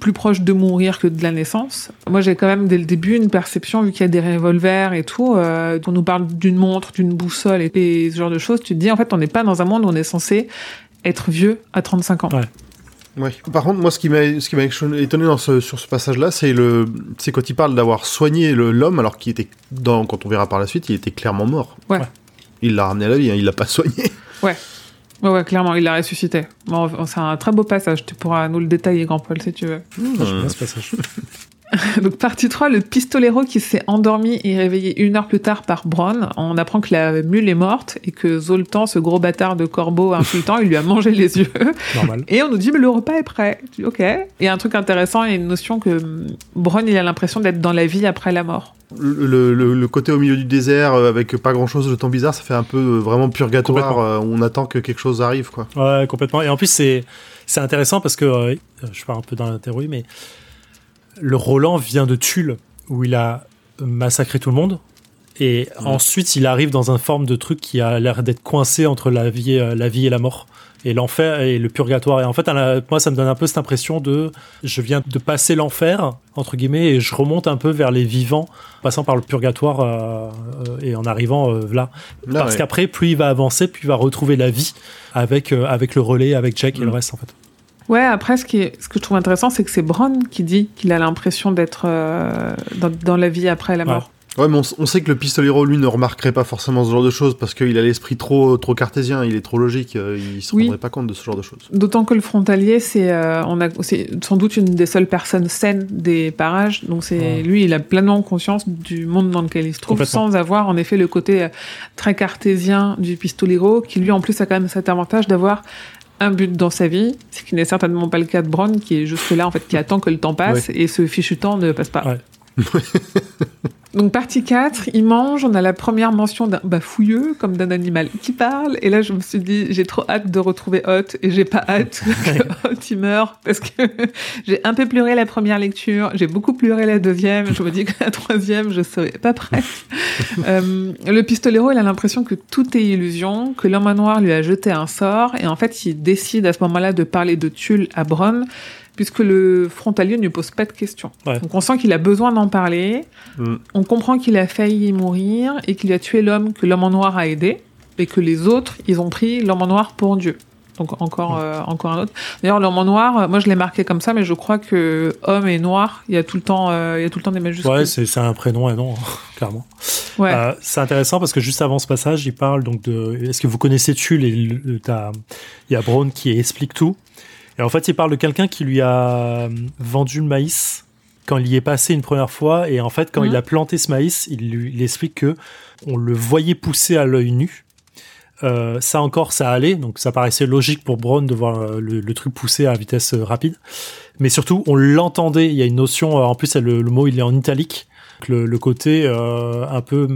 plus 0.00 0.12
proche 0.12 0.40
de 0.40 0.52
mourir 0.52 0.98
que 0.98 1.06
de 1.06 1.22
la 1.22 1.30
naissance. 1.30 1.90
Moi, 2.10 2.20
j'ai 2.20 2.34
quand 2.34 2.46
même 2.48 2.66
dès 2.66 2.76
le 2.78 2.84
début 2.84 3.14
une 3.16 3.30
perception, 3.30 3.82
vu 3.82 3.92
qu'il 3.92 4.00
y 4.00 4.04
a 4.04 4.08
des 4.08 4.20
revolvers 4.20 4.92
et 4.94 5.04
tout, 5.04 5.34
euh, 5.36 5.78
on 5.86 5.92
nous 5.92 6.02
parle 6.02 6.26
d'une 6.26 6.56
montre, 6.56 6.92
d'une 6.92 7.14
boussole 7.14 7.62
et, 7.62 7.70
et 7.74 8.10
ce 8.10 8.16
genre 8.16 8.30
de 8.30 8.38
choses, 8.38 8.60
tu 8.60 8.74
te 8.74 8.78
dis, 8.80 8.90
en 8.90 8.96
fait, 8.96 9.12
on 9.12 9.18
n'est 9.18 9.26
pas 9.28 9.44
dans 9.44 9.62
un 9.62 9.64
monde 9.64 9.84
où 9.84 9.88
on 9.88 9.94
est 9.94 10.02
censé 10.02 10.48
être 11.04 11.30
vieux 11.30 11.60
à 11.72 11.82
35 11.82 12.24
ans. 12.24 12.28
Ouais. 12.32 12.40
Ouais. 13.16 13.32
Par 13.52 13.62
contre, 13.62 13.80
moi, 13.80 13.90
ce 13.90 13.98
qui 13.98 14.08
m'a, 14.10 14.40
ce 14.40 14.48
qui 14.48 14.56
m'a 14.56 14.64
étonné 14.64 15.24
dans 15.24 15.38
ce, 15.38 15.60
sur 15.60 15.78
ce 15.80 15.86
passage-là, 15.88 16.30
c'est 16.30 16.52
le, 16.52 16.84
c'est 17.16 17.32
quand 17.32 17.48
il 17.48 17.54
parle 17.54 17.74
d'avoir 17.74 18.04
soigné 18.04 18.52
le- 18.52 18.72
l'homme, 18.72 18.98
alors 18.98 19.16
qu'il 19.16 19.30
était, 19.30 19.48
dans, 19.70 20.04
quand 20.04 20.26
on 20.26 20.28
verra 20.28 20.48
par 20.48 20.58
la 20.58 20.66
suite, 20.66 20.88
il 20.90 20.96
était 20.96 21.12
clairement 21.12 21.46
mort. 21.46 21.76
Ouais. 21.88 21.98
Ouais. 21.98 22.04
Il 22.60 22.74
l'a 22.74 22.86
ramené 22.86 23.06
à 23.06 23.08
la 23.08 23.16
vie, 23.18 23.30
hein, 23.30 23.34
il 23.36 23.44
l'a 23.44 23.52
pas 23.52 23.66
soigné. 23.66 24.10
Ouais, 24.42 24.56
ouais, 25.22 25.44
clairement, 25.44 25.74
il 25.74 25.84
l'a 25.84 25.96
ressuscité. 25.96 26.42
Bon, 26.66 26.90
c'est 27.06 27.20
un 27.20 27.36
très 27.36 27.52
beau 27.52 27.64
passage, 27.64 28.04
tu 28.06 28.14
pourras 28.14 28.48
nous 28.48 28.60
le 28.60 28.66
détailler, 28.66 29.04
Grand 29.04 29.18
Paul, 29.18 29.40
si 29.40 29.52
tu 29.52 29.66
veux. 29.66 29.82
Ah, 29.98 30.24
j'aime 30.24 30.40
bien 30.40 30.48
ce 30.48 30.56
passage. 30.56 30.92
Donc, 32.02 32.16
partie 32.16 32.48
3, 32.48 32.68
le 32.68 32.80
pistolero 32.80 33.42
qui 33.42 33.58
s'est 33.60 33.82
endormi 33.88 34.40
et 34.44 34.56
réveillé 34.56 35.02
une 35.02 35.16
heure 35.16 35.26
plus 35.26 35.40
tard 35.40 35.62
par 35.62 35.86
Bronn. 35.86 36.28
On 36.36 36.56
apprend 36.58 36.80
que 36.80 36.88
la 36.92 37.22
mule 37.22 37.48
est 37.48 37.54
morte 37.54 37.98
et 38.04 38.12
que 38.12 38.38
Zoltan, 38.38 38.86
ce 38.86 38.98
gros 39.00 39.18
bâtard 39.18 39.56
de 39.56 39.66
corbeau 39.66 40.12
insultant, 40.14 40.58
il 40.58 40.68
lui 40.68 40.76
a 40.76 40.82
mangé 40.82 41.10
les 41.10 41.38
yeux. 41.38 41.50
Normal. 41.96 42.22
Et 42.28 42.42
on 42.42 42.48
nous 42.50 42.56
dit, 42.58 42.70
mais 42.70 42.78
le 42.78 42.88
repas 42.88 43.14
est 43.18 43.24
prêt. 43.24 43.58
Dis, 43.76 43.84
ok. 43.84 44.00
Et 44.40 44.48
un 44.48 44.56
truc 44.58 44.74
intéressant, 44.76 45.24
il 45.24 45.30
y 45.30 45.32
a 45.32 45.36
une 45.36 45.48
notion 45.48 45.80
que 45.80 45.90
hum, 46.02 46.26
Bronn, 46.54 46.86
il 46.86 46.96
a 46.96 47.02
l'impression 47.02 47.40
d'être 47.40 47.60
dans 47.60 47.72
la 47.72 47.86
vie 47.86 48.06
après 48.06 48.30
la 48.32 48.44
mort. 48.44 48.74
Le, 48.96 49.26
le- 49.26 49.52
le- 49.52 49.74
le 49.74 49.88
côté 49.88 50.12
au 50.12 50.18
milieu 50.20 50.36
du 50.36 50.44
désert, 50.44 50.94
euh, 50.94 51.08
avec 51.08 51.36
pas 51.38 51.52
grand-chose 51.52 51.90
de 51.90 51.96
temps 51.96 52.08
bizarre, 52.08 52.32
ça 52.34 52.42
fait 52.44 52.54
un 52.54 52.62
peu 52.62 52.78
euh, 52.78 52.98
vraiment 53.00 53.28
purgatoire. 53.28 53.98
Euh, 53.98 54.18
on 54.22 54.40
attend 54.42 54.66
que 54.66 54.78
quelque 54.78 55.00
chose 55.00 55.20
arrive, 55.20 55.50
quoi. 55.50 55.66
Ouais, 55.74 56.06
complètement. 56.06 56.40
Et 56.42 56.48
en 56.48 56.56
plus, 56.56 56.70
c'est 56.70 57.02
c'est 57.46 57.60
intéressant 57.60 58.00
parce 58.00 58.14
que 58.14 58.24
euh, 58.24 58.54
je 58.92 59.04
pars 59.04 59.18
un 59.18 59.22
peu 59.22 59.34
dans 59.34 59.58
théorie, 59.58 59.88
mais 59.88 60.04
le 61.20 61.36
Roland 61.36 61.76
vient 61.76 62.06
de 62.06 62.16
Tulle 62.16 62.56
où 62.88 63.04
il 63.04 63.14
a 63.14 63.46
massacré 63.80 64.38
tout 64.38 64.50
le 64.50 64.56
monde. 64.56 64.78
Et 65.38 65.68
ensuite, 65.84 66.34
il 66.36 66.46
arrive 66.46 66.70
dans 66.70 66.90
une 66.90 66.98
forme 66.98 67.26
de 67.26 67.36
truc 67.36 67.60
qui 67.60 67.82
a 67.82 68.00
l'air 68.00 68.22
d'être 68.22 68.42
coincé 68.42 68.86
entre 68.86 69.10
la 69.10 69.28
vie, 69.28 69.52
et, 69.52 69.60
euh, 69.60 69.74
la 69.74 69.88
vie 69.88 70.06
et 70.06 70.10
la 70.10 70.18
mort. 70.18 70.46
et 70.84 70.94
l'enfer 70.94 71.40
et 71.40 71.58
le 71.58 71.68
purgatoire. 71.68 72.20
Et 72.20 72.24
en 72.24 72.32
fait, 72.32 72.48
moi, 72.90 73.00
ça 73.00 73.10
me 73.10 73.16
donne 73.16 73.26
un 73.26 73.34
peu 73.34 73.46
cette 73.46 73.58
impression 73.58 73.98
de 73.98 74.30
je 74.62 74.80
viens 74.80 75.02
de 75.04 75.18
passer 75.18 75.56
l'enfer 75.56 76.12
entre 76.36 76.56
guillemets 76.56 76.90
et 76.90 77.00
je 77.00 77.12
remonte 77.14 77.48
un 77.48 77.56
peu 77.56 77.70
vers 77.70 77.90
les 77.90 78.04
vivants, 78.04 78.48
passant 78.82 79.02
par 79.02 79.16
le 79.16 79.22
purgatoire 79.22 79.80
euh, 79.80 80.30
euh, 80.68 80.78
et 80.80 80.94
en 80.94 81.02
arrivant 81.02 81.50
là. 81.72 81.90
Parce 82.32 82.56
qu'après, 82.56 82.86
plus 82.86 83.10
il 83.10 83.16
va 83.16 83.28
avancer, 83.28 83.66
plus 83.66 83.82
il 83.84 83.88
va 83.88 83.96
retrouver 83.96 84.36
la 84.36 84.50
vie 84.50 84.74
avec 85.12 85.52
avec 85.52 85.96
le 85.96 86.02
relais, 86.02 86.34
avec 86.34 86.56
Jack 86.56 86.76
et 86.76 86.80
le 86.80 86.86
mm. 86.86 86.94
reste 86.94 87.14
en 87.14 87.16
fait. 87.16 87.34
Ouais, 87.88 88.04
après, 88.04 88.36
ce, 88.36 88.44
qui 88.44 88.58
est, 88.58 88.80
ce 88.80 88.88
que 88.88 88.98
je 88.98 89.02
trouve 89.02 89.16
intéressant, 89.16 89.50
c'est 89.50 89.64
que 89.64 89.70
c'est 89.70 89.82
Bron 89.82 90.18
qui 90.30 90.42
dit 90.42 90.68
qu'il 90.76 90.92
a 90.92 90.98
l'impression 90.98 91.52
d'être 91.52 91.86
dans, 92.76 92.90
dans, 92.90 93.16
la 93.16 93.28
vie 93.28 93.48
après 93.48 93.76
la 93.76 93.84
mort. 93.84 94.10
Ouais, 94.38 94.48
mais 94.48 94.58
on, 94.78 94.86
sait 94.86 95.00
que 95.00 95.08
le 95.08 95.16
pistolero, 95.16 95.64
lui, 95.64 95.78
ne 95.78 95.86
remarquerait 95.86 96.32
pas 96.32 96.44
forcément 96.44 96.84
ce 96.84 96.90
genre 96.90 97.02
de 97.02 97.10
choses 97.10 97.38
parce 97.38 97.54
qu'il 97.54 97.78
a 97.78 97.82
l'esprit 97.82 98.16
trop, 98.16 98.58
trop 98.58 98.74
cartésien, 98.74 99.24
il 99.24 99.34
est 99.34 99.40
trop 99.40 99.56
logique, 99.56 99.96
euh, 99.96 100.18
il 100.18 100.42
se 100.42 100.54
rendrait 100.54 100.76
pas 100.76 100.90
compte 100.90 101.06
de 101.06 101.14
ce 101.14 101.24
genre 101.24 101.36
de 101.36 101.42
choses. 101.42 101.60
D'autant 101.72 102.04
que 102.04 102.12
le 102.12 102.20
frontalier, 102.20 102.78
c'est 102.78 103.10
euh, 103.10 103.42
on 103.46 103.60
a, 103.62 103.68
sans 104.22 104.36
doute 104.36 104.58
une 104.58 104.66
des 104.66 104.84
seules 104.84 105.06
personnes 105.06 105.48
saines 105.48 105.86
des 105.90 106.30
parages, 106.32 106.84
donc 106.84 107.02
c'est 107.02 107.42
lui, 107.42 107.64
il 107.64 107.72
a 107.72 107.78
pleinement 107.78 108.20
conscience 108.20 108.68
du 108.68 109.06
monde 109.06 109.30
dans 109.30 109.40
lequel 109.40 109.66
il 109.66 109.74
se 109.74 109.80
trouve, 109.80 110.04
sans 110.04 110.36
avoir 110.36 110.68
en 110.68 110.76
effet 110.76 110.98
le 110.98 111.08
côté 111.08 111.44
euh, 111.44 111.48
très 111.96 112.14
cartésien 112.14 112.96
du 112.98 113.16
pistolero, 113.16 113.80
qui 113.80 114.00
lui 114.00 114.10
en 114.10 114.20
plus 114.20 114.38
a 114.42 114.46
quand 114.46 114.56
même 114.56 114.68
cet 114.68 114.90
avantage 114.90 115.28
d'avoir 115.28 115.62
un 116.20 116.30
but 116.30 116.52
dans 116.52 116.70
sa 116.70 116.88
vie, 116.88 117.16
ce 117.30 117.42
qui 117.42 117.54
n'est 117.54 117.64
certainement 117.64 118.08
pas 118.08 118.18
le 118.18 118.24
cas 118.24 118.42
de 118.42 118.48
Brown, 118.48 118.80
qui 118.80 119.02
est 119.02 119.06
juste 119.06 119.30
là, 119.30 119.46
en 119.46 119.50
fait, 119.50 119.66
qui 119.66 119.76
attend 119.76 120.00
que 120.00 120.10
le 120.10 120.18
temps 120.18 120.34
passe, 120.34 120.70
et 120.70 120.86
ce 120.86 121.06
fichu 121.06 121.36
temps 121.36 121.56
ne 121.56 121.72
passe 121.72 121.90
pas. 121.90 122.16
Donc 123.96 124.12
partie 124.12 124.44
4, 124.44 124.90
il 124.92 125.04
mange, 125.04 125.46
on 125.46 125.54
a 125.54 125.62
la 125.62 125.72
première 125.72 126.12
mention 126.12 126.46
d'un 126.46 126.60
bafouilleux, 126.62 127.34
comme 127.38 127.56
d'un 127.56 127.70
animal 127.70 128.10
qui 128.20 128.32
parle, 128.32 128.76
et 128.82 128.90
là 128.90 129.00
je 129.00 129.14
me 129.14 129.20
suis 129.20 129.38
dit, 129.38 129.68
j'ai 129.70 129.86
trop 129.86 130.04
hâte 130.06 130.30
de 130.30 130.38
retrouver 130.38 130.82
Hot, 130.86 131.16
et 131.22 131.30
j'ai 131.30 131.46
pas 131.46 131.64
hâte 131.66 132.02
que 132.24 132.68
Hot 132.68 132.78
il 132.90 132.98
meure, 132.98 133.40
parce 133.42 133.58
que 133.58 133.82
j'ai 134.46 134.60
un 134.64 134.74
peu 134.74 134.84
pleuré 134.84 135.14
la 135.14 135.24
première 135.24 135.58
lecture, 135.58 136.10
j'ai 136.12 136.26
beaucoup 136.26 136.52
pleuré 136.52 136.84
la 136.84 136.98
deuxième, 136.98 137.54
je 137.54 137.62
me 137.62 137.70
dis 137.70 137.86
que 137.86 137.92
la 138.00 138.10
troisième, 138.10 138.70
je 138.70 138.82
serais 138.82 139.12
pas 139.12 139.32
prête. 139.32 139.64
euh, 140.46 140.92
le 141.06 141.22
pistolero, 141.22 141.70
il 141.70 141.78
a 141.78 141.82
l'impression 141.82 142.22
que 142.22 142.34
tout 142.34 142.76
est 142.76 142.84
illusion, 142.84 143.54
que 143.54 143.66
l'homme 143.66 143.90
noir 143.94 144.20
lui 144.20 144.32
a 144.32 144.42
jeté 144.42 144.72
un 144.72 144.86
sort, 144.86 145.34
et 145.40 145.46
en 145.46 145.56
fait 145.56 145.86
il 145.86 146.02
décide 146.02 146.44
à 146.44 146.52
ce 146.52 146.58
moment-là 146.64 146.92
de 146.92 147.02
parler 147.02 147.36
de 147.36 147.48
Tulle 147.48 147.88
à 147.94 148.04
Bronn, 148.04 148.44
puisque 148.96 149.20
le 149.20 149.68
frontalier 149.68 150.16
ne 150.16 150.28
pose 150.28 150.50
pas 150.50 150.64
de 150.64 150.72
questions. 150.72 151.12
Donc 151.24 151.54
on 151.54 151.60
sent 151.60 151.78
qu'il 151.78 151.92
a 151.92 151.98
besoin 151.98 152.32
d'en 152.32 152.48
parler, 152.48 153.04
mm. 153.38 153.56
on 153.74 153.84
comprend 153.84 154.18
qu'il 154.18 154.36
a 154.36 154.46
failli 154.46 154.92
mourir 154.92 155.54
et 155.66 155.74
qu'il 155.76 155.92
a 155.92 155.98
tué 155.98 156.22
l'homme 156.22 156.52
que 156.54 156.66
l'homme 156.66 156.82
en 156.82 156.90
noir 156.90 157.16
a 157.16 157.28
aidé, 157.28 157.62
et 157.98 158.06
que 158.06 158.20
les 158.20 158.46
autres, 158.46 158.76
ils 158.86 159.00
ont 159.00 159.10
pris 159.10 159.40
l'homme 159.40 159.62
en 159.62 159.66
noir 159.66 159.92
pour 159.92 160.16
Dieu. 160.16 160.38
Donc 160.78 161.00
encore, 161.00 161.36
mm. 161.36 161.40
euh, 161.40 161.60
encore 161.62 161.92
un 161.92 162.02
autre. 162.02 162.12
D'ailleurs, 162.42 162.60
l'homme 162.60 162.76
en 162.76 162.84
noir, 162.84 163.18
euh, 163.18 163.28
moi 163.28 163.38
je 163.38 163.46
l'ai 163.46 163.54
marqué 163.54 163.84
comme 163.84 164.00
ça, 164.00 164.12
mais 164.12 164.24
je 164.24 164.34
crois 164.34 164.58
que 164.58 165.16
homme 165.22 165.48
et 165.48 165.58
noir, 165.58 166.04
il 166.08 166.14
y 166.14 166.18
a 166.18 166.24
tout 166.24 166.36
le 166.36 166.42
temps, 166.42 166.70
euh, 166.70 166.96
il 166.98 167.02
y 167.02 167.06
a 167.06 167.10
tout 167.10 167.18
le 167.18 167.22
temps 167.22 167.32
des 167.32 167.40
majuscules. 167.40 167.70
Ouais, 167.70 167.86
c'est 167.86 168.18
un 168.18 168.32
prénom 168.34 168.68
et 168.68 168.74
nom, 168.74 168.94
clairement. 169.36 169.66
Ouais. 170.18 170.32
c'est 170.60 170.80
intéressant 170.80 171.18
parce 171.18 171.32
que 171.32 171.40
juste 171.40 171.60
avant 171.60 171.78
ce 171.78 171.86
passage, 171.86 172.24
il 172.26 172.34
parle 172.34 172.64
donc 172.64 172.82
de. 172.82 173.18
Est-ce 173.22 173.40
que 173.40 173.46
vous 173.46 173.58
connaissez 173.58 173.94
Tulle 173.94 174.24
Il 174.24 174.80
y 175.70 175.76
a 175.76 175.82
Braun 175.82 176.10
qui 176.10 176.38
explique 176.38 176.74
tout. 176.74 176.96
Et 177.58 177.62
en 177.62 177.68
fait, 177.68 177.88
il 177.88 177.94
parle 177.94 178.10
de 178.10 178.16
quelqu'un 178.16 178.48
qui 178.48 178.64
lui 178.64 178.80
a 178.80 179.48
vendu 179.78 180.20
le 180.20 180.26
maïs 180.26 180.84
quand 181.26 181.38
il 181.38 181.48
y 181.48 181.56
est 181.56 181.60
passé 181.60 181.94
une 181.94 182.02
première 182.02 182.30
fois. 182.30 182.68
Et 182.68 182.80
en 182.80 182.90
fait, 182.90 183.10
quand 183.12 183.24
il 183.24 183.30
mhm. 183.30 183.36
a 183.36 183.42
planté 183.42 183.78
ce 183.78 183.90
maïs, 183.90 184.28
il 184.30 184.50
lui 184.50 184.82
explique 184.82 185.16
que 185.16 185.36
on 185.86 185.96
le 185.96 186.12
voyait 186.12 186.54
pousser 186.54 186.96
à 186.96 187.04
l'œil 187.04 187.32
nu. 187.32 187.64
Euh, 188.42 188.80
ça 188.80 189.00
encore, 189.00 189.32
ça 189.32 189.50
allait, 189.50 189.76
donc 189.76 189.98
ça 189.98 190.12
paraissait 190.12 190.44
logique 190.44 190.84
pour 190.84 190.98
Brown 190.98 191.26
de 191.26 191.34
voir 191.34 191.58
euh, 191.58 191.80
le, 191.80 192.14
truc 192.14 192.34
pousser 192.34 192.66
à 192.66 192.74
vitesse 192.74 193.14
euh, 193.14 193.24
rapide. 193.24 193.56
Mais 194.18 194.28
surtout, 194.28 194.62
on 194.66 194.74
l'entendait. 194.74 195.46
Il 195.46 195.54
y 195.54 195.62
a 195.62 195.64
une 195.64 195.76
notion, 195.76 196.16
en 196.16 196.34
plus, 196.34 196.54
le, 196.56 196.82
le 196.82 196.90
mot 196.90 197.06
il 197.06 197.18
est 197.18 197.22
en 197.22 197.34
italique. 197.34 197.86
Le, 198.28 198.58
côté 198.58 199.04
euh, 199.04 199.66
un 199.68 199.80
peu 199.80 200.08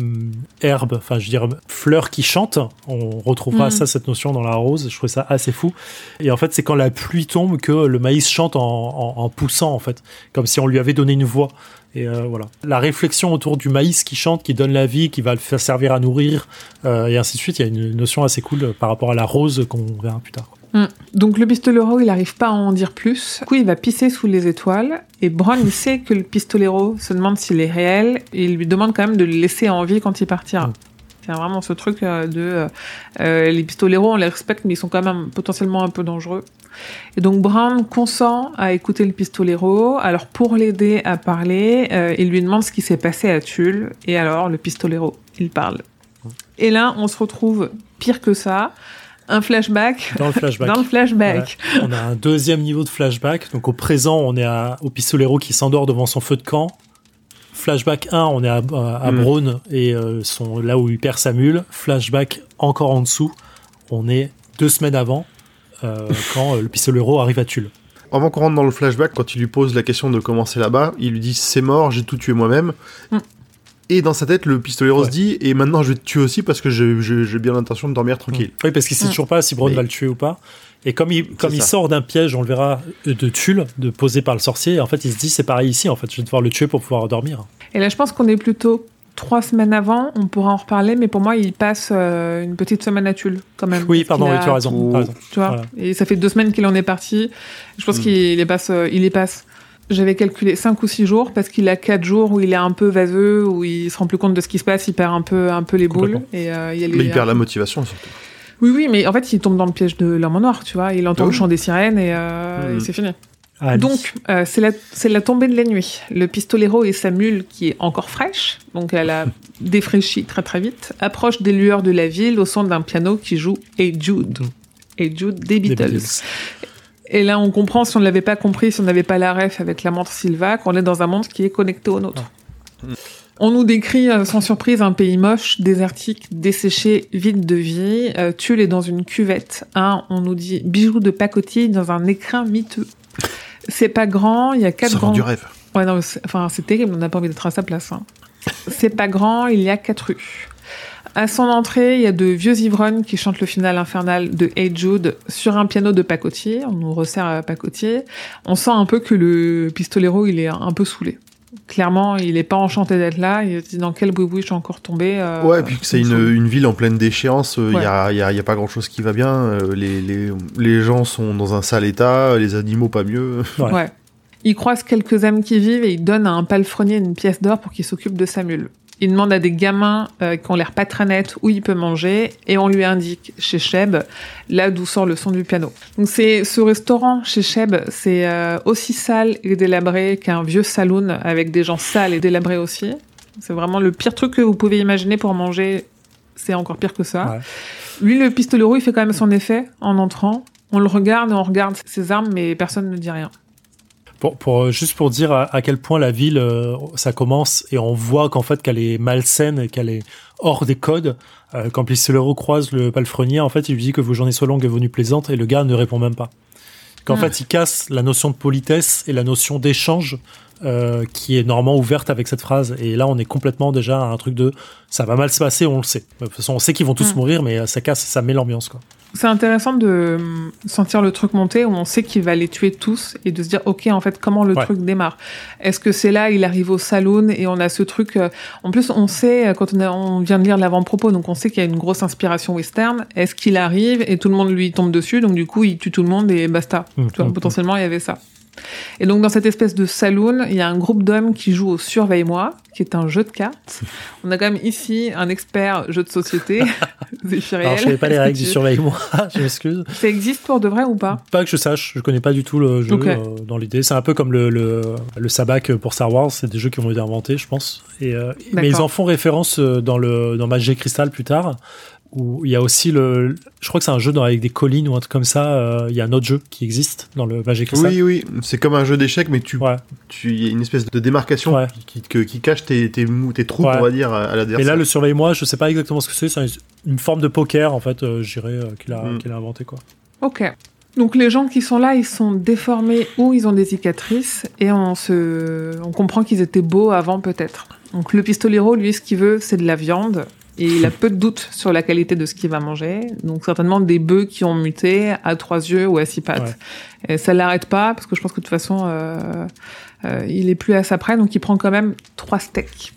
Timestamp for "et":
6.18-6.30, 11.94-12.06, 17.06-17.18, 25.22-25.28, 28.32-28.44, 37.16-37.20, 44.06-44.16, 46.58-46.70, 59.70-59.94, 73.90-74.02, 75.40-75.52, 80.86-80.94, 87.74-87.80, 95.76-95.94, 106.32-106.52, 111.98-112.14, 116.84-116.92, 127.10-127.24, 165.60-165.62, 175.84-175.92, 182.46-182.58, 189.42-189.56, 192.12-192.20, 207.72-207.78, 209.58-209.68, 214.64-214.68, 215.30-215.36, 219.08-219.12, 222.78-222.94, 233.24-233.32, 237.28-237.46, 244.06-244.16, 246.30-246.46, 248.98-249.06, 268.00-268.14, 284.34-284.36, 294.58-294.72, 300.58-300.64, 307.08-307.16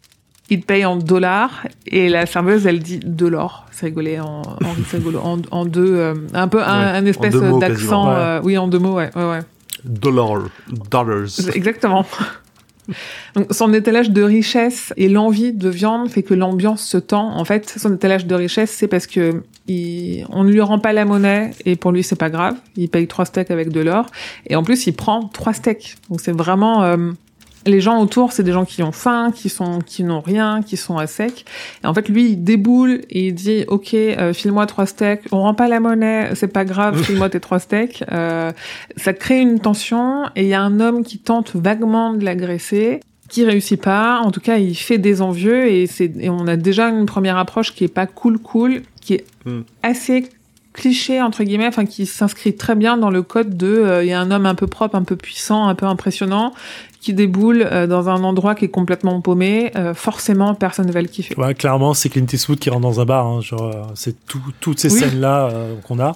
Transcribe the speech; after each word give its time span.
Il 0.50 0.62
paye 0.62 0.84
en 0.84 0.98
dollars 0.98 1.66
et 1.88 2.10
la 2.10 2.26
serveuse 2.26 2.68
elle 2.68 2.80
dit 2.80 3.00
de 3.00 3.28
l'or. 3.28 3.66
C'est 3.72 3.86
rigolé 3.88 4.20
en, 4.20 4.42
en, 4.42 5.18
en, 5.24 5.42
en 5.52 5.66
deux, 5.66 5.96
euh, 5.96 6.14
un 6.34 6.48
peu 6.50 6.62
un, 6.62 6.80
Ouais, 6.92 6.98
un 6.98 7.06
espèce 7.06 7.34
d'accent. 7.34 8.10
ouais. 8.10 8.16
euh, 8.18 8.42
oui, 8.44 8.58
en 8.58 8.68
deux 8.68 8.80
mots, 8.80 8.96
ouais, 8.96 9.10
ouais, 9.16 9.30
ouais. 9.30 9.40
Dollar, 9.86 10.44
dollars. 10.92 11.28
Exactement. 11.54 12.06
Donc, 13.36 13.48
son 13.52 13.74
étalage 13.74 14.12
de 14.12 14.22
richesse 14.22 14.94
et 14.98 15.10
l'envie 15.10 15.54
de 15.54 15.70
viande 15.70 16.10
fait 16.10 16.24
que 16.24 16.34
l'ambiance 16.34 16.84
se 16.84 16.98
tend. 16.98 17.36
En 17.38 17.46
fait, 17.46 17.74
son 17.78 17.94
étalage 17.94 18.26
de 18.26 18.36
richesse, 18.36 18.72
c'est 18.72 18.88
parce 18.88 19.08
que 19.08 19.44
il, 19.68 20.26
on 20.30 20.44
ne 20.44 20.52
lui 20.52 20.62
rend 20.62 20.80
pas 20.80 20.94
la 20.94 21.06
monnaie 21.06 21.52
et 21.66 21.76
pour 21.76 21.92
lui, 21.92 22.04
c'est 22.04 22.18
pas 22.18 22.30
grave. 22.30 22.56
Il 22.76 22.90
paye 22.90 23.08
trois 23.08 23.26
steaks 23.26 23.52
avec 23.52 23.70
de 23.70 23.80
l'or 23.82 24.08
et 24.48 24.56
en 24.56 24.64
plus, 24.64 24.88
il 24.88 24.94
prend 24.94 25.28
trois 25.28 25.54
steaks. 25.54 25.96
Donc, 26.10 26.22
c'est 26.22 26.36
vraiment 26.36 26.84
euh, 26.84 27.12
les 27.66 27.82
gens 27.82 28.02
autour, 28.02 28.32
c'est 28.32 28.44
des 28.44 28.52
gens 28.52 28.66
qui 28.66 28.84
ont 28.84 28.92
faim, 28.92 29.32
qui 29.34 29.50
sont, 29.50 29.80
qui 29.80 30.04
n'ont 30.04 30.22
rien, 30.22 30.62
qui 30.62 30.78
sont 30.78 30.98
à 30.98 31.08
sec. 31.08 31.46
Et 31.84 31.88
en 31.88 31.94
fait, 31.94 32.10
lui, 32.10 32.32
il 32.32 32.44
déboule 32.44 33.02
et 33.10 33.28
il 33.28 33.34
dit, 33.34 33.66
ok, 33.68 33.94
euh, 33.94 34.34
file-moi 34.34 34.66
trois 34.66 34.86
steaks. 34.86 35.22
On 35.32 35.42
rend 35.42 35.54
pas 35.54 35.68
la 35.68 35.80
monnaie, 35.80 36.32
c'est 36.36 36.48
pas 36.48 36.66
grave, 36.66 37.02
file-moi 37.04 37.30
tes 37.30 37.40
trois 37.40 37.60
steaks. 37.60 38.04
Euh, 38.12 38.52
ça 38.98 39.14
crée 39.14 39.40
une 39.40 39.60
tension 39.60 40.26
et 40.36 40.44
il 40.44 40.50
y 40.50 40.54
a 40.54 40.62
un 40.62 40.80
homme 40.80 41.04
qui 41.04 41.20
tente 41.20 41.56
vaguement 41.56 42.14
de 42.14 42.24
l'agresser 42.24 43.00
qui 43.30 43.46
réussit 43.46 43.82
pas. 43.82 44.20
En 44.20 44.32
tout 44.32 44.42
cas, 44.42 44.58
il 44.58 44.76
fait 44.76 45.00
des 45.00 45.22
envieux 45.22 45.68
et 45.68 45.88
c'est 45.88 46.12
et 46.20 46.30
on 46.30 46.46
a 46.46 46.56
déjà 46.56 46.90
une 46.90 47.08
première 47.08 47.38
approche 47.38 47.74
qui 47.74 47.84
est 47.84 47.88
pas 47.88 48.06
cool 48.06 48.38
cool, 48.38 48.84
qui 49.02 49.16
est 49.16 49.26
Mm. 49.46 49.62
assez 49.82 50.30
cliché 50.74 51.22
entre 51.22 51.44
guillemets, 51.44 51.68
enfin 51.68 51.86
qui 51.86 52.06
s'inscrit 52.06 52.56
très 52.56 52.76
bien 52.76 52.98
dans 52.98 53.12
le 53.12 53.22
code 53.22 53.56
de 53.58 53.68
euh, 53.68 54.04
il 54.04 54.10
y 54.10 54.14
a 54.14 54.20
un 54.20 54.32
homme 54.32 54.46
un 54.46 54.56
peu 54.56 54.68
propre, 54.68 54.96
un 54.96 55.04
peu 55.04 55.16
puissant, 55.16 55.68
un 55.68 55.76
peu 55.76 55.86
impressionnant 55.86 56.54
qui 57.04 57.14
déboule 57.14 57.68
euh, 57.72 57.86
dans 57.86 58.10
un 58.10 58.24
endroit 58.24 58.56
qui 58.56 58.66
est 58.66 58.70
complètement 58.70 59.22
paumé, 59.22 59.72
euh, 59.76 59.94
forcément 59.94 60.56
personne 60.56 60.88
ne 60.88 60.92
va 60.92 61.02
le 61.02 61.08
kiffer. 61.08 61.36
Ouais, 61.38 61.54
clairement, 61.54 61.94
c'est 61.94 62.10
Clint 62.10 62.26
Eastwood 62.32 62.58
qui 62.60 62.70
rentre 62.70 62.82
dans 62.82 63.00
un 63.00 63.06
bar. 63.06 63.26
hein, 63.28 63.42
genre, 63.42 63.62
euh, 63.64 63.82
c'est 63.94 64.16
tout, 64.26 64.42
toutes 64.60 64.80
ces 64.80 64.92
Oui. 64.92 65.00
scènes-là 65.00 65.50
euh, 65.52 65.76
qu'on 65.88 66.00
a. 66.00 66.16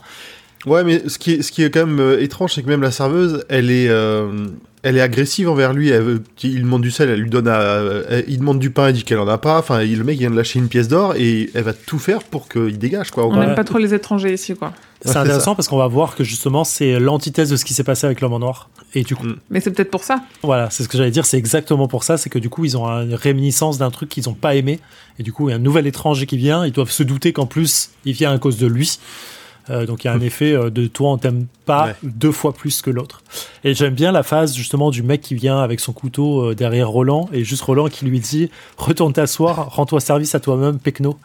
Ouais, 0.65 0.84
mais 0.84 1.07
ce 1.07 1.19
qui 1.19 1.34
est, 1.34 1.41
ce 1.43 1.51
qui 1.51 1.64
est 1.64 1.69
quand 1.69 1.85
même 1.85 1.99
euh, 1.99 2.22
étrange, 2.22 2.53
c'est 2.55 2.64
que 2.64 2.68
même 2.68 2.81
la 2.81 2.91
serveuse, 2.91 3.45
elle 3.47 3.69
est, 3.69 3.88
euh, 3.89 4.47
elle 4.81 4.97
est 4.97 5.01
agressive 5.01 5.47
envers 5.49 5.72
lui. 5.72 5.89
Elle 5.89 6.01
veut- 6.01 6.23
il 6.43 6.61
demande 6.64 6.81
du 6.81 6.91
sel, 6.91 7.09
elle 7.09 7.19
lui 7.22 7.30
donne, 7.30 7.47
à, 7.47 7.80
elle- 8.09 8.26
il 8.27 8.39
demande 8.39 8.59
du 8.59 8.69
pain, 8.72 8.88
elle 8.88 8.93
dit 8.93 9.03
qu'elle 9.03 9.19
en 9.19 9.27
a 9.27 9.38
pas. 9.38 9.59
Enfin, 9.59 9.84
il- 9.84 9.97
le 9.97 10.03
mec 10.03 10.18
vient 10.18 10.31
de 10.31 10.35
lâcher 10.35 10.59
une 10.59 10.68
pièce 10.68 10.88
d'or 10.88 11.14
et 11.15 11.49
elle 11.53 11.64
va 11.64 11.73
tout 11.73 11.99
faire 11.99 12.23
pour 12.23 12.49
qu'il 12.49 12.77
dégage, 12.80 13.11
quoi. 13.11 13.27
On 13.27 13.38
n'aime 13.39 13.55
pas 13.55 13.64
trop 13.64 13.77
les 13.77 13.93
étrangers 13.93 14.34
ici 14.34 14.55
quoi. 14.55 14.73
C'est 15.01 15.09
Ouais, 15.09 15.14
c'est 15.14 15.19
intéressant 15.19 15.53
parce 15.55 15.68
qu'on 15.68 15.77
va 15.77 15.88
voir 15.88 16.15
que 16.15 16.23
justement, 16.23 16.64
c'est 16.64 16.99
l'antithèse 16.99 17.49
de 17.51 17.55
ce 17.55 17.64
qui 17.64 17.76
s'est 17.76 17.84
passé 17.84 18.05
avec 18.07 18.19
l'homme 18.19 18.34
en 18.34 18.39
noir. 18.39 18.69
Et 18.93 19.03
du 19.03 19.15
coup, 19.15 19.27
Mm. 19.27 19.35
Mais 19.49 19.59
c'est 19.59 19.72
peut-être 19.72 19.91
pour 19.91 20.03
ça. 20.03 20.23
voilà, 20.43 20.69
c'est 20.69 20.84
ce 20.84 20.89
que 20.89 20.97
j'allais 20.97 21.11
dire, 21.11 21.26
c'est 21.26 21.38
exactement 21.38 21.88
pour 21.88 22.03
ça, 22.03 22.18
c'est 22.18 22.30
que 22.30 22.39
du 22.39 22.49
coup, 22.49 22.65
ils 22.65 22.77
ont 22.77 22.85
une 22.85 23.14
réminiscence 23.14 23.77
d'un 23.77 23.91
truc 23.91 24.09
qu'ils 24.09 24.23
n'ont 24.27 24.34
pas 24.34 24.55
aimé. 24.55 24.80
Et 25.19 25.23
du 25.23 25.34
coup, 25.34 25.49
il 25.49 25.51
y 25.51 25.53
a 25.53 25.57
un 25.57 25.59
nouvel 25.59 25.88
étranger 25.88 26.26
qui 26.26 26.38
vient, 26.38 26.65
ils 26.65 26.72
doivent 26.72 26.91
se 26.91 27.03
douter 27.03 27.34
qu'en 27.34 27.45
plus, 27.45 27.91
il 28.05 28.14
vient 28.14 28.34
à 28.34 28.38
cause 28.39 28.57
de 28.57 28.68
lui. 28.68 28.99
Euh, 29.69 29.85
donc 29.85 30.03
il 30.03 30.07
y 30.07 30.10
a 30.10 30.14
un 30.14 30.22
effet 30.22 30.53
euh, 30.53 30.69
de 30.69 30.88
toi, 30.88 31.11
on 31.11 31.18
t'aime 31.18 31.48
pas 31.65 31.88
Ouais. 31.88 31.95
deux 32.03 32.31
fois 32.31 32.53
plus 32.53 32.81
que 32.81 32.89
l'autre. 32.89 33.22
Et 33.65 33.73
j'aime 33.73 33.94
bien 33.94 34.11
la 34.14 34.23
phase 34.23 34.56
justement 34.56 34.89
du 34.91 35.03
mec 35.03 35.19
qui 35.22 35.35
vient 35.35 35.60
avec 35.60 35.80
son 35.81 35.91
couteau 35.91 36.52
euh, 36.52 36.56
derrière 36.56 36.88
Roland 36.89 37.30
et 37.34 37.44
juste 37.44 37.64
Roland 37.64 37.88
qui 37.89 38.06
lui 38.06 38.19
dit 38.22 38.49
retourne 38.77 39.11
t'asseoir, 39.11 39.69
rends-toi 39.76 39.99
service 39.99 40.34
à 40.35 40.39
toi-même, 40.39 40.80
Pecno. 40.80 41.18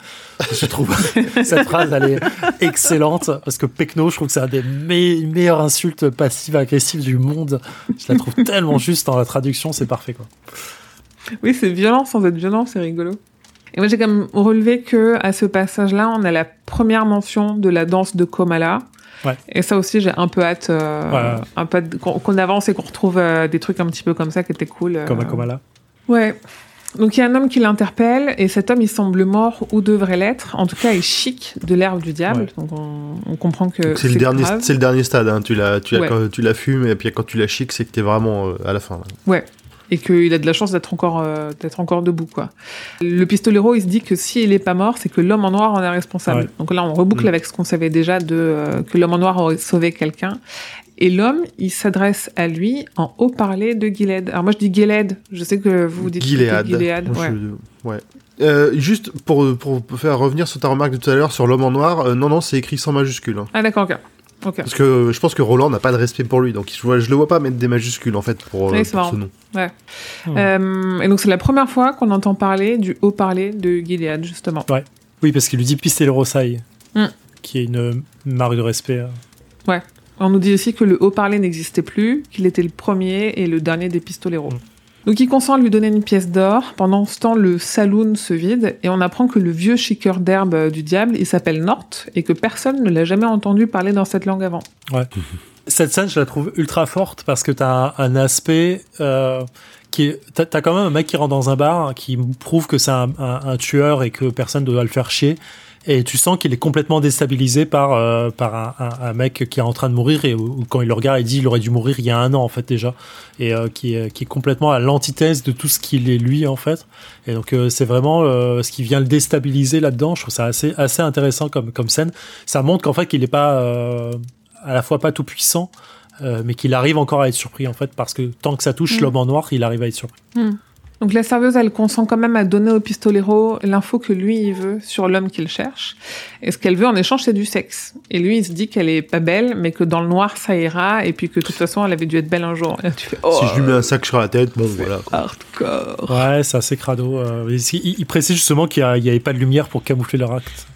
Je 0.53 0.67
trouve 0.67 0.93
cette 1.45 1.69
phrase 1.69 1.93
elle 1.93 2.11
est 2.11 2.21
excellente 2.61 3.31
parce 3.45 3.59
que 3.59 3.67
Pecno, 3.67 4.11
je 4.11 4.17
trouve 4.17 4.27
que 4.29 4.33
c'est 4.35 4.41
un 4.41 4.49
des 4.49 4.63
me- 4.63 5.27
meilleures 5.27 5.61
insultes 5.61 6.11
passives 6.11 6.57
agressives 6.57 7.03
du 7.03 7.19
monde. 7.19 7.61
Je 7.99 8.13
la 8.13 8.19
trouve 8.19 8.35
tellement 8.45 8.79
juste 8.79 9.07
dans 9.07 9.17
la 9.17 9.25
traduction, 9.25 9.73
c'est 9.73 9.87
parfait 9.87 10.15
quoi. 10.15 10.27
Oui, 11.45 11.55
c'est 11.55 11.71
violent 11.71 12.05
sans 12.05 12.25
être 12.25 12.35
violent, 12.37 12.67
c'est 12.67 12.81
rigolo. 12.81 13.13
Et 13.75 13.81
moi, 13.81 13.89
j'ai 13.89 13.97
quand 13.99 14.09
même 14.09 14.27
relevé 14.33 14.81
que 14.83 15.17
à 15.23 15.33
ce 15.33 15.47
passage-là, 15.47 16.11
on 16.17 16.25
a 16.25 16.31
la 16.31 16.45
première 16.45 17.07
mention 17.07 17.55
de 17.55 17.69
la 17.69 17.85
danse 17.87 18.17
de 18.17 18.25
Komala. 18.25 18.81
Ouais. 19.25 19.37
Et 19.49 19.63
ça 19.63 19.77
aussi, 19.79 20.01
j'ai 20.01 20.11
un 20.17 20.29
peu 20.29 20.43
hâte, 20.43 20.67
euh, 20.71 21.11
Ouais. 21.37 21.41
un 21.57 21.65
peu 21.67 21.81
qu'on 22.01 22.39
avance 22.39 22.69
et 22.69 22.75
qu'on 22.75 22.83
retrouve 22.83 23.19
euh, 23.19 23.47
des 23.49 23.61
trucs 23.61 23.79
un 23.81 23.87
petit 23.87 24.03
peu 24.03 24.15
comme 24.15 24.31
ça 24.31 24.43
qui 24.43 24.53
étaient 24.53 24.67
cool. 24.67 24.97
euh. 24.97 25.07
Comme, 25.07 25.25
comme 25.25 25.45
là. 25.45 25.61
Ouais. 26.09 26.39
Donc 26.99 27.17
il 27.17 27.21
y 27.21 27.23
a 27.23 27.27
un 27.27 27.35
homme 27.35 27.49
qui 27.49 27.59
l'interpelle 27.61 28.35
et 28.37 28.49
cet 28.49 28.71
homme 28.71 28.83
il 28.83 28.89
semble 28.89 29.25
mort 29.25 29.67
ou 29.73 29.81
devrait 29.81 30.19
l'être. 30.19 30.57
En 30.59 30.67
tout 30.67 30.77
cas, 30.77 30.93
il 30.93 31.03
chic 31.03 31.55
de 31.65 31.75
l'herbe 31.75 32.03
du 32.03 32.13
diable. 32.13 32.41
Ouais. 32.43 32.49
Donc 32.59 32.73
on, 32.73 33.15
on 33.25 33.37
comprend 33.37 33.71
que 33.71 33.95
C'est 33.95 34.09
le 34.11 34.17
dernier, 34.17 34.43
c'est 34.61 34.75
le 34.75 34.79
dernier 34.79 35.03
stade. 35.05 35.27
Hein. 35.29 35.41
Tu 35.41 35.55
la, 35.55 35.81
tu 35.81 35.95
la, 35.95 36.01
Ouais. 36.03 36.09
quand 36.09 36.31
tu 36.31 36.43
la 36.43 36.53
fumes 36.53 36.87
et 36.87 36.95
puis 36.97 37.11
quand 37.11 37.23
tu 37.25 37.39
la 37.39 37.47
chiques, 37.47 37.73
c'est 37.73 37.87
que 37.87 37.93
t'es 37.93 38.03
vraiment 38.03 38.49
euh, 38.49 38.55
à 38.67 38.75
la 38.75 38.81
fin. 38.81 38.97
là. 39.27 39.41
Et 39.93 39.99
qu'il 39.99 40.33
a 40.33 40.39
de 40.39 40.47
la 40.47 40.53
chance 40.55 40.73
d'être 40.73 40.93
encore 40.95 41.21
euh, 41.21 41.51
d'être 41.61 41.79
encore 41.79 42.03
debout 42.03 42.27
quoi. 42.27 42.49
Le 43.01 43.25
pistolero 43.27 43.75
il 43.75 43.83
se 43.83 43.87
dit 43.87 44.01
que 44.01 44.17
s'il 44.17 44.53
est 44.53 44.59
pas 44.59 44.75
mort 44.75 44.97
c'est 44.99 45.09
que 45.11 45.21
l'homme 45.21 45.45
en 45.45 45.51
noir 45.51 45.75
en 45.75 45.83
est 45.83 45.89
responsable. 45.91 46.41
Ouais. 46.43 46.49
Donc 46.59 46.73
là 46.73 46.83
on 46.85 46.95
reboucle 46.95 47.25
Mm. 47.27 47.29
avec 47.29 47.45
ce 47.45 47.53
qu'on 47.53 47.65
savait 47.65 47.91
déjà 47.91 48.19
de 48.19 48.35
euh, 48.35 48.83
que 48.83 48.97
l'homme 48.99 49.13
en 49.13 49.19
noir 49.19 49.37
aurait 49.39 49.59
sauvé 49.59 49.93
quelqu'un. 49.93 50.39
Et 50.99 51.11
l'homme, 51.11 51.41
il 51.59 51.71
s'adresse 51.71 52.31
à 52.37 52.47
lui 52.47 52.85
en 52.97 53.13
haut-parler 53.19 53.75
de 53.75 53.89
Gilead. 53.89 54.29
Alors 54.31 54.45
moi 54.45 54.53
je 54.53 54.59
dis 54.59 54.73
Gilead, 54.73 55.17
je 55.33 55.43
sais 55.43 55.59
que 55.59 55.85
vous 55.85 56.11
dites 56.11 56.23
Gilead. 56.23 56.67
Gilead. 56.67 57.09
Ouais. 57.17 57.33
je- 57.33 57.89
ouais. 57.89 57.99
Euh, 58.41 58.71
juste 58.75 59.11
pour, 59.25 59.57
pour 59.59 59.83
faire 59.99 60.19
revenir 60.19 60.47
sur 60.49 60.61
ta 60.61 60.69
remarque 60.69 60.93
de 60.93 60.97
tout 60.99 61.11
à 61.11 61.15
l'heure 61.15 61.33
sur 61.33 61.47
l'homme 61.47 61.65
en 61.65 61.71
noir, 61.71 62.15
non, 62.15 62.29
non, 62.29 62.41
c'est 62.41 62.57
écrit 62.57 62.79
sans 62.79 62.93
majuscule. 62.93 63.39
hein. 63.39 63.47
Ah 63.53 63.63
d'accord, 63.63 63.85
ok. 63.91 63.97
Parce 64.51 64.75
que 64.75 65.11
je 65.13 65.21
pense 65.21 65.35
que 65.35 65.43
Roland 65.43 65.71
n'a 65.71 65.79
pas 65.79 65.93
de 65.93 65.97
respect 65.97 66.25
pour 66.25 66.41
lui, 66.41 66.53
donc 66.53 66.71
je, 66.75 66.83
vois- 66.83 66.99
je 66.99 67.09
le 67.09 67.17
vois 67.17 67.29
pas 67.29 67.39
mettre 67.39 67.57
des 67.57 67.69
majuscules 67.69 68.17
en 68.17 68.23
fait 68.23 68.43
pour, 68.45 68.69
euh, 68.69 68.73
Oui, 68.73 68.83
pour 68.91 69.07
ce 69.11 69.17
nom. 69.17 69.31
Hmm. 69.55 70.37
Euh, 70.37 71.01
et 71.01 71.09
donc 71.09 71.21
c'est 71.21 71.29
la 71.29 71.39
première 71.39 71.69
fois 71.69 71.93
qu'on 71.93 72.11
entend 72.11 72.35
parler 72.35 72.79
du 72.79 72.97
haut-parler 73.03 73.51
de 73.51 73.79
Gilead, 73.79 74.25
justement. 74.25 74.65
Oui, 75.23 75.33
parce 75.33 75.49
qu'il 75.49 75.59
lui 75.59 75.67
dit 75.67 75.77
Pistolero 75.77 76.25
Sai, 76.25 76.61
Hmm. 76.95 77.07
qui 77.43 77.59
est 77.59 77.65
une 77.65 77.77
euh, 77.77 77.93
marque 78.27 78.57
de 78.57 78.61
respect. 78.61 78.99
euh. 78.99 79.07
On 80.21 80.29
nous 80.31 80.39
dit 80.39 80.53
aussi 80.55 80.73
que 80.75 80.85
le 80.85 81.03
haut-parler 81.03 81.39
n'existait 81.39 81.83
plus, 81.83 82.23
qu'il 82.31 82.47
était 82.47 82.63
le 82.63 82.69
premier 82.69 83.31
et 83.37 83.47
le 83.47 83.61
dernier 83.61 83.89
des 83.89 83.99
pistoleros. 83.99 84.51
Mm. 84.51 84.59
Donc 85.07 85.19
il 85.21 85.29
consent 85.29 85.55
à 85.55 85.59
lui 85.59 85.69
donner 85.71 85.89
une 85.89 86.03
pièce 86.03 86.29
d'or. 86.31 86.75
Pendant 86.77 87.05
ce 87.07 87.19
temps, 87.19 87.35
le 87.35 87.59
saloon 87.59 88.15
se 88.15 88.35
vide 88.35 88.77
et 88.83 88.89
on 88.89 89.01
apprend 89.01 89.27
que 89.27 89.39
le 89.39 89.51
vieux 89.51 89.77
chiqueur 89.77 90.21
d'herbe 90.21 90.71
du 90.71 90.83
diable, 90.83 91.17
il 91.19 91.27
s'appelle 91.27 91.65
Nort 91.65 91.89
et 92.15 92.23
que 92.23 92.33
personne 92.33 92.83
ne 92.85 92.91
l'a 92.91 93.05
jamais 93.05 93.27
entendu 93.27 93.67
parler 93.67 93.93
dans 93.93 94.05
cette 94.05 94.27
langue 94.27 94.45
avant. 94.45 94.63
Cette 95.69 95.93
scène, 95.93 96.09
je 96.09 96.19
la 96.19 96.27
trouve 96.27 96.53
ultra 96.57 96.87
forte 96.87 97.23
parce 97.23 97.45
que 97.45 97.53
t'as 97.53 97.95
un, 97.97 98.05
un 98.05 98.17
aspect 98.17 98.83
euh, 99.01 99.43
qui 99.93 100.07
est. 100.07 100.21
T'as 100.35 100.45
t'as 100.45 100.61
quand 100.61 100.75
même 100.75 100.87
un 100.87 100.91
mec 100.91 101.07
qui 101.07 101.17
rentre 101.17 101.29
dans 101.31 101.51
un 101.51 101.55
bar 101.57 101.95
qui 101.95 102.19
prouve 102.41 102.67
que 102.67 102.79
c'est 102.79 102.91
un, 102.91 103.11
un- 103.21 103.41
un 103.45 103.57
tueur 103.59 104.03
et 104.03 104.11
que 104.11 104.25
personne 104.25 104.65
ne 104.65 104.71
doit 104.73 104.83
le 104.83 104.89
faire 104.89 105.11
chier. 105.13 105.37
Et 105.85 106.05
tu 106.05 106.17
sens 106.17 106.39
qu'il 106.39 106.53
est 106.53 106.59
complètement 106.59 107.01
déstabilisé 107.01 107.67
par, 107.67 107.93
euh, 107.93 108.31
par 108.31 108.55
un, 108.55 108.75
un- 108.79 109.09
un 109.09 109.13
mec 109.15 109.49
qui 109.51 109.59
est 109.59 109.63
en 109.65 109.73
train 109.73 109.89
de 109.89 109.95
mourir 109.95 110.25
et 110.25 110.33
où, 110.33 110.65
quand 110.69 110.81
il 110.81 110.87
le 110.87 110.95
regarde, 110.95 111.19
il 111.21 111.25
dit 111.25 111.39
il 111.39 111.47
aurait 111.49 111.59
dû 111.59 111.71
mourir 111.71 111.97
il 111.99 112.05
y 112.05 112.11
a 112.11 112.19
un 112.19 112.33
an 112.35 112.43
en 112.43 112.49
fait 112.49 112.69
déjà. 112.69 112.95
Et 113.41 113.53
euh, 113.53 113.69
qui, 113.69 113.95
est, 113.95 114.13
qui 114.13 114.23
est 114.23 114.27
complètement 114.27 114.71
à 114.71 114.79
l'antithèse 114.79 115.43
de 115.43 115.51
tout 115.51 115.67
ce 115.67 115.81
qu'il 115.81 116.09
est 116.09 116.19
lui 116.19 116.47
en 116.47 116.55
fait. 116.55 116.87
Et 117.27 117.35
donc 117.35 117.53
euh, 117.53 117.69
c'est 117.69 117.85
vraiment 117.85 118.23
euh, 118.23 118.63
ce 118.63 118.71
qui 118.71 118.85
vient 118.85 119.01
le 119.01 119.07
déstabiliser 119.07 119.81
là-dedans. 119.81 120.15
Je 120.15 120.23
trouve 120.23 120.35
ça 120.35 120.45
assez, 120.45 120.73
assez 120.77 121.03
intéressant 121.03 121.49
comme, 121.49 121.73
comme 121.73 121.89
scène. 121.89 122.13
Ça 122.47 122.63
montre 122.63 122.85
qu'en 122.85 122.93
fait 122.93 123.07
qu'il 123.07 123.21
n'est 123.23 123.27
pas 123.27 123.55
euh, 123.55 124.13
à 124.63 124.75
la 124.75 124.83
fois 124.83 125.01
pas 125.01 125.11
tout 125.11 125.25
puissant, 125.25 125.69
euh, 126.21 126.43
mais 126.45 126.55
qu'il 126.55 126.75
arrive 126.75 126.97
encore 126.97 127.23
à 127.23 127.29
être 127.29 127.35
surpris 127.35 127.67
en 127.67 127.73
fait 127.73 127.91
parce 127.97 128.15
que 128.15 128.23
tant 128.41 128.55
que 128.55 128.63
ça 128.63 128.73
touche 128.73 128.99
Mm. 128.99 129.03
l'homme 129.03 129.17
en 129.17 129.27
noir, 129.27 129.49
il 129.51 129.65
arrive 129.65 129.83
à 129.83 129.89
être 129.89 129.95
surpris. 129.97 130.21
Donc 131.03 131.15
la 131.15 131.25
serveuse, 131.25 131.57
elle 131.57 131.73
consent 131.73 132.07
quand 132.07 132.17
même 132.17 132.37
à 132.37 132.45
donner 132.45 132.71
au 132.71 132.79
pistolero 132.79 133.59
l'info 133.65 133.99
que 133.99 134.13
lui, 134.13 134.39
il 134.39 134.55
veut 134.55 134.79
sur 134.81 135.09
l'homme 135.09 135.31
qu'il 135.33 135.49
cherche. 135.49 135.97
Et 136.43 136.53
ce 136.53 136.59
qu'elle 136.59 136.77
veut 136.77 136.87
en 136.87 136.95
échange, 136.95 137.25
c'est 137.25 137.33
du 137.33 137.45
sexe. 137.45 137.95
Et 138.09 138.21
lui, 138.21 138.39
il 138.39 138.45
se 138.45 138.53
dit 138.53 138.69
qu'elle 138.69 138.89
est 138.89 139.03
pas 139.03 139.19
belle, 139.19 139.57
mais 139.57 139.73
que 139.73 139.83
dans 139.83 140.01
le 140.01 140.07
noir, 140.07 140.37
ça 140.37 140.55
ira, 140.55 141.05
et 141.05 141.13
puis 141.13 141.29
que 141.29 141.41
de 141.41 141.45
toute 141.45 141.57
façon, 141.57 141.85
elle 141.85 141.93
avait 141.93 142.07
dû 142.07 142.19
être 142.19 142.29
belle 142.31 142.45
un 142.45 142.55
jour. 142.55 142.79
Et 142.85 142.93
tu 142.93 143.09
fais, 143.09 143.19
oh, 143.25 143.37
Si 143.41 143.49
je 143.49 143.61
lui 143.61 143.67
mets 143.67 143.73
un 143.73 143.83
sac 143.83 144.07
sur 144.07 144.21
la 144.21 144.29
tête, 144.29 144.51
bon 144.57 144.65
voilà. 144.67 145.01
quoi. 145.05 145.19
hardcore. 145.19 146.09
Ouais, 146.09 146.45
c'est 146.45 146.59
assez 146.59 146.77
crado. 146.77 147.19
euh, 147.19 147.49
il, 147.51 147.95
il 147.99 148.07
précise 148.07 148.37
justement 148.37 148.69
qu'il 148.69 148.85
n'y 148.85 149.09
avait 149.09 149.19
pas 149.19 149.33
de 149.33 149.39
lumière 149.39 149.67
pour 149.69 149.83
camoufler 149.83 150.21
leur 150.21 150.33
acte. 150.35 150.69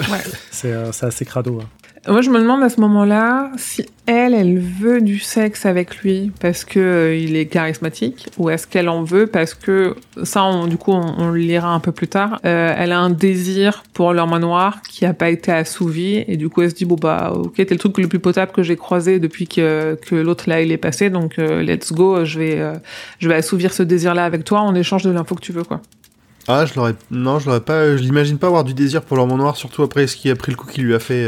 Ouais. 0.00 0.18
C'est 0.50 0.72
euh, 0.72 0.90
c'est 0.90 1.06
assez 1.06 1.24
crado. 1.24 1.60
hein. 1.62 1.68
Moi, 2.08 2.20
je 2.20 2.30
me 2.30 2.40
demande 2.40 2.64
à 2.64 2.68
ce 2.68 2.80
moment-là 2.80 3.52
si 3.56 3.86
elle, 4.06 4.34
elle 4.34 4.58
veut 4.58 5.00
du 5.00 5.20
sexe 5.20 5.66
avec 5.66 5.98
lui 5.98 6.32
parce 6.40 6.64
que 6.64 6.80
euh, 6.80 7.16
il 7.16 7.36
est 7.36 7.46
charismatique, 7.46 8.26
ou 8.38 8.50
est-ce 8.50 8.66
qu'elle 8.66 8.88
en 8.88 9.04
veut 9.04 9.28
parce 9.28 9.54
que 9.54 9.94
ça, 10.24 10.42
on- 10.42 10.66
du 10.66 10.76
coup, 10.76 10.90
on, 10.90 11.28
le 11.30 11.38
lira 11.38 11.68
un 11.72 11.78
peu 11.78 11.92
plus 11.92 12.08
tard. 12.08 12.40
euh, 12.44 12.74
elle 12.76 12.90
a 12.90 12.98
un 12.98 13.10
désir 13.10 13.84
pour 13.92 14.12
leur 14.14 14.26
manoir 14.26 14.82
qui 14.82 15.06
a 15.06 15.14
pas 15.14 15.30
été 15.30 15.52
assouvi, 15.52 16.24
et 16.26 16.36
du 16.36 16.48
coup, 16.48 16.62
elle 16.62 16.70
se 16.70 16.74
dit 16.74 16.86
bon 16.86 16.96
bah, 17.00 17.32
ok, 17.36 17.54
t'es 17.54 17.66
le 17.70 17.78
truc 17.78 17.96
le 17.98 18.08
plus 18.08 18.18
potable 18.18 18.50
que 18.50 18.64
j'ai 18.64 18.74
croisé 18.76 19.20
depuis 19.20 19.46
que 19.46 19.96
que 20.04 20.16
l'autre 20.16 20.48
là 20.48 20.60
il 20.60 20.72
est 20.72 20.78
passé, 20.78 21.08
donc 21.08 21.38
euh, 21.38 21.62
let's 21.62 21.92
go, 21.92 22.24
je 22.24 22.36
vais 22.40 22.58
euh, 22.58 22.74
je 23.20 23.28
vais 23.28 23.36
assouvir 23.36 23.72
ce 23.72 23.84
désir-là 23.84 24.24
avec 24.24 24.42
toi 24.42 24.60
en 24.62 24.74
échange 24.74 25.04
de 25.04 25.10
l'info 25.12 25.36
que 25.36 25.40
tu 25.40 25.52
veux, 25.52 25.62
quoi. 25.64 25.80
Ah, 26.48 26.66
je 26.66 26.74
l'aurais. 26.74 26.94
Non, 27.12 27.38
je 27.38 27.46
l'aurais 27.46 27.60
pas. 27.60 27.96
Je 27.96 28.02
l'imagine 28.02 28.38
pas 28.38 28.48
avoir 28.48 28.64
du 28.64 28.74
désir 28.74 29.02
pour 29.02 29.16
l'homme 29.16 29.36
noir, 29.36 29.54
surtout 29.56 29.84
après 29.84 30.08
ce 30.08 30.16
qui 30.16 30.28
a 30.30 30.34
pris 30.34 30.50
le 30.50 30.56
coup 30.56 30.66
qu'il 30.66 30.82
lui 30.82 30.94
a 30.96 30.98
fait. 30.98 31.24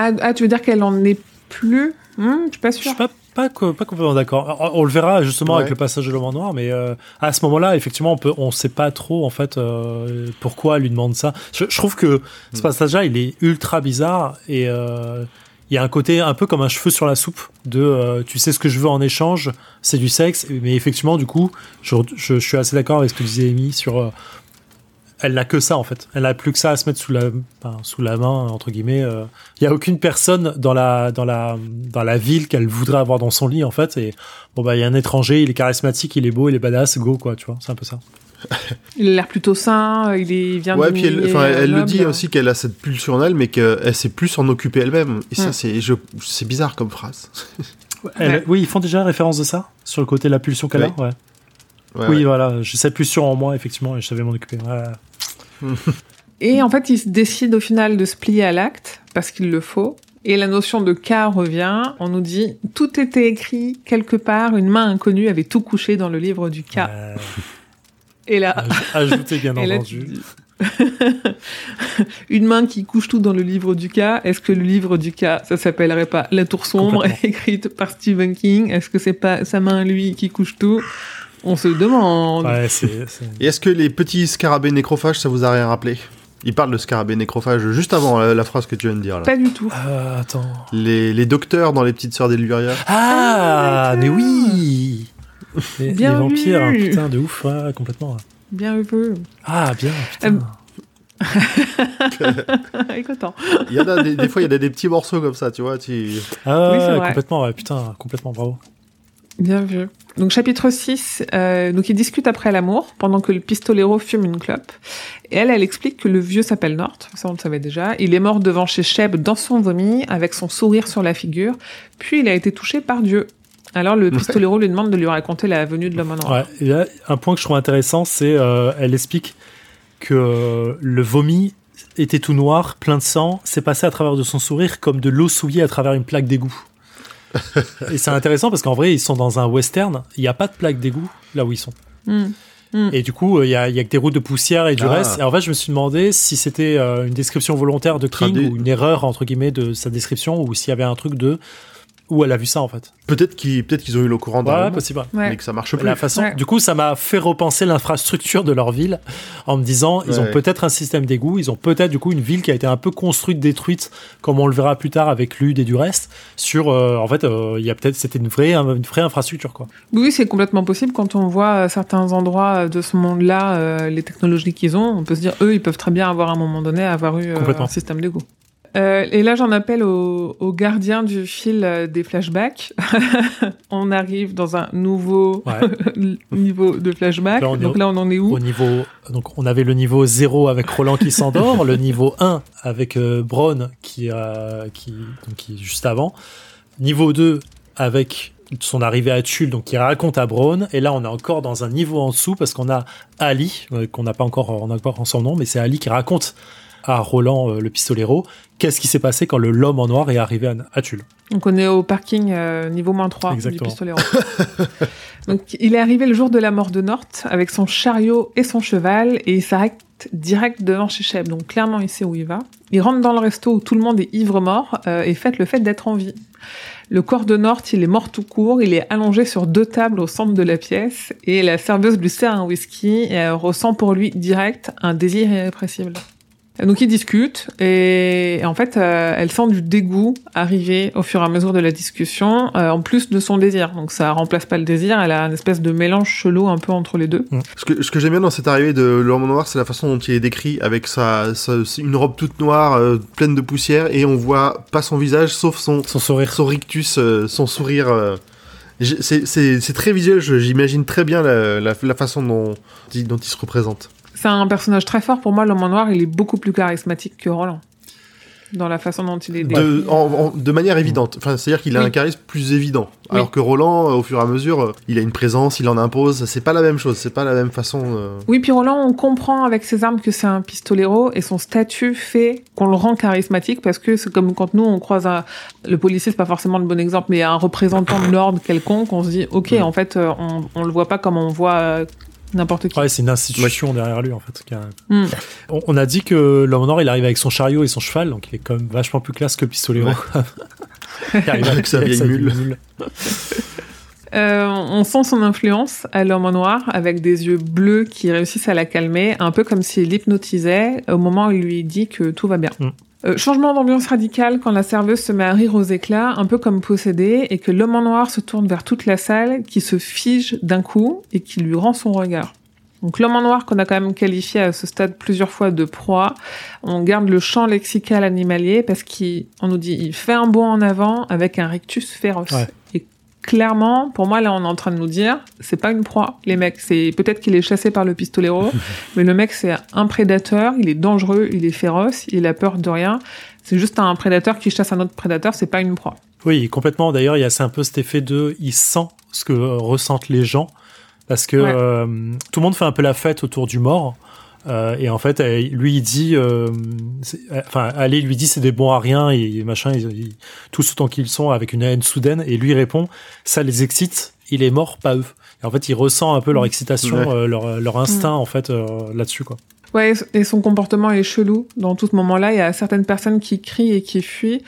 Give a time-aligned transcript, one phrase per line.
[0.00, 1.18] Ah, ah, tu veux dire qu'elle en est
[1.48, 1.92] plus?
[2.18, 2.82] Hmm, Je suis pas Je sûre.
[2.92, 4.56] suis pas, pas, pas complètement d'accord.
[4.74, 5.60] On, on le verra justement Ouais.
[5.60, 8.32] avec le passage de l'homme en noir, mais euh, à ce moment-là, effectivement, on peut,
[8.36, 11.32] on sait pas trop en fait euh, pourquoi elle lui demande ça.
[11.52, 12.20] Je, je trouve que
[12.52, 12.62] ce Mm.
[12.62, 15.24] passage-là, il est ultra bizarre et euh,
[15.70, 18.22] il y a un côté un peu comme un cheveu sur la soupe de euh,
[18.26, 19.50] tu sais ce que je veux en échange,
[19.82, 21.50] c'est du sexe, mais effectivement, du coup,
[21.82, 24.08] je, je, je suis assez d'accord avec ce que disait Amy sur euh,
[25.20, 26.08] elle n'a que ça en fait.
[26.14, 27.30] Elle n'a plus que ça à se mettre sous la,
[27.62, 29.02] enfin, sous la main entre guillemets.
[29.02, 29.24] euh.
[29.60, 31.56] Il y a aucune personne dans la dans la
[31.92, 33.96] dans la ville qu'elle voudrait avoir dans son lit en fait.
[33.96, 34.14] Et
[34.54, 36.58] bon bah il y a un étranger, il est charismatique, il est beau, il est
[36.60, 37.58] badass, go quoi, tu vois.
[37.60, 37.98] C'est un peu ça.
[38.96, 41.82] Il a l'air plutôt sain, il, est, il vient Ouais, de puis elle, euh, le
[41.82, 45.22] dit aussi qu'elle a cette pulsion en elle, mais qu'elle sait plus s'en occuper elle-même.
[45.32, 45.52] Et ça, Mm.
[45.52, 47.32] c'est, je, c'est bizarre comme phrase.
[48.16, 48.44] Elle- Ouais.
[48.46, 50.86] Oui, ils font déjà référence de ça sur le côté de la pulsion qu'elle a.
[50.86, 51.10] Ouais.
[51.96, 52.24] Ouais, oui, ouais.
[52.26, 54.58] voilà, je sais plus sûr en moi effectivement et je savais m'en occuper.
[54.58, 54.82] Ouais.
[56.40, 59.50] Et en fait, il se décide au final de se plier à l'acte, parce qu'il
[59.50, 59.96] le faut.
[60.24, 61.82] Et la notion de cas revient.
[61.98, 66.08] On nous dit, tout était écrit quelque part, une main inconnue avait tout couché dans
[66.08, 66.90] le livre du cas.
[66.92, 67.16] Euh,
[68.28, 68.54] Et là,
[68.94, 70.18] aj- ajouté bien entendu.
[72.28, 74.20] une main qui couche tout dans le livre du cas.
[74.24, 78.34] Est-ce que le livre du cas, ça s'appellerait pas La Tour sombre, écrite par Stephen
[78.34, 78.70] King?
[78.70, 80.82] Est-ce que c'est pas sa main lui qui couche tout?
[81.44, 82.44] On se le demande.
[82.46, 83.08] Ouais, c'est.
[83.08, 85.98] c'est- Et est-ce que les petits scarabées nécrophages, ça vous a rien rappelé?
[86.44, 89.16] Il parle de scarabées nécrophages juste avant euh, la phrase que tu viens de dire.
[89.16, 89.22] Là.
[89.24, 89.70] Pas du tout.
[89.86, 90.44] Euh, attends.
[90.72, 92.74] Les, les docteurs dans les petites sœurs d'Eluria.
[92.86, 95.06] Ah, Ah, mais oui
[95.80, 96.90] Les, les Bien vampires, hein, vu.
[96.90, 98.16] putain, de ouf, ouais, complètement.
[98.52, 99.14] Bien vu.
[99.44, 100.34] Ah, bien, putain.
[100.34, 100.38] Euh.
[103.70, 105.34] Il y en a des, des fois, il y a des, des petits morceaux comme
[105.34, 105.76] ça, tu vois.
[105.78, 106.12] Tu...
[106.46, 107.08] ah, oui, vrai.
[107.08, 108.56] complètement, ouais, putain, complètement, bravo.
[109.38, 109.88] Bien vu.
[110.16, 114.38] Donc chapitre 6, euh, donc ils discutent après l'amour, pendant que le pistolero fume une
[114.38, 114.72] clope.
[115.30, 117.94] Et elle, elle explique que le vieux s'appelle Nort, ça on le savait déjà.
[118.00, 121.54] Il est mort devant chez Sheb dans son vomi, avec son sourire sur la figure,
[121.98, 123.28] puis il a été touché par Dieu.
[123.74, 126.32] Alors le pistolero lui demande de lui raconter la venue de l'homme en noir.
[126.32, 129.36] Ouais, et là, un point que je trouve intéressant, c'est euh, elle explique
[130.00, 131.54] que euh, le vomi
[131.96, 135.10] était tout noir, plein de sang, c'est passé à travers de son sourire comme de
[135.10, 136.64] l'eau souillée à travers une plaque d'égout.
[137.92, 140.46] Et c'est intéressant parce qu'en vrai, ils sont dans un western, il n'y a pas
[140.46, 141.72] de plaque d'égout là où ils sont.
[142.06, 142.90] Hmm.
[142.92, 144.66] Et du coup, euh, il y, a, il y a que des routes de poussière
[144.68, 144.90] et du Ah.
[144.90, 145.18] reste.
[145.18, 148.32] Et en fait, je me suis demandé si c'était euh, une description volontaire de King
[148.32, 148.46] Traduit.
[148.48, 151.38] ou une erreur, entre guillemets, de sa description ou s'il y avait un truc de.
[152.10, 152.92] Où elle a vu ça en fait.
[153.06, 155.00] Peut-être qu'ils peut qu'ils ont eu le courant d'un Ouais, possible.
[155.14, 155.30] Ouais.
[155.30, 155.84] mais que ça marche plus.
[155.86, 156.34] La façon, Ouais.
[156.34, 159.00] du coup, ça m'a fait repenser l'infrastructure de leur ville
[159.46, 162.20] en me disant, ils ont peut-être un système d'égout, ils ont peut-être du coup une
[162.20, 163.90] ville qui a été un peu construite, détruite,
[164.20, 166.10] comme on le verra plus tard avec Lude et du reste.
[166.36, 169.52] Sur, euh, en fait, euh, il y a peut-être, c'était une vraie, une vraie infrastructure
[169.52, 169.66] quoi.
[169.92, 173.88] Oui, c'est complètement possible quand on voit euh, certains endroits euh, de ce monde-là, euh,
[173.90, 174.96] les technologies qu'ils ont.
[174.98, 177.18] On peut se dire, eux, ils peuvent très bien avoir à un moment donné avoir
[177.18, 178.22] eu euh, un système d'égout.
[178.76, 182.72] Euh, et là, j'en appelle au, au gardien du fil euh, des flashbacks.
[183.70, 185.60] on arrive dans un nouveau Ouais.
[186.32, 187.42] niveau de flashback.
[187.42, 188.34] Là, Donc là, on en est où?
[188.34, 192.42] Au niveau, donc on avait le niveau 0 avec Roland qui s'endort, le niveau 1
[192.62, 194.10] avec euh, Braun qui,
[194.74, 196.12] qui, donc, qui est juste avant,
[196.78, 197.40] niveau 2
[197.76, 201.42] avec son arrivée à Tulle, donc qui raconte à Braun, et là on est encore
[201.42, 202.84] dans un niveau en dessous parce qu'on a
[203.18, 205.88] Ali, euh, qu'on n'a pas encore, on pas encore son nom, mais c'est Ali qui
[205.88, 206.34] raconte
[206.90, 208.24] à Roland euh, le pistolero
[208.58, 211.02] qu'est-ce qui s'est passé quand le l'homme en noir est arrivé à, Tulle?
[211.30, 213.68] Donc on est au parking euh, niveau moins 3 Exactement.
[213.68, 213.92] du pistolet.
[215.28, 218.42] Donc il est arrivé le jour de la mort de Nort avec son chariot et
[218.42, 219.80] son cheval et il s'arrête
[220.12, 221.28] direct devant chez Sheb.
[221.28, 222.40] Donc clairement il sait où il va.
[222.70, 225.44] Il rentre dans le resto où tout le monde est ivre-mort euh, et fête le
[225.44, 226.14] fait d'être en vie.
[226.90, 230.00] Le corps de Nort, il est mort tout court, il est allongé sur deux tables
[230.00, 233.74] au centre de la pièce et la serveuse lui sert un whisky et elle ressent
[233.74, 235.92] pour lui direct un désir irrépressible.
[236.64, 241.24] Donc ils discutent et en fait euh, elle sent du dégoût arriver au fur et
[241.24, 243.70] à mesure de la discussion euh, en plus de son désir.
[243.74, 246.72] Donc ça remplace pas le désir, elle a une espèce de mélange chelou un peu
[246.72, 247.24] entre les deux.
[247.56, 249.88] Ce que, ce que j'aime bien dans cette arrivée de l'homme noir, c'est la façon
[249.88, 253.86] dont il est décrit avec sa, sa- une robe toute noire, euh, pleine de poussière,
[253.94, 256.32] et on voit pas son visage, sauf son, Son sourire.
[256.32, 257.88] son rictus, euh, son sourire.
[257.88, 258.16] euh,
[258.80, 262.54] c'est- c'est c'est très visuel, je- j'imagine très bien la, la, la façon dont,
[263.06, 263.90] dont il se représente.
[264.20, 267.16] C'est un personnage très fort pour moi, l'homme en noir, il est beaucoup plus charismatique
[267.18, 267.60] que Roland.
[268.54, 269.44] Dans la façon dont il est.
[269.44, 271.16] De, en- en- de manière évidente.
[271.18, 271.86] Enfin, C'est-à-dire qu'il a Oui.
[271.86, 272.88] un charisme plus évident.
[273.10, 273.16] Oui.
[273.16, 275.68] Alors que Roland, euh, au fur et à mesure, euh, il a une présence, il
[275.68, 276.24] en impose.
[276.24, 277.82] C'est pas la même chose, c'est pas la même façon.
[277.84, 278.18] euh.
[278.26, 281.94] Oui, puis Roland, on comprend avec ses armes que c'est un pistolero et son statut
[281.94, 285.24] fait qu'on le rend charismatique parce que c'est comme quand nous on croise un...
[285.68, 289.04] le policier, c'est pas forcément le bon exemple, mais un représentant de l'ordre quelconque, on
[289.04, 291.80] se dit ok, en fait, on, on le voit pas comme on voit
[292.34, 292.78] n'importe qui.
[292.78, 294.42] Ouais, c'est une institution derrière lui en fait.
[294.44, 295.06] qui a- Hmm.
[295.48, 297.80] On, on a dit que l'homme en or il arrive avec son chariot et son
[297.80, 299.90] cheval, donc il est quand même vachement plus classe que le pistolero.
[301.14, 302.58] il arrive Avec sa vieille mule.
[304.14, 308.48] Euh, on sent son influence à l'homme en noir avec des yeux bleus qui réussissent
[308.48, 312.04] à la calmer, un peu comme s'il l'hypnotisait au moment où il lui dit que
[312.10, 312.50] tout va bien.
[312.58, 312.68] Mm.
[313.04, 316.36] Euh, changement d'ambiance radical quand la serveuse se met à rire aux éclats, un peu
[316.36, 319.78] comme possédée, et que l'homme en noir se tourne vers toute la salle, qui se
[319.78, 322.32] fige d'un coup et qui lui rend son regard.
[322.82, 325.64] Donc l'homme en noir qu'on a quand même qualifié à ce stade plusieurs fois de
[325.64, 326.14] proie,
[326.62, 330.60] on garde le champ lexical animalier parce qu'on nous dit il fait un bond en
[330.60, 332.30] avant avec un rictus féroce.
[332.30, 332.46] Ouais.
[332.74, 332.86] Et
[333.28, 336.18] clairement, pour moi là on est en train de nous dire c'est pas une proie,
[336.24, 338.50] les mecs, c'est peut-être qu'il est chassé par le pistolero,
[338.96, 342.56] mais le mec c'est un prédateur, il est dangereux, il est féroce, il a peur
[342.56, 343.00] de rien.
[343.44, 345.96] C'est juste un prédateur qui chasse un autre prédateur, c'est pas une proie.
[346.24, 346.90] Oui, complètement.
[346.90, 350.24] D'ailleurs, il y a un peu cet effet de il sent ce que ressentent les
[350.24, 350.48] gens
[351.06, 351.52] parce que Ouais.
[351.54, 351.86] euh,
[352.32, 353.96] tout le monde fait un peu la fête autour du mort.
[354.46, 356.46] Euh, et en fait, lui, il dit, euh,
[357.32, 360.16] euh, enfin, Ali lui dit c'est des bons à rien et machin, ils, ils-
[360.52, 362.22] tous autant qu'ils sont avec une haine soudaine.
[362.26, 362.88] Et lui répond,
[363.24, 365.04] ça les excite, il est mort, pas eux.
[365.42, 367.08] Et en fait, il ressent un peu leur excitation, Ouais.
[367.14, 369.36] euh, leur, leur instinct en fait euh, là-dessus quoi.
[369.74, 371.46] Ouais, et son comportement est chelou.
[371.58, 374.42] Dans tout ce moment-là, il y a certaines personnes qui crient et qui fuient.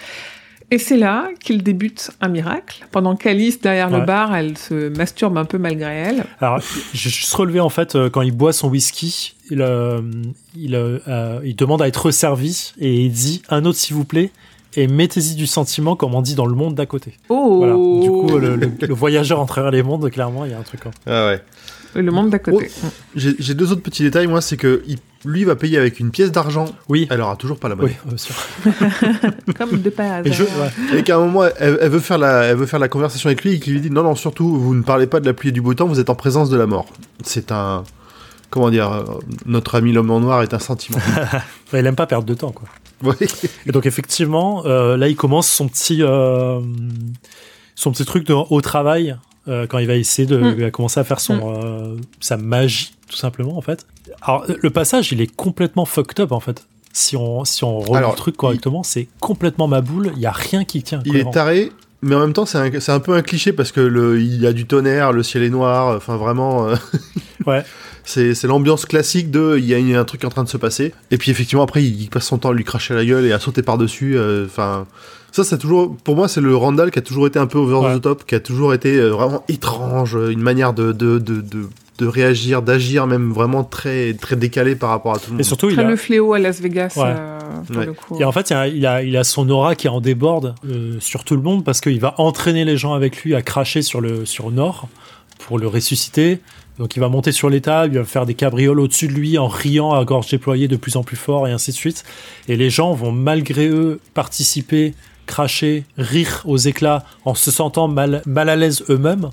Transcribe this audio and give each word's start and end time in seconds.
Et 0.70 0.78
c'est 0.78 0.96
là 0.96 1.28
qu'il 1.40 1.62
débute 1.62 2.10
un 2.20 2.28
miracle. 2.28 2.86
Pendant 2.92 3.16
qu'Alice, 3.16 3.60
derrière 3.60 3.90
le 3.90 4.00
bar, 4.06 4.34
elle 4.36 4.56
se 4.56 4.88
masturbe 4.88 5.36
un 5.36 5.44
peu 5.44 5.58
malgré 5.58 5.92
elle. 5.94 6.24
Alors, 6.40 6.60
j'ai 6.94 7.10
juste 7.10 7.34
relevé 7.34 7.58
en 7.60 7.68
fait 7.68 7.98
quand 8.12 8.22
il 8.22 8.30
boit 8.30 8.52
son 8.52 8.68
whisky, 8.68 9.34
il, 9.50 9.62
euh, 9.62 10.00
il, 10.56 10.74
euh, 10.74 10.98
euh, 11.08 11.40
il 11.44 11.56
demande 11.56 11.82
à 11.82 11.88
être 11.88 12.06
resservi 12.06 12.72
et 12.78 12.94
il 13.04 13.10
dit 13.12 13.42
un 13.50 13.64
autre 13.64 13.78
s'il 13.78 13.96
vous 13.96 14.04
plaît 14.04 14.30
et 14.76 14.86
mettez-y 14.86 15.34
du 15.34 15.46
sentiment 15.46 15.96
comme 15.96 16.14
on 16.14 16.22
dit 16.22 16.34
dans 16.36 16.46
le 16.46 16.54
monde 16.54 16.74
d'à 16.76 16.86
côté. 16.86 17.14
Oh 17.28 17.56
Voilà. 17.58 17.72
Du 17.74 18.08
coup, 18.08 18.38
le, 18.38 18.56
le- 18.56 18.70
le 18.86 18.94
voyageur 18.94 19.40
en 19.40 19.46
travers 19.46 19.70
les 19.72 19.82
mondes, 19.82 20.08
clairement, 20.10 20.44
il 20.44 20.52
y 20.52 20.54
a 20.54 20.58
un 20.58 20.62
truc. 20.62 20.86
hein. 20.86 20.90
Ah 21.06 21.26
ouais. 21.26 21.42
Le 21.96 22.12
monde 22.12 22.30
d'à 22.30 22.38
côté. 22.38 22.70
J'ai 23.16 23.34
j'ai 23.40 23.54
deux 23.54 23.72
autres 23.72 23.82
petits 23.82 24.04
détails, 24.04 24.28
moi, 24.28 24.40
c'est 24.40 24.56
que 24.56 24.82
il- 24.86 24.98
lui 25.26 25.44
va 25.44 25.54
payer 25.56 25.76
avec 25.76 26.00
une 26.00 26.10
pièce 26.12 26.30
d'argent. 26.32 26.66
Oui. 26.88 27.06
Elle 27.10 27.20
aura 27.20 27.36
toujours 27.36 27.58
pas 27.58 27.68
la 27.68 27.74
Oui, 27.74 27.80
monnaie. 27.82 27.96
bien 28.06 28.16
sûr. 28.16 28.34
Comme 29.58 29.80
de 29.82 29.90
par 29.90 30.24
Et 30.26 30.32
je- 30.32 30.44
hasard. 30.44 30.56
ouais. 30.92 30.98
Et 31.00 31.02
qu'à 31.02 31.16
un 31.16 31.20
moment, 31.20 31.44
elle, 31.58 31.78
elle 31.80 31.90
veut 31.90 31.98
faire 31.98 32.16
la, 32.18 32.44
elle 32.44 32.56
veut 32.56 32.66
faire 32.66 32.78
la 32.78 32.88
conversation 32.88 33.26
avec 33.28 33.42
lui 33.44 33.54
et 33.54 33.60
qu'il 33.60 33.72
lui 33.74 33.80
dit 33.80 33.90
non, 33.90 34.02
non, 34.02 34.14
surtout, 34.14 34.56
vous 34.56 34.74
ne 34.74 34.82
parlez 34.82 35.06
pas 35.06 35.20
de 35.20 35.26
la 35.26 35.34
pluie 35.34 35.50
et 35.50 35.52
du 35.52 35.60
beau 35.60 35.74
temps, 35.74 35.86
vous 35.86 36.00
êtes 36.00 36.10
en 36.10 36.14
présence 36.14 36.48
de 36.48 36.56
la 36.56 36.66
mort. 36.66 36.86
C'est 37.24 37.52
un, 37.52 37.84
comment 38.50 38.70
dire, 38.70 38.92
euh, 38.92 39.04
notre 39.46 39.76
ami 39.76 39.92
l'homme 39.92 40.10
en 40.10 40.20
noir 40.20 40.42
est 40.42 40.52
un 40.54 40.58
sentiment. 40.58 40.98
Il 41.72 41.86
aime 41.86 41.96
pas 41.96 42.06
perdre 42.06 42.26
de 42.26 42.34
temps, 42.34 42.52
quoi. 42.52 42.68
Ouais. 43.02 43.16
Et 43.66 43.72
donc 43.72 43.86
effectivement, 43.86 44.64
euh, 44.66 44.96
là, 44.98 45.08
il 45.08 45.16
commence 45.16 45.48
son 45.48 45.68
petit, 45.68 46.02
euh, 46.02 46.60
son 47.74 47.92
petit 47.92 48.04
truc 48.04 48.26
de, 48.26 48.34
au 48.34 48.60
travail 48.60 49.16
euh, 49.48 49.66
quand 49.66 49.78
il 49.78 49.86
va 49.86 49.94
essayer 49.94 50.26
de, 50.28 50.36
Mm. 50.36 50.54
il 50.58 50.62
va 50.64 50.70
commencer 50.70 51.00
à 51.00 51.04
faire 51.04 51.18
son, 51.20 51.40
euh, 51.56 51.96
sa 52.20 52.36
magie, 52.36 52.92
tout 53.08 53.16
simplement, 53.16 53.56
en 53.56 53.62
fait. 53.62 53.86
Alors, 54.20 54.44
le 54.46 54.70
passage, 54.70 55.12
il 55.12 55.20
est 55.22 55.34
complètement 55.34 55.86
fucked 55.86 56.20
up, 56.20 56.32
en 56.32 56.40
fait. 56.40 56.66
Si 56.92 57.16
on, 57.16 57.44
si 57.46 57.64
on 57.64 57.94
Alors, 57.94 58.10
le 58.10 58.16
truc 58.16 58.36
correctement, 58.36 58.82
c'est 58.82 59.08
complètement 59.20 59.66
ma 59.66 59.80
boule. 59.80 60.12
Il 60.16 60.20
y 60.20 60.26
a 60.26 60.32
rien 60.32 60.64
qui 60.64 60.82
tient. 60.82 61.00
Il 61.06 61.16
est 61.16 61.30
taré, 61.30 61.72
mais 62.02 62.14
en 62.16 62.20
même 62.20 62.32
temps, 62.34 62.44
c'est 62.44 62.58
un, 62.58 62.80
c'est 62.80 62.92
un 62.92 63.00
peu 63.00 63.14
un 63.14 63.22
cliché 63.22 63.52
parce 63.54 63.72
que 63.72 63.80
le, 63.80 64.20
il 64.20 64.40
y 64.42 64.46
a 64.46 64.52
du 64.52 64.66
tonnerre, 64.66 65.12
le 65.12 65.22
ciel 65.22 65.42
est 65.44 65.50
noir, 65.50 65.96
enfin 65.96 66.16
vraiment. 66.16 66.68
euh, 66.68 66.74
Ouais. 67.46 67.64
C'est 68.04 68.34
c'est 68.34 68.46
l'ambiance 68.46 68.86
classique 68.86 69.30
de 69.30 69.56
il 69.58 69.64
y 69.66 69.74
a 69.74 69.78
une- 69.78 69.94
un 69.94 70.04
truc 70.04 70.24
en 70.24 70.28
train 70.30 70.44
de 70.44 70.48
se 70.48 70.56
passer. 70.56 70.92
Et 71.10 71.16
puis 71.18 71.30
effectivement, 71.30 71.62
après, 71.62 71.82
il 71.84 72.08
passe 72.08 72.26
son 72.26 72.38
temps 72.38 72.50
à 72.50 72.52
lui 72.54 72.64
cracher 72.64 72.94
la 72.94 73.04
gueule 73.04 73.24
et 73.26 73.32
à 73.32 73.38
sauter 73.38 73.62
par-dessus. 73.62 74.16
euh, 74.16 74.46
Enfin. 74.46 74.86
ça, 75.32 75.44
c'est 75.44 75.58
toujours. 75.58 75.96
Pour 76.02 76.16
moi, 76.16 76.26
c'est 76.28 76.40
le 76.40 76.56
Randall 76.56 76.90
qui 76.90 76.98
a 76.98 77.02
toujours 77.02 77.26
été 77.26 77.38
un 77.38 77.46
peu 77.46 77.58
over 77.58 77.76
Ouais. 77.86 77.96
the 77.98 78.02
top, 78.02 78.24
qui 78.26 78.34
a 78.34 78.40
toujours 78.40 78.74
été 78.74 78.96
euh, 78.96 79.10
vraiment 79.10 79.44
étrange, 79.48 80.16
euh, 80.16 80.30
une 80.30 80.42
manière 80.42 80.72
de, 80.72 80.90
de, 80.92 81.18
de, 81.18 81.40
de, 81.40 81.68
de 81.98 82.06
réagir, 82.06 82.62
d'agir, 82.62 83.06
même 83.06 83.30
vraiment 83.30 83.62
très, 83.62 84.14
très 84.14 84.34
décalé 84.34 84.74
par 84.74 84.88
rapport 84.90 85.12
à 85.14 85.18
tout 85.18 85.26
le 85.28 85.32
monde. 85.32 85.40
Et 85.40 85.44
surtout, 85.44 85.68
il 85.70 85.78
a, 85.78 85.84
le 85.84 85.96
fléau 85.96 86.32
à 86.32 86.38
Las 86.38 86.60
Vegas, 86.60 86.94
Ouais. 86.96 87.02
euh, 87.06 87.38
pour 87.66 87.76
Ouais. 87.76 87.86
le 87.86 87.92
coup. 87.92 88.16
Et 88.18 88.24
en 88.24 88.32
fait, 88.32 88.50
il 88.50 88.54
a, 88.54 88.66
il 88.68 88.86
a, 88.86 89.02
il 89.02 89.16
a 89.16 89.22
son 89.22 89.48
aura 89.50 89.74
qui 89.76 89.86
en 89.88 90.00
déborde 90.00 90.54
euh, 90.68 90.96
sur 90.98 91.22
tout 91.24 91.36
le 91.36 91.42
monde 91.42 91.62
parce 91.64 91.80
qu'il 91.80 92.00
va 92.00 92.14
entraîner 92.18 92.64
les 92.64 92.76
gens 92.78 92.94
avec 92.94 93.22
lui 93.22 93.34
à 93.36 93.42
cracher 93.42 93.82
sur 93.82 94.00
le 94.00 94.24
sur 94.24 94.50
Nord 94.50 94.88
pour 95.46 95.58
le 95.58 95.66
ressusciter. 95.68 96.40
Donc 96.80 96.96
il 96.96 97.00
va 97.00 97.10
monter 97.10 97.30
sur 97.30 97.50
l'état, 97.50 97.84
il 97.84 97.98
va 97.98 98.04
faire 98.04 98.24
des 98.24 98.32
cabrioles 98.32 98.80
au-dessus 98.80 99.06
de 99.06 99.12
lui 99.12 99.36
en 99.36 99.48
riant 99.48 99.92
à 99.92 100.02
gorge 100.06 100.30
déployée 100.30 100.66
de 100.66 100.76
plus 100.76 100.96
en 100.96 101.02
plus 101.02 101.18
fort 101.18 101.46
et 101.46 101.52
ainsi 101.52 101.72
de 101.72 101.76
suite. 101.76 102.04
Et 102.48 102.56
les 102.56 102.70
gens 102.70 102.94
vont 102.94 103.12
malgré 103.12 103.68
eux 103.68 104.00
participer, 104.14 104.94
cracher, 105.26 105.84
rire 105.98 106.40
aux 106.46 106.56
éclats 106.56 107.04
en 107.26 107.34
se 107.34 107.50
sentant 107.50 107.86
mal, 107.86 108.22
à 108.34 108.56
l'aise 108.56 108.82
eux-mêmes. 108.88 109.28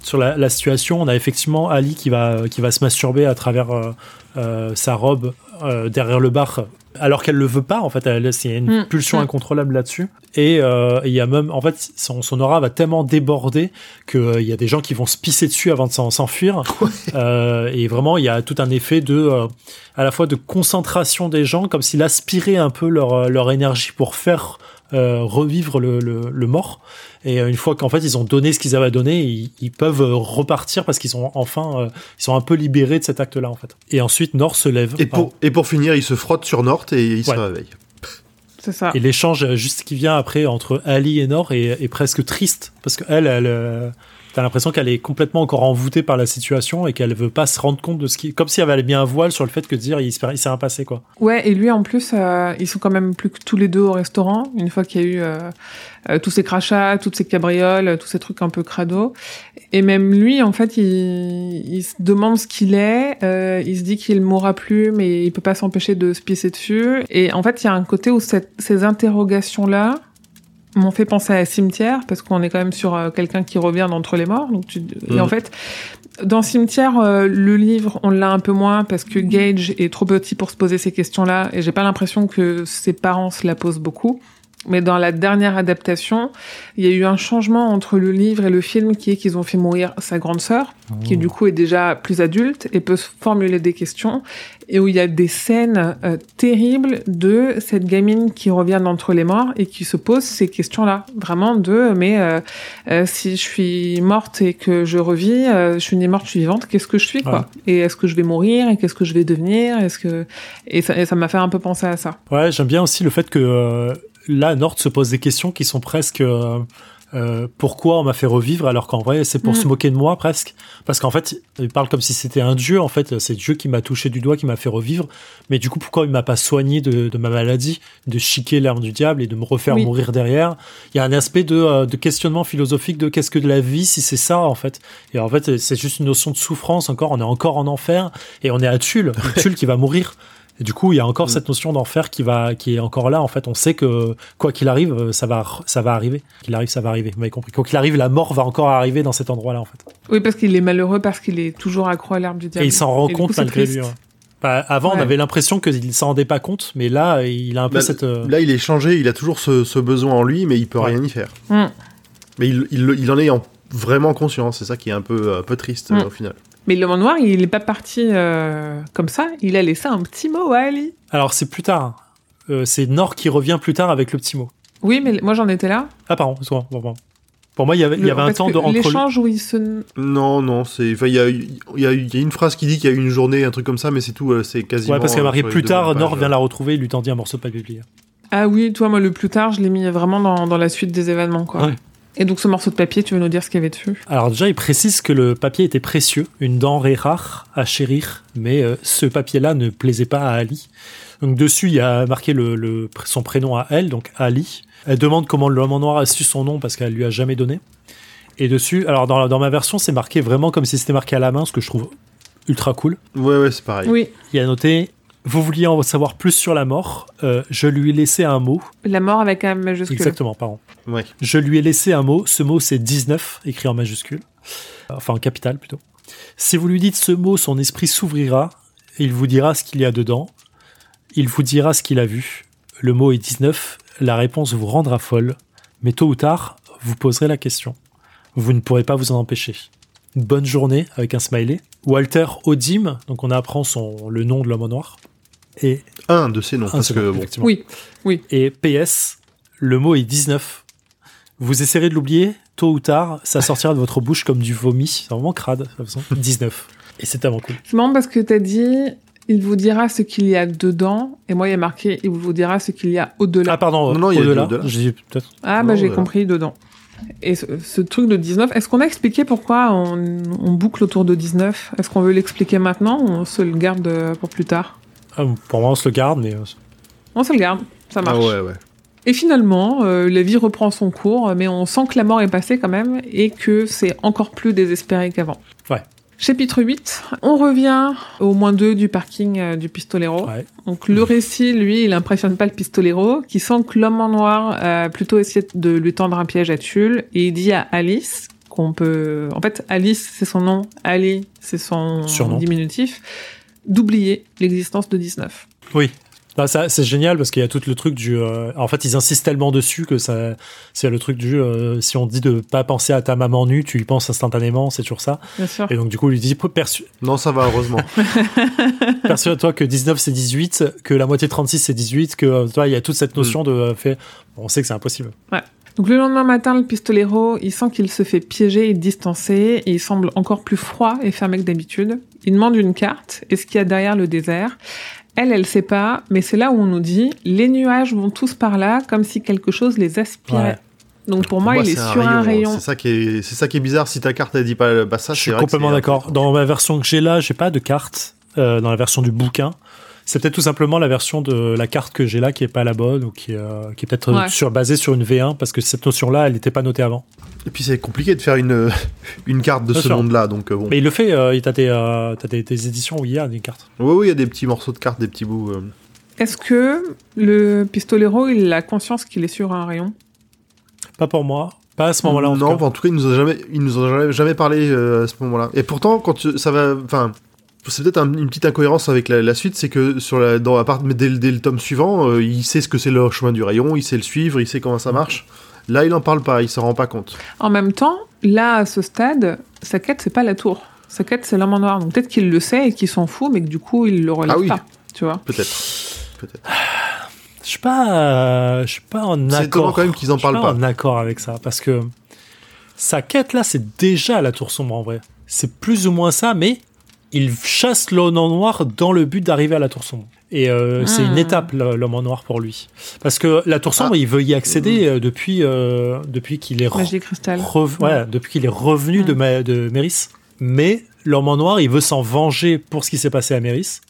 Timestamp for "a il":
181.18-181.60, 181.86-182.12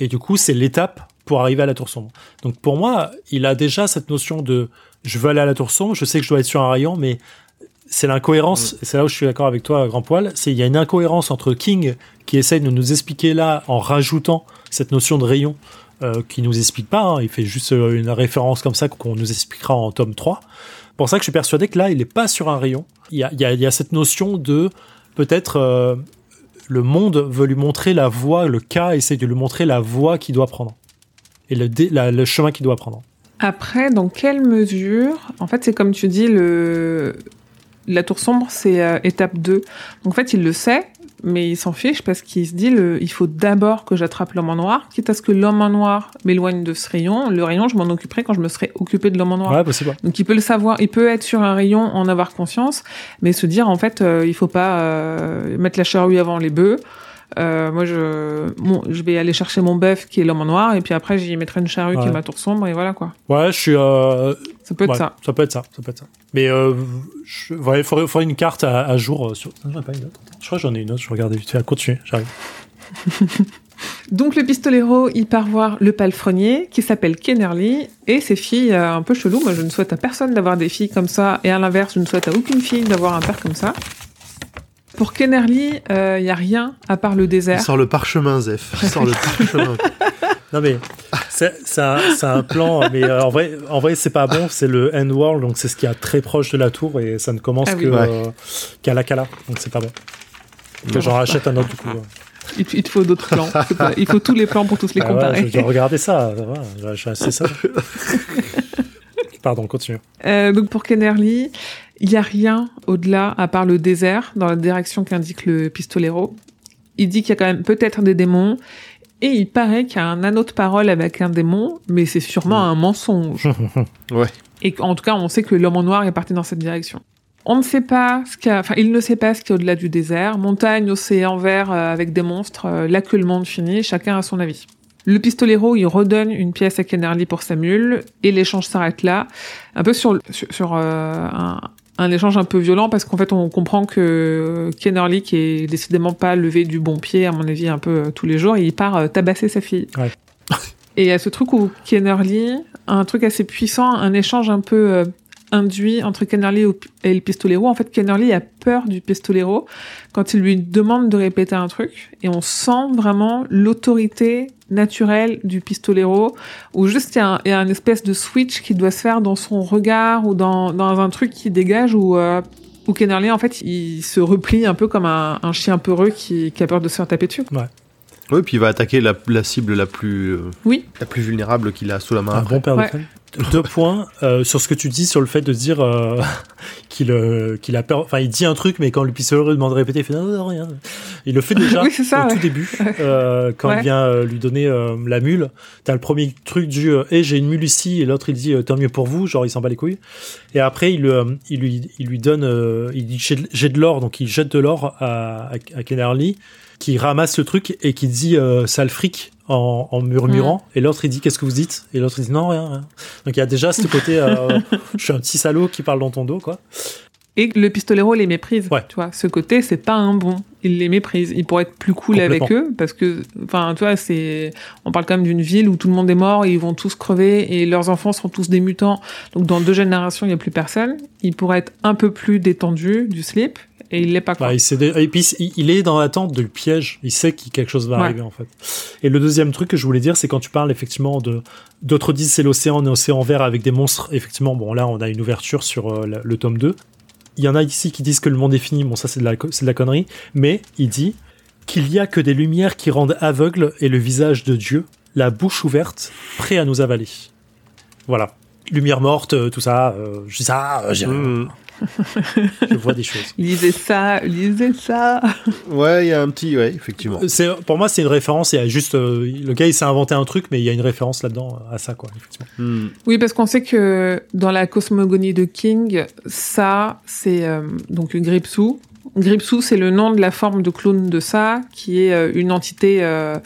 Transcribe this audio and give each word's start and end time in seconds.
Et 0.00 0.08
du 0.08 0.18
coup, 0.18 0.36
c'est 0.36 0.54
l'étape 0.54 1.08
pour 1.24 1.40
arriver 1.40 1.62
à 1.62 1.66
la 1.66 1.74
tour 1.74 1.88
sombre. 1.88 2.10
Donc 2.42 2.56
pour 2.58 2.76
moi, 2.76 3.12
il 3.30 3.46
a 3.46 3.54
déjà 3.54 3.86
cette 3.86 4.10
notion 4.10 4.42
de 4.42 4.68
je 5.04 5.18
veux 5.18 5.30
aller 5.30 5.40
à 5.40 5.46
la 5.46 5.54
tour 5.54 5.70
sombre, 5.70 5.94
je 5.94 6.04
sais 6.04 6.18
que 6.18 6.24
je 6.24 6.28
dois 6.30 6.40
être 6.40 6.46
sur 6.46 6.62
un 6.62 6.70
rayon, 6.70 6.96
mais 6.96 7.18
c'est 7.94 8.06
l'incohérence, 8.06 8.74
et 8.82 8.84
c'est 8.86 8.96
là 8.96 9.04
où 9.04 9.08
je 9.08 9.14
suis 9.14 9.26
d'accord 9.26 9.46
avec 9.46 9.62
toi, 9.62 9.86
Grand 9.86 10.00
Poil, 10.02 10.32
c'est 10.34 10.50
il 10.50 10.56
y 10.56 10.62
a 10.62 10.66
une 10.66 10.76
incohérence 10.78 11.30
entre 11.30 11.52
King 11.52 11.94
qui 12.26 12.38
essaye 12.38 12.60
de 12.60 12.70
nous 12.70 12.90
expliquer 12.90 13.34
là 13.34 13.62
en 13.68 13.78
rajoutant 13.78 14.44
cette 14.70 14.92
notion 14.92 15.18
de 15.18 15.24
rayon 15.24 15.56
euh, 16.02 16.22
qui 16.28 16.40
nous 16.42 16.56
explique 16.58 16.88
pas, 16.88 17.02
hein, 17.02 17.22
il 17.22 17.28
fait 17.28 17.44
juste 17.44 17.72
euh, 17.72 17.92
une 17.98 18.08
référence 18.10 18.62
comme 18.62 18.74
ça 18.74 18.88
qu'on 18.88 19.14
nous 19.14 19.30
expliquera 19.30 19.74
en 19.74 19.92
tome 19.92 20.14
3. 20.14 20.40
Pour 20.96 21.08
ça 21.08 21.16
que 21.18 21.20
je 21.22 21.24
suis 21.26 21.32
persuadé 21.32 21.68
que 21.68 21.78
là, 21.78 21.90
il 21.90 21.98
n'est 21.98 22.04
pas 22.04 22.28
sur 22.28 22.48
un 22.48 22.58
rayon. 22.58 22.84
Il 23.10 23.18
y 23.18 23.22
a, 23.24 23.30
il 23.32 23.40
y 23.40 23.44
a- 23.44 23.52
il 23.52 23.60
y 23.60 23.66
a 23.66 23.70
cette 23.70 23.92
notion 23.92 24.36
de 24.38 24.70
peut-être 25.14 25.56
euh, 25.56 25.94
le 26.68 26.82
monde 26.82 27.18
veut 27.30 27.46
lui 27.46 27.54
montrer 27.54 27.92
la 27.94 28.08
voie, 28.08 28.46
le 28.48 28.58
cas 28.60 28.92
essaie 28.92 29.16
de 29.18 29.26
lui 29.26 29.34
montrer 29.34 29.66
la 29.66 29.80
voie 29.80 30.16
qu'il 30.18 30.34
doit 30.34 30.46
prendre 30.46 30.74
et 31.50 31.54
le, 31.54 31.68
dé- 31.68 31.90
la- 31.90 32.10
le 32.10 32.24
chemin 32.24 32.50
qu'il 32.52 32.64
doit 32.64 32.76
prendre. 32.76 33.02
Après, 33.38 33.90
dans 33.90 34.08
quelle 34.08 34.40
mesure 34.40 35.14
En 35.40 35.46
fait, 35.46 35.62
c'est 35.64 35.74
comme 35.74 35.90
tu 35.92 36.08
dis, 36.08 36.26
le... 36.28 37.16
la 37.86 38.02
tour 38.02 38.18
sombre, 38.18 38.46
c'est 38.48 38.82
euh, 38.82 38.98
étape 39.04 39.38
2. 39.38 39.62
Donc 40.04 40.12
en 40.12 40.16
fait, 40.16 40.32
il 40.32 40.42
le 40.42 40.52
sait, 40.52 40.86
mais 41.22 41.48
il 41.48 41.56
s'en 41.56 41.72
fiche 41.72 42.02
parce 42.02 42.22
qu'il 42.22 42.46
se 42.46 42.54
dit 42.54 42.70
le... 42.70 43.00
il 43.02 43.10
faut 43.10 43.26
d'abord 43.26 43.84
que 43.84 43.96
j'attrape 43.96 44.32
l'homme 44.34 44.50
en 44.50 44.56
noir, 44.56 44.88
quitte 44.92 45.08
à 45.10 45.14
ce 45.14 45.22
que 45.22 45.32
l'homme 45.32 45.60
en 45.60 45.70
noir 45.70 46.10
m'éloigne 46.24 46.64
de 46.64 46.74
ce 46.74 46.88
rayon. 46.88 47.30
Le 47.30 47.44
rayon, 47.44 47.68
je 47.68 47.76
m'en 47.76 47.84
occuperai 47.84 48.24
quand 48.24 48.34
je 48.34 48.40
me 48.40 48.48
serai 48.48 48.72
occupé 48.74 49.10
de 49.10 49.18
l'homme 49.18 49.32
en 49.32 49.38
noir. 49.38 49.52
Ouais, 49.52 49.64
possible. 49.64 49.94
Donc 50.02 50.18
il 50.18 50.24
peut 50.24 50.34
le 50.34 50.40
savoir, 50.40 50.80
il 50.80 50.88
peut 50.88 51.08
être 51.08 51.22
sur 51.22 51.42
un 51.42 51.54
rayon, 51.54 51.80
en 51.80 52.08
avoir 52.08 52.34
conscience, 52.34 52.82
mais 53.20 53.32
se 53.32 53.46
dire 53.46 53.68
en 53.68 53.76
fait, 53.76 54.00
euh, 54.00 54.24
il 54.26 54.34
faut 54.34 54.48
pas 54.48 54.80
euh, 54.80 55.56
mettre 55.58 55.78
la 55.78 55.84
charrue 55.84 56.18
avant 56.18 56.38
les 56.38 56.50
bœufs. 56.50 56.78
Euh, 57.38 57.70
moi, 57.72 57.84
je, 57.84 58.52
mon- 58.60 58.82
je 58.88 59.02
vais 59.02 59.18
aller 59.18 59.32
chercher 59.32 59.60
mon 59.60 59.74
bœuf 59.76 60.06
qui 60.06 60.20
est 60.20 60.24
l'homme 60.24 60.40
en 60.40 60.44
noir, 60.44 60.74
et 60.74 60.80
puis 60.80 60.94
après, 60.94 61.18
j'y 61.18 61.36
mettrai 61.36 61.60
une 61.60 61.68
charrue 61.68 61.96
qui 61.98 62.06
est 62.06 62.12
ma 62.12 62.22
tour 62.22 62.38
sombre, 62.38 62.66
et 62.66 62.72
voilà 62.72 62.92
quoi. 62.92 63.12
Ouais, 63.28 63.46
je 63.52 63.58
suis. 63.58 63.76
euh, 63.76 64.34
Ça 64.64 64.74
peut 64.74 64.84
être 64.84 64.90
ouais, 64.90 64.96
ça. 64.96 65.16
Ça 65.24 65.32
peut 65.32 65.42
être 65.42 65.52
ça. 65.52 65.62
Ça 65.74 65.82
peut 65.82 65.90
être 65.90 65.98
ça. 66.00 66.06
Mais 66.34 66.48
euh, 66.48 66.74
je, 67.24 67.54
ouais, 67.54 67.78
il 67.80 67.84
faudrait, 67.84 68.06
faudrait 68.06 68.24
une 68.24 68.36
carte 68.36 68.64
à, 68.64 68.86
à 68.86 68.96
jour 68.96 69.36
sur. 69.36 69.50
Non, 69.64 69.72
j'en 69.72 69.80
ai 69.80 69.84
pas 69.84 69.92
une 69.92 70.04
autre. 70.04 70.20
Je 70.40 70.46
crois 70.46 70.58
que 70.58 70.62
j'en 70.62 70.74
ai 70.74 70.80
une 70.80 70.90
autre. 70.90 71.02
Je 71.02 71.08
regardais 71.10 71.36
vite 71.36 71.50
fait. 71.50 71.64
Continue. 71.64 72.00
J'arrive. 72.04 72.26
Donc 74.12 74.36
le 74.36 74.44
pistolero, 74.44 75.08
il 75.14 75.26
part 75.26 75.46
voir 75.46 75.76
le 75.80 75.92
palefrenier 75.92 76.68
qui 76.70 76.82
s'appelle 76.82 77.16
Kennerly 77.16 77.88
et 78.06 78.20
ses 78.20 78.36
filles 78.36 78.72
euh, 78.72 78.94
un 78.94 79.02
peu 79.02 79.14
chelou. 79.14 79.40
Moi, 79.40 79.54
je 79.54 79.62
ne 79.62 79.70
souhaite 79.70 79.92
à 79.92 79.96
personne 79.96 80.34
d'avoir 80.34 80.56
des 80.56 80.68
filles 80.68 80.88
comme 80.90 81.08
ça 81.08 81.40
et 81.42 81.50
à 81.50 81.58
l'inverse, 81.58 81.94
je 81.94 82.00
ne 82.00 82.04
souhaite 82.06 82.28
à 82.28 82.32
aucune 82.32 82.60
fille 82.60 82.84
d'avoir 82.84 83.14
un 83.14 83.20
père 83.20 83.40
comme 83.40 83.54
ça. 83.54 83.72
Pour 84.96 85.12
Kennerly, 85.12 85.80
il 85.90 86.22
y 86.24 86.30
a 86.30 86.34
rien 86.34 86.74
à 86.88 86.96
part 86.96 87.14
le 87.14 87.24
Il 87.24 87.28
désert. 87.28 87.60
sort 87.62 87.76
le 87.76 87.86
parchemin, 87.88 88.40
Zef. 88.40 88.72
Il 88.82 88.88
sort 88.88 89.04
le 89.04 89.12
parchemin. 89.12 89.76
Non 90.52 90.60
mais 90.60 90.76
c'est 91.30 91.54
c'est 91.64 91.80
un, 91.80 91.96
c'est 92.14 92.26
un 92.26 92.42
plan, 92.42 92.82
mais 92.92 93.02
euh, 93.04 93.22
en 93.22 93.30
vrai, 93.30 93.52
en 93.70 93.78
vrai 93.80 93.94
c'est 93.94 94.10
pas 94.10 94.26
bon. 94.26 94.48
C'est 94.50 94.66
le 94.66 94.94
end 94.94 95.08
world, 95.08 95.40
donc 95.40 95.56
c'est 95.56 95.66
ce 95.66 95.76
qui 95.76 95.86
est 95.86 95.94
très 95.94 96.20
proche 96.20 96.50
de 96.50 96.58
la 96.58 96.68
tour 96.68 97.00
et 97.00 97.18
ça 97.18 97.32
ne 97.32 97.38
commence 97.38 97.68
Ah 97.72 97.74
oui. 97.78 97.84
que 97.84 97.88
Ouais. 97.88 98.06
euh, 98.06 98.24
qu'à 98.82 98.92
la 98.92 99.02
cala, 99.02 99.26
donc 99.48 99.56
c'est 99.58 99.72
pas 99.72 99.80
bon. 99.80 99.90
Que 100.92 101.00
j'en 101.00 101.14
rachète 101.14 101.46
un 101.48 101.56
autre 101.56 101.70
du 101.70 101.76
coup. 101.76 101.88
ouais. 101.88 102.02
Il, 102.58 102.66
te- 102.66 102.76
il 102.76 102.82
te 102.82 102.90
faut 102.90 103.02
d'autres 103.02 103.28
plans. 103.28 103.48
C'est 103.66 103.76
il 103.96 104.06
faut 104.06 104.18
tous 104.18 104.34
les 104.34 104.44
plans 104.46 104.66
pour 104.66 104.76
tous 104.76 104.92
les 104.94 105.00
Ah 105.00 105.06
ouais, 105.06 105.12
comparer. 105.14 105.46
je 105.48 105.52
dois 105.54 105.62
regarder 105.62 105.96
ça. 105.96 106.34
assez 107.06 107.30
ça. 107.30 107.46
Pardon, 109.42 109.66
continue. 109.66 109.98
Euh, 110.26 110.52
donc 110.52 110.68
pour 110.68 110.82
Kennerly, 110.82 111.50
il 112.02 112.10
n'y 112.10 112.16
a 112.16 112.22
rien 112.22 112.68
au-delà 112.88 113.32
à 113.38 113.48
part 113.48 113.64
le 113.64 113.78
désert 113.78 114.32
dans 114.34 114.46
la 114.46 114.56
direction 114.56 115.04
qu'indique 115.04 115.46
le 115.46 115.70
pistolero. 115.70 116.34
Il 116.98 117.08
dit 117.08 117.22
qu'il 117.22 117.30
y 117.30 117.32
a 117.32 117.36
quand 117.36 117.46
même 117.46 117.62
peut-être 117.62 118.02
des 118.02 118.14
démons 118.14 118.58
et 119.22 119.28
il 119.28 119.46
paraît 119.46 119.86
qu'il 119.86 119.96
y 119.96 120.00
a 120.00 120.06
un 120.06 120.24
anneau 120.24 120.42
de 120.42 120.50
parole 120.50 120.88
avec 120.88 121.20
un 121.20 121.30
démon, 121.30 121.78
mais 121.88 122.04
c'est 122.04 122.20
sûrement 122.20 122.60
un 122.60 122.74
mensonge. 122.74 123.48
Ouais. 124.10 124.26
Et 124.60 124.74
en 124.80 124.94
tout 124.94 125.02
cas, 125.02 125.14
on 125.14 125.28
sait 125.28 125.42
que 125.42 125.54
l'homme 125.54 125.76
en 125.76 125.82
noir 125.82 126.04
est 126.04 126.12
parti 126.12 126.34
dans 126.34 126.42
cette 126.42 126.58
direction. 126.58 127.00
On 127.46 127.56
ne 127.56 127.62
sait 127.62 127.80
pas 127.80 128.22
ce 128.30 128.36
qu'il 128.36 128.50
y 128.50 128.54
a, 128.54 128.60
enfin, 128.60 128.74
il 128.76 128.92
ne 128.92 129.00
sait 129.00 129.16
pas 129.16 129.34
ce 129.34 129.40
qu'il 129.40 129.50
y 129.50 129.52
a 129.52 129.54
au-delà 129.54 129.74
du 129.74 129.88
désert. 129.88 130.38
Montagne, 130.38 130.90
océan 130.90 131.36
vert 131.36 131.72
euh, 131.72 131.92
avec 131.92 132.12
des 132.12 132.22
monstres, 132.22 132.66
euh, 132.66 132.88
là 132.88 133.00
que 133.00 133.16
le 133.16 133.24
monde 133.24 133.46
finit, 133.46 133.82
chacun 133.82 134.18
a 134.18 134.22
son 134.22 134.38
avis. 134.38 134.66
Le 135.04 135.18
pistolero, 135.18 135.74
il 135.74 135.86
redonne 135.86 136.30
une 136.30 136.52
pièce 136.52 136.78
à 136.78 136.84
Kennerly 136.84 137.26
pour 137.26 137.42
sa 137.42 137.56
mule 137.56 138.02
et 138.22 138.30
l'échange 138.30 138.66
s'arrête 138.66 139.02
là. 139.02 139.26
Un 139.74 139.82
peu 139.82 139.92
sur, 139.92 140.18
sur, 140.30 140.52
sur, 140.52 140.74
euh, 140.74 141.26
un, 141.32 141.60
un 141.98 142.10
échange 142.10 142.36
un 142.38 142.44
peu 142.44 142.58
violent 142.58 142.88
parce 142.88 143.04
qu'en 143.04 143.16
fait 143.16 143.32
on 143.32 143.48
comprend 143.50 143.84
que 143.84 144.70
Kennerly 144.80 145.22
qui 145.22 145.36
est 145.36 145.66
décidément 145.66 146.12
pas 146.12 146.36
levé 146.36 146.64
du 146.64 146.80
bon 146.80 146.96
pied 146.98 147.26
à 147.26 147.32
mon 147.32 147.46
avis 147.46 147.68
un 147.68 147.78
peu 147.78 147.90
euh, 147.90 148.10
tous 148.10 148.26
les 148.26 148.38
jours 148.38 148.56
il 148.56 148.72
part 148.72 148.96
euh, 148.96 149.08
tabasser 149.08 149.48
sa 149.48 149.60
fille 149.60 149.86
Ouais. 149.98 150.10
et 150.96 151.02
il 151.02 151.06
y 151.08 151.12
a 151.12 151.18
ce 151.18 151.28
truc 151.28 151.52
où 151.52 151.70
Kennerly 151.84 152.52
un 152.86 153.04
truc 153.04 153.24
assez 153.24 153.44
puissant 153.44 153.92
un 153.92 154.12
échange 154.14 154.48
un 154.50 154.60
peu 154.60 154.90
euh, 154.90 155.04
induit 155.52 156.02
entre 156.02 156.24
Kennerly 156.24 156.64
et 157.04 157.14
le 157.14 157.20
pistolero 157.20 157.68
en 157.68 157.74
fait 157.74 157.90
Kennerly 157.90 158.32
a 158.32 158.40
peur 158.40 158.84
du 158.88 159.00
pistolero 159.00 159.66
quand 160.12 160.34
il 160.34 160.40
lui 160.40 160.56
demande 160.56 161.08
de 161.08 161.16
répéter 161.16 161.54
un 161.54 161.68
truc 161.68 162.10
et 162.22 162.28
on 162.28 162.40
sent 162.40 162.90
vraiment 162.96 163.44
l'autorité 163.50 164.48
naturelle 164.70 165.40
du 165.44 165.60
pistolero 165.60 166.34
ou 166.74 166.86
juste 166.86 167.14
il 167.14 167.18
y, 167.18 167.20
a 167.20 167.28
un- 167.34 167.40
il 167.44 167.48
y 167.50 167.52
a 167.52 167.60
un 167.60 167.68
espèce 167.68 168.02
de 168.02 168.12
switch 168.12 168.62
qui 168.62 168.74
doit 168.74 168.90
se 168.90 169.00
faire 169.00 169.20
dans 169.20 169.36
son 169.36 169.62
regard 169.62 170.26
ou 170.26 170.34
dans, 170.34 170.72
dans 170.72 170.98
un 171.00 171.10
truc 171.10 171.30
qui 171.30 171.50
dégage 171.50 171.94
où 171.94 172.16
euh, 172.16 172.40
où 172.88 172.92
Kennerly 172.94 173.30
en 173.30 173.38
fait 173.38 173.60
il 173.60 174.02
se 174.02 174.18
replie 174.20 174.66
un 174.66 174.74
peu 174.74 174.88
comme 174.88 175.04
un, 175.06 175.38
un 175.42 175.52
chien 175.52 175.78
peureux 175.78 176.08
qui, 176.10 176.50
qui 176.52 176.62
a 176.62 176.66
peur 176.66 176.80
de 176.80 176.88
se 176.88 176.96
faire 176.96 177.06
taper 177.06 177.26
dessus. 177.28 177.44
Oui, 178.30 178.40
puis 178.42 178.56
il 178.56 178.60
va 178.60 178.68
attaquer 178.68 179.00
la, 179.00 179.12
la 179.28 179.44
cible 179.44 179.74
la 179.74 179.84
plus, 179.86 180.30
euh, 180.32 180.40
Oui. 180.64 180.86
la 181.00 181.06
plus 181.06 181.20
vulnérable 181.22 181.72
qu'il 181.72 181.90
a 181.92 182.00
sous 182.00 182.14
la 182.14 182.22
main. 182.22 182.32
Un 182.32 182.38
après. 182.38 182.54
bon 182.56 182.60
père 182.62 182.76
Ouais. 182.76 182.86
de 182.86 182.90
famille. 182.90 183.06
Deux 183.50 183.62
points 183.62 184.06
euh, 184.22 184.44
sur 184.44 184.60
ce 184.60 184.68
que 184.68 184.74
tu 184.74 184.88
dis 184.90 185.06
sur 185.06 185.20
le 185.20 185.26
fait 185.26 185.40
de 185.40 185.52
dire 185.54 185.80
euh, 185.80 186.20
qu'il 186.90 187.10
euh, 187.10 187.56
qu'il 187.56 187.76
a 187.76 187.82
peur. 187.82 188.00
Enfin, 188.00 188.20
il 188.20 188.28
dit 188.28 188.44
un 188.44 188.52
truc, 188.54 188.78
mais 188.78 188.90
quand 188.90 189.04
le 189.04 189.12
pistolet 189.12 189.42
lui 189.42 189.54
demande 189.54 189.70
de 189.70 189.76
répéter, 189.76 190.00
il 190.00 190.04
fait 190.04 190.12
non, 190.12 190.24
non, 190.24 190.46
rien. 190.46 190.68
Il 191.24 191.34
le 191.34 191.40
fait 191.40 191.54
déjà 191.54 191.82
Oui, 191.84 191.90
c'est 191.90 192.04
ça, 192.04 192.24
au 192.24 192.28
ouais. 192.28 192.34
tout 192.34 192.40
début, 192.40 192.70
euh, 193.00 193.52
quand 193.56 193.68
Ouais. 193.70 193.78
il 193.78 193.82
vient 193.84 194.02
euh, 194.04 194.24
lui 194.24 194.38
donner 194.38 194.66
euh, 194.66 194.96
la 195.06 195.20
mule. 195.20 195.48
T'as 195.84 195.94
le 195.94 195.98
premier 196.00 196.34
truc 196.44 196.68
du 196.68 196.90
euh, 196.90 197.04
hey, 197.10 197.24
j'ai 197.24 197.38
une 197.38 197.48
mule 197.48 197.64
ici, 197.64 198.02
et 198.02 198.04
l'autre 198.04 198.28
il 198.28 198.34
dit 198.34 198.54
tant 198.64 198.76
mieux 198.76 198.90
pour 198.90 199.06
vous, 199.06 199.26
genre 199.26 199.46
il 199.46 199.50
s'en 199.50 199.60
bat 199.62 199.68
les 199.70 199.76
couilles. 199.76 199.98
Et 200.54 200.60
après, 200.60 200.92
il, 200.92 201.06
euh, 201.06 201.24
il, 201.48 201.60
lui, 201.60 201.90
il 201.98 202.08
lui 202.08 202.18
donne, 202.18 202.44
euh, 202.44 202.90
il 202.94 203.06
dit 203.06 203.18
j'ai 203.18 203.36
de- 203.36 203.48
j'ai 203.52 203.68
de 203.70 203.80
l'or, 203.80 204.00
donc 204.00 204.20
il 204.20 204.28
jette 204.28 204.52
de 204.52 204.58
l'or 204.58 204.94
à, 204.98 205.46
à, 205.46 205.52
à 205.76 205.82
Kennerly, 205.82 206.36
qui 206.82 206.98
ramasse 206.98 207.38
le 207.38 207.44
truc 207.44 207.78
et 207.80 207.92
qui 207.92 208.08
dit 208.08 208.36
euh, 208.36 208.66
sale 208.66 208.90
fric 208.90 209.30
en, 209.46 209.88
en 209.92 210.02
murmurant. 210.02 210.66
Et 210.74 210.80
l'autre 210.80 211.04
il 211.04 211.10
dit 211.10 211.20
qu'est-ce 211.20 211.38
que 211.38 211.44
vous 211.44 211.52
dites? 211.52 211.84
Et 211.94 212.00
l'autre 212.00 212.18
il 212.18 212.24
dit 212.24 212.32
non, 212.32 212.48
rien, 212.48 212.68
rien. 212.68 212.80
Donc 213.24 213.36
il 213.36 213.38
y 213.38 213.42
a 213.42 213.46
déjà 213.46 213.72
ce 213.72 213.86
côté, 213.86 214.18
euh, 214.18 214.58
je 214.98 215.04
suis 215.04 215.12
un 215.12 215.20
petit 215.20 215.38
salaud 215.38 215.68
qui 215.68 215.84
parle 215.84 216.00
dans 216.00 216.10
ton 216.10 216.24
dos, 216.24 216.40
quoi. 216.40 216.58
Et 217.36 217.48
le 217.54 217.70
pistolero 217.70 218.12
les 218.14 218.26
méprise. 218.26 218.68
Ouais. 218.70 218.82
Tu 218.88 218.96
vois, 218.96 219.10
ce 219.12 219.26
côté, 219.26 219.62
c'est 219.62 219.78
pas 219.78 219.94
un 219.94 220.12
bon. 220.12 220.36
Il 220.64 220.78
les 220.78 220.90
méprise. 220.90 221.32
Il 221.34 221.46
pourrait 221.46 221.62
être 221.62 221.78
plus 221.78 221.94
cool 221.94 222.20
avec 222.20 222.52
eux 222.52 222.74
parce 222.76 222.92
que, 222.92 223.22
enfin, 223.42 223.74
tu 223.74 223.84
vois, 223.84 223.96
c'est, 223.96 224.50
on 224.84 224.92
parle 224.92 225.06
quand 225.06 225.16
même 225.16 225.24
d'une 225.24 225.40
ville 225.40 225.68
où 225.68 225.76
tout 225.76 225.88
le 225.88 225.94
monde 225.94 226.10
est 226.10 226.14
mort 226.14 226.44
et 226.44 226.52
ils 226.52 226.58
vont 226.58 226.74
tous 226.74 226.94
crever 226.94 227.54
et 227.54 227.64
leurs 227.64 227.88
enfants 227.88 228.12
sont 228.12 228.28
tous 228.28 228.50
des 228.50 228.60
mutants. 228.60 229.00
Donc 229.32 229.46
dans 229.46 229.62
deux 229.62 229.72
générations, 229.72 230.26
il 230.26 230.30
y 230.30 230.34
a 230.34 230.36
plus 230.36 230.50
personne. 230.50 230.98
Il 231.22 231.34
pourrait 231.34 231.58
être 231.58 231.72
un 231.84 231.94
peu 231.94 232.10
plus 232.10 232.38
détendu 232.38 233.06
du 233.08 233.22
slip 233.22 233.58
et 233.92 234.00
il 234.00 234.12
l'est 234.12 234.20
pas 234.20 234.34
quoi. 234.34 234.48
Bah, 234.48 234.54
il 234.54 234.60
sait 234.60 234.76
Et 235.00 235.06
puis 235.08 235.20
il 235.56 235.70
est 235.70 235.82
dans 235.82 236.00
l'attente 236.00 236.32
du 236.32 236.48
piège. 236.48 236.98
Il 237.02 237.12
sait 237.12 237.32
que 237.32 237.48
quelque 237.50 237.68
chose 237.70 237.88
va 237.88 237.98
Ouais. 237.98 238.04
arriver 238.06 238.22
en 238.22 238.30
fait. 238.30 238.46
Et 239.02 239.08
le 239.08 239.20
deuxième 239.20 239.52
truc 239.52 239.68
que 239.68 239.76
je 239.76 239.84
voulais 239.86 240.00
dire, 240.00 240.16
c'est 240.16 240.26
quand 240.28 240.40
tu 240.40 240.50
parles 240.50 240.70
effectivement 240.70 241.20
de 241.20 241.42
d'autres 241.82 242.12
disent 242.12 242.32
c'est 242.32 242.42
l'océan, 242.42 242.80
un 242.82 242.86
océan 242.86 243.20
vert 243.20 243.42
avec 243.42 243.62
des 243.62 243.70
monstres. 243.70 244.08
Effectivement, 244.12 244.56
bon 244.56 244.72
là 244.74 244.86
on 244.88 245.00
a 245.00 245.08
une 245.08 245.20
ouverture 245.20 245.62
sur 245.62 245.92
euh, 245.92 246.06
le, 246.06 246.20
le 246.24 246.36
tome 246.36 246.58
2. 246.58 246.74
Il 247.36 247.44
y 247.44 247.48
en 247.48 247.54
a 247.54 247.62
ici 247.62 247.92
qui 247.92 248.02
disent 248.02 248.20
que 248.20 248.28
le 248.28 248.36
monde 248.36 248.54
est 248.54 248.58
fini. 248.58 248.82
Bon 248.84 248.96
ça 248.96 249.06
c'est 249.08 249.20
de 249.20 249.24
la 249.24 249.34
c'est 249.50 249.62
de 249.64 249.66
la 249.70 249.74
connerie. 249.74 250.06
Mais 250.34 250.62
il 250.78 250.88
dit 250.88 251.14
qu'il 251.66 251.92
y 251.92 251.98
a 251.98 252.06
que 252.06 252.20
des 252.20 252.34
lumières 252.34 252.76
qui 252.76 252.90
rendent 252.90 253.16
aveugle 253.20 253.72
et 253.80 253.88
le 253.88 253.98
visage 253.98 254.42
de 254.44 254.56
Dieu, 254.56 254.84
la 255.14 255.30
bouche 255.30 255.64
ouverte, 255.64 256.12
prêt 256.38 256.56
à 256.58 256.64
nous 256.64 256.80
avaler. 256.80 257.06
Voilà. 258.08 258.34
Lumière 258.70 259.00
morte, 259.00 259.34
euh, 259.34 259.50
tout 259.50 259.60
ça. 259.60 259.90
euh, 259.92 260.20
je 260.28 260.38
dis 260.38 260.44
ça, 260.44 260.82
euh, 260.84 260.94
j'ai. 260.94 261.06
Mmh. 261.06 261.48
Je 262.70 262.74
vois 262.76 262.94
des 262.94 263.02
choses. 263.02 263.34
Lisez 263.38 263.72
ça, 263.72 264.20
lisez 264.20 264.72
ça. 264.72 265.20
Ouais, 265.70 266.06
il 266.06 266.08
y 266.08 266.12
a 266.12 266.22
un 266.22 266.30
petit, 266.30 266.56
ouais, 266.56 266.72
effectivement. 266.74 267.20
C'est 267.28 267.48
pour 267.66 267.78
moi 267.78 267.88
c'est 267.88 268.02
une 268.02 268.08
référence. 268.08 268.52
Il 268.52 268.56
y 268.56 268.58
a 268.58 268.68
juste 268.68 268.94
euh, 268.94 269.30
le 269.44 269.52
gars 269.54 269.66
il 269.66 269.74
s'est 269.74 269.84
inventé 269.84 270.14
un 270.14 270.24
truc, 270.24 270.46
mais 270.50 270.60
il 270.60 270.64
y 270.64 270.68
a 270.68 270.72
une 270.72 270.80
référence 270.80 271.22
là-dedans 271.22 271.58
à 271.70 271.78
ça 271.78 271.94
quoi. 271.94 272.10
Effectivement. 272.16 272.46
Mmh. 272.58 272.88
Oui, 273.06 273.18
parce 273.18 273.32
qu'on 273.32 273.46
sait 273.46 273.62
que 273.62 274.22
dans 274.34 274.50
la 274.50 274.66
cosmogonie 274.66 275.34
de 275.34 275.44
King, 275.44 276.04
ça, 276.26 277.00
c'est 277.06 277.44
euh, 277.44 277.62
donc 277.90 278.16
Gripsou. 278.16 278.80
Gripsou, 279.16 279.60
c'est 279.60 279.76
le 279.76 279.90
nom 279.90 280.10
de 280.10 280.20
la 280.20 280.30
forme 280.30 280.62
de 280.62 280.70
clone 280.70 281.10
de 281.10 281.20
ça, 281.20 281.60
qui 281.72 282.02
est 282.02 282.14
euh, 282.14 282.32
une 282.34 282.50
entité 282.50 282.98
euh, 283.02 283.36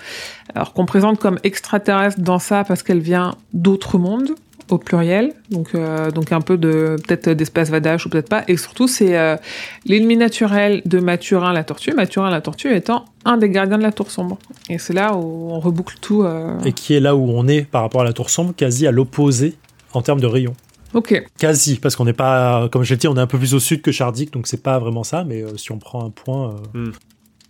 alors 0.54 0.72
qu'on 0.72 0.86
présente 0.86 1.18
comme 1.18 1.38
extraterrestre 1.42 2.20
dans 2.20 2.38
ça 2.38 2.62
parce 2.64 2.82
qu'elle 2.82 3.00
vient 3.00 3.34
d'autres 3.52 3.98
mondes 3.98 4.30
au 4.70 4.78
pluriel, 4.78 5.32
donc 5.50 5.74
euh, 5.74 6.10
donc 6.10 6.32
un 6.32 6.40
peu 6.40 6.56
de 6.56 6.96
peut-être 7.06 7.30
d'espace 7.30 7.70
Vadash 7.70 8.06
ou 8.06 8.08
peut-être 8.08 8.28
pas, 8.28 8.42
et 8.48 8.56
surtout 8.56 8.88
c'est 8.88 9.16
euh, 9.16 9.36
l'ennemi 9.84 10.16
naturel 10.16 10.82
de 10.84 10.98
Mathurin 10.98 11.52
la 11.52 11.62
tortue, 11.64 11.92
Mathurin 11.94 12.30
la 12.30 12.40
tortue 12.40 12.74
étant 12.74 13.04
un 13.24 13.36
des 13.36 13.48
gardiens 13.48 13.78
de 13.78 13.82
la 13.82 13.92
tour 13.92 14.10
sombre, 14.10 14.38
et 14.68 14.78
c'est 14.78 14.92
là 14.92 15.14
où 15.14 15.50
on 15.52 15.60
reboucle 15.60 15.96
tout. 16.00 16.22
euh, 16.24 16.58
Et 16.64 16.72
qui 16.72 16.94
est 16.94 17.00
là 17.00 17.14
où 17.14 17.30
on 17.30 17.46
est 17.46 17.62
par 17.62 17.82
rapport 17.82 18.00
à 18.00 18.04
la 18.04 18.12
tour 18.12 18.28
sombre, 18.30 18.54
quasi 18.56 18.86
à 18.86 18.90
l'opposé 18.90 19.54
en 19.92 20.02
termes 20.02 20.20
de 20.20 20.26
rayon. 20.26 20.54
Ok. 20.94 21.26
Quasi, 21.38 21.76
parce 21.76 21.94
qu'on 21.94 22.04
n'est 22.04 22.12
pas, 22.12 22.68
comme 22.70 22.82
je 22.82 22.90
l'ai 22.94 22.96
dit, 22.96 23.08
on 23.08 23.16
est 23.16 23.20
un 23.20 23.26
peu 23.26 23.38
plus 23.38 23.54
au 23.54 23.60
sud 23.60 23.82
que 23.82 23.92
Chardic, 23.92 24.32
donc 24.32 24.46
c'est 24.46 24.62
pas 24.62 24.78
vraiment 24.78 25.04
ça. 25.04 25.24
Mais 25.24 25.42
euh, 25.42 25.56
si 25.56 25.70
on 25.72 25.78
prend 25.78 26.04
un 26.04 26.10
point, 26.10 26.54
euh, 26.74 26.90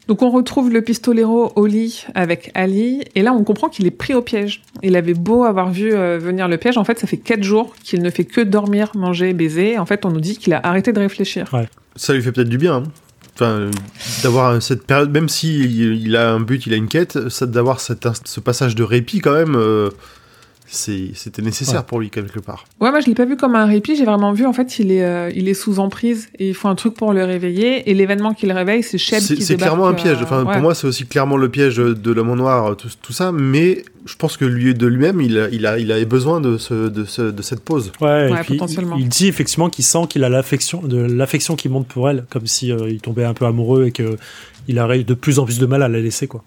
Donc 0.08 0.22
on 0.22 0.30
retrouve 0.30 0.72
le 0.72 0.82
pistolero 0.82 1.52
au 1.56 1.66
lit 1.66 2.06
avec 2.14 2.50
Ali, 2.54 3.02
et 3.14 3.22
là 3.22 3.32
on 3.32 3.42
comprend 3.42 3.68
qu'il 3.68 3.86
est 3.86 3.90
pris 3.90 4.14
au 4.14 4.22
piège. 4.22 4.62
Il 4.82 4.94
avait 4.96 5.14
beau 5.14 5.44
avoir 5.44 5.70
vu 5.70 5.92
euh, 5.92 6.18
venir 6.18 6.46
le 6.46 6.56
piège, 6.58 6.78
en 6.78 6.84
fait 6.84 6.98
ça 6.98 7.06
fait 7.06 7.16
quatre 7.16 7.42
jours 7.42 7.74
qu'il 7.82 8.02
ne 8.02 8.10
fait 8.10 8.24
que 8.24 8.40
dormir, 8.40 8.92
manger, 8.94 9.32
baiser. 9.32 9.78
En 9.78 9.86
fait 9.86 10.04
on 10.04 10.10
nous 10.10 10.20
dit 10.20 10.38
qu'il 10.38 10.52
a 10.54 10.60
arrêté 10.64 10.92
de 10.92 11.00
réfléchir. 11.00 11.50
Ça 11.96 12.14
lui 12.14 12.22
fait 12.22 12.32
peut-être 12.32 12.48
du 12.48 12.58
bien. 12.58 12.76
hein. 12.76 12.82
Enfin, 13.34 13.70
d'avoir 14.22 14.52
euh, 14.52 14.60
cette 14.60 14.86
période, 14.86 15.10
même 15.10 15.28
si 15.28 15.60
il 15.60 16.16
a 16.16 16.32
un 16.32 16.40
but, 16.40 16.64
il 16.66 16.72
a 16.72 16.76
une 16.76 16.88
quête, 16.88 17.28
ça 17.28 17.44
d'avoir 17.44 17.80
cet 17.80 18.08
ce 18.24 18.40
passage 18.40 18.74
de 18.74 18.82
répit 18.82 19.18
quand 19.18 19.34
même, 19.34 19.56
euh, 19.56 19.90
c'était 20.68 21.42
nécessaire 21.42 21.80
Ouais. 21.80 21.86
pour 21.86 22.00
lui 22.00 22.10
quelque 22.10 22.40
part. 22.40 22.64
Ouais, 22.80 22.90
moi 22.90 23.00
je 23.00 23.06
l'ai 23.06 23.14
pas 23.14 23.24
vu 23.24 23.36
comme 23.36 23.54
un 23.54 23.66
répit, 23.66 23.96
j'ai 23.96 24.04
vraiment 24.04 24.32
vu 24.32 24.46
en 24.46 24.52
fait 24.52 24.78
il 24.78 24.90
est 24.92 25.04
euh, 25.04 25.30
il 25.34 25.48
est 25.48 25.54
sous 25.54 25.78
emprise 25.78 26.28
et 26.38 26.48
il 26.48 26.54
faut 26.54 26.68
un 26.68 26.74
truc 26.74 26.94
pour 26.94 27.12
le 27.12 27.24
réveiller 27.24 27.88
et 27.90 27.94
l'événement 27.94 28.34
qui 28.34 28.46
le 28.46 28.54
réveille 28.54 28.82
c'est 28.82 28.98
C'est 28.98 29.34
qui 29.36 29.42
c'est 29.42 29.56
clairement 29.56 29.86
un 29.86 29.92
euh, 29.92 29.94
piège. 29.94 30.18
Enfin, 30.22 30.44
ouais. 30.44 30.52
pour 30.52 30.62
moi, 30.62 30.74
c'est 30.74 30.86
aussi 30.86 31.06
clairement 31.06 31.36
le 31.36 31.48
piège 31.48 31.76
de 31.76 32.12
l'homme 32.12 32.30
en 32.30 32.36
noir, 32.36 32.76
tout, 32.76 32.88
tout 33.00 33.12
ça. 33.12 33.32
Mais 33.32 33.84
je 34.04 34.14
pense 34.16 34.36
que 34.36 34.44
lui 34.44 34.74
de 34.74 34.86
lui-même, 34.86 35.20
il 35.20 35.38
a, 35.38 35.48
il 35.50 35.66
a, 35.66 35.78
il 35.78 35.90
avait 35.92 36.04
besoin 36.04 36.40
de, 36.40 36.58
ce, 36.58 36.88
de, 36.88 37.04
ce, 37.04 37.22
de 37.22 37.42
cette 37.42 37.60
pause. 37.60 37.92
ouais. 38.00 38.06
Ouais, 38.06 38.30
et 38.30 38.34
puis, 38.44 38.54
potentiellement. 38.54 38.96
il, 38.98 39.08
dit 39.08 39.26
effectivement 39.28 39.68
qu'il 39.70 39.84
sent 39.84 40.06
qu'il 40.08 40.24
a 40.24 40.28
l'affection, 40.28 40.80
de 40.82 40.98
l'affection 40.98 41.56
qui 41.56 41.68
monte 41.68 41.86
pour 41.88 42.08
elle, 42.08 42.24
comme 42.30 42.46
si 42.46 42.72
euh, 42.72 42.88
il 42.88 43.00
tombait 43.00 43.24
un 43.24 43.34
peu 43.34 43.44
amoureux 43.46 43.86
et 43.86 43.92
que 43.92 44.16
il 44.68 44.78
aurait 44.80 45.04
de 45.04 45.14
plus 45.14 45.38
en 45.38 45.44
plus 45.44 45.58
de 45.58 45.66
mal 45.66 45.82
à 45.82 45.88
la 45.88 46.00
laisser 46.00 46.26
quoi. 46.26 46.42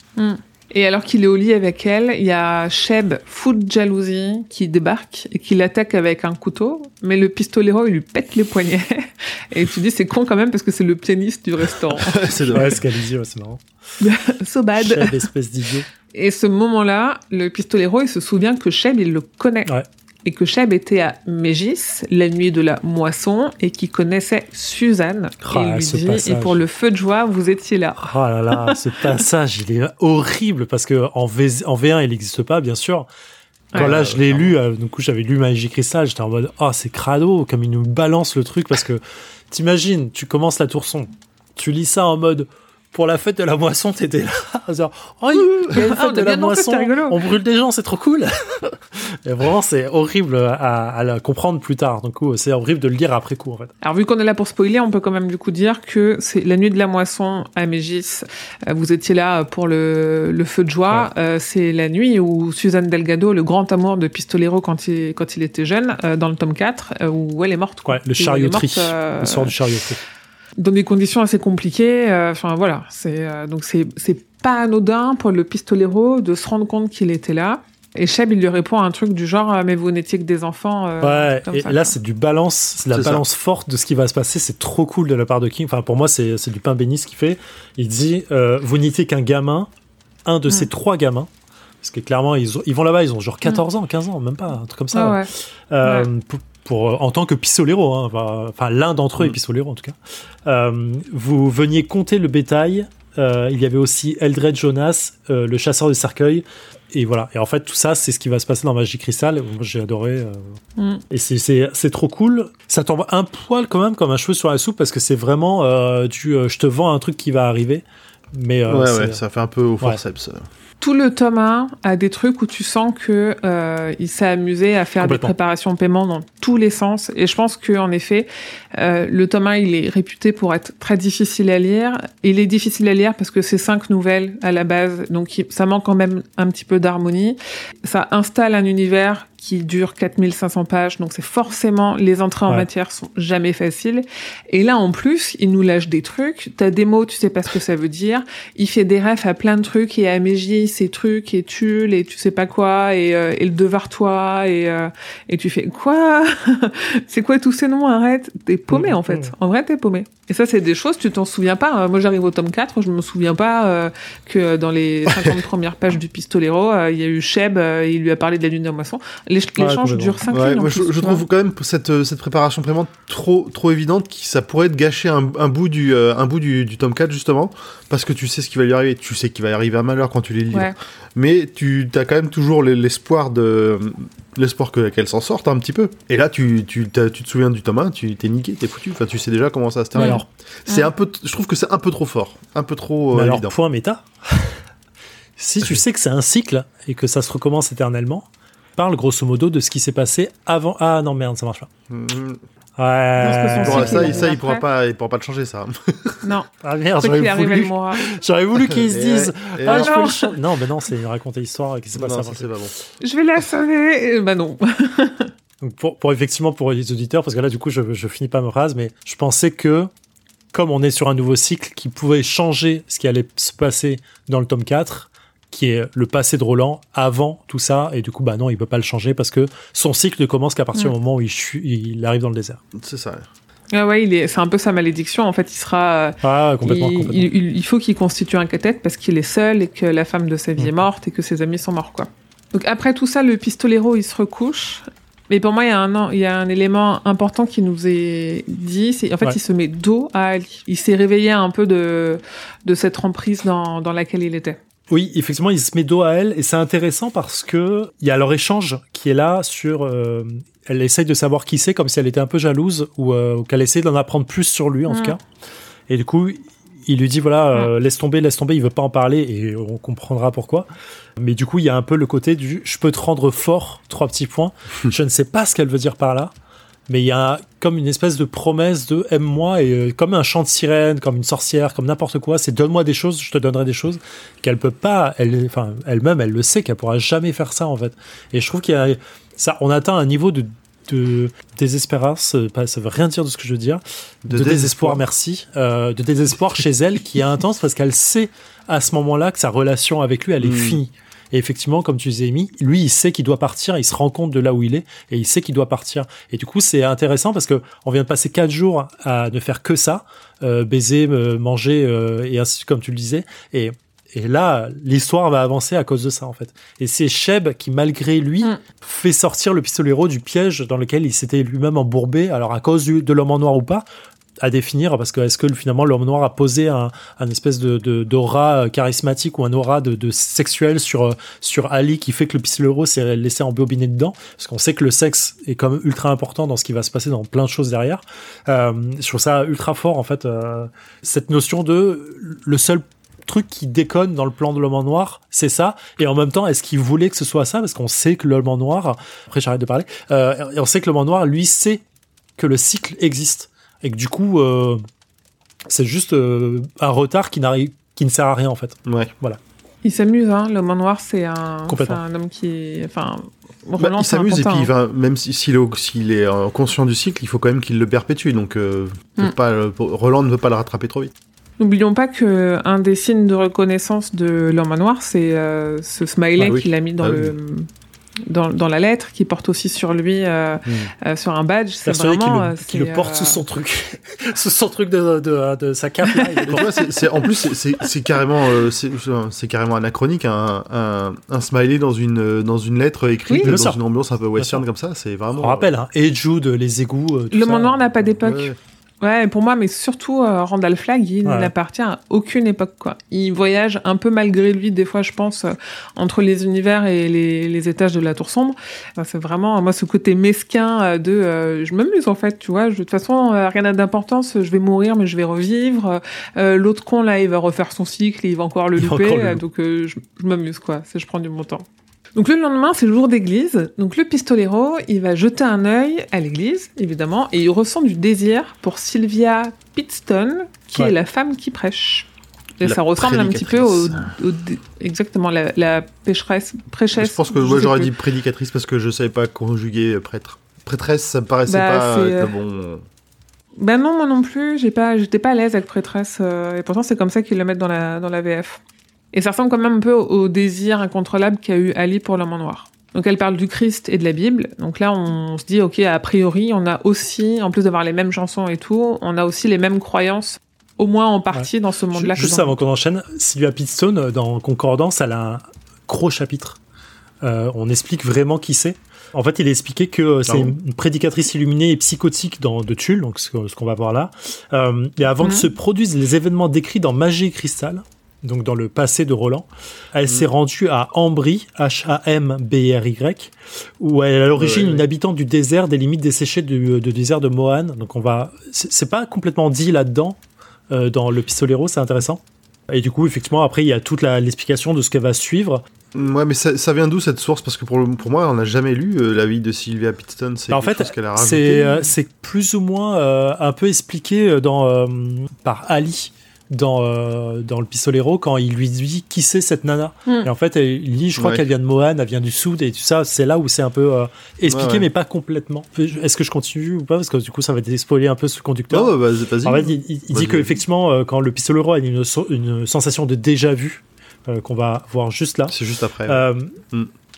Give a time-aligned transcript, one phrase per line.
[0.72, 4.44] Et alors qu'il est au lit avec elle, il y a Sheb, fou de jalousie,
[4.50, 8.44] qui débarque et qui l'attaque avec un couteau, mais le pistolero, il lui pète les
[8.44, 8.80] poignets.
[9.56, 11.98] Et tu dis, c'est con quand même parce que c'est le pianiste du restaurant.
[12.30, 12.74] c'est Ouais, dommage.
[12.74, 13.58] ce qu'elle dit, ouais, c'est marrant.
[14.46, 14.86] so bad.
[14.86, 15.82] Chef, espèce d'idiot.
[16.14, 19.70] Et ce moment-là, le pistolero, il se souvient que Sheb, il le connaît.
[19.72, 19.84] Ouais.
[20.26, 25.30] Et que Sheb était à Mégis, la nuit de la moisson, et qui connaissait Suzanne.
[25.44, 26.30] Ah, et lui dit, passage.
[26.34, 27.96] et pour le feu de joie, vous étiez là.
[28.14, 32.10] Oh là là, ce passage, il est horrible parce que en, v, en V1, il
[32.10, 33.08] n'existe pas, bien sûr.
[33.74, 36.30] Quand là, ouais, je l'ai lu, euh, du coup, j'avais lu Magie Cristal, j'étais en
[36.30, 39.00] mode, oh, c'est crado, comme il nous balance le truc, parce que
[39.52, 41.08] t'imagines, tu commences la tour sombre,
[41.56, 42.48] tu lis ça en mode,
[42.92, 44.30] pour la fête de la moisson, t'étais là.
[44.74, 44.92] Genre,
[45.22, 45.38] oh, il
[45.78, 46.72] y a une Ah, fête on de la moisson.
[47.12, 48.26] On brûle des gens, c'est trop cool.
[49.26, 52.02] Et vraiment, c'est horrible à, à la comprendre plus tard.
[52.14, 53.70] Coup, c'est horrible de le lire après coup, en fait.
[53.82, 56.18] Alors vu qu'on est là pour spoiler, on peut quand même du coup dire que
[56.20, 58.26] c'est la nuit de la moisson à Mégis.
[58.68, 61.12] Euh, Vous étiez là pour le, le feu de joie.
[61.18, 65.38] Euh, c'est la nuit où Suzanne Delgado, le grand amour de Pistolero quand il, quand
[65.38, 67.82] il était jeune, euh, dans le tome 4, euh, où elle est morte.
[67.82, 67.96] Quoi.
[67.96, 68.74] Ouais, le charioterie.
[68.76, 69.96] morte, euh, Le sort du charioterie.
[70.60, 72.12] Dans des conditions assez compliquées.
[72.12, 76.48] euh, Enfin voilà, c'est euh, donc c'est c'est pas anodin pour le pistolero de se
[76.48, 77.62] rendre compte qu'il était là.
[77.96, 80.44] Et Cheb, il lui répond un truc du genre euh, mais vous n'étiez que des
[80.44, 80.86] enfants.
[80.88, 83.10] euh, Ouais, comme et ça, là, c'est du balance, c'est la ça.
[83.10, 84.38] balance forte de ce qui va se passer.
[84.38, 85.66] C'est trop cool de la part de King.
[85.66, 87.38] Enfin, pour moi, c'est c'est du pain béni ce qu'il fait.
[87.78, 89.68] Il dit euh, Vous n'étiez qu'un gamin,
[90.28, 90.52] un de Mm.
[90.52, 91.28] ces trois gamins.
[91.82, 94.20] Parce que clairement, ils, ont- ils vont là-bas, ils ont genre 14 ans, 15 ans,
[94.20, 95.08] même pas, un truc comme ça.
[95.08, 95.26] Ah ouais.
[95.72, 96.40] Euh, pour,
[96.70, 98.12] pour, euh, en tant que pistolero, hein,
[98.48, 99.34] enfin, l'un d'entre eux est Mm.
[99.34, 99.94] pistolero en tout cas.
[100.46, 102.86] Euh, vous veniez compter le bétail.
[103.18, 106.44] Euh, il y avait aussi Eldred Jonas, euh, le chasseur de cercueils.
[106.94, 107.28] Et voilà.
[107.34, 109.42] Et en fait, tout ça, c'est ce qui va se passer dans Magie Cristal.
[109.62, 110.12] J'ai adoré.
[110.20, 110.32] euh,
[110.78, 111.00] Mm.
[111.10, 112.50] et c'est- trop cool.
[112.68, 115.16] Ça tombe un poil quand même comme un cheveu sur la soupe parce que c'est
[115.16, 117.84] vraiment euh, du euh, je te vends un truc qui va arriver.
[118.38, 120.30] Mais euh, ouais, ouais, ça fait un peu au forceps.
[120.80, 124.78] Tout le tome 1 a des trucs où tu sens que euh, il s'est amusé
[124.78, 127.12] à faire des préparations de paiement dans tous les sens.
[127.18, 128.28] Et je pense que en effet,
[128.78, 131.98] euh, le tome 1, il est réputé pour être très difficile à lire.
[132.24, 135.66] Il est difficile à lire parce que c'est cinq nouvelles à la base, donc ça
[135.66, 137.36] manque quand même un petit peu d'harmonie.
[137.84, 142.92] Ça installe un univers qui dure 4500 pages, donc c'est forcément les entrées en matière
[142.92, 144.02] sont jamais faciles.
[144.50, 146.52] Et là en plus, il nous lâche des trucs.
[146.58, 148.24] T'as des mots, tu sais pas ce que ça veut dire.
[148.56, 151.94] Il fait des refs à plein de trucs et à Meiji, ces trucs et Tulle
[151.94, 154.90] et tu sais pas quoi et, euh, et le Devartois et euh,
[155.30, 156.24] et tu fais quoi?
[157.08, 157.88] C'est quoi tous ces noms?
[157.88, 159.32] Arrête, t'es paumé en fait.
[159.40, 160.04] En vrai, t'es paumé.
[160.30, 161.84] Et ça, c'est des choses tu t'en souviens pas.
[161.84, 163.90] Euh, Moi, j'arrive au tome 4, je me souviens pas euh,
[164.26, 167.90] que dans les 50 premières pages du Pistolero, euh, il y a eu Cheb, euh,
[167.90, 169.00] il lui a parlé de la lune de la moisson.
[169.30, 169.96] L'éch- L'échange complètement.
[169.98, 170.58] dure 5 Ouais, lignes.
[170.58, 174.26] en moi, je, trouve quand même cette, euh, cette préparation vraiment trop, trop évidente qui
[174.28, 177.12] ça pourrait te gâcher un, un bout, du, euh, un bout du, du tome 4
[177.12, 177.52] justement
[177.90, 178.96] parce que tu sais ce qui va lui arriver.
[178.96, 180.60] Tu sais qu'il va y arriver un malheur quand tu lis le livre.
[180.60, 180.74] Ouais.
[181.16, 183.78] Mais tu as quand même toujours l'espoir de
[184.38, 185.90] l'espoir que- qu'elle s'en sorte un petit peu.
[186.10, 188.90] Et là, tu, tu, tu te souviens du tome 1, tu t'es niqué, t'es foutu.
[188.92, 190.10] Enfin, tu sais déjà comment ça se termine.
[190.10, 190.28] Alors,
[190.66, 190.84] c'est Ouais.
[190.88, 193.36] un peu, je trouve que c'est un peu trop fort, un peu trop euh, alors,
[193.36, 193.50] évident.
[193.50, 194.04] point méta.
[195.36, 198.24] si tu sais que c'est un cycle et que ça se recommence éternellement,
[198.80, 200.78] parle grosso modo de ce qui s'est passé avant.
[200.80, 201.68] Ah non, merde, ça marche pas.
[201.90, 202.06] Mm.
[202.78, 203.64] Ouais.
[203.66, 205.66] Pourra- ça, il pourra pas, il pourra pas le changer ça.
[206.26, 207.68] Non, Ah merde, c'est j'aurais voulu,
[208.26, 209.34] j'aurais voulu qu'ils se disent.
[209.60, 209.84] et- Ah, non.
[209.84, 209.92] je
[210.30, 212.34] peux le Non, mais non, c'est raconter l'histoire et qui s'est non, passé ça avant.
[212.38, 212.68] c'est pas bon.
[213.04, 214.16] Je vais la sauver.
[214.16, 214.58] Et Bah non.
[215.62, 218.30] Donc pour, pour effectivement pour les auditeurs, parce que là du coup je, je finis
[218.30, 219.88] pas ma phrase, mais je pensais que
[220.54, 223.98] comme on est sur un nouveau cycle qui pouvait changer ce qui allait se passer
[224.30, 225.09] dans le tome 4,
[225.52, 228.58] qui est le passé de Roland avant tout ça, et du coup bah non il
[228.58, 230.94] peut pas le changer parce que son cycle ne commence qu'à partir Mm.
[230.94, 232.64] du moment où il, arrive dans le désert.
[232.84, 233.16] C'est ça.
[233.72, 235.24] Ah ouais, il est, c'est un peu sa malédiction.
[235.26, 236.12] En fait, il sera.
[236.24, 236.90] Ah complètement.
[236.90, 237.22] il, complètement.
[237.56, 240.38] il- faut qu'il constitue un cathète parce qu'il est seul et que la femme de
[240.38, 240.76] sa vie est Mhm.
[240.78, 242.08] morte et que ses amis sont morts, quoi.
[242.54, 244.82] Donc après tout ça, le pistolero, il se recouche.
[245.30, 247.86] Mais pour moi, il y a un, il y a un élément important qui nous
[247.86, 248.92] est dit.
[248.94, 249.34] C'est, en fait, Ouais.
[249.36, 250.64] il se met dos à Ali.
[250.66, 252.18] Il s'est réveillé un peu de,
[252.66, 254.58] de cette emprise dans, dans laquelle il était.
[254.92, 258.12] Oui, effectivement, il se met dos à elle et c'est intéressant parce que il y
[258.12, 259.84] a leur échange qui est là sur.
[259.86, 260.24] euh,
[260.66, 263.36] elle essaye de savoir qui c'est, comme si elle était un peu jalouse ou, euh,
[263.36, 264.98] ou qu'elle essaie d'en apprendre plus sur lui en Mm.
[264.98, 265.18] tout cas.
[265.90, 266.30] Et du coup,
[266.88, 268.56] il lui dit voilà, euh, laisse tomber, laisse tomber.
[268.56, 270.68] Il veut pas en parler et on comprendra pourquoi.
[271.20, 273.32] Mais du coup, il y a un peu le côté du je peux te rendre
[273.32, 274.52] fort, trois petits points.
[274.90, 276.32] je ne sais pas ce qu'elle veut dire par là.
[276.90, 280.24] Mais il y a comme une espèce de promesse de aime-moi et euh, comme un
[280.24, 282.38] chant de sirène, comme une sorcière, comme n'importe quoi.
[282.38, 284.00] C'est donne-moi des choses, je te donnerai des choses
[284.42, 285.14] qu'elle peut pas.
[285.18, 287.94] Elle, enfin, elle-même, elle le sait qu'elle pourra jamais faire ça en fait.
[288.34, 288.88] Et je trouve qu'il y a
[289.36, 289.58] ça.
[289.62, 290.46] On atteint un niveau de
[290.92, 291.30] de
[291.60, 293.80] désespérance, euh, pas- ça veut rien dire de ce que je veux dire,
[294.26, 294.98] de, De désespoir, désespoir.
[294.98, 298.30] merci, euh, de désespoir chez elle qui est intense parce qu'elle sait
[298.68, 300.54] à ce moment-là que sa relation avec lui, elle est Mm.
[300.56, 300.92] finie.
[301.32, 304.10] Et effectivement, comme tu disais, Amy, lui, il sait qu'il doit partir, il se rend
[304.10, 306.06] compte de là où il est, et il sait qu'il doit partir.
[306.32, 309.40] Et du coup, c'est intéressant parce que on vient de passer quatre jours à ne
[309.40, 310.06] faire que ça,
[310.44, 313.26] euh, baiser, manger, euh, et ainsi comme tu le disais.
[313.54, 313.72] Et,
[314.16, 316.52] et là, l'histoire va avancer à cause de ça, en fait.
[316.80, 318.58] Et c'est Sheb qui, malgré lui, Mm.
[318.82, 322.30] fait sortir le pistolero du piège dans lequel il s'était lui-même embourbé.
[322.32, 323.86] Alors, à cause du- de l'homme en noir ou pas,
[324.40, 326.90] à définir parce que est-ce que finalement l'homme noir a posé un,
[327.20, 332.12] un espèce de d'aura charismatique ou un aura de, de, sexuel sur sur Ali qui
[332.12, 334.14] fait que le pistolero s'est laissé embobiner dedans?
[334.36, 336.84] Parce qu'on sait que le sexe est quand même ultra important dans ce qui va
[336.84, 338.02] se passer dans plein de choses derrière.
[338.48, 340.66] Euh, je trouve ça ultra fort en fait euh,
[341.02, 342.82] cette notion de le seul
[343.30, 345.76] truc qui déconne dans le plan de l'homme noir, c'est ça.
[346.00, 347.60] Et en même temps, est-ce qu'il voulait que ce soit ça?
[347.60, 348.98] Parce qu'on sait que l'homme noir,
[349.28, 351.82] après j'arrête de parler, euh, on sait que l'homme noir, lui, sait
[352.38, 353.52] que le cycle existe
[353.84, 354.78] et que du coup, euh,
[355.68, 358.74] c'est juste euh, un retard qui n'arrive, qui ne sert à rien en fait.
[358.86, 359.08] Ouais.
[359.22, 359.38] Voilà.
[359.84, 360.48] Il s'amuse, hein.
[360.52, 361.36] L'homme en noir, c'est un,
[361.90, 363.16] un homme qui, enfin,
[363.66, 364.66] Bah, Roland, il s'amuse et puis il hein.
[364.66, 367.62] va, même si- s'il est, s'il est euh, conscient du cycle, il faut quand même
[367.62, 368.32] qu'il le perpétue.
[368.34, 368.88] Donc euh,
[369.18, 369.30] Mm.
[369.32, 371.14] pas, Roland ne veut pas le rattraper trop vite.
[371.62, 376.06] N'oublions pas que un des signes de reconnaissance de l'homme en noir, c'est euh, ce
[376.06, 376.62] smiley Ah oui.
[376.62, 377.36] qu'il a mis dans Ah le
[378.28, 380.58] dans, dans la lettre, qui porte aussi sur lui euh,
[381.06, 381.72] euh, sur un badge.
[381.74, 382.56] C'est vraiment, le, euh,
[382.86, 384.00] le porte euh, sous son truc,
[384.36, 386.10] sous son truc de, de, de sa cape.
[386.16, 386.24] Là,
[387.12, 392.58] en plus, c'est- carrément, euh, c'est carrément anachronique, un, un, un smiley dans une, dans
[392.58, 393.52] une lettre écrite Oui.
[393.52, 393.76] Dans sûr.
[393.76, 394.92] une ambiance un peu western comme ça.
[394.96, 395.42] C'est vraiment.
[395.44, 397.08] On rappelle, hein, et Jude, les égouts.
[397.30, 397.56] tout L'homme ça.
[397.56, 398.36] en noir n'a pas d'époque.
[398.36, 398.54] Ouais.
[399.02, 401.40] Ouais, pour moi, mais surtout euh, Randall Flagg, il Ouais.
[401.40, 402.98] n'appartient à aucune époque, quoi.
[403.12, 405.54] Il voyage un peu malgré lui, des fois, je pense, euh,
[405.96, 408.56] entre les univers et les, les étages de la Tour Sombre.
[408.92, 412.70] Enfin, c'est vraiment, moi, ce côté mesquin euh, de, je m'amuse en fait, tu vois.
[412.70, 414.34] Je- De toute façon, rien n'a d'importance.
[414.42, 416.02] Je vais mourir, mais je vais revivre.
[416.36, 419.06] L'autre con là, il va refaire son cycle, et il va encore le Il louper.
[419.06, 419.36] encore le louper.
[419.36, 419.88] donc, je,
[420.22, 420.82] je m'amuse, quoi.
[420.94, 421.60] Je prends du bon temps.
[422.16, 423.72] Donc le lendemain, c'est le jour d'église.
[423.78, 427.94] Donc le pistolero, il va jeter un œil à l'église, évidemment, et il ressent du
[427.94, 429.44] désir pour Sylvia
[429.76, 430.90] Pitstone, qui Ouais.
[430.90, 432.08] est la femme qui prêche.
[432.62, 433.88] Et La ça ressemble un petit peu au,
[434.82, 437.10] exactement la, la pécheresse, prêchesse.
[437.10, 440.40] Je pense que moi j'aurais dit prédicatrice parce que je savais pas conjuguer euh, prêtre.
[440.66, 442.80] Prêtresse, ça me paraissait Bah, pas être euh, le bon.
[443.58, 444.58] Ben non, moi non plus.
[444.60, 446.18] J'ai pas, j'étais pas à l'aise avec prêtresse.
[446.20, 448.62] euh, et pourtant, c'est comme ça qu'ils le mettent dans la dans la VF.
[449.14, 452.34] Et ça ressemble quand même un peu au, désir incontrôlable qu'a eu Ali pour l'homme
[452.34, 452.70] en noir.
[452.94, 454.50] Donc elle parle du Christ et de la Bible.
[454.60, 457.94] Donc là, on se dit, ok, a priori, on a aussi, en plus d'avoir les
[457.94, 460.40] mêmes chansons et tout, on a aussi les mêmes croyances,
[460.78, 462.16] au moins en partie dans ce monde-là.
[462.16, 465.38] Juste dans- avant qu'on enchaîne, Sylvia Pitstone, euh, dans Concordance, elle a un
[465.88, 466.58] gros chapitre.
[467.24, 468.76] Euh, on explique vraiment qui c'est.
[469.14, 472.62] En fait, il est expliqué que euh, c'est Ah une prédicatrice illuminée et psychotique dans,
[472.62, 474.12] de Tulle, donc ce qu'on va voir là.
[474.54, 475.30] Euh, et avant Mhm.
[475.32, 477.82] que se produisent les événements décrits dans Magie et Cristal,
[478.24, 479.46] donc dans le passé de Roland,
[479.94, 480.08] elle Mhm.
[480.08, 483.32] s'est rendue à Ambry, H-A-M-B-R-Y,
[483.80, 484.84] où elle est à l'origine Ouais, une ouais.
[484.84, 487.64] habitante du désert des limites desséchées du, du désert de Mohan.
[487.64, 490.16] Donc on va, c'est pas complètement dit là-dedans
[490.72, 492.22] euh, dans le Pistolero, c'est intéressant.
[492.72, 495.64] Et du coup, effectivement, après, il y a toute l'explication de ce qu'elle va suivre.
[495.96, 497.42] Ouais, mais ça, ça vient d'où cette source?
[497.42, 499.92] Parce que pour, le- pour moi, on n'a jamais lu euh, la vie de Sylvia
[499.92, 500.38] Pitstone.
[500.38, 501.18] C'est Bah, en fait, qu'elle a.
[501.18, 501.82] C'est euh,
[502.22, 504.86] plus ou moins euh, un peu expliqué euh, dans, euh,
[505.44, 506.12] par Ali
[506.52, 509.94] dans, euh, dans le Pistolero quand il lui dit qui c'est cette nana.
[510.08, 510.24] Hmm.
[510.26, 511.38] Et en fait, elle- il dit, je crois Ouais.
[511.38, 513.04] qu'elle vient de Mohan, elle vient du Soud et tout ça.
[513.04, 514.06] C'est là où c'est un peu euh,
[514.40, 514.80] expliqué, Ouais, ouais.
[514.80, 515.64] mais pas complètement.
[515.78, 516.96] Est-ce que je continue ou pas?
[516.96, 518.84] Parce que du coup, ça va spoiler un peu ce conducteur.
[518.84, 519.46] Oh, bah, vas-y.
[519.48, 520.26] En fait, il, il- il Vas-y.
[520.26, 522.04] dit qu'effectivement, euh, quand le pistolero a une,
[522.66, 523.84] sensation de déjà-vu,
[524.28, 526.08] euh, qu'on va voir juste là, C'est juste après.
[526.10, 526.34] euh,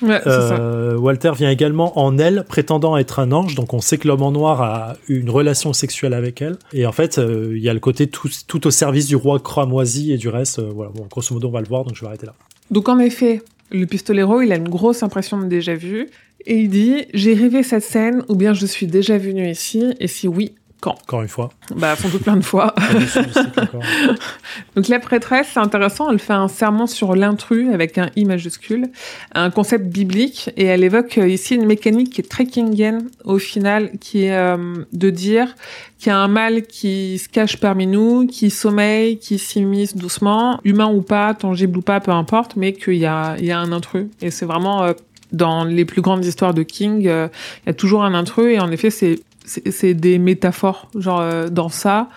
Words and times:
Ouais, 0.02 0.20
c'est 0.24 0.30
ça. 0.30 0.58
euh, 0.60 0.98
Walter 0.98 1.32
vient 1.36 1.50
également 1.52 2.00
en 2.00 2.18
elle, 2.18 2.44
prétendant 2.48 2.98
être 2.98 3.20
un 3.20 3.32
ange, 3.32 3.56
donc 3.56 3.74
on 3.74 3.82
sait 3.82 3.98
que 3.98 4.08
l'homme 4.08 4.24
en 4.24 4.32
noir 4.32 4.62
a 4.62 4.96
une 5.08 5.30
relation 5.30 5.74
sexuelle 5.74 6.14
avec 6.14 6.42
elle. 6.42 6.58
Et 6.74 6.86
en 6.86 6.92
fait, 6.92 7.18
euh, 7.18 7.54
il 7.56 7.62
y 7.62 7.70
a 7.70 7.74
le 7.74 7.80
côté 7.80 8.08
tout, 8.08 8.30
tout 8.48 8.66
au 8.68 8.72
service 8.72 9.08
du 9.08 9.16
roi 9.16 9.40
cramoisi 9.40 10.12
et 10.12 10.18
du 10.18 10.30
reste. 10.30 10.60
euh, 10.60 10.72
voilà, 10.74 10.92
bon, 10.94 11.06
grosso 11.10 11.34
modo, 11.34 11.50
on 11.50 11.52
va 11.52 11.62
le 11.62 11.68
voir, 11.68 11.84
donc 11.84 11.96
je 11.96 12.02
vais 12.02 12.08
arrêter 12.08 12.26
là. 12.26 12.34
Donc 12.72 12.90
en 12.90 13.00
effet, 13.00 13.42
le 13.72 13.86
pistolero, 13.86 14.42
il 14.42 14.52
a 14.52 14.56
une 14.56 14.70
grosse 14.70 15.04
impression 15.04 15.40
de 15.40 15.46
déjà 15.46 15.76
vu 15.76 16.08
et 16.46 16.58
il 16.58 16.70
dit 16.70 17.06
j'ai 17.14 17.34
rêvé 17.34 17.62
cette 17.64 17.84
scène 17.84 18.24
ou 18.28 18.36
bien 18.36 18.54
je 18.54 18.66
suis 18.66 18.88
déjà 18.88 19.18
venu 19.18 19.50
ici 19.50 19.94
et 20.00 20.08
si 20.08 20.28
oui, 20.28 20.54
quand 20.82 20.96
Encore 21.04 21.22
une 21.22 21.28
fois. 21.28 21.50
Bah 21.76 21.96
sans 21.96 22.10
doute 22.10 22.24
plein 22.24 22.36
de 22.36 22.44
fois. 22.44 22.74
Donc 24.76 24.88
la 24.88 25.00
prêtresse, 25.00 25.50
c'est 25.54 25.60
intéressant, 25.60 26.12
elle 26.12 26.20
fait 26.20 26.34
un 26.34 26.48
sermon 26.48 26.88
sur 26.88 27.16
l'intrus 27.16 27.72
avec 27.72 27.98
un 28.00 28.10
i 28.16 28.26
majuscule, 28.26 28.90
un 29.34 29.52
concept 29.52 29.86
biblique 29.86 30.50
et 30.58 30.66
elle 30.66 30.84
évoque 30.84 31.20
euh, 31.20 31.28
ici 31.28 31.56
une 31.56 31.66
mécanique 31.66 32.14
qui 32.14 32.22
est 32.22 32.30
très 32.30 32.46
kingienne 32.46 33.10
au 33.24 33.38
final, 33.38 33.92
qui 34.00 34.26
est 34.26 34.36
euh, 34.36 34.84
de 34.92 35.10
dire 35.12 35.56
qu'il 36.00 36.10
y 36.10 36.14
a 36.14 36.18
un 36.18 36.28
mal 36.28 36.64
qui 36.64 37.20
se 37.20 37.30
cache 37.30 37.58
parmi 37.58 37.86
nous, 37.86 38.26
qui 38.26 38.50
sommeille, 38.50 39.20
qui 39.20 39.38
s'immisce 39.38 39.96
doucement, 39.96 40.60
humain 40.64 40.92
ou 40.92 41.04
pas, 41.04 41.36
tangible 41.36 41.78
ou 41.78 41.82
pas, 41.84 42.00
peu 42.00 42.12
importe, 42.12 42.56
mais 42.56 42.74
qu'il 42.74 42.96
y 42.96 43.06
a, 43.06 43.36
il 43.38 43.46
y 43.46 43.52
a 43.52 43.60
un 43.60 43.72
intrus 43.72 44.08
et 44.20 44.32
c'est 44.32 44.48
vraiment 44.48 44.84
euh, 44.84 44.94
dans 45.32 45.64
les 45.64 45.86
plus 45.86 46.02
grandes 46.02 46.26
histoires 46.26 46.54
de 46.54 46.64
King, 46.64 47.08
euh, 47.08 47.28
il 47.64 47.68
y 47.68 47.70
a 47.70 47.74
toujours 47.74 48.04
un 48.04 48.14
intrus 48.14 48.56
et 48.56 48.60
en 48.60 48.72
effet 48.72 48.90
c'est 48.90 49.20
c'est 49.46 49.94
des 49.94 50.20
métaphores 50.20 50.90
genre 50.96 51.22
euh, 51.22 51.50
dans 51.50 51.70
ça. 51.70 52.10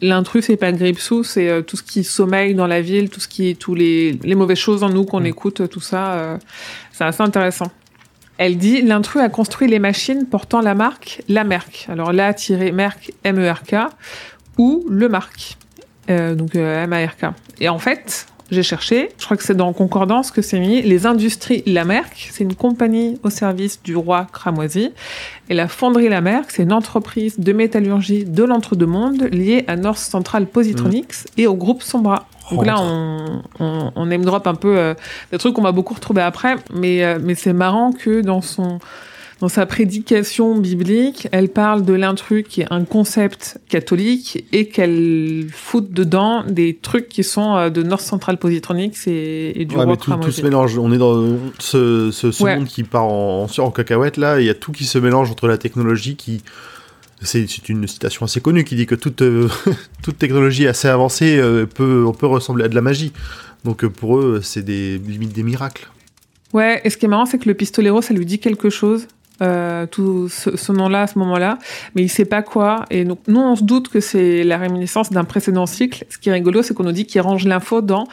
L'intrus 0.00 0.44
c'est 0.44 0.56
pas 0.56 0.70
Gripsou 0.70 1.24
c'est 1.24 1.48
euh, 1.48 1.60
tout 1.60 1.76
ce 1.76 1.82
qui 1.82 2.04
sommeille 2.04 2.54
dans 2.54 2.68
la 2.68 2.80
ville 2.80 3.10
tout 3.10 3.18
ce 3.18 3.26
qui 3.26 3.56
tous 3.56 3.74
les 3.74 4.12
les 4.22 4.34
mauvaises 4.36 4.58
choses 4.58 4.84
en 4.84 4.90
nous 4.90 5.04
qu'on 5.04 5.22
Mm. 5.22 5.26
écoute 5.26 5.68
tout 5.68 5.80
ça 5.80 6.12
euh, 6.12 6.38
c'est 6.92 7.04
assez 7.04 7.22
intéressant. 7.22 7.70
Elle 8.36 8.56
dit 8.56 8.82
l'intrus 8.82 9.20
a 9.20 9.28
construit 9.28 9.66
les 9.66 9.80
machines 9.80 10.26
portant 10.26 10.60
la 10.60 10.74
marque 10.74 11.22
la 11.28 11.42
Merck. 11.42 11.86
Alors 11.88 12.12
la 12.12 12.32
tiré 12.32 12.70
Merck 12.70 13.12
M 13.24 13.40
E 13.40 13.50
R 13.50 13.62
K 13.64 13.74
ou 14.56 14.86
le 14.88 15.08
Mark 15.08 15.56
euh, 16.10 16.36
donc 16.36 16.54
euh, 16.54 16.84
M 16.84 16.92
A 16.92 17.04
R 17.04 17.16
K. 17.16 17.34
Et 17.60 17.68
en 17.68 17.80
fait 17.80 18.26
j'ai 18.50 18.62
cherché, 18.62 19.10
je 19.18 19.24
crois 19.24 19.36
que 19.36 19.42
c'est 19.42 19.56
dans 19.56 19.72
Concordance 19.72 20.30
que 20.30 20.42
c'est 20.42 20.58
mis, 20.58 20.82
les 20.82 21.06
industries 21.06 21.62
Lamerck, 21.66 22.28
c'est 22.32 22.44
une 22.44 22.54
compagnie 22.54 23.18
au 23.22 23.30
service 23.30 23.82
du 23.82 23.96
roi 23.96 24.26
cramoisi, 24.32 24.90
et 25.48 25.54
la 25.54 25.68
fonderie 25.68 26.08
Lamerck, 26.08 26.50
c'est 26.50 26.62
une 26.62 26.72
entreprise 26.72 27.38
de 27.38 27.52
métallurgie 27.52 28.24
de 28.24 28.44
l'entre-deux-mondes 28.44 29.22
liée 29.32 29.64
à 29.66 29.76
North 29.76 29.98
Central 29.98 30.46
Positronics 30.46 31.14
et 31.36 31.46
au 31.46 31.54
groupe 31.54 31.82
Sombra. 31.82 32.26
Donc 32.50 32.60
Oh, 32.62 32.64
là, 32.64 32.76
on, 32.80 33.42
on, 33.60 33.92
on 33.94 34.06
name 34.06 34.24
drop 34.24 34.46
un 34.46 34.54
peu 34.54 34.78
euh, 34.78 34.94
des 35.30 35.38
trucs 35.38 35.54
qu'on 35.54 35.62
va 35.62 35.72
beaucoup 35.72 35.92
retrouver 35.92 36.22
après, 36.22 36.56
mais, 36.72 37.04
euh, 37.04 37.18
mais 37.22 37.34
c'est 37.34 37.52
marrant 37.52 37.92
que 37.92 38.22
dans 38.22 38.40
son 38.40 38.78
dans 39.40 39.48
sa 39.48 39.66
prédication 39.66 40.58
biblique, 40.58 41.28
elle 41.30 41.48
parle 41.48 41.84
de 41.84 41.92
l'intrus 41.92 42.44
qui 42.48 42.62
est 42.62 42.66
un 42.72 42.84
concept 42.84 43.58
catholique 43.68 44.44
et 44.52 44.66
qu'elle 44.68 45.46
fout 45.52 45.92
dedans 45.92 46.42
des 46.44 46.74
trucs 46.74 47.08
qui 47.08 47.22
sont 47.22 47.54
euh, 47.56 47.70
de 47.70 47.82
North 47.84 48.02
Central 48.02 48.38
Positronics 48.38 48.96
et, 49.06 49.60
et 49.60 49.64
du 49.64 49.76
Ouais, 49.76 49.84
roi 49.84 49.92
mais 49.92 49.96
tout, 49.96 50.12
tout 50.16 50.32
se 50.32 50.42
mélange. 50.42 50.76
On 50.78 50.92
est 50.92 50.98
dans 50.98 51.36
ce, 51.60 52.10
ce, 52.10 52.32
ce 52.32 52.42
Ouais. 52.42 52.56
monde 52.56 52.66
qui 52.66 52.82
part 52.82 53.04
en, 53.04 53.44
en, 53.56 53.62
en 53.62 53.70
cacahuète 53.70 54.16
là. 54.16 54.40
Il 54.40 54.46
y 54.46 54.50
a 54.50 54.54
tout 54.54 54.72
qui 54.72 54.84
se 54.84 54.98
mélange 54.98 55.30
entre 55.30 55.46
la 55.46 55.58
technologie 55.58 56.16
qui. 56.16 56.42
C'est 57.20 57.68
une 57.68 57.88
citation 57.88 58.24
assez 58.26 58.40
connue 58.40 58.62
qui 58.62 58.76
dit 58.76 58.86
que 58.86 58.94
toute, 58.94 59.22
euh, 59.22 59.48
toute 60.02 60.18
technologie 60.18 60.68
assez 60.68 60.86
avancée 60.86 61.36
euh, 61.38 61.66
peut, 61.66 62.04
on 62.06 62.12
peut 62.12 62.26
ressembler 62.28 62.64
à 62.64 62.68
de 62.68 62.76
la 62.76 62.80
magie. 62.80 63.12
Donc 63.64 63.82
euh, 63.82 63.88
pour 63.88 64.18
eux, 64.18 64.40
c'est 64.42 64.62
des 64.64 64.98
limite 64.98 65.32
des 65.32 65.42
miracles. 65.42 65.88
Ouais, 66.52 66.80
et 66.84 66.90
ce 66.90 66.96
qui 66.96 67.06
est 67.06 67.08
marrant, 67.08 67.26
c'est 67.26 67.38
que 67.38 67.48
le 67.48 67.54
pistolero, 67.54 68.00
ça 68.02 68.14
lui 68.14 68.24
dit 68.24 68.38
quelque 68.38 68.70
chose, 68.70 69.06
euh, 69.42 69.86
tout 69.86 70.28
ce, 70.28 70.56
ce 70.56 70.72
nom-là 70.72 71.02
à 71.02 71.06
ce 71.06 71.18
moment-là, 71.18 71.58
mais 71.94 72.02
il 72.02 72.08
sait 72.08 72.24
pas 72.24 72.42
quoi. 72.42 72.84
Et 72.90 73.04
donc, 73.04 73.20
nous, 73.28 73.40
on 73.40 73.56
se 73.56 73.64
doute 73.64 73.88
que 73.88 74.00
c'est 74.00 74.44
la 74.44 74.58
réminiscence 74.58 75.10
d'un 75.10 75.24
précédent 75.24 75.66
cycle. 75.66 76.04
Ce 76.10 76.18
qui 76.18 76.28
est 76.28 76.32
rigolo, 76.32 76.62
c'est 76.62 76.74
qu'on 76.74 76.84
nous 76.84 76.92
dit 76.92 77.06
qu'il 77.06 77.20
range 77.20 77.44
l'info 77.46 77.80
dans 77.82 78.06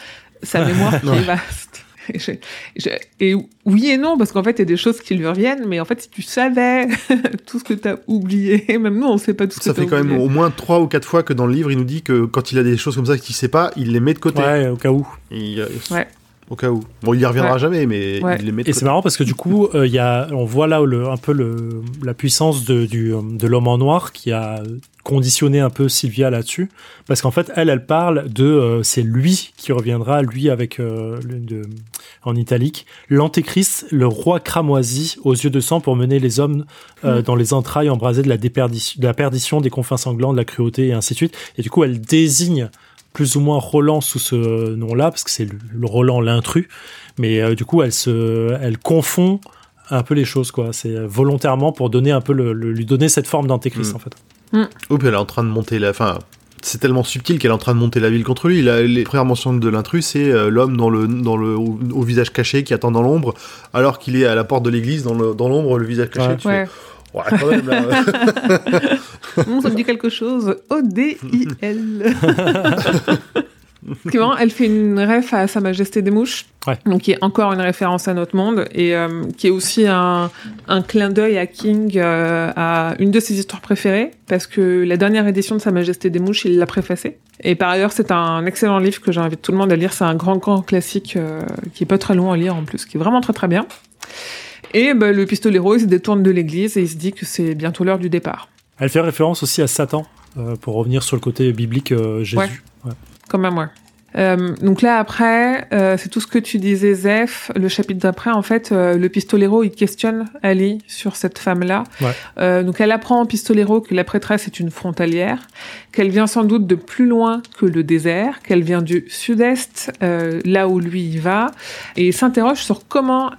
sa 0.43 0.64
mémoire 0.65 0.99
qui 1.02 1.07
est 1.07 1.22
vaste. 1.22 1.81
Et, 2.14 2.19
je- 2.19 2.31
je- 2.77 2.89
et 3.19 3.34
oui 3.65 3.89
et 3.89 3.97
non, 3.97 4.15
parce 4.15 4.31
qu'en 4.31 4.43
fait, 4.43 4.52
il 4.52 4.60
y 4.60 4.61
a 4.61 4.65
des 4.65 4.77
choses 4.77 5.02
qui 5.02 5.15
lui 5.15 5.26
reviennent, 5.26 5.65
mais 5.68 5.80
en 5.80 5.85
fait, 5.85 6.03
si 6.03 6.10
tu 6.11 6.22
savais 6.22 6.88
tout 7.47 7.57
ce 7.57 7.64
que 7.64 7.73
tu 7.73 7.88
as 7.88 7.97
oublié, 8.06 8.64
même 8.80 8.99
nous, 8.99 9.07
on 9.07 9.18
sait 9.18 9.34
pas 9.34 9.47
tout 9.47 9.57
ce 9.57 9.64
Ça 9.64 9.72
que 9.72 9.76
fait 9.81 9.85
t'as 9.88 9.97
quand 9.97 10.03
même 10.03 10.19
au 10.19 10.30
moins 10.30 10.52
trois 10.52 10.80
ou 10.81 10.85
quatre 10.88 11.07
fois 11.07 11.23
que 11.23 11.34
dans 11.34 11.47
le 11.47 11.53
livre, 11.53 11.72
il 11.72 11.80
nous 11.80 11.84
dit 11.84 12.03
que 12.03 12.26
quand 12.26 12.52
il 12.52 12.60
a 12.60 12.64
des 12.64 12.77
choses 12.77 12.95
comme 12.95 13.07
ça 13.07 13.18
qu'il 13.18 13.34
sait 13.34 13.47
pas, 13.47 13.72
il 13.76 13.91
les 13.91 13.99
met 13.99 14.14
de 14.14 14.19
côté. 14.19 14.39
Ouais, 14.43 14.68
au 14.68 14.76
cas 14.76 14.91
où. 14.91 15.07
Euh, 15.31 15.65
Ouais. 15.89 16.06
Au 16.49 16.55
cas 16.55 16.69
où. 16.69 16.81
Bon, 17.01 17.15
il 17.15 17.19
y 17.22 17.26
reviendra 17.26 17.53
Ouais. 17.53 17.59
jamais, 17.59 17.85
mais 17.88 18.22
Ouais. 18.23 18.38
il 18.39 18.45
les 18.45 18.51
met 18.51 18.61
Et 18.67 18.72
c'est 18.73 18.85
marrant 18.85 19.01
parce 19.01 19.17
que 19.17 19.23
du 19.23 19.34
coup, 19.34 19.67
euh, 19.73 19.88
il 19.88 19.91
y 19.93 19.97
a, 19.97 20.27
on 20.31 20.45
voit 20.45 20.67
là 20.67 20.80
le, 20.81 21.09
un 21.09 21.17
peu 21.17 21.31
le, 21.34 21.81
la 22.03 22.13
puissance 22.13 22.65
de, 22.65 22.85
du, 22.85 23.13
de 23.13 23.47
l'homme 23.47 23.67
en 23.67 23.80
noir 23.80 24.11
qui 24.11 24.31
a 24.31 24.61
conditionné 25.03 25.59
un 25.59 25.72
peu 25.72 25.89
Sylvia 25.89 26.30
là-dessus. 26.30 26.69
Parce 27.07 27.22
qu'en 27.23 27.31
fait, 27.31 27.51
elle, 27.55 27.69
elle 27.69 27.85
parle 27.88 28.27
de, 28.31 28.43
euh, 28.45 28.84
c'est 28.84 29.01
lui 29.01 29.53
qui 29.57 29.72
reviendra, 29.72 30.22
lui 30.22 30.49
avec, 30.51 30.80
euh, 30.80 31.19
le- 31.23 31.39
de, 31.39 31.61
en 32.23 32.35
italique, 32.35 32.85
l'antéchrist, 33.09 33.88
le 33.91 34.05
roi 34.07 34.39
cramoisi 34.39 35.17
aux 35.23 35.34
yeux 35.34 35.49
de 35.49 35.59
sang 35.59 35.80
pour 35.81 35.95
mener 35.95 36.19
les 36.19 36.39
hommes 36.39 36.65
euh, 37.03 37.19
Mm. 37.19 37.23
dans 37.23 37.35
les 37.35 37.53
entrailles 37.53 37.89
embrasées 37.89 38.22
de 38.22 38.30
la, 38.30 38.38
déperdition, 38.38 38.99
de 39.01 39.07
la 39.07 39.13
perdition, 39.15 39.61
des 39.61 39.69
confins 39.72 39.97
sanglants, 39.97 40.31
de 40.31 40.38
la 40.38 40.45
cruauté 40.45 40.88
et 40.88 40.93
ainsi 40.93 41.13
de 41.13 41.17
suite. 41.17 41.35
Et 41.57 41.61
du 41.63 41.69
coup, 41.72 41.84
elle 41.84 41.99
désigne 42.01 42.69
plus 43.15 43.35
ou 43.35 43.39
moins 43.39 43.57
Roland 43.57 44.01
sous 44.01 44.19
ce 44.19 44.75
nom-là, 44.75 45.09
parce 45.09 45.23
que 45.23 45.31
c'est 45.31 45.45
le, 45.45 45.57
le 45.73 45.87
Roland 45.87 46.21
l'intrus. 46.21 46.67
Mais 47.17 47.41
euh, 47.41 47.55
du 47.55 47.65
coup, 47.65 47.81
elle 47.81 47.91
se, 47.93 48.55
elle 48.61 48.77
confond 48.77 49.39
un 49.89 50.03
peu 50.03 50.13
les 50.13 50.25
choses, 50.25 50.51
quoi. 50.51 50.69
C'est 50.73 50.95
euh, 50.95 51.07
volontairement 51.07 51.71
pour 51.71 51.89
donner 51.89 52.11
un 52.11 52.21
peu 52.21 52.33
le, 52.33 52.53
le- 52.53 52.71
lui 52.71 52.85
donner 52.85 53.09
cette 53.09 53.25
forme 53.27 53.47
d'antéchrist, 53.47 53.93
Mm. 53.93 53.95
en 53.95 53.99
fait. 53.99 54.15
Oh, 54.89 54.97
puis 54.97 55.07
elle 55.07 55.13
est 55.15 55.17
en 55.17 55.25
train 55.25 55.43
de 55.43 55.49
monter 55.49 55.79
la. 55.79 55.89
Enfin, 55.89 56.19
c'est 56.61 56.79
tellement 56.79 57.03
subtil 57.03 57.39
qu'elle 57.39 57.51
est 57.51 57.53
en 57.53 57.57
train 57.57 57.73
de 57.73 57.79
monter 57.79 57.99
la 57.99 58.09
ville 58.09 58.23
contre 58.23 58.47
lui. 58.47 58.61
La- 58.61 58.81
les 58.83 59.03
premières 59.03 59.25
mentions 59.25 59.53
de 59.53 59.69
l'intrus, 59.69 60.05
c'est 60.05 60.31
euh, 60.31 60.49
l'homme 60.49 60.75
dans 60.77 60.89
le, 60.89 61.07
dans 61.07 61.37
le, 61.37 61.55
au, 61.55 61.79
au 61.93 62.01
visage 62.03 62.31
caché 62.33 62.63
qui 62.63 62.73
attend 62.73 62.91
dans 62.91 63.01
l'ombre, 63.01 63.33
alors 63.73 63.97
qu'il 63.99 64.15
est 64.15 64.25
à 64.25 64.35
la 64.35 64.43
porte 64.43 64.63
de 64.63 64.69
l'église 64.69 65.03
dans 65.03 65.13
le- 65.13 65.33
dans 65.35 65.47
l'ombre, 65.49 65.77
le 65.79 65.85
visage 65.85 66.09
caché. 66.09 66.29
Ouais. 66.29 66.37
Tu 66.37 66.47
Ouais. 66.47 66.65
fais, 66.65 67.17
ouais, 67.17 67.39
quand 67.39 67.47
même, 67.47 67.67
là. 67.69 67.79
Hum, 69.37 69.61
ça 69.61 69.69
me 69.69 69.75
dit 69.75 69.83
quelque 69.83 70.09
chose. 70.09 70.55
O-D-I-L. 70.69 72.13
Ce 74.03 74.09
qui 74.09 74.17
est 74.17 74.19
marrant, 74.19 74.35
elle 74.35 74.49
fait 74.49 74.65
une 74.65 74.99
ref 74.99 75.31
à 75.35 75.45
Sa 75.47 75.59
Majesté 75.61 76.01
des 76.01 76.09
Mouches, 76.09 76.45
Ouais. 76.65 76.79
donc 76.87 77.01
qui 77.01 77.11
est 77.11 77.19
encore 77.21 77.53
une 77.53 77.61
référence 77.61 78.07
à 78.07 78.15
notre 78.15 78.35
monde, 78.35 78.65
et 78.73 78.95
euh, 78.95 79.25
qui 79.37 79.45
est 79.45 79.49
aussi 79.51 79.85
un, 79.85 80.31
un 80.67 80.81
clin 80.81 81.11
d'œil 81.11 81.37
à 81.37 81.45
King, 81.45 81.91
euh, 81.95 82.51
à 82.55 82.95
une 82.97 83.11
de 83.11 83.19
ses 83.19 83.37
histoires 83.37 83.61
préférées, 83.61 84.09
parce 84.27 84.47
que 84.47 84.83
la 84.83 84.97
dernière 84.97 85.27
édition 85.27 85.55
de 85.55 85.61
Sa 85.61 85.69
Majesté 85.71 86.09
des 86.09 86.17
Mouches, 86.17 86.45
il 86.45 86.57
l'a 86.57 86.65
préfacée. 86.65 87.19
Et 87.43 87.53
par 87.53 87.69
ailleurs, 87.69 87.91
c'est 87.91 88.11
un 88.11 88.43
excellent 88.47 88.79
livre 88.79 89.01
que 89.01 89.11
j'invite 89.11 89.43
tout 89.43 89.51
le 89.51 89.59
monde 89.59 89.71
à 89.71 89.75
lire. 89.75 89.93
C'est 89.93 90.05
un 90.05 90.15
grand, 90.15 90.37
grand 90.37 90.63
classique 90.63 91.13
euh, 91.15 91.41
qui 91.75 91.83
est 91.83 91.87
pas 91.87 91.99
très 91.99 92.15
long 92.15 92.31
à 92.31 92.37
lire 92.37 92.55
en 92.55 92.63
plus, 92.63 92.85
qui 92.85 92.97
est 92.97 92.99
vraiment 92.99 93.21
très, 93.21 93.33
très 93.33 93.47
bien. 93.47 93.67
Et 94.73 94.95
bah, 94.95 95.11
le 95.11 95.25
pistolero, 95.27 95.75
il 95.75 95.81
se 95.81 95.85
détourne 95.85 96.23
de 96.23 96.31
l'église 96.31 96.75
et 96.77 96.81
il 96.81 96.89
se 96.89 96.95
dit 96.95 97.13
que 97.13 97.23
c'est 97.25 97.53
bientôt 97.53 97.83
l'heure 97.83 97.99
du 97.99 98.09
départ. 98.09 98.49
Elle 98.80 98.89
fait 98.89 99.02
référence 99.02 99.43
aussi 99.43 99.61
à 99.61 99.68
Satan, 99.68 100.06
euh, 100.38 100.56
pour 100.56 100.76
revenir 100.76 101.03
sur 101.03 101.15
le 101.15 101.22
côté 101.22 101.52
biblique 101.53 101.91
euh, 101.91 102.23
Jésus. 102.23 102.64
Ouais. 102.84 102.91
Quand 103.30 103.38
même, 103.39 103.57
ouais. 103.57 103.68
Euh, 104.18 104.56
donc 104.61 104.81
là, 104.81 104.97
après, 104.97 105.68
euh, 105.73 105.97
c'est 105.97 106.07
tout 106.07 106.22
ce 106.22 106.27
que 106.27 106.39
tu 106.39 106.57
disais, 106.57 106.93
Zef. 106.93 107.52
Le 107.53 107.68
chapitre 107.68 107.99
d'après, 107.99 108.31
en 108.31 108.41
fait, 108.41 108.72
euh, 108.72 108.97
le 108.97 109.10
pistolero, 109.10 109.64
il 109.64 109.72
questionne 109.72 110.30
Ali 110.41 110.77
sur 110.88 111.18
cette 111.18 111.38
femme-là. 111.38 111.84
Ouais. 111.99 112.11
Euh, 112.38 112.64
donc 112.64 112.80
elle 112.80 112.93
apprend 112.93 113.22
au 113.22 113.26
pistolero 113.26 113.81
que 113.81 113.93
la 113.93 114.06
prêtresse 114.06 114.47
est 114.47 114.61
une 114.61 114.72
frontalière, 114.72 115.39
qu'elle 115.91 116.10
vient 116.10 116.27
sans 116.27 116.45
doute 116.45 116.65
de 116.65 116.76
plus 116.76 117.07
loin 117.07 117.41
que 117.57 117.65
le 117.65 117.84
désert, 117.84 118.41
qu'elle 118.41 118.64
vient 118.64 118.81
du 118.81 119.03
sud-est, 119.10 119.91
euh, 120.02 120.39
là 120.45 120.69
où 120.69 120.80
lui 120.80 121.03
il 121.03 121.19
va, 121.19 121.52
et 121.97 122.07
il 122.07 122.14
s'interroge 122.14 122.64
sur 122.64 122.88
comment 122.88 123.31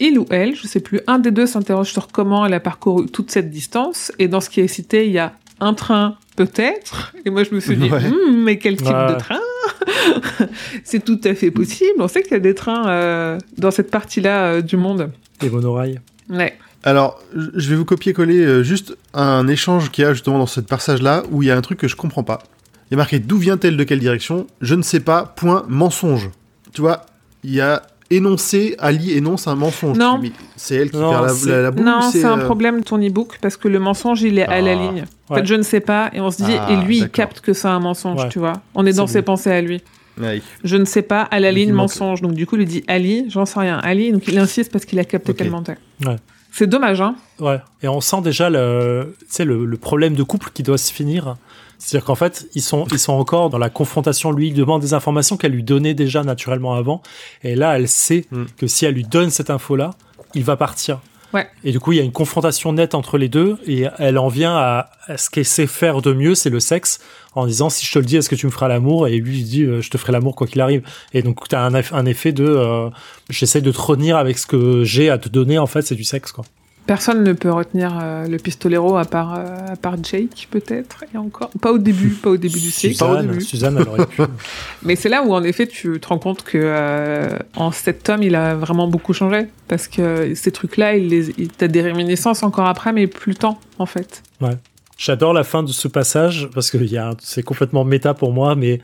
il 0.00 0.18
ou 0.18 0.26
elle, 0.30 0.54
je 0.56 0.66
sais 0.66 0.80
plus, 0.80 1.00
un 1.06 1.18
des 1.18 1.30
deux 1.30 1.46
s'interroge 1.46 1.92
sur 1.92 2.08
comment 2.08 2.44
elle 2.46 2.54
a 2.54 2.60
parcouru 2.60 3.06
toute 3.06 3.30
cette 3.30 3.50
distance. 3.50 4.12
Et 4.18 4.28
dans 4.28 4.40
ce 4.40 4.50
qui 4.50 4.60
est 4.60 4.68
cité, 4.68 5.06
il 5.06 5.12
y 5.12 5.18
a 5.18 5.34
un 5.60 5.74
train 5.74 6.16
peut-être. 6.36 7.12
Et 7.24 7.30
moi, 7.30 7.44
je 7.44 7.54
me 7.54 7.60
suis 7.60 7.76
dit, 7.76 7.88
Ouais. 7.90 8.00
Hmm, 8.08 8.42
mais 8.42 8.58
quel 8.58 8.76
type 8.76 8.88
Ouais. 8.88 9.14
de 9.14 9.18
train 9.18 9.38
C'est 10.84 11.04
tout 11.04 11.20
à 11.24 11.34
fait 11.34 11.50
possible. 11.50 11.94
On 12.00 12.08
sait 12.08 12.22
qu'il 12.22 12.32
y 12.32 12.36
a 12.36 12.40
des 12.40 12.54
trains 12.54 12.88
euh, 12.88 13.38
dans 13.58 13.70
cette 13.70 13.90
partie-là 13.90 14.46
euh, 14.46 14.60
du 14.62 14.76
monde. 14.76 15.10
Les 15.42 15.50
monorails. 15.50 16.00
Ouais. 16.28 16.56
Alors, 16.82 17.18
je 17.34 17.70
vais 17.70 17.76
vous 17.76 17.84
copier-coller 17.84 18.40
euh, 18.40 18.62
juste 18.62 18.96
un 19.14 19.48
échange 19.48 19.90
qu'il 19.90 20.04
y 20.04 20.06
a 20.06 20.12
justement 20.12 20.38
dans 20.38 20.46
ce 20.46 20.60
passage-là 20.60 21.22
où 21.30 21.42
il 21.42 21.46
y 21.48 21.50
a 21.50 21.56
un 21.56 21.60
truc 21.62 21.78
que 21.78 21.88
je 21.88 21.96
comprends 21.96 22.24
pas. 22.24 22.40
Il 22.90 22.92
y 22.92 22.94
a 22.94 22.98
marqué 22.98 23.18
d'où 23.20 23.38
vient-elle, 23.38 23.76
de 23.76 23.84
quelle 23.84 24.00
direction? 24.00 24.46
Je 24.60 24.74
ne 24.74 24.82
sais 24.82 25.00
pas, 25.00 25.24
point, 25.36 25.64
mensonge. 25.68 26.30
Tu 26.74 26.82
vois, 26.82 27.06
il 27.42 27.54
y 27.54 27.60
a 27.60 27.82
énoncé, 28.16 28.74
Ali 28.78 29.12
énonce 29.12 29.46
un 29.46 29.54
mensonge. 29.54 29.96
Non. 29.98 30.20
C'est 30.56 30.76
elle 30.76 30.90
qui 30.90 30.96
Non, 30.96 31.10
perd 31.10 31.22
la, 31.24 31.28
c'est- 31.30 31.48
la, 31.50 31.60
la 31.62 31.70
boule 31.70 31.84
non, 31.84 32.00
c'est 32.10 32.24
un 32.24 32.38
euh, 32.38 32.44
problème 32.44 32.80
de 32.80 32.84
ton 32.84 32.98
e-book 32.98 33.38
parce 33.40 33.56
que 33.56 33.68
le 33.68 33.78
mensonge, 33.78 34.22
il 34.22 34.38
est 34.38 34.46
à 34.46 34.60
la 34.60 34.72
Ah. 34.72 34.74
ligne. 34.74 35.04
En 35.28 35.34
Ouais. 35.34 35.40
fait, 35.40 35.46
je 35.46 35.54
ne 35.54 35.62
sais 35.62 35.80
pas. 35.80 36.10
Et 36.12 36.20
on 36.20 36.30
se 36.30 36.42
dit, 36.42 36.52
Ah, 36.58 36.70
et 36.72 36.76
lui, 36.84 36.98
il 36.98 37.08
capte 37.10 37.40
que 37.40 37.52
c'est 37.52 37.68
un 37.68 37.80
mensonge, 37.80 38.22
Ouais. 38.22 38.28
tu 38.28 38.38
vois. 38.38 38.54
On 38.74 38.84
est 38.86 38.92
dans 38.94 39.06
ses 39.06 39.22
pensées 39.22 39.50
à 39.50 39.60
lui. 39.60 39.82
ouais. 40.20 40.42
Je 40.62 40.76
ne 40.76 40.84
sais 40.84 41.02
pas, 41.02 41.22
à 41.22 41.40
la 41.40 41.50
ligne 41.50 41.68
il 41.70 41.74
manque- 41.74 41.90
mensonge. 41.90 42.20
Donc 42.22 42.32
du 42.34 42.46
coup, 42.46 42.56
il 42.56 42.60
lui 42.60 42.66
dit 42.66 42.84
Ali, 42.88 43.26
j'en 43.28 43.46
sais 43.46 43.58
rien. 43.60 43.78
Ali, 43.82 44.12
donc 44.12 44.28
il 44.28 44.38
insiste 44.38 44.70
parce 44.72 44.84
qu'il 44.84 44.98
a 45.00 45.04
capté 45.04 45.32
Ok. 45.32 45.36
qu'elle 45.38 45.50
mentait. 45.50 45.76
Ouais. 46.06 46.16
C'est 46.52 46.68
dommage, 46.68 47.00
hein. 47.00 47.16
Ouais. 47.40 47.58
Et 47.82 47.88
on 47.88 48.00
sent 48.00 48.20
déjà 48.22 48.48
le, 48.48 49.16
tu 49.18 49.26
sais, 49.28 49.44
le, 49.44 49.64
le 49.64 49.76
problème 49.76 50.14
de 50.14 50.22
couple 50.22 50.50
qui 50.54 50.62
doit 50.62 50.78
se 50.78 50.92
finir. 50.92 51.34
C'est-à-dire 51.84 52.06
qu'en 52.06 52.14
fait, 52.14 52.46
ils 52.54 52.62
sont, 52.62 52.86
ils 52.92 52.98
sont 52.98 53.12
encore 53.12 53.50
dans 53.50 53.58
la 53.58 53.68
confrontation. 53.70 54.32
Lui, 54.32 54.48
il 54.48 54.54
demande 54.54 54.80
des 54.80 54.94
informations 54.94 55.36
qu'elle 55.36 55.52
lui 55.52 55.62
donnait 55.62 55.94
déjà 55.94 56.22
naturellement 56.24 56.74
avant. 56.74 57.02
Et 57.42 57.54
là, 57.54 57.76
elle 57.76 57.88
sait 57.88 58.24
Mm. 58.30 58.44
que 58.56 58.66
si 58.66 58.86
elle 58.86 58.94
lui 58.94 59.04
donne 59.04 59.30
cette 59.30 59.50
info-là, 59.50 59.90
il 60.34 60.44
va 60.44 60.56
partir. 60.56 61.00
Ouais. 61.34 61.46
Et 61.64 61.72
du 61.72 61.80
coup, 61.80 61.90
il 61.92 61.96
y 61.96 62.00
a 62.00 62.04
une 62.04 62.12
confrontation 62.12 62.72
nette 62.72 62.94
entre 62.94 63.18
les 63.18 63.28
deux. 63.28 63.58
Et 63.66 63.86
elle 63.98 64.18
en 64.18 64.28
vient 64.28 64.54
à, 64.56 64.88
à 65.08 65.16
ce 65.18 65.28
qu'elle 65.30 65.44
sait 65.44 65.66
faire 65.66 66.00
de 66.00 66.12
mieux, 66.12 66.34
c'est 66.34 66.48
le 66.50 66.60
sexe. 66.60 67.00
En 67.34 67.46
disant, 67.46 67.68
si 67.70 67.84
je 67.84 67.92
te 67.92 67.98
le 67.98 68.04
dis, 68.04 68.16
est-ce 68.16 68.28
que 68.28 68.36
tu 68.36 68.46
me 68.46 68.52
feras 68.52 68.68
l'amour? 68.68 69.08
Et 69.08 69.18
lui, 69.18 69.40
il 69.40 69.44
dit, 69.44 69.62
euh, 69.64 69.80
je 69.82 69.90
te 69.90 69.98
ferai 69.98 70.12
l'amour 70.12 70.36
quoi 70.36 70.46
qu'il 70.46 70.60
arrive. 70.60 70.82
Et 71.12 71.22
donc, 71.22 71.46
tu 71.48 71.54
as 71.56 71.60
un, 71.62 71.72
eff- 71.74 71.92
un 71.92 72.06
effet 72.06 72.32
de, 72.32 72.44
euh, 72.46 72.88
j'essaie 73.28 73.60
de 73.60 73.72
te 73.72 73.80
retenir 73.80 74.16
avec 74.16 74.38
ce 74.38 74.46
que 74.46 74.84
j'ai 74.84 75.10
à 75.10 75.18
te 75.18 75.28
donner. 75.28 75.58
En 75.58 75.66
fait, 75.66 75.82
c'est 75.82 75.96
du 75.96 76.04
sexe, 76.04 76.30
quoi. 76.32 76.44
Personne 76.86 77.24
ne 77.24 77.32
peut 77.32 77.50
retenir 77.50 77.98
euh, 78.02 78.26
le 78.28 78.36
pistolero 78.36 78.96
à 78.98 79.06
part, 79.06 79.34
euh, 79.38 79.72
à 79.72 79.76
part 79.76 79.96
Jake, 80.02 80.48
peut-être, 80.50 81.04
et 81.14 81.16
encore. 81.16 81.48
Pas 81.60 81.72
au 81.72 81.78
début, 81.78 82.10
pas 82.10 82.28
au 82.30 82.36
début 82.36 82.60
du 82.60 82.70
cycle. 82.70 82.98
Pas 82.98 83.20
au 83.20 83.22
début. 83.22 83.40
Suzanne, 83.40 83.78
elle 83.80 83.88
aurait 83.88 84.04
pu. 84.06 84.20
Mais 84.82 84.94
c'est 84.94 85.08
là 85.08 85.22
où, 85.24 85.32
en 85.32 85.42
effet, 85.44 85.66
tu 85.66 85.98
te 85.98 86.08
rends 86.08 86.18
compte 86.18 86.42
que 86.42 86.58
euh, 86.62 87.38
en 87.56 87.72
sept 87.72 88.02
tomes, 88.02 88.22
il 88.22 88.34
a 88.34 88.54
vraiment 88.54 88.86
beaucoup 88.86 89.14
changé. 89.14 89.46
Parce 89.66 89.88
que 89.88 90.34
ces 90.34 90.50
trucs-là, 90.52 90.96
il 90.96 91.08
les, 91.08 91.30
il, 91.38 91.48
t'as 91.48 91.68
des 91.68 91.80
réminiscences 91.80 92.42
encore 92.42 92.66
après, 92.66 92.92
mais 92.92 93.06
plus 93.06 93.30
le 93.32 93.38
temps, 93.38 93.58
en 93.78 93.86
fait. 93.86 94.22
J'adore 94.98 95.32
la 95.32 95.42
fin 95.42 95.62
de 95.62 95.72
ce 95.72 95.88
passage 95.88 96.48
parce 96.54 96.70
que 96.70 96.76
il 96.78 96.92
y 96.92 96.98
a 96.98 97.08
un- 97.08 97.16
c'est 97.18 97.42
complètement 97.42 97.84
méta 97.84 98.14
pour 98.14 98.32
moi, 98.32 98.54
mais 98.54 98.80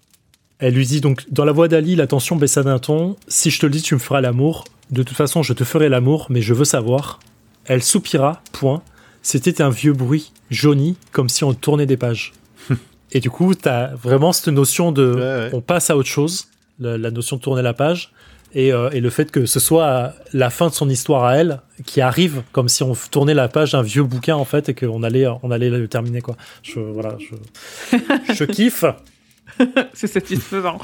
elle 0.58 0.74
lui 0.74 0.84
dit 0.86 1.00
donc 1.00 1.24
dans 1.30 1.44
la 1.44 1.52
voix 1.52 1.68
d'Ali, 1.68 1.94
la 1.96 2.06
tension 2.08 2.34
baissa 2.36 2.62
d'un 2.64 2.78
ton. 2.80 3.16
Si 3.28 3.50
je 3.50 3.60
te 3.60 3.66
le 3.66 3.70
dis, 3.72 3.82
tu 3.82 3.94
me 3.94 4.00
feras 4.00 4.20
l'amour. 4.20 4.64
De 4.90 5.02
toute 5.04 5.16
façon, 5.16 5.42
je 5.44 5.52
te 5.52 5.62
ferai 5.64 5.88
l'amour, 5.88 6.26
mais 6.30 6.42
je 6.42 6.52
veux 6.54 6.64
savoir. 6.64 7.20
Elle 7.66 7.82
soupira. 7.82 8.42
Point. 8.52 8.82
C'était 9.22 9.60
un 9.62 9.70
vieux 9.70 9.92
bruit 9.92 10.32
jauni, 10.50 10.96
comme 11.12 11.28
si 11.28 11.44
on 11.44 11.52
tournait 11.54 11.86
des 11.86 11.96
pages. 11.96 12.32
Et 13.12 13.20
du 13.20 13.30
coup, 13.30 13.54
t'as 13.54 13.88
vraiment 13.94 14.32
cette 14.32 14.48
notion 14.48 14.92
de, 14.92 15.12
Ouais, 15.14 15.20
ouais. 15.20 15.50
on 15.52 15.60
passe 15.60 15.90
à 15.90 15.96
autre 15.96 16.08
chose, 16.08 16.48
la, 16.78 16.96
la 16.96 17.10
notion 17.10 17.36
de 17.36 17.42
tourner 17.42 17.62
la 17.62 17.74
page. 17.74 18.12
Et, 18.52 18.72
euh, 18.72 18.90
et 18.90 19.00
le 19.00 19.10
fait 19.10 19.30
que 19.30 19.46
ce 19.46 19.60
soit 19.60 20.12
la 20.32 20.50
fin 20.50 20.66
de 20.68 20.72
son 20.72 20.88
histoire 20.88 21.22
à 21.24 21.36
elle 21.36 21.60
qui 21.86 22.00
arrive 22.00 22.42
comme 22.50 22.68
si 22.68 22.82
on 22.82 22.94
tournait 23.12 23.34
la 23.34 23.46
page 23.46 23.72
d'un 23.72 23.82
vieux 23.82 24.02
bouquin 24.02 24.34
en 24.34 24.44
fait 24.44 24.68
et 24.68 24.74
qu'on 24.74 25.04
allait 25.04 25.24
on 25.44 25.52
allait 25.52 25.70
le 25.70 25.86
terminer 25.86 26.20
quoi. 26.20 26.36
Je 26.64 26.80
voilà, 26.80 27.16
je, 27.20 27.96
je 28.34 28.44
kiffe. 28.44 28.84
c'est 29.92 30.08
satisfaisant. 30.08 30.78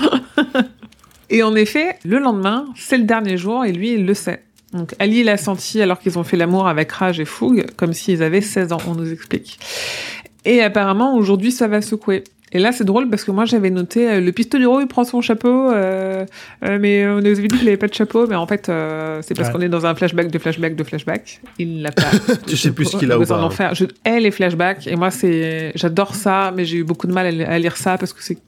et 1.28 1.42
en 1.42 1.56
effet, 1.56 1.98
le 2.04 2.18
lendemain, 2.20 2.66
c'est 2.76 2.98
le 2.98 3.04
dernier 3.04 3.36
jour, 3.36 3.64
et 3.64 3.72
lui, 3.72 3.94
il 3.94 4.06
le 4.06 4.14
sait. 4.14 4.44
Donc 4.76 4.94
Ali 4.98 5.22
l'a 5.24 5.36
senti 5.36 5.80
alors 5.82 5.98
qu'ils 5.98 6.18
ont 6.18 6.24
fait 6.24 6.36
l'amour 6.36 6.68
avec 6.68 6.92
rage 6.92 7.18
et 7.20 7.24
fougue, 7.24 7.66
comme 7.76 7.92
s'ils 7.92 8.22
avaient 8.22 8.40
16 8.40 8.72
ans, 8.72 8.78
on 8.86 8.94
nous 8.94 9.12
explique. 9.12 9.58
Et 10.44 10.62
apparemment, 10.62 11.16
aujourd'hui, 11.16 11.50
ça 11.52 11.66
va 11.66 11.80
secouer. 11.82 12.22
Et 12.52 12.60
là, 12.60 12.70
c'est 12.70 12.84
drôle 12.84 13.10
parce 13.10 13.24
que 13.24 13.32
moi, 13.32 13.44
j'avais 13.44 13.70
noté 13.70 14.08
euh, 14.08 14.20
le 14.20 14.30
pistolero, 14.30 14.80
il 14.80 14.86
prend 14.86 15.02
son 15.02 15.20
chapeau, 15.20 15.68
euh, 15.72 16.24
euh, 16.64 16.78
mais 16.80 17.04
on 17.08 17.16
nous 17.20 17.26
avait 17.26 17.48
dit 17.48 17.58
qu'il 17.58 17.66
avait 17.66 17.76
pas 17.76 17.88
de 17.88 17.94
chapeau, 17.94 18.28
mais 18.28 18.36
en 18.36 18.46
fait, 18.46 18.68
euh, 18.68 19.18
c'est 19.22 19.34
parce 19.34 19.48
Ouais. 19.48 19.54
qu'on 19.54 19.60
est 19.62 19.68
dans 19.68 19.84
un 19.84 19.96
flashback 19.96 20.30
de 20.30 20.38
flashback 20.38 20.76
de 20.76 20.84
flashback. 20.84 21.40
Il 21.58 21.82
l'a 21.82 21.90
pas. 21.90 22.02
Tu 22.46 22.56
sais 22.56 22.70
plus 22.70 22.84
ce 22.84 22.96
qu'il 22.96 23.10
a 23.10 23.18
ou 23.18 23.24
pas, 23.26 23.38
d'en 23.38 23.50
hein. 23.50 23.70
Je 23.74 23.86
hais 24.04 24.20
les 24.20 24.30
flashbacks 24.30 24.86
et 24.86 24.94
moi, 24.94 25.10
c'est, 25.10 25.72
j'adore 25.74 26.14
ça, 26.14 26.52
mais 26.56 26.64
j'ai 26.64 26.76
eu 26.78 26.84
beaucoup 26.84 27.08
de 27.08 27.12
mal 27.12 27.26
à 27.26 27.30
li- 27.32 27.42
à 27.42 27.58
lire 27.58 27.76
ça 27.76 27.98
parce 27.98 28.12
que 28.12 28.22
c'est 28.22 28.38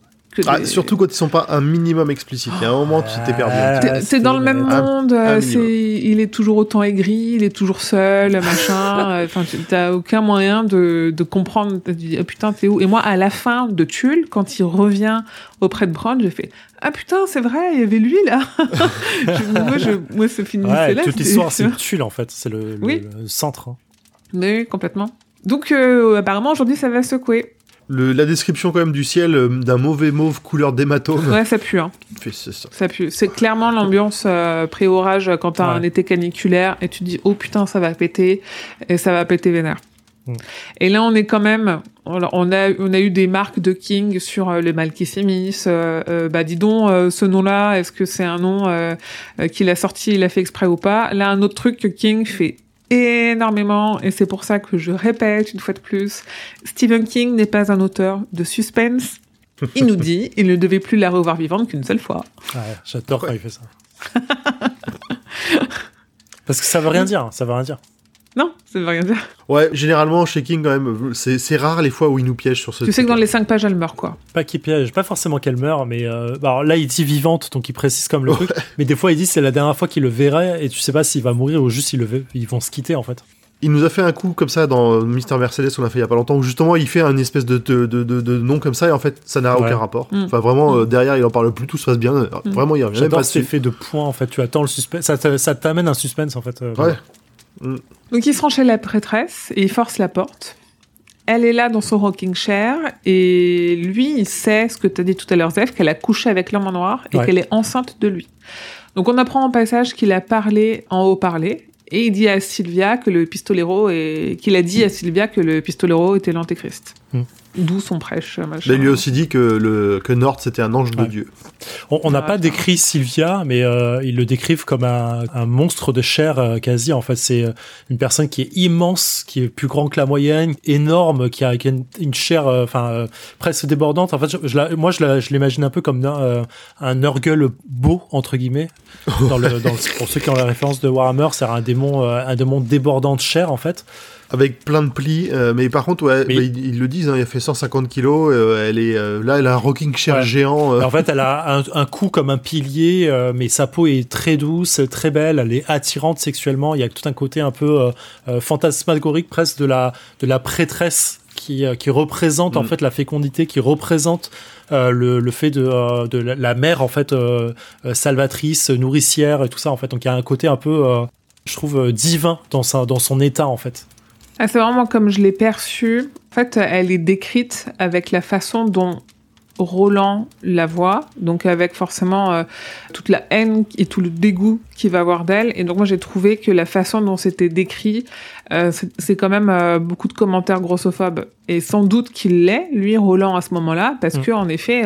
Ah, 0.46 0.64
surtout 0.64 0.96
quand 0.96 1.06
ils 1.06 1.14
sont 1.16 1.28
pas 1.28 1.46
un 1.48 1.60
minimum 1.60 2.10
explicites. 2.12 2.52
Il 2.60 2.62
y 2.62 2.66
a 2.66 2.68
un 2.70 2.72
moment, 2.78 3.02
tu 3.02 3.08
t'es 3.26 3.32
perdu. 3.32 3.52
Ah, 3.56 3.78
T'es- 3.80 4.00
T'es 4.02 4.20
dans 4.20 4.34
le 4.38 4.44
même 4.44 4.66
un- 4.68 4.82
monde, 4.82 5.12
un 5.12 5.16
euh, 5.16 5.40
c'est, 5.40 5.58
il 5.58 6.20
est 6.20 6.32
toujours 6.32 6.58
autant 6.58 6.82
aigri, 6.84 7.32
il 7.34 7.42
est 7.42 7.54
toujours 7.54 7.80
seul, 7.80 8.32
machin. 8.40 9.10
euh, 9.10 9.24
Enfin, 9.24 9.42
tu- 9.48 9.56
t'as 9.58 9.90
aucun 9.92 10.20
moyen 10.20 10.62
de, 10.62 11.12
de 11.16 11.22
comprendre. 11.24 11.80
Tu 11.84 11.92
dis, 11.94 12.18
oh 12.20 12.24
putain, 12.24 12.52
t'es 12.52 12.68
où? 12.68 12.80
Et 12.80 12.86
moi, 12.86 13.00
à 13.00 13.16
la 13.16 13.30
fin 13.30 13.66
de 13.66 13.82
Tulle, 13.84 14.26
quand 14.30 14.58
il 14.60 14.62
revient 14.64 15.22
auprès 15.60 15.86
de 15.88 15.92
Bron, 15.92 16.18
j'ai 16.20 16.30
fait, 16.30 16.52
ah 16.82 16.92
putain, 16.92 17.16
c'est 17.26 17.40
vrai, 17.40 17.74
il 17.74 17.80
y 17.80 17.82
avait 17.82 17.98
lui 17.98 18.16
là. 18.26 18.40
Je- 19.26 19.60
moi, 19.60 19.78
je, 19.78 19.90
moi, 20.14 20.28
ce 20.28 20.42
film 20.42 20.66
Ouais, 20.66 20.94
toute 21.02 21.16
l'histoire, 21.16 21.50
c'est 21.50 21.74
Tulle 21.76 22.02
en 22.02 22.10
fait. 22.10 22.30
C'est 22.30 22.48
le, 22.50 22.76
le- 22.76 22.78
Oui. 22.84 23.02
le 23.20 23.26
centre. 23.26 23.70
hein. 23.70 23.76
Mais 24.34 24.58
oui, 24.58 24.66
complètement. 24.66 25.10
Donc, 25.44 25.72
euh, 25.72 26.16
apparemment, 26.18 26.52
aujourd'hui, 26.52 26.76
ça 26.76 26.88
va 26.88 27.02
secouer. 27.02 27.54
Le- 27.88 28.12
la 28.12 28.26
description 28.26 28.70
quand 28.70 28.80
même 28.80 28.92
du 28.92 29.02
ciel 29.04 29.34
euh, 29.34 29.48
d'un 29.48 29.78
mauvais 29.78 30.10
mauve 30.10 30.42
couleur 30.42 30.72
d'hématome. 30.74 31.26
Ouais, 31.32 31.44
ça 31.46 31.56
pue, 31.58 31.80
hein. 31.80 31.90
Ça. 32.32 32.50
Ça 32.70 32.88
pue. 32.88 33.10
C'est 33.10 33.28
clairement 33.28 33.70
l'ambiance 33.70 34.24
euh, 34.26 34.66
pré-orage 34.66 35.30
quand 35.40 35.52
t'as 35.52 35.72
Ouais. 35.72 35.78
un 35.80 35.82
été 35.82 36.04
caniculaire 36.04 36.76
et 36.82 36.88
tu 36.88 36.98
te 37.00 37.04
dis 37.04 37.20
oh 37.24 37.32
putain 37.34 37.64
ça 37.66 37.80
va 37.80 37.92
péter 37.94 38.42
et 38.88 38.98
ça 38.98 39.12
va 39.12 39.24
péter 39.24 39.50
vénère. 39.50 39.78
Mm. 40.26 40.34
Et 40.80 40.88
là 40.90 41.02
on 41.02 41.14
est 41.14 41.24
quand 41.24 41.40
même 41.40 41.80
on 42.04 42.20
on 42.32 42.52
a 42.52 42.70
on 42.78 42.92
a 42.92 43.00
eu 43.00 43.10
des 43.10 43.26
marques 43.26 43.60
de 43.60 43.72
King 43.72 44.18
sur 44.20 44.50
euh, 44.50 44.60
le 44.60 44.72
mal 44.74 44.92
qui 44.92 45.06
s'immisce. 45.06 45.64
Euh, 45.66 46.02
euh, 46.08 46.28
bah 46.28 46.44
dis 46.44 46.56
donc 46.56 46.90
euh, 46.90 47.08
ce 47.10 47.24
nom-là 47.24 47.76
est-ce 47.78 47.92
que 47.92 48.04
c'est 48.04 48.24
un 48.24 48.38
nom 48.38 48.68
euh, 48.68 48.94
euh, 49.40 49.48
qu'il 49.48 49.70
a 49.70 49.76
sorti 49.76 50.12
il 50.14 50.22
a 50.24 50.28
fait 50.28 50.40
exprès 50.42 50.66
ou 50.66 50.76
pas? 50.76 51.14
Là 51.14 51.30
un 51.30 51.40
autre 51.40 51.54
truc 51.54 51.78
que 51.78 51.88
King 51.88 52.26
fait 52.26 52.56
énormément 52.90 54.00
et 54.00 54.10
c'est 54.10 54.26
pour 54.26 54.44
ça 54.44 54.58
que 54.58 54.78
je 54.78 54.92
répète 54.92 55.52
une 55.52 55.60
fois 55.60 55.74
de 55.74 55.80
plus 55.80 56.22
Stephen 56.64 57.04
King 57.04 57.34
n'est 57.34 57.46
pas 57.46 57.70
un 57.72 57.80
auteur 57.80 58.20
de 58.32 58.44
suspense. 58.44 59.18
Il 59.74 59.86
nous 59.86 59.96
dit 59.96 60.30
il 60.36 60.46
ne 60.46 60.56
devait 60.56 60.80
plus 60.80 60.96
la 60.96 61.10
revoir 61.10 61.36
vivante 61.36 61.68
qu'une 61.68 61.84
seule 61.84 61.98
fois. 61.98 62.24
Ouais, 62.54 62.60
J'adore 62.84 63.20
quand 63.20 63.32
il 63.32 63.38
fait 63.38 63.50
ça. 63.50 63.62
Parce 66.46 66.60
que 66.60 66.66
ça 66.66 66.80
veut 66.80 66.88
rien 66.88 67.04
dire. 67.04 67.28
Ça 67.32 67.44
veut 67.44 67.52
rien 67.52 67.62
dire. 67.62 67.78
Non, 68.36 68.52
ça 68.70 68.78
veut 68.78 68.86
rien 68.86 69.00
dire. 69.02 69.16
Ouais, 69.48 69.68
généralement, 69.72 70.24
chez 70.26 70.42
King, 70.42 70.62
quand 70.62 70.70
même, 70.70 71.12
c'est 71.14 71.56
rare 71.56 71.82
les 71.82 71.90
fois 71.90 72.08
où 72.08 72.18
il 72.18 72.24
nous 72.24 72.34
piège 72.34 72.60
sur 72.60 72.72
ce 72.74 72.84
Tu 72.84 72.92
sais 72.92 73.02
que 73.02 73.08
dans 73.08 73.14
les 73.16 73.26
cinq 73.26 73.46
pages, 73.48 73.64
elle 73.64 73.74
meurt, 73.74 73.96
quoi. 73.96 74.16
Pas 74.32 74.44
qu'il 74.44 74.60
piège, 74.60 74.92
pas 74.92 75.02
forcément 75.02 75.38
qu'elle 75.38 75.56
meurt, 75.56 75.86
mais 75.88 76.04
euh, 76.04 76.36
alors 76.42 76.62
là 76.62 76.76
il 76.76 76.86
dit 76.86 77.04
vivante, 77.04 77.50
donc 77.52 77.68
il 77.68 77.72
précise 77.72 78.06
comme 78.06 78.24
le 78.26 78.32
truc. 78.32 78.50
Mais 78.76 78.84
des 78.84 78.94
fois 78.96 79.10
il 79.12 79.16
dit 79.16 79.26
c'est 79.26 79.40
la 79.40 79.50
dernière 79.50 79.76
fois 79.76 79.88
qu'il 79.88 80.02
le 80.04 80.08
verrait 80.10 80.64
et 80.64 80.68
tu 80.68 80.78
sais 80.78 80.92
pas 80.92 81.02
s'il 81.04 81.22
va 81.22 81.32
mourir 81.32 81.62
ou 81.62 81.70
juste 81.70 81.92
il 81.94 82.00
le 82.00 82.24
ils 82.34 82.46
vont 82.46 82.60
se 82.60 82.70
quitter 82.70 82.94
en 82.94 83.02
fait. 83.02 83.24
Il 83.60 83.72
nous 83.72 83.82
a 83.84 83.88
fait 83.90 84.02
un 84.02 84.12
coup 84.12 84.34
comme 84.34 84.48
ça 84.50 84.68
dans 84.68 85.00
Mister 85.02 85.36
Mercedes, 85.36 85.70
on 85.78 85.82
l'a 85.82 85.90
fait 85.90 85.98
il 85.98 86.02
y 86.02 86.04
a 86.04 86.08
pas 86.08 86.14
longtemps, 86.14 86.36
où 86.36 86.42
justement 86.44 86.76
il 86.76 86.86
fait 86.86 87.00
un 87.00 87.16
espèce 87.16 87.44
de, 87.44 87.58
de, 87.58 87.86
de, 87.86 88.04
de- 88.04 88.20
de 88.20 88.38
nom 88.38 88.60
comme 88.60 88.74
ça 88.74 88.86
et 88.86 88.92
en 88.92 89.00
fait 89.00 89.20
ça 89.24 89.40
n'a 89.40 89.58
Ouais. 89.58 89.66
aucun 89.66 89.78
rapport. 89.78 90.06
Mm. 90.12 90.24
Enfin 90.26 90.38
vraiment, 90.38 90.76
euh, 90.76 90.84
derrière 90.86 91.16
il 91.16 91.24
en 91.24 91.30
parle 91.30 91.52
plus, 91.52 91.66
tout 91.66 91.76
se 91.78 91.86
passe 91.86 91.98
bien. 91.98 92.14
Alors, 92.14 92.42
Mm. 92.44 92.50
Vraiment, 92.50 92.76
il 92.76 92.84
revient 92.84 92.94
même 93.00 93.04
J'adore 93.06 93.18
pas 93.20 93.24
cet 93.24 93.42
effet 93.42 93.58
de 93.58 93.70
point 93.70 94.04
en 94.04 94.12
fait. 94.12 94.28
Tu 94.28 94.40
attends 94.42 94.62
le 94.62 94.68
suspense, 94.68 95.10
ça 95.38 95.54
t'amène 95.56 95.88
un 95.88 95.94
suspense 95.94 96.36
en 96.36 96.42
fait. 96.42 96.62
euh, 96.62 96.72
Ouais. 96.76 96.94
Donc, 97.60 98.26
il 98.26 98.34
chez 98.48 98.64
la 98.64 98.78
prêtresse 98.78 99.52
et 99.56 99.62
il 99.62 99.70
force 99.70 99.98
la 99.98 100.08
porte. 100.08 100.56
Elle 101.26 101.44
est 101.44 101.52
là 101.52 101.68
dans 101.68 101.82
son 101.82 101.98
rocking 101.98 102.34
chair 102.34 102.78
et 103.04 103.76
lui, 103.76 104.14
il 104.18 104.26
sait 104.26 104.68
ce 104.68 104.78
que 104.78 104.88
tu 104.88 105.00
as 105.02 105.04
dit 105.04 105.14
tout 105.14 105.26
à 105.28 105.36
l'heure, 105.36 105.50
Zef, 105.50 105.74
qu'elle 105.74 105.88
a 105.88 105.94
couché 105.94 106.30
avec 106.30 106.52
l'homme 106.52 106.66
en 106.66 106.72
noir 106.72 107.06
et 107.12 107.18
Ouais. 107.18 107.26
qu'elle 107.26 107.38
est 107.38 107.48
enceinte 107.50 107.96
de 108.00 108.08
lui. 108.08 108.28
Donc, 108.96 109.08
on 109.08 109.18
apprend 109.18 109.44
en 109.44 109.50
passage 109.50 109.92
qu'il 109.94 110.10
a 110.12 110.22
parlé 110.22 110.86
en 110.88 111.04
haut-parlé 111.04 111.68
et 111.90 112.06
il 112.06 112.12
dit 112.12 112.28
à 112.28 112.40
Sylvia 112.40 112.96
que 112.96 113.10
le 113.10 113.26
pistolero 113.26 113.90
est... 113.90 114.38
qu'il 114.40 114.56
a 114.56 114.62
dit 114.62 114.84
à 114.84 114.88
Sylvia 114.88 115.28
que 115.28 115.40
le 115.40 115.60
pistolero 115.60 116.16
était 116.16 116.32
l'antéchrist. 116.32 116.94
Mm. 117.12 117.22
D'où 117.58 117.80
son 117.80 117.98
prêche, 117.98 118.38
machin. 118.38 118.70
Mais 118.70 118.76
il 118.76 118.80
lui 118.82 118.88
a 118.88 118.92
aussi 118.92 119.10
dit 119.12 119.28
que, 119.28 119.36
le, 119.38 120.00
que 120.02 120.12
Nord 120.12 120.40
c'était 120.40 120.62
un 120.62 120.72
ange 120.74 120.92
de. 120.92 121.04
Dieu. 121.06 121.28
On 121.90 122.00
on 122.04 122.10
n'a 122.12 122.18
Ah, 122.20 122.22
pas 122.22 122.38
décrit 122.38 122.78
Sylvia, 122.78 123.42
mais 123.44 123.62
euh, 123.64 124.00
ils 124.04 124.14
le 124.16 124.24
décrivent 124.24 124.64
comme 124.64 124.84
un, 124.84 125.24
un 125.34 125.44
monstre 125.46 125.92
de 125.92 126.00
chair 126.00 126.38
euh, 126.38 126.58
quasi. 126.58 126.92
En 126.92 127.00
fait, 127.02 127.16
c'est 127.16 127.44
euh, 127.44 127.52
une 127.90 127.98
personne 127.98 128.28
qui 128.28 128.42
est 128.42 128.50
immense, 128.56 129.24
qui 129.26 129.42
est 129.42 129.48
plus 129.48 129.66
grand 129.66 129.88
que 129.88 129.98
la 129.98 130.06
moyenne, 130.06 130.54
énorme, 130.64 131.30
qui 131.30 131.44
a, 131.44 131.56
qui 131.56 131.66
a 131.68 131.70
une, 131.72 131.84
une 131.98 132.14
chair, 132.14 132.46
euh, 132.46 132.62
enfin 132.64 132.86
euh, 132.90 133.06
presque 133.38 133.66
débordante. 133.66 134.14
En 134.14 134.18
fait, 134.18 134.28
je, 134.28 134.36
je 134.46 134.56
la- 134.56 134.76
moi, 134.76 134.90
je 134.92 135.04
la- 135.04 135.18
je 135.20 135.30
l'imagine 135.30 135.64
un 135.64 135.70
peu 135.70 135.80
comme 135.80 136.04
un, 136.06 136.20
euh, 136.20 136.44
un 136.80 136.94
Nurgle 136.94 137.50
beau 137.68 138.02
entre 138.12 138.36
guillemets. 138.36 138.68
Dans 139.28 139.38
le, 139.38 139.48
dans 139.60 139.72
le- 139.72 139.98
pour 139.98 140.08
ceux 140.08 140.20
qui 140.20 140.30
ont 140.30 140.34
la 140.34 140.44
référence 140.44 140.80
de 140.80 140.88
Warhammer, 140.88 141.28
c'est 141.32 141.44
un 141.44 141.60
démon, 141.60 142.04
euh, 142.04 142.22
un 142.24 142.36
démon 142.36 142.60
débordant 142.60 143.16
de 143.16 143.20
chair 143.20 143.50
en 143.50 143.56
fait. 143.56 143.84
Avec 144.30 144.62
plein 144.62 144.82
de 144.82 144.90
plis, 144.90 145.30
euh, 145.32 145.54
mais 145.54 145.70
par 145.70 145.86
contre, 145.86 146.04
ouais, 146.04 146.24
Mais- 146.28 146.34
bah, 146.36 146.42
ils, 146.42 146.66
ils 146.74 146.78
le 146.78 146.86
disent, 146.86 147.08
hein, 147.08 147.14
il 147.16 147.22
a 147.22 147.26
fait 147.26 147.40
150 147.40 147.88
kilos, 147.88 148.30
euh, 148.34 148.68
elle 148.68 148.78
est, 148.78 148.94
euh, 148.94 149.22
là 149.24 149.38
elle 149.38 149.46
a 149.46 149.54
un 149.54 149.56
rocking 149.56 149.96
chair 149.96 150.16
Ouais. 150.16 150.22
géant. 150.22 150.74
euh, 150.74 150.82
en 150.82 150.90
fait, 150.90 151.08
elle 151.08 151.20
a 151.20 151.56
un, 151.58 151.64
un 151.72 151.86
cou 151.86 152.10
comme 152.10 152.28
un 152.28 152.36
pilier, 152.36 153.06
euh, 153.08 153.32
mais 153.34 153.48
sa 153.48 153.66
peau 153.66 153.86
est 153.86 154.06
très 154.06 154.36
douce, 154.36 154.82
très 154.90 155.10
belle. 155.10 155.38
Elle 155.38 155.54
est 155.54 155.64
attirante 155.66 156.18
sexuellement. 156.18 156.74
Il 156.74 156.82
y 156.82 156.84
a 156.84 156.90
tout 156.90 157.08
un 157.08 157.14
côté 157.14 157.40
un 157.40 157.50
peu 157.52 157.90
euh, 158.28 158.40
fantasmagorique 158.40 159.30
presque 159.30 159.58
de 159.58 159.64
la 159.64 159.94
de 160.20 160.26
la 160.26 160.38
prêtresse 160.38 161.20
qui 161.34 161.64
euh, 161.64 161.74
qui 161.74 161.88
représente 161.88 162.58
en 162.58 162.64
Mm. 162.64 162.68
fait 162.68 162.80
la 162.82 162.90
fécondité, 162.90 163.46
qui 163.46 163.60
représente 163.60 164.30
euh, 164.72 164.90
le, 164.90 165.20
le 165.20 165.30
fait 165.30 165.50
de 165.50 165.64
euh, 165.66 166.06
de 166.06 166.18
la, 166.18 166.54
mère 166.54 166.82
en 166.82 166.88
fait 166.88 167.14
euh, 167.14 167.54
salvatrice, 167.94 168.68
nourricière 168.70 169.42
et 169.44 169.48
tout 169.48 169.58
ça 169.58 169.70
en 169.70 169.76
fait. 169.78 169.88
Donc 169.90 170.04
il 170.04 170.08
y 170.08 170.10
a 170.10 170.14
un 170.14 170.22
côté 170.22 170.48
un 170.48 170.56
peu 170.56 170.84
euh, 170.84 171.06
je 171.46 171.54
trouve 171.54 171.92
divin 171.92 172.38
dans 172.50 172.62
sa 172.62 172.84
dans 172.84 172.98
son 172.98 173.20
état 173.20 173.46
en 173.46 173.56
fait. 173.56 173.86
Ah, 174.38 174.48
c'est 174.48 174.58
vraiment 174.58 174.86
comme 174.86 175.08
je 175.08 175.20
l'ai 175.20 175.32
perçue. 175.32 176.10
En 176.30 176.34
fait, 176.34 176.56
elle 176.56 176.90
est 176.92 176.98
décrite 176.98 177.66
avec 177.78 178.10
la 178.10 178.20
façon 178.20 178.64
dont 178.64 179.00
Roland 179.58 180.28
la 180.42 180.66
voit, 180.66 181.00
donc 181.16 181.44
avec 181.44 181.74
forcément 181.74 182.32
euh, 182.32 182.44
toute 182.92 183.08
la 183.08 183.24
haine 183.30 183.64
et 183.76 183.86
tout 183.86 184.00
le 184.00 184.10
dégoût 184.10 184.60
qu'il 184.76 184.90
va 184.90 185.00
avoir 185.00 185.24
d'elle. 185.24 185.52
Et 185.56 185.64
donc 185.64 185.78
moi 185.78 185.86
j'ai 185.86 185.98
trouvé 185.98 186.36
que 186.36 186.52
la 186.52 186.64
façon 186.64 187.00
dont 187.00 187.16
c'était 187.16 187.48
décrit, 187.48 188.04
euh, 188.52 188.70
c'est 188.98 189.16
quand 189.16 189.28
même 189.28 189.50
euh, 189.50 189.78
beaucoup 189.78 190.06
de 190.06 190.12
commentaires 190.12 190.60
grossophobes. 190.60 191.26
Et 191.48 191.60
sans 191.60 191.82
doute 191.82 192.10
qu'il 192.10 192.44
l'est, 192.44 192.68
lui 192.72 192.96
Roland 192.96 193.34
à 193.34 193.40
ce 193.40 193.52
moment-là, 193.54 193.96
parce 194.00 194.14
Mm. 194.16 194.22
que 194.22 194.32
en 194.32 194.48
effet, 194.48 194.82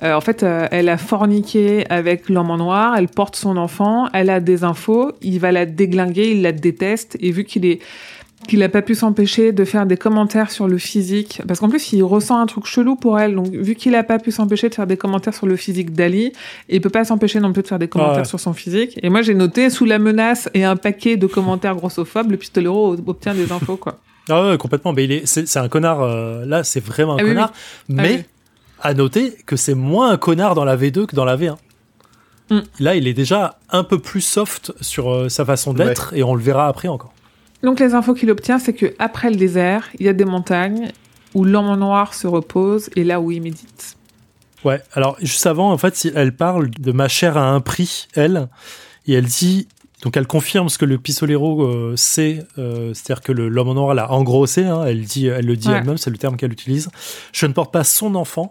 en 0.00 0.20
fait, 0.20 0.44
elle 0.44 0.88
a 0.88 0.96
forniqué 0.96 1.84
avec 1.90 2.28
l'homme 2.28 2.50
en 2.50 2.56
noir, 2.56 2.94
elle 2.96 3.08
porte 3.08 3.34
son 3.34 3.56
enfant, 3.56 4.08
elle 4.12 4.30
a 4.30 4.38
des 4.38 4.62
infos, 4.62 5.10
il 5.22 5.40
va 5.40 5.50
la 5.50 5.66
déglinguer, 5.66 6.30
il 6.30 6.42
la 6.42 6.52
déteste, 6.52 7.16
et 7.20 7.32
vu 7.32 7.44
qu'il 7.44 7.64
est 7.64 7.80
qu'il 8.48 8.62
a 8.62 8.68
pas 8.68 8.82
pu 8.82 8.94
s'empêcher 8.94 9.52
de 9.52 9.64
faire 9.64 9.86
des 9.86 9.96
commentaires 9.96 10.50
sur 10.50 10.68
le 10.68 10.78
physique, 10.78 11.40
parce 11.46 11.60
qu'en 11.60 11.68
plus 11.68 11.92
il 11.92 12.02
ressent 12.02 12.38
un 12.38 12.46
truc 12.46 12.66
chelou 12.66 12.96
pour 12.96 13.18
elle, 13.18 13.34
donc 13.34 13.48
vu 13.48 13.74
qu'il 13.74 13.94
a 13.94 14.02
pas 14.02 14.18
pu 14.18 14.30
s'empêcher 14.30 14.68
de 14.68 14.74
faire 14.74 14.86
des 14.86 14.96
commentaires 14.96 15.34
sur 15.34 15.46
le 15.46 15.56
physique 15.56 15.92
d'Ali, 15.92 16.32
il 16.68 16.80
peut 16.80 16.90
pas 16.90 17.04
s'empêcher 17.04 17.40
non 17.40 17.52
plus 17.52 17.62
de 17.62 17.68
faire 17.68 17.78
des 17.78 17.88
commentaires 17.88 18.18
Ouais. 18.18 18.24
sur 18.24 18.40
son 18.40 18.52
physique. 18.52 18.98
Et 19.02 19.08
moi 19.10 19.22
j'ai 19.22 19.34
noté 19.34 19.70
sous 19.70 19.84
la 19.84 19.98
menace 19.98 20.48
et 20.54 20.64
un 20.64 20.76
paquet 20.76 21.16
de 21.16 21.26
commentaires 21.26 21.74
grossophobes, 21.76 22.30
le 22.30 22.36
pistolero 22.36 22.96
obtient 23.06 23.34
des 23.34 23.50
infos 23.52 23.76
quoi. 23.76 23.98
Ah 24.28 24.50
ouais, 24.50 24.56
complètement. 24.56 24.92
Mais 24.92 25.02
il 25.04 25.10
est 25.12 25.26
c'est 25.26 25.48
c'est 25.48 25.58
un 25.58 25.68
connard. 25.68 26.00
euh, 26.02 26.46
là, 26.46 26.62
c'est 26.62 26.78
vraiment 26.84 27.14
un 27.14 27.18
Ah 27.18 27.22
oui, 27.24 27.28
connard. 27.30 27.52
Mais 27.88 28.14
oui. 28.18 28.22
à 28.80 28.94
noter 28.94 29.32
que 29.46 29.56
c'est 29.56 29.74
moins 29.74 30.10
un 30.12 30.16
connard 30.16 30.54
dans 30.54 30.64
la 30.64 30.76
V2 30.76 31.06
que 31.06 31.16
dans 31.16 31.24
la 31.24 31.36
V1. 31.36 31.56
Mm. 32.50 32.58
Là, 32.78 32.94
il 32.94 33.08
est 33.08 33.14
déjà 33.14 33.58
un 33.70 33.82
peu 33.82 33.98
plus 33.98 34.20
soft 34.20 34.72
sur 34.80 35.10
euh, 35.12 35.28
sa 35.28 35.44
façon 35.44 35.72
d'être 35.74 36.12
et 36.14 36.22
on 36.22 36.36
le 36.36 36.40
verra 36.42 36.68
après 36.68 36.86
encore. 36.86 37.12
Donc 37.62 37.80
les 37.80 37.94
infos 37.94 38.14
qu'il 38.14 38.30
obtient, 38.30 38.58
c'est 38.58 38.72
que 38.72 38.94
après 38.98 39.30
le 39.30 39.36
désert, 39.36 39.88
il 39.98 40.06
y 40.06 40.08
a 40.08 40.12
des 40.12 40.24
montagnes 40.24 40.90
où 41.34 41.44
l'homme 41.44 41.68
en 41.68 41.76
noir 41.76 42.14
se 42.14 42.26
repose 42.26 42.90
et 42.96 43.04
là 43.04 43.20
où 43.20 43.30
il 43.30 43.42
médite. 43.42 43.96
Ouais. 44.64 44.80
Alors 44.92 45.16
juste 45.20 45.46
avant, 45.46 45.72
en 45.72 45.78
fait, 45.78 46.08
elle 46.14 46.36
parle 46.36 46.70
de 46.70 46.92
ma 46.92 47.08
chair 47.08 47.36
à 47.36 47.48
un 47.48 47.60
prix, 47.60 48.08
elle, 48.14 48.48
et 49.06 49.14
elle 49.14 49.26
dit. 49.26 49.68
Donc 50.02 50.16
elle 50.16 50.26
confirme 50.26 50.68
ce 50.68 50.78
que 50.78 50.84
le 50.84 50.98
pistolero 50.98 51.62
euh, 51.62 51.94
sait, 51.96 52.44
euh, 52.58 52.92
c'est-à-dire 52.92 53.22
que 53.22 53.30
l'homme 53.30 53.68
en 53.68 53.74
noir 53.74 53.94
l'a 53.94 54.10
engrossé. 54.10 54.64
Hein, 54.64 54.82
elle 54.84 55.02
dit, 55.02 55.28
elle 55.28 55.46
le 55.46 55.56
dit 55.56 55.68
Ouais. 55.68 55.76
elle-même, 55.76 55.96
c'est 55.96 56.10
le 56.10 56.18
terme 56.18 56.36
qu'elle 56.36 56.52
utilise. 56.52 56.90
Je 57.32 57.46
ne 57.46 57.52
porte 57.52 57.72
pas 57.72 57.84
son 57.84 58.16
enfant, 58.16 58.50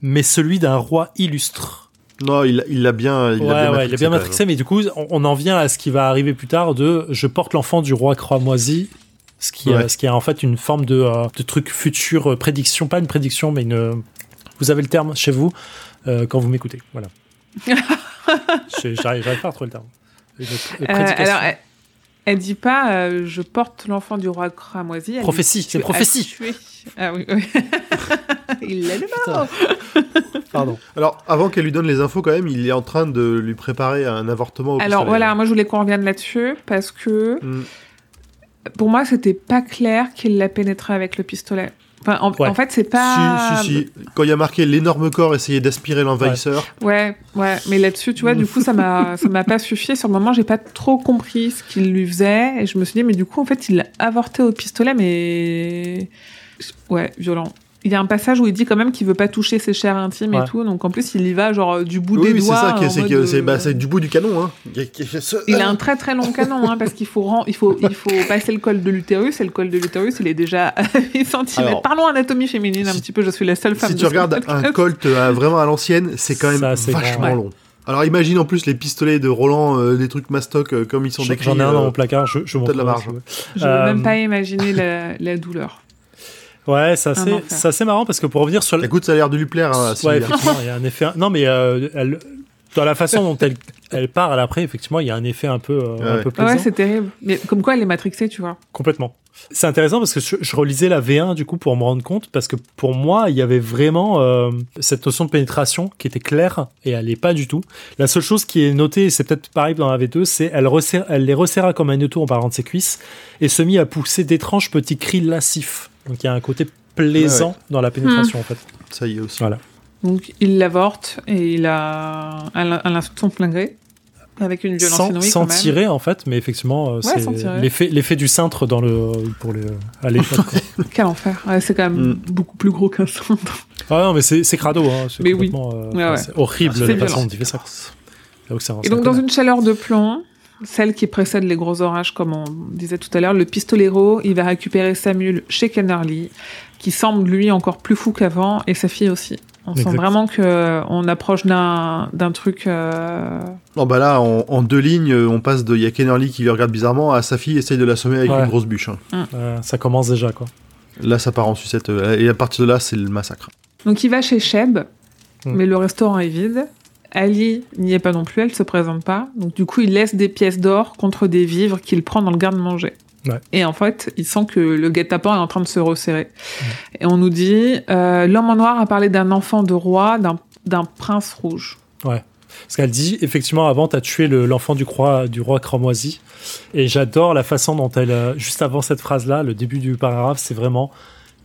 mais 0.00 0.22
celui 0.22 0.58
d'un 0.58 0.76
roi 0.76 1.10
illustre. 1.16 1.89
Non, 2.22 2.44
il 2.44 2.64
il 2.68 2.82
l'a 2.82 2.92
bien, 2.92 3.32
il 3.32 3.40
ouais, 3.40 3.46
l'a 3.48 3.54
bien 3.54 3.70
ouais, 3.70 3.70
matrixé, 3.70 3.88
il 3.88 3.94
est 3.94 3.96
bien 3.98 4.10
matrixé, 4.10 4.46
mais 4.46 4.56
du 4.56 4.64
coup, 4.64 4.82
on, 4.96 5.06
on 5.10 5.24
en 5.24 5.34
vient 5.34 5.56
à 5.56 5.68
ce 5.68 5.78
qui 5.78 5.90
va 5.90 6.08
arriver 6.08 6.34
plus 6.34 6.46
tard 6.48 6.74
de 6.74 7.06
je 7.10 7.26
porte 7.26 7.54
l'enfant 7.54 7.80
du 7.82 7.94
roi 7.94 8.14
cramoisi, 8.14 8.90
ce 9.38 9.52
qui, 9.52 9.70
Ouais. 9.70 9.84
est, 9.84 9.88
ce 9.88 9.96
qui 9.96 10.06
est 10.06 10.10
en 10.10 10.20
fait 10.20 10.42
une 10.42 10.56
forme 10.58 10.84
de, 10.84 10.96
euh, 11.00 11.26
de 11.36 11.42
truc 11.42 11.70
futur, 11.70 12.32
euh, 12.32 12.36
prédiction, 12.36 12.88
pas 12.88 12.98
une 12.98 13.06
prédiction, 13.06 13.52
mais 13.52 13.62
une. 13.62 14.02
Vous 14.58 14.70
avez 14.70 14.82
le 14.82 14.88
terme 14.88 15.16
chez 15.16 15.30
vous 15.30 15.50
euh, 16.06 16.26
quand 16.26 16.38
vous 16.40 16.48
m'écoutez, 16.48 16.82
voilà. 16.92 17.08
J'arrive 19.02 19.24
pas 19.40 19.48
à 19.48 19.50
retrouver 19.50 19.66
le 19.66 19.72
terme. 19.72 19.84
une- 20.38 20.46
une 20.80 20.86
Euh, 20.90 21.14
alors, 21.16 21.40
elle, 21.42 21.58
elle 22.26 22.38
dit 22.38 22.54
pas 22.54 22.92
euh, 22.92 23.22
je 23.26 23.42
porte 23.42 23.86
l'enfant 23.88 24.18
du 24.18 24.28
roi 24.28 24.50
cramoisi. 24.50 25.16
elle 25.16 25.22
Prophétie, 25.22 25.60
dit, 25.60 25.68
c'est 25.70 25.78
prophétie. 25.78 26.36
Ah 26.98 27.12
oui, 27.14 27.24
oui. 27.28 27.44
Il 28.62 28.86
l'a 28.88 28.96
le 28.96 29.06
Putain. 29.06 29.48
Pardon. 30.52 30.78
Alors, 30.96 31.18
avant 31.28 31.48
qu'elle 31.48 31.64
lui 31.64 31.72
donne 31.72 31.86
les 31.86 32.00
infos, 32.00 32.22
quand 32.22 32.32
même, 32.32 32.48
il 32.48 32.66
est 32.66 32.72
en 32.72 32.82
train 32.82 33.06
de 33.06 33.38
lui 33.42 33.54
préparer 33.54 34.04
un 34.06 34.28
avortement 34.28 34.74
au 34.76 34.80
Alors 34.80 35.00
pistolet. 35.02 35.08
voilà, 35.08 35.34
moi 35.34 35.44
je 35.44 35.50
voulais 35.50 35.64
qu'on 35.64 35.80
revienne 35.80 36.04
là-dessus 36.04 36.54
parce 36.66 36.90
que 36.90 37.38
Mm. 37.44 37.62
pour 38.76 38.90
moi 38.90 39.04
c'était 39.04 39.34
pas 39.34 39.62
clair 39.62 40.06
qu'il 40.14 40.36
l'a 40.38 40.48
pénétré 40.48 40.92
avec 40.94 41.16
le 41.16 41.24
pistolet. 41.24 41.70
Enfin, 42.02 42.16
en, 42.22 42.32
Ouais. 42.32 42.48
en 42.48 42.54
fait, 42.54 42.72
c'est 42.72 42.88
pas. 42.88 43.58
Si, 43.62 43.66
si, 43.66 43.74
si. 43.74 43.90
Quand 44.14 44.22
il 44.22 44.30
y 44.30 44.32
a 44.32 44.36
marqué 44.36 44.64
l'énorme 44.64 45.10
corps 45.10 45.34
essayer 45.34 45.60
d'aspirer 45.60 46.02
l'envahisseur, 46.02 46.66
Ouais, 46.80 47.14
ouais, 47.36 47.56
mais 47.68 47.78
là-dessus, 47.78 48.14
tu 48.14 48.22
vois, 48.22 48.34
du 48.34 48.46
coup, 48.46 48.62
ça 48.62 48.72
m'a, 48.72 49.16
ça 49.18 49.28
m'a 49.28 49.44
pas 49.44 49.58
suffi. 49.58 49.94
Sur 49.98 50.08
le 50.08 50.14
moment, 50.14 50.32
j'ai 50.32 50.42
pas 50.44 50.56
trop 50.56 50.96
compris 50.96 51.50
ce 51.50 51.62
qu'il 51.62 51.92
lui 51.92 52.06
faisait, 52.06 52.62
et 52.62 52.64
je 52.66 52.78
me 52.78 52.86
suis 52.86 52.94
dit, 52.94 53.02
mais 53.04 53.12
du 53.12 53.26
coup, 53.26 53.42
en 53.42 53.44
fait, 53.44 53.68
il 53.68 53.76
l'a 53.76 53.84
avorté 53.98 54.42
au 54.42 54.50
pistolet, 54.50 54.94
mais 54.94 56.08
ouais, 56.88 57.12
violent. 57.18 57.52
Il 57.82 57.90
y 57.90 57.94
a 57.94 58.00
un 58.00 58.04
passage 58.06 58.40
où 58.40 58.46
il 58.46 58.52
dit 58.52 58.66
quand 58.66 58.76
même 58.76 58.92
qu'il 58.92 59.06
veut 59.06 59.14
pas 59.14 59.26
toucher 59.28 59.58
ses 59.58 59.72
chairs 59.72 59.96
intimes 59.96 60.34
Ouais. 60.34 60.42
et 60.42 60.48
tout, 60.48 60.62
donc 60.64 60.84
en 60.84 60.90
plus, 60.90 61.14
il 61.14 61.26
y 61.26 61.32
va 61.32 61.52
genre 61.54 61.82
du 61.82 61.98
bout 61.98 62.16
oui, 62.18 62.26
des 62.28 62.32
oui, 62.34 62.40
c'est 62.42 62.46
doigts. 62.48 62.56
ça, 62.56 62.76
en 62.76 62.90
c'est 62.90 63.00
mode, 63.00 63.10
que- 63.10 63.24
c'est 63.26 63.38
euh, 63.38 63.42
bah, 63.42 63.58
c'est 63.58 63.72
du 63.72 63.86
bout 63.86 64.00
du 64.00 64.08
canon. 64.10 64.42
Hein. 64.42 64.50
Il 65.48 65.56
a- 65.56 65.68
un 65.68 65.76
très 65.76 65.96
très 65.96 66.14
long 66.14 66.30
canon, 66.30 66.68
hein, 66.68 66.76
parce 66.76 66.92
qu'il 66.92 67.06
faut, 67.06 67.22
ren- 67.22 67.44
il 67.46 67.54
faut, 67.54 67.76
il 67.80 67.94
faut 67.94 68.10
passer 68.28 68.52
le 68.52 68.58
col 68.58 68.82
de 68.82 68.90
l'utérus, 68.90 69.40
et 69.40 69.44
le 69.44 69.50
col 69.50 69.70
de 69.70 69.78
l'utérus, 69.78 70.16
il 70.20 70.26
est 70.26 70.34
déjà 70.34 70.68
à 70.68 70.82
8 71.14 71.24
cm. 71.24 71.66
Alors, 71.68 71.82
Parlons 71.82 72.06
anatomie 72.06 72.48
féminine 72.48 72.86
un 72.86 72.92
si- 72.92 73.00
petit 73.00 73.12
peu, 73.12 73.22
je 73.22 73.30
suis 73.30 73.46
la 73.46 73.56
seule 73.56 73.74
femme 73.76 73.88
Si 73.88 73.94
de 73.94 74.00
tu 74.00 74.06
regardes 74.06 74.38
un. 74.46 74.72
Colt 74.72 75.06
euh, 75.06 75.32
vraiment 75.32 75.58
à 75.58 75.64
l'ancienne, 75.64 76.12
c'est 76.16 76.36
quand 76.38 76.50
même 76.50 76.76
Ça, 76.76 76.92
vachement 76.92 77.20
grand. 77.26 77.34
long. 77.34 77.50
Alors 77.86 78.04
imagine 78.04 78.38
en 78.38 78.44
plus 78.44 78.66
les 78.66 78.74
pistolets 78.74 79.18
de 79.18 79.28
Roland, 79.28 79.78
euh, 79.80 79.96
des 79.96 80.06
trucs 80.08 80.28
mastoc 80.28 80.74
euh, 80.74 80.84
comme 80.84 81.06
ils 81.06 81.12
sont 81.12 81.24
décrits. 81.24 81.44
j'en 81.46 81.58
ai 81.58 81.62
un 81.62 81.72
dans 81.72 81.80
euh, 81.80 81.84
mon 81.86 81.92
placard, 81.92 82.26
je, 82.26 82.40
je 82.44 82.58
t'as 82.58 82.72
de 82.72 82.78
la 82.78 82.84
marge. 82.84 83.08
Je 83.56 83.60
veux 83.64 83.66
Euh, 83.66 83.86
même 83.86 84.02
pas 84.02 84.16
imaginer 84.18 84.72
la, 84.74 85.16
la 85.18 85.36
douleur. 85.38 85.80
Ouais, 86.66 86.94
c'est 86.96 87.08
Un 87.08 87.12
assez, 87.12 87.32
enfer. 87.32 87.42
c'est 87.48 87.68
assez 87.68 87.84
marrant 87.84 88.04
parce 88.06 88.20
que 88.20 88.26
pour 88.26 88.42
revenir 88.42 88.62
sur 88.62 88.76
le. 88.76 88.84
Écoute, 88.84 89.04
ça 89.04 89.12
a 89.12 89.14
l'air 89.14 89.30
de 89.30 89.36
lui 89.36 89.46
plaire. 89.46 89.72
Hein, 89.74 89.94
Ouais, 90.04 90.18
effectivement, 90.18 90.56
il 90.60 90.66
y 90.66 90.70
a 90.70 90.74
un 90.74 90.84
effet. 90.84 91.06
Non, 91.16 91.30
mais 91.30 91.46
euh, 91.46 91.88
elle, 91.94 92.18
dans 92.76 92.84
la 92.84 92.94
façon 92.94 93.22
dont 93.22 93.36
elle, 93.40 93.54
elle 93.90 94.08
parle 94.08 94.38
après, 94.38 94.62
effectivement, 94.62 95.00
il 95.00 95.06
y 95.06 95.10
a 95.10 95.14
un 95.16 95.24
effet 95.24 95.46
un 95.46 95.58
peu, 95.58 95.72
euh, 95.82 95.96
un 96.00 96.16
Ouais. 96.16 96.22
peu 96.22 96.30
plaisant. 96.30 96.50
Ouais, 96.52 96.58
c'est 96.58 96.72
terrible. 96.72 97.08
Mais 97.22 97.38
comme 97.38 97.62
quoi, 97.62 97.74
elle 97.74 97.82
est 97.82 97.86
matrixée, 97.86 98.28
tu 98.28 98.40
vois. 98.42 98.56
Complètement. 98.72 99.14
C'est 99.52 99.66
intéressant 99.66 99.98
parce 100.00 100.12
que 100.12 100.20
je, 100.20 100.36
je 100.38 100.54
relisais 100.56 100.90
la 100.90 101.00
V1 101.00 101.34
du 101.34 101.46
coup 101.46 101.56
pour 101.56 101.74
me 101.74 101.82
rendre 101.82 102.02
compte 102.02 102.28
parce 102.30 102.46
que 102.46 102.56
pour 102.76 102.94
moi 102.94 103.30
il 103.30 103.36
y 103.36 103.40
avait 103.40 103.60
vraiment 103.60 104.20
euh, 104.20 104.50
cette 104.80 105.06
notion 105.06 105.24
de 105.24 105.30
pénétration 105.30 105.90
qui 105.96 106.08
était 106.08 106.18
claire 106.20 106.66
et 106.84 106.90
elle 106.90 107.06
n'est 107.06 107.16
pas 107.16 107.32
du 107.32 107.48
tout. 107.48 107.62
La 107.98 108.06
seule 108.06 108.22
chose 108.24 108.44
qui 108.44 108.66
est 108.66 108.74
notée, 108.74 109.04
et 109.06 109.10
c'est 109.10 109.24
peut-être 109.24 109.48
pareil 109.48 109.74
dans 109.74 109.90
la 109.90 109.96
V2, 109.96 110.24
c'est 110.26 110.50
elle, 110.52 110.66
resserre- 110.66 111.06
elle 111.08 111.24
les 111.24 111.32
resserra 111.32 111.72
comme 111.72 111.88
un 111.88 111.98
auto 112.02 112.20
en 112.22 112.26
parlant 112.26 112.48
de 112.48 112.52
ses 112.52 112.64
cuisses 112.64 112.98
et 113.40 113.48
se 113.48 113.62
mit 113.62 113.78
à 113.78 113.86
pousser 113.86 114.24
d'étranges 114.24 114.70
petits 114.70 114.98
cris 114.98 115.22
lascifs. 115.22 115.89
Donc 116.08 116.22
il 116.22 116.24
y 116.24 116.28
a 116.28 116.32
un 116.32 116.40
côté 116.40 116.66
plaisant 116.94 117.50
Ouais, 117.50 117.54
dans 117.70 117.80
la 117.80 117.90
pénétration 117.90 118.40
en 118.40 118.42
fait. 118.42 118.56
Ça 118.90 119.06
y 119.06 119.16
est 119.18 119.20
aussi. 119.20 119.38
Voilà. 119.38 119.58
Donc, 120.02 120.32
il 120.40 120.56
l'avorte 120.58 121.20
et 121.26 121.54
il 121.54 121.66
a 121.66 122.44
un, 122.54 123.00
son 123.16 123.28
plein 123.30 123.48
gré. 123.48 123.76
Avec 124.42 124.64
une 124.64 124.78
violence 124.78 124.96
Sans, 124.96 125.20
sans 125.20 125.40
quand 125.42 125.46
même. 125.50 125.58
tirer 125.58 125.86
en 125.86 125.98
fait, 125.98 126.26
mais 126.26 126.38
effectivement 126.38 126.94
euh, 126.94 127.00
Ouais, 127.04 127.20
c'est 127.20 127.60
l'effet 127.60 127.88
l'effet 127.88 128.16
du 128.16 128.26
cintre 128.26 128.66
dans 128.66 128.80
le 128.80 129.12
pour 129.38 129.52
le 129.52 129.60
à 130.02 130.08
l'époque. 130.08 130.46
Quel 130.94 131.04
enfer. 131.04 131.42
Ouais, 131.46 131.60
c'est 131.60 131.74
quand 131.74 131.90
même 131.90 132.12
Mm. 132.12 132.32
beaucoup 132.32 132.56
plus 132.56 132.70
gros 132.70 132.88
qu'un 132.88 133.06
cintre. 133.06 133.66
Ah 133.90 134.04
non 134.04 134.14
mais 134.14 134.22
c'est 134.22 134.42
c'est 134.42 134.56
crado 134.56 134.82
hein. 134.88 135.08
C'est 135.10 135.22
Mais 135.22 135.34
oui. 135.34 135.52
euh, 135.54 135.92
ouais. 135.92 136.16
horrible 136.36 136.74
la 136.86 136.96
façon 136.96 137.24
dont 137.24 137.28
il 137.28 137.36
fait 137.36 137.44
ça. 137.44 137.60
Et 138.82 138.88
donc, 138.88 139.02
dans 139.04 139.12
une 139.12 139.28
chaleur 139.30 139.62
de 139.62 139.72
plomb, 139.72 140.24
celle 140.64 140.94
qui 140.94 141.06
précède 141.06 141.44
les 141.44 141.56
gros 141.56 141.80
orages, 141.82 142.12
comme 142.14 142.32
on 142.34 142.44
disait 142.72 142.98
tout 142.98 143.08
à 143.14 143.20
l'heure, 143.20 143.32
le 143.34 143.44
pistolero, 143.44 144.20
il 144.24 144.34
va 144.34 144.44
récupérer 144.44 144.94
Samuel 144.94 145.42
chez 145.48 145.68
Kennerly, 145.70 146.30
qui 146.78 146.90
semble 146.90 147.28
lui 147.28 147.50
encore 147.50 147.78
plus 147.78 147.96
fou 147.96 148.12
qu'avant, 148.12 148.62
et 148.66 148.74
sa 148.74 148.88
fille 148.88 149.10
aussi. 149.10 149.36
On 149.66 149.74
sent 149.76 149.94
vraiment 149.94 150.26
que 150.26 150.80
on 150.88 151.06
approche 151.06 151.44
d'un 151.46 152.08
d'un 152.12 152.32
truc. 152.32 152.66
euh, 152.66 153.40
Non, 153.76 153.84
bah 153.86 153.98
là, 153.98 154.20
en, 154.20 154.44
en 154.48 154.62
deux 154.62 154.78
lignes, 154.78 155.12
euh, 155.12 155.28
on 155.28 155.40
passe 155.40 155.64
de 155.64 155.76
il 155.76 155.82
y 155.82 155.86
a 155.86 155.90
Kennerly 155.90 156.30
qui 156.30 156.42
le 156.42 156.50
regarde 156.50 156.70
bizarrement 156.72 157.12
à 157.12 157.22
sa 157.22 157.36
fille 157.38 157.58
essaye 157.58 157.76
de 157.78 157.84
l'assommer 157.84 158.18
avec 158.18 158.30
Ouais. 158.30 158.40
une 158.40 158.46
grosse 158.48 158.64
bûche. 158.66 158.88
hein. 158.88 159.26
Euh, 159.34 159.58
ça 159.62 159.76
commence 159.78 160.08
déjà 160.08 160.32
quoi. 160.32 160.46
Là, 161.02 161.18
ça 161.18 161.30
part 161.30 161.46
en 161.46 161.54
sucette. 161.54 161.88
euh, 161.90 162.16
Et 162.18 162.28
à 162.28 162.34
partir 162.34 162.64
de 162.66 162.72
là, 162.72 162.80
c'est 162.80 162.96
le 162.96 163.08
massacre. 163.08 163.50
Donc 163.84 164.02
il 164.02 164.08
va 164.08 164.22
chez 164.22 164.40
Sheb, 164.40 164.78
Mm. 165.46 165.52
mais 165.54 165.66
le 165.66 165.76
restaurant 165.76 166.18
est 166.18 166.28
vide. 166.28 166.66
Ali 167.12 167.64
n'y 167.78 167.92
est 167.92 167.98
pas 167.98 168.12
non 168.12 168.24
plus, 168.24 168.42
elle 168.42 168.54
se 168.54 168.62
présente 168.62 169.04
pas. 169.04 169.28
Donc 169.36 169.54
du 169.54 169.66
coup, 169.66 169.80
il 169.80 169.92
laisse 169.92 170.14
des 170.14 170.28
pièces 170.28 170.58
d'or 170.58 170.92
contre 170.96 171.26
des 171.26 171.44
vivres 171.44 171.80
qu'il 171.80 172.02
prend 172.02 172.22
dans 172.22 172.30
le 172.30 172.36
garde-manger. 172.36 172.92
Ouais. 173.26 173.40
Et 173.52 173.64
en 173.64 173.72
fait, 173.72 174.12
il 174.16 174.24
sent 174.24 174.46
que 174.50 174.60
le 174.60 174.88
guet-apens 174.88 175.34
est 175.34 175.38
en 175.38 175.46
train 175.46 175.60
de 175.60 175.68
se 175.68 175.78
resserrer. 175.80 176.28
Et 177.00 177.06
on 177.06 177.16
nous 177.18 177.28
dit, 177.30 177.76
euh, 177.90 178.26
l'homme 178.26 178.48
en 178.48 178.56
noir 178.56 178.78
a 178.80 178.86
parlé 178.86 179.08
d'un 179.10 179.30
enfant 179.30 179.62
de 179.62 179.74
roi, 179.74 180.18
d'un 180.18 180.38
d'un 180.66 180.84
prince 180.84 181.32
rouge. 181.40 181.78
Parce 182.04 182.76
qu'elle 182.76 182.90
dit 182.90 183.16
effectivement 183.22 183.66
avant 183.68 183.88
t'as 183.88 184.00
tué 184.02 184.26
le- 184.26 184.44
l'enfant 184.44 184.74
du 184.74 184.84
roi 184.84 185.26
du 185.28 185.40
roi 185.40 185.58
cramoisi 185.60 186.20
et 186.74 186.86
j'adore 186.88 187.32
la 187.32 187.42
façon 187.42 187.74
dont 187.74 187.88
elle 187.90 188.10
euh, 188.10 188.34
juste 188.36 188.60
avant 188.60 188.82
cette 188.82 189.00
phrase 189.00 189.26
là 189.26 189.42
le 189.42 189.54
début 189.54 189.78
du 189.78 189.96
paragraphe 189.96 190.38
c'est 190.38 190.52
vraiment 190.52 190.90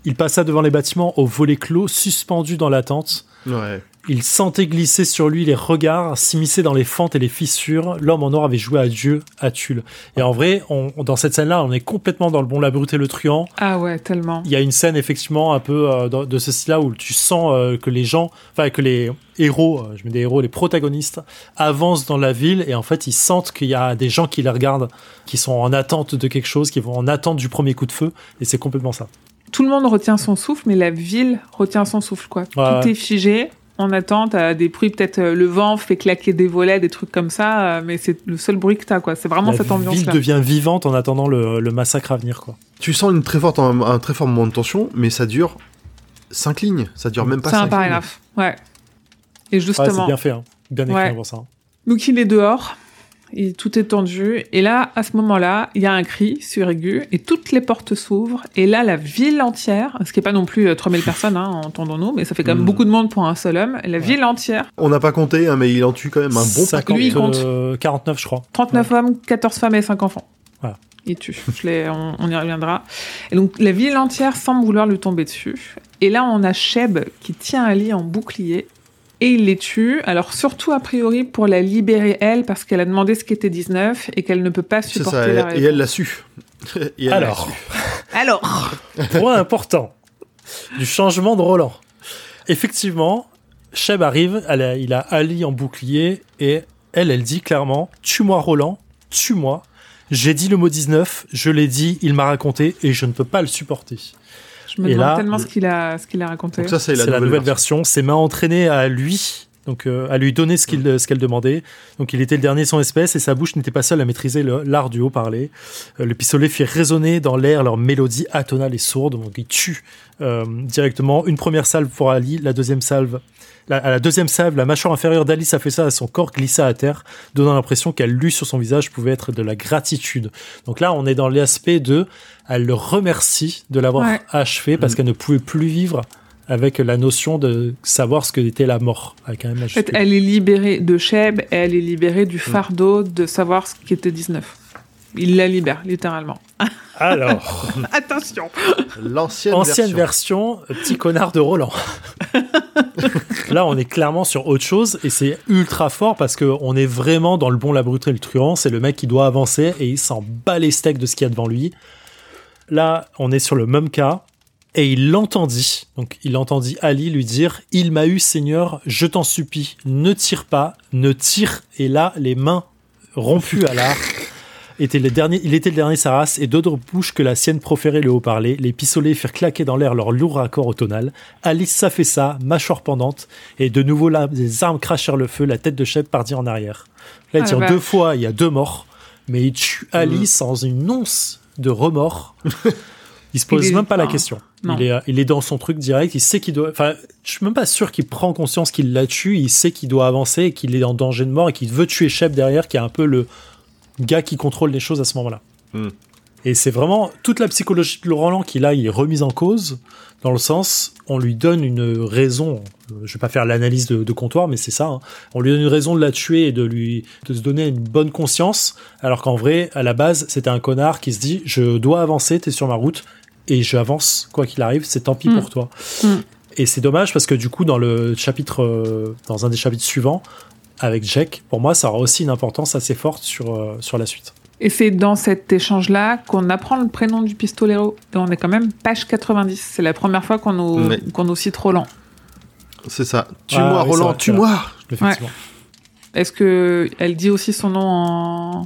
il 0.04 0.16
passa 0.16 0.44
devant 0.44 0.62
les 0.62 0.72
bâtiments 0.72 1.18
au 1.18 1.26
volet 1.26 1.56
clos 1.56 1.88
suspendu 1.88 2.58
dans 2.58 2.70
la 2.70 2.84
tente 2.84 3.26
Ouais. 3.48 3.82
Il 4.08 4.24
sentait 4.24 4.68
glisser 4.68 5.06
sur 5.06 5.30
lui 5.30 5.46
les 5.46 5.56
regards 5.56 6.18
s'immiscer 6.18 6.64
dans 6.64 6.74
les 6.74 6.84
fentes 6.84 7.16
et 7.16 7.20
les 7.20 7.28
fissures 7.28 7.98
l'homme 8.00 8.24
en 8.24 8.30
noir 8.30 8.44
avait 8.46 8.58
joué 8.58 8.80
à 8.80 8.88
Dieu 8.88 9.22
à 9.40 9.52
Tulle 9.52 9.84
et 10.18 10.22
en 10.22 10.32
vrai 10.32 10.64
on, 10.70 10.92
dans 11.04 11.16
cette 11.16 11.34
scène 11.34 11.50
là 11.50 11.64
on 11.64 11.72
est 11.72 11.80
complètement 11.80 12.32
dans 12.32 12.42
le 12.42 12.48
bon 12.48 12.60
la 12.60 12.72
brute 12.72 12.94
et 12.94 12.98
le 12.98 13.08
truand 13.08 13.48
Ah 13.58 13.80
ouais, 13.80 14.00
tellement. 14.00 14.44
il 14.46 14.52
y 14.52 14.56
a 14.56 14.60
une 14.60 14.72
scène 14.72 14.96
effectivement 14.96 15.54
un 15.54 15.60
peu 15.60 15.92
euh, 15.92 16.26
de 16.26 16.38
ce 16.38 16.52
style-là 16.52 16.80
où 16.80 16.94
tu 16.94 17.14
sens 17.14 17.52
euh, 17.54 17.78
que 17.78 17.90
les 17.90 18.04
gens, 18.04 18.32
enfin 18.52 18.70
que 18.70 18.82
les 18.82 19.12
héros, 19.38 19.80
euh, 19.80 19.96
je 19.96 20.04
mets 20.06 20.12
des 20.12 20.22
héros, 20.22 20.42
les 20.42 20.48
protagonistes 20.50 21.22
avancent 21.58 22.06
dans 22.06 22.18
la 22.18 22.32
ville 22.32 22.64
et 22.68 22.76
en 22.76 22.84
fait 22.84 23.08
ils 23.08 23.14
sentent 23.14 23.52
qu'il 23.52 23.68
y 23.68 23.76
a 23.76 23.96
des 23.96 24.10
gens 24.10 24.28
qui 24.28 24.42
les 24.42 24.50
regardent, 24.50 24.90
qui 25.26 25.38
sont 25.38 25.54
en 25.54 25.74
attente 25.74 26.16
de 26.16 26.28
quelque 26.28 26.48
chose, 26.48 26.72
qui 26.72 26.80
vont 26.80 26.98
en 26.98 27.08
attente 27.08 27.38
du 27.38 27.50
premier 27.50 27.74
coup 27.74 27.86
de 27.86 27.92
feu 27.92 28.12
et 28.42 28.46
c'est 28.46 28.58
complètement 28.58 28.92
ça. 28.92 29.08
Tout 29.52 29.64
le 29.64 29.70
monde 29.70 29.86
retient 29.86 30.18
son 30.18 30.36
souffle, 30.36 30.64
mais 30.66 30.76
la 30.76 30.90
ville 30.90 31.40
retient 31.58 31.86
son 31.86 32.02
souffle, 32.02 32.28
quoi. 32.28 32.46
Tout 32.46 32.88
est 32.88 32.94
figé. 32.94 33.50
On 33.78 33.92
attend, 33.92 34.28
t'as 34.30 34.54
des 34.54 34.70
bruits, 34.70 34.90
peut-être 34.90 35.20
euh, 35.20 35.36
le 35.36 35.46
vent 35.46 35.76
fait 35.76 35.98
claquer 35.98 36.32
des 36.32 36.48
volets, 36.48 36.80
des 36.80 36.90
trucs 36.90 37.12
comme 37.12 37.30
ça, 37.30 37.62
euh, 37.78 37.82
mais 37.84 37.98
c'est 37.98 38.18
le 38.26 38.38
seul 38.38 38.56
bruit 38.56 38.78
que 38.78 38.86
t'as, 38.86 39.02
quoi. 39.02 39.16
C'est 39.16 39.28
vraiment 39.28 39.52
la 39.52 39.58
cette 39.58 39.66
ville 39.68 39.74
ambiance-là. 39.76 40.14
devient 40.14 40.40
vivante 40.42 40.86
en 40.86 40.94
attendant 40.94 41.28
le, 41.28 41.60
le 41.60 41.72
massacre 41.72 42.14
à 42.14 42.18
venir 42.18 42.40
quoi. 42.40 42.56
Tu 42.80 42.94
sens 42.94 43.12
une 43.12 43.22
très 43.24 43.40
forte, 43.40 43.60
un, 43.60 43.82
un 43.82 44.00
très 44.00 44.14
fort 44.14 44.28
moment 44.28 44.48
de 44.48 44.54
tension, 44.54 44.90
mais 44.96 45.10
ça 45.10 45.26
dure 45.26 45.58
5 46.32 46.62
lignes. 46.62 46.88
Ça 46.96 47.10
dure 47.10 47.26
même 47.26 47.42
pas 47.42 47.50
C'est 47.50 47.56
un 47.58 47.62
cinq 47.64 47.70
paragraphe, 47.70 48.20
ouais. 48.38 48.44
Et 48.46 48.48
Ouais, 48.48 48.56
c'est 49.52 49.60
justement, 49.60 50.06
bien 50.08 50.18
fait, 50.18 50.32
hein. 50.32 50.44
bien 50.72 50.86
écrit 50.86 50.96
Ouais. 50.96 51.14
pour 51.14 51.26
ça. 51.26 51.38
donc 51.86 52.08
il 52.08 52.18
est 52.18 52.26
dehors, 52.26 52.78
et 53.34 53.54
tout 53.54 53.78
est 53.80 53.86
tendu, 53.86 54.44
et 54.52 54.62
là, 54.62 54.92
à 54.96 55.04
ce 55.04 55.16
moment-là, 55.18 55.70
il 55.76 55.82
y 55.82 55.86
a 55.86 55.92
un 55.94 56.04
cri 56.04 56.38
suraigu, 56.42 57.04
et 57.12 57.20
toutes 57.20 57.52
les 57.52 57.62
portes 57.62 57.96
s'ouvrent, 57.96 58.44
et 58.56 58.66
là, 58.68 58.84
la 58.84 58.96
ville 58.96 59.42
entière, 59.42 59.98
ce 60.06 60.14
qui 60.14 60.20
est 60.20 60.24
pas 60.24 60.32
non 60.32 60.46
plus 60.46 60.68
euh, 60.68 60.76
3000 60.76 61.02
personnes, 61.02 61.36
hein, 61.38 61.62
entendons-nous, 61.66 62.14
mais 62.14 62.24
ça 62.26 62.36
fait 62.36 62.44
quand 62.44 62.54
même 62.56 62.64
Mm. 62.64 62.66
beaucoup 62.66 62.86
de 62.86 62.90
monde 62.90 63.10
pour 63.10 63.26
un 63.28 63.36
seul 63.36 63.58
homme, 63.58 63.78
la 63.84 64.00
ville 64.00 64.24
entière. 64.24 64.66
On 64.78 64.90
n'a 64.90 65.00
pas 65.00 65.12
compté, 65.12 65.48
hein, 65.48 65.56
mais 65.58 65.74
il 65.74 65.84
en 65.84 65.92
tue 65.92 66.10
quand 66.10 66.22
même 66.22 66.32
un 66.38 66.42
bon 66.42 66.66
50, 66.66 66.72
paquet. 66.72 66.94
Lui, 66.94 67.08
il 67.08 67.14
compte. 67.14 67.36
euh, 67.36 67.76
49 67.78 68.20
je 68.20 68.26
crois. 68.26 68.44
39 68.54 68.92
hommes, 68.92 69.18
14 69.26 69.56
femmes 69.58 69.76
et 69.76 69.82
5 69.82 70.02
enfants. 70.04 70.28
Voilà. 70.62 70.78
Il 71.06 71.16
tue. 71.18 71.38
Je 71.56 71.68
l'ai- 71.68 71.90
on, 71.90 72.16
on 72.18 72.30
y 72.30 72.36
reviendra. 72.36 72.84
Et 73.32 73.36
donc, 73.36 73.54
la 73.60 73.72
ville 73.72 73.96
entière 73.98 74.36
semble 74.36 74.66
vouloir 74.66 74.88
lui 74.88 74.98
tomber 75.00 75.24
dessus. 75.24 75.76
Et 76.02 76.10
là, 76.10 76.24
on 76.24 76.44
a 76.44 76.52
Sheb 76.54 77.00
qui 77.22 77.34
tient 77.34 77.64
Ali 77.64 77.94
en 77.94 78.02
bouclier. 78.02 78.68
Et 79.22 79.30
il 79.30 79.46
les 79.46 79.56
tue. 79.56 80.02
Alors, 80.04 80.34
surtout, 80.34 80.72
a 80.74 80.80
priori, 80.80 81.24
pour 81.24 81.48
la 81.48 81.62
libérer, 81.62 82.18
elle, 82.20 82.44
parce 82.44 82.64
qu'elle 82.66 82.80
a 82.82 82.86
demandé 82.86 83.16
ce 83.16 83.24
qu'était 83.24 83.50
19 83.50 84.12
et 84.16 84.24
qu'elle 84.24 84.44
ne 84.44 84.50
peut 84.50 84.62
pas 84.62 84.82
C'est 84.82 84.90
supporter 85.00 85.18
ça, 85.18 85.28
la 85.28 85.34
et, 85.34 85.42
réponse. 85.44 85.60
et 85.60 85.64
elle 85.64 85.78
l'a 85.78 85.88
su. 85.88 86.24
Et 86.76 87.06
elle 87.06 87.10
l'a 87.10 87.16
Alors, 87.18 87.48
su. 87.48 87.54
Alors 88.14 88.72
point 89.12 89.36
important 89.36 89.94
du 90.78 90.86
changement 90.86 91.36
de 91.36 91.42
Roland. 91.42 91.74
Effectivement, 92.48 93.28
Sheb 93.74 94.02
arrive, 94.04 94.44
elle 94.48 94.62
a- 94.62 94.76
il 94.78 94.94
a 94.94 95.00
Ali 95.00 95.44
en 95.46 95.52
bouclier 95.52 96.22
et 96.40 96.62
elle, 96.94 97.12
elle 97.12 97.24
dit 97.24 97.42
clairement 97.42 97.90
Tue-moi 98.02 98.40
Roland, 98.40 98.78
tue-moi. 99.10 99.64
J'ai 100.12 100.34
dit 100.34 100.48
le 100.50 100.58
mot 100.58 100.70
19, 100.70 101.26
je 101.34 101.50
l'ai 101.50 101.68
dit, 101.68 101.98
il 102.02 102.14
m'a 102.14 102.26
raconté 102.26 102.76
et 102.84 102.94
je 102.94 103.06
ne 103.06 103.12
peux 103.12 103.24
pas 103.26 103.42
le 103.42 103.48
supporter. 103.48 103.98
Je 104.76 104.82
me 104.82 104.90
Et 104.90 104.94
demande 104.94 105.08
là, 105.08 105.16
tellement 105.16 105.38
le- 105.38 105.44
ce 105.44 105.48
qu'il 105.48 105.66
a, 105.66 105.98
ce 105.98 106.08
qu'il 106.08 106.22
a 106.22 106.28
raconté. 106.28 106.62
Donc 106.62 106.70
ça, 106.70 106.80
c'est 106.80 106.96
la, 106.96 107.06
la, 107.06 107.20
nouvelle 107.20 107.42
version, 107.42 107.84
ses 107.84 108.02
mains 108.02 108.14
entraînées 108.14 108.68
à 108.68 108.88
lui 108.88 109.48
donc 109.66 109.88
euh, 109.88 110.08
à 110.10 110.18
lui 110.18 110.32
donner 110.34 110.58
ce 110.58 110.68
qu'il 110.68 111.00
ce 111.00 111.08
qu'elle 111.08 111.18
demandait. 111.18 111.64
Donc 112.00 112.14
il 112.14 112.22
était 112.22 112.36
le 112.36 112.42
dernier 112.42 112.62
de 112.64 112.68
son 112.68 112.80
espèce 112.80 113.16
et 113.16 113.20
sa 113.20 113.34
bouche 113.36 113.56
n'était 113.56 113.72
pas 113.72 113.82
seule 113.84 114.02
à 114.02 114.06
maîtriser 114.06 114.44
l'art 114.44 114.90
du 114.90 115.00
haut-parler. 115.02 115.50
Euh, 116.00 116.06
le 116.06 116.14
pistolet 116.16 116.50
fit 116.50 116.64
résonner 116.64 117.20
dans 117.20 117.38
l'air 117.38 117.64
leur 117.64 117.78
mélodie 117.78 118.26
atonale 118.32 118.74
et 118.76 118.78
sourde. 118.80 119.14
Donc 119.14 119.34
il 119.38 119.46
tue 119.46 119.84
euh, 120.22 120.46
directement 120.64 121.26
une 121.26 121.36
première 121.38 121.66
salve 121.66 121.88
pour 121.90 122.12
Ali, 122.12 122.38
la 122.38 122.54
deuxième 122.54 122.82
salve. 122.82 123.20
la- 123.68 123.78
à 123.78 123.90
la 123.90 124.00
deuxième 124.00 124.28
salve, 124.28 124.56
la 124.56 124.66
mâchoire 124.66 124.94
inférieure 124.94 125.26
d'Alice 125.26 125.54
a 125.56 125.60
fait 125.60 125.72
ça 125.72 125.86
à 125.88 125.90
son 125.92 126.06
corps 126.08 126.32
glissa 126.32 126.68
à 126.68 126.74
terre, 126.76 127.04
donnant 127.34 127.56
l'impression 127.56 127.92
qu'elle 127.92 128.12
lut 128.12 128.30
sur 128.30 128.46
son 128.46 128.60
visage 128.60 128.92
pouvait 128.92 129.12
être 129.12 129.32
de 129.32 129.42
la 129.42 129.56
gratitude. 129.56 130.30
Donc 130.68 130.80
là, 130.80 130.94
on 130.94 131.08
est 131.08 131.16
dans 131.16 131.30
l'aspect 131.30 131.80
de, 131.80 132.06
elle 132.48 132.66
le 132.66 132.76
remercie 132.76 133.64
de 133.72 133.80
l'avoir 133.80 134.08
Ouais. 134.08 134.20
achevé 134.30 134.78
parce 134.78 134.94
qu'elle 134.94 135.08
ne 135.08 135.14
pouvait 135.14 135.40
plus 135.40 135.66
vivre 135.66 136.02
avec 136.48 136.78
la 136.78 136.98
notion 136.98 137.38
de 137.38 137.74
savoir 137.84 138.26
ce 138.26 138.32
que 138.32 138.42
était 138.42 138.66
la 138.66 138.80
mort. 138.80 139.16
Avec 139.26 139.46
un 139.46 139.52
M 139.52 139.68
elle 139.94 140.14
est 140.14 140.20
libérée 140.20 140.80
de 140.80 140.98
Sheb 140.98 141.42
et 141.42 141.56
elle 141.56 141.74
est 141.76 141.82
libérée 141.82 142.26
du 142.26 142.40
fardeau 142.40 143.04
de 143.04 143.26
savoir 143.26 143.68
ce 143.68 143.76
qu'était 143.86 144.12
19. 144.12 144.58
Il 145.18 145.38
la 145.38 145.48
libère, 145.48 145.82
littéralement. 145.86 146.40
Alors, 146.98 147.68
Attention 147.94 148.50
L'ancienne 149.02 149.54
ancienne 149.54 149.94
version. 149.94 150.56
version, 150.58 150.76
petit 150.84 150.98
connard 150.98 151.32
de 151.32 151.40
Roland. 151.40 151.72
Là, 153.50 153.66
on 153.66 153.78
est 153.78 153.86
clairement 153.86 154.24
sur 154.24 154.48
autre 154.48 154.64
chose 154.64 155.00
et 155.04 155.10
c'est 155.10 155.38
ultra 155.48 155.90
fort 155.90 156.16
parce 156.16 156.36
que 156.36 156.46
on 156.62 156.76
est 156.76 156.86
vraiment 156.86 157.38
dans 157.38 157.50
le 157.50 157.58
bon 157.58 157.72
l'abruti 157.72 158.10
et 158.10 158.14
le 158.14 158.20
truand. 158.20 158.56
C'est 158.56 158.70
le 158.70 158.80
mec 158.80 158.96
qui 158.96 159.08
doit 159.08 159.26
avancer 159.26 159.74
et 159.80 159.88
il 159.88 159.98
s'en 159.98 160.24
bat 160.46 160.60
les 160.60 160.72
steaks 160.72 160.98
de 160.98 161.06
ce 161.06 161.16
qu'il 161.16 161.26
y 161.26 161.28
a 161.28 161.30
devant 161.30 161.48
lui. 161.48 161.72
Là, 162.70 163.08
on 163.20 163.32
est 163.32 163.40
sur 163.40 163.56
le 163.56 163.66
même 163.68 163.90
cas 163.90 164.24
et 164.76 164.92
il 164.92 165.10
l'entendit. 165.10 165.88
Donc, 165.98 166.18
il 166.24 166.38
entendit 166.38 166.78
Ali 166.82 167.10
lui 167.10 167.26
dire 167.26 167.62
Il 167.72 167.92
m'a 167.92 168.06
eu, 168.06 168.20
Seigneur, 168.20 168.82
je 168.86 169.06
t'en 169.06 169.24
supplie, 169.24 169.78
ne 169.86 170.14
tire 170.14 170.46
pas, 170.46 170.76
ne 170.94 171.12
tire. 171.12 171.64
Et 171.80 171.88
là, 171.88 172.14
les 172.18 172.36
mains 172.36 172.66
rompues 173.16 173.66
à 173.66 173.74
l'arc 173.74 174.32
était 174.80 175.00
le 175.00 175.10
dernier, 175.10 175.40
il 175.44 175.54
était 175.54 175.70
le 175.70 175.78
dernier 175.78 175.96
de 175.96 176.00
sa 176.00 176.12
race 176.12 176.38
et 176.40 176.48
d'autres 176.48 176.78
bouches 176.92 177.14
que 177.14 177.24
la 177.24 177.36
sienne 177.36 177.60
proféraient 177.60 178.02
le 178.02 178.12
haut-parler. 178.12 178.58
Les 178.58 178.74
pistolets 178.74 179.14
firent 179.14 179.32
claquer 179.32 179.64
dans 179.64 179.78
l'air 179.78 179.96
leur 179.96 180.12
lourd 180.12 180.40
accord 180.40 180.68
au 180.68 180.74
tonal. 180.74 181.14
Alice 181.44 181.74
s'affaissa, 181.74 182.38
mâchoire 182.44 182.82
pendante, 182.82 183.30
et 183.60 183.70
de 183.70 183.82
nouveau 183.82 184.10
là, 184.10 184.28
les 184.32 184.64
armes 184.64 184.80
crachèrent 184.80 185.18
le 185.18 185.28
feu, 185.28 185.46
la 185.46 185.58
tête 185.58 185.76
de 185.76 185.86
Shep 185.86 186.10
partit 186.10 186.36
en 186.36 186.46
arrière. 186.46 186.86
Là, 187.34 187.40
il 187.40 187.44
Ah, 187.44 187.46
tire 187.46 187.60
deux 187.68 187.80
fois, 187.80 188.16
il 188.16 188.22
y 188.22 188.26
a 188.26 188.34
deux 188.34 188.50
morts, 188.50 188.86
mais 189.30 189.42
il 189.44 189.54
tue 189.54 189.88
Alice 189.94 190.34
sans 190.34 190.56
une 190.56 190.90
once 190.92 191.40
de 191.58 191.70
remords. 191.70 192.36
Il 193.36 193.40
se 193.40 193.46
pose 193.46 193.68
Il 193.68 193.76
même 193.76 193.86
pas 193.86 193.98
la 193.98 194.08
question. 194.08 194.40
Non. 194.66 194.76
Il 194.78 194.84
est, 194.84 195.00
il 195.08 195.20
est 195.20 195.26
dans 195.26 195.42
son 195.42 195.58
truc 195.58 195.78
direct. 195.78 196.16
Il 196.16 196.20
sait 196.20 196.40
qu'il 196.40 196.54
doit. 196.54 196.70
Enfin, 196.70 196.96
je 197.24 197.32
suis 197.32 197.44
même 197.46 197.54
pas 197.54 197.66
sûr 197.66 197.92
qu'il 197.92 198.06
prend 198.08 198.34
conscience 198.34 198.72
qu'il 198.72 198.92
la 198.94 199.08
tue. 199.08 199.38
Il 199.38 199.50
sait 199.50 199.72
qu'il 199.72 199.90
doit 199.90 200.08
avancer, 200.08 200.44
et 200.46 200.52
qu'il 200.54 200.76
est 200.76 200.84
en 200.84 200.94
danger 200.94 201.26
de 201.26 201.32
mort 201.32 201.50
et 201.50 201.54
qu'il 201.54 201.72
veut 201.72 201.88
tuer 201.88 202.10
Shep 202.10 202.34
derrière, 202.34 202.68
qui 202.68 202.78
est 202.78 202.82
un 202.82 202.90
peu 202.90 203.06
le 203.06 203.28
gars 204.00 204.22
qui 204.22 204.36
contrôle 204.38 204.72
les 204.72 204.80
choses 204.80 205.00
à 205.00 205.06
ce 205.06 205.18
moment-là. 205.18 205.42
Hmm. 205.74 205.90
Et 206.44 206.54
c'est 206.54 206.70
vraiment 206.72 207.12
toute 207.24 207.40
la 207.40 207.48
psychologie 207.48 208.00
de 208.04 208.10
Laurent 208.10 208.44
qui 208.44 208.60
là 208.60 208.74
il 208.76 208.86
est 208.86 208.90
remise 208.90 209.24
en 209.24 209.32
cause 209.32 209.80
dans 210.22 210.32
le 210.32 210.38
sens 210.38 210.94
on 211.08 211.18
lui 211.18 211.34
donne 211.34 211.64
une 211.64 212.02
raison. 212.04 212.62
euh, 212.92 212.96
Je 213.04 213.14
vais 213.14 213.20
pas 213.20 213.30
faire 213.30 213.46
l'analyse 213.46 213.88
de, 213.88 214.04
de 214.04 214.14
comptoir, 214.14 214.48
mais 214.48 214.58
c'est 214.58 214.70
ça. 214.72 214.86
hein. 214.88 215.00
On 215.34 215.42
lui 215.42 215.52
donne 215.52 215.62
une 215.62 215.68
raison 215.68 215.96
de 215.96 216.02
la 216.02 216.12
tuer 216.12 216.48
et 216.48 216.52
de 216.52 216.62
lui 216.64 217.04
de 217.28 217.34
se 217.34 217.40
donner 217.42 217.68
une 217.68 217.80
bonne 217.80 218.12
conscience, 218.12 218.76
alors 219.02 219.22
qu'en 219.24 219.36
vrai 219.36 219.70
à 219.74 219.82
la 219.82 219.94
base 219.94 220.26
c'était 220.30 220.50
un 220.50 220.60
connard 220.60 221.00
qui 221.00 221.14
se 221.14 221.20
dit 221.20 221.42
je 221.46 221.78
dois 221.80 222.02
avancer, 222.04 222.40
t'es 222.40 222.52
sur 222.52 222.68
ma 222.68 222.76
route 222.76 223.04
et 223.48 223.64
j'avance 223.64 224.30
quoi 224.32 224.46
qu'il 224.46 224.62
arrive, 224.62 224.86
c'est 224.86 225.02
tant 225.02 225.16
pis 225.16 225.30
pour 225.30 225.50
toi. 225.50 225.70
Hmm. 226.04 226.18
Et 226.58 226.66
c'est 226.66 226.82
dommage 226.82 227.14
parce 227.14 227.26
que 227.26 227.36
du 227.36 227.50
coup 227.50 227.66
dans 227.66 227.78
le 227.78 228.16
chapitre 228.16 228.64
euh, 228.64 229.16
dans 229.28 229.46
un 229.46 229.50
des 229.50 229.58
chapitres 229.58 229.84
suivants 229.84 230.24
avec 230.80 231.04
Jack, 231.04 231.44
pour 231.50 231.60
moi 231.60 231.76
ça 231.76 231.90
aura 231.90 232.00
aussi 232.00 232.24
une 232.24 232.30
importance 232.30 232.76
assez 232.76 232.96
forte 232.96 233.24
sur 233.24 233.56
euh, 233.56 233.78
sur 233.82 233.98
la 233.98 234.06
suite. 234.06 234.34
Et 234.62 234.70
c'est 234.70 234.92
dans 234.92 235.16
cet 235.16 235.52
échange-là 235.52 236.18
qu'on 236.18 236.50
apprend 236.50 236.78
le 236.78 236.88
prénom 236.88 237.22
du 237.22 237.36
pistolero. 237.36 237.96
Et 238.14 238.18
on 238.18 238.28
est 238.28 238.38
quand 238.38 238.48
même 238.48 238.72
page 238.72 239.06
90. 239.06 239.60
C'est 239.60 239.82
la 239.82 239.94
première 239.94 240.24
fois 240.24 240.40
qu'on 240.40 240.54
nous, 240.54 240.90
qu'on 241.14 241.26
nous 241.26 241.36
cite 241.36 241.58
Roland. 241.58 241.86
C'est 242.88 243.04
ça. 243.04 243.28
Ah, 243.30 243.34
Tue-moi, 243.48 243.84
oui, 243.84 243.90
Roland, 243.90 244.14
tue-moi 244.14 244.62
Effectivement. 244.90 245.30
Est-ce 246.14 246.32
que 246.32 246.90
elle 246.98 247.16
dit 247.18 247.30
aussi 247.30 247.52
son 247.52 247.70
nom 247.70 247.82
en... 247.82 248.66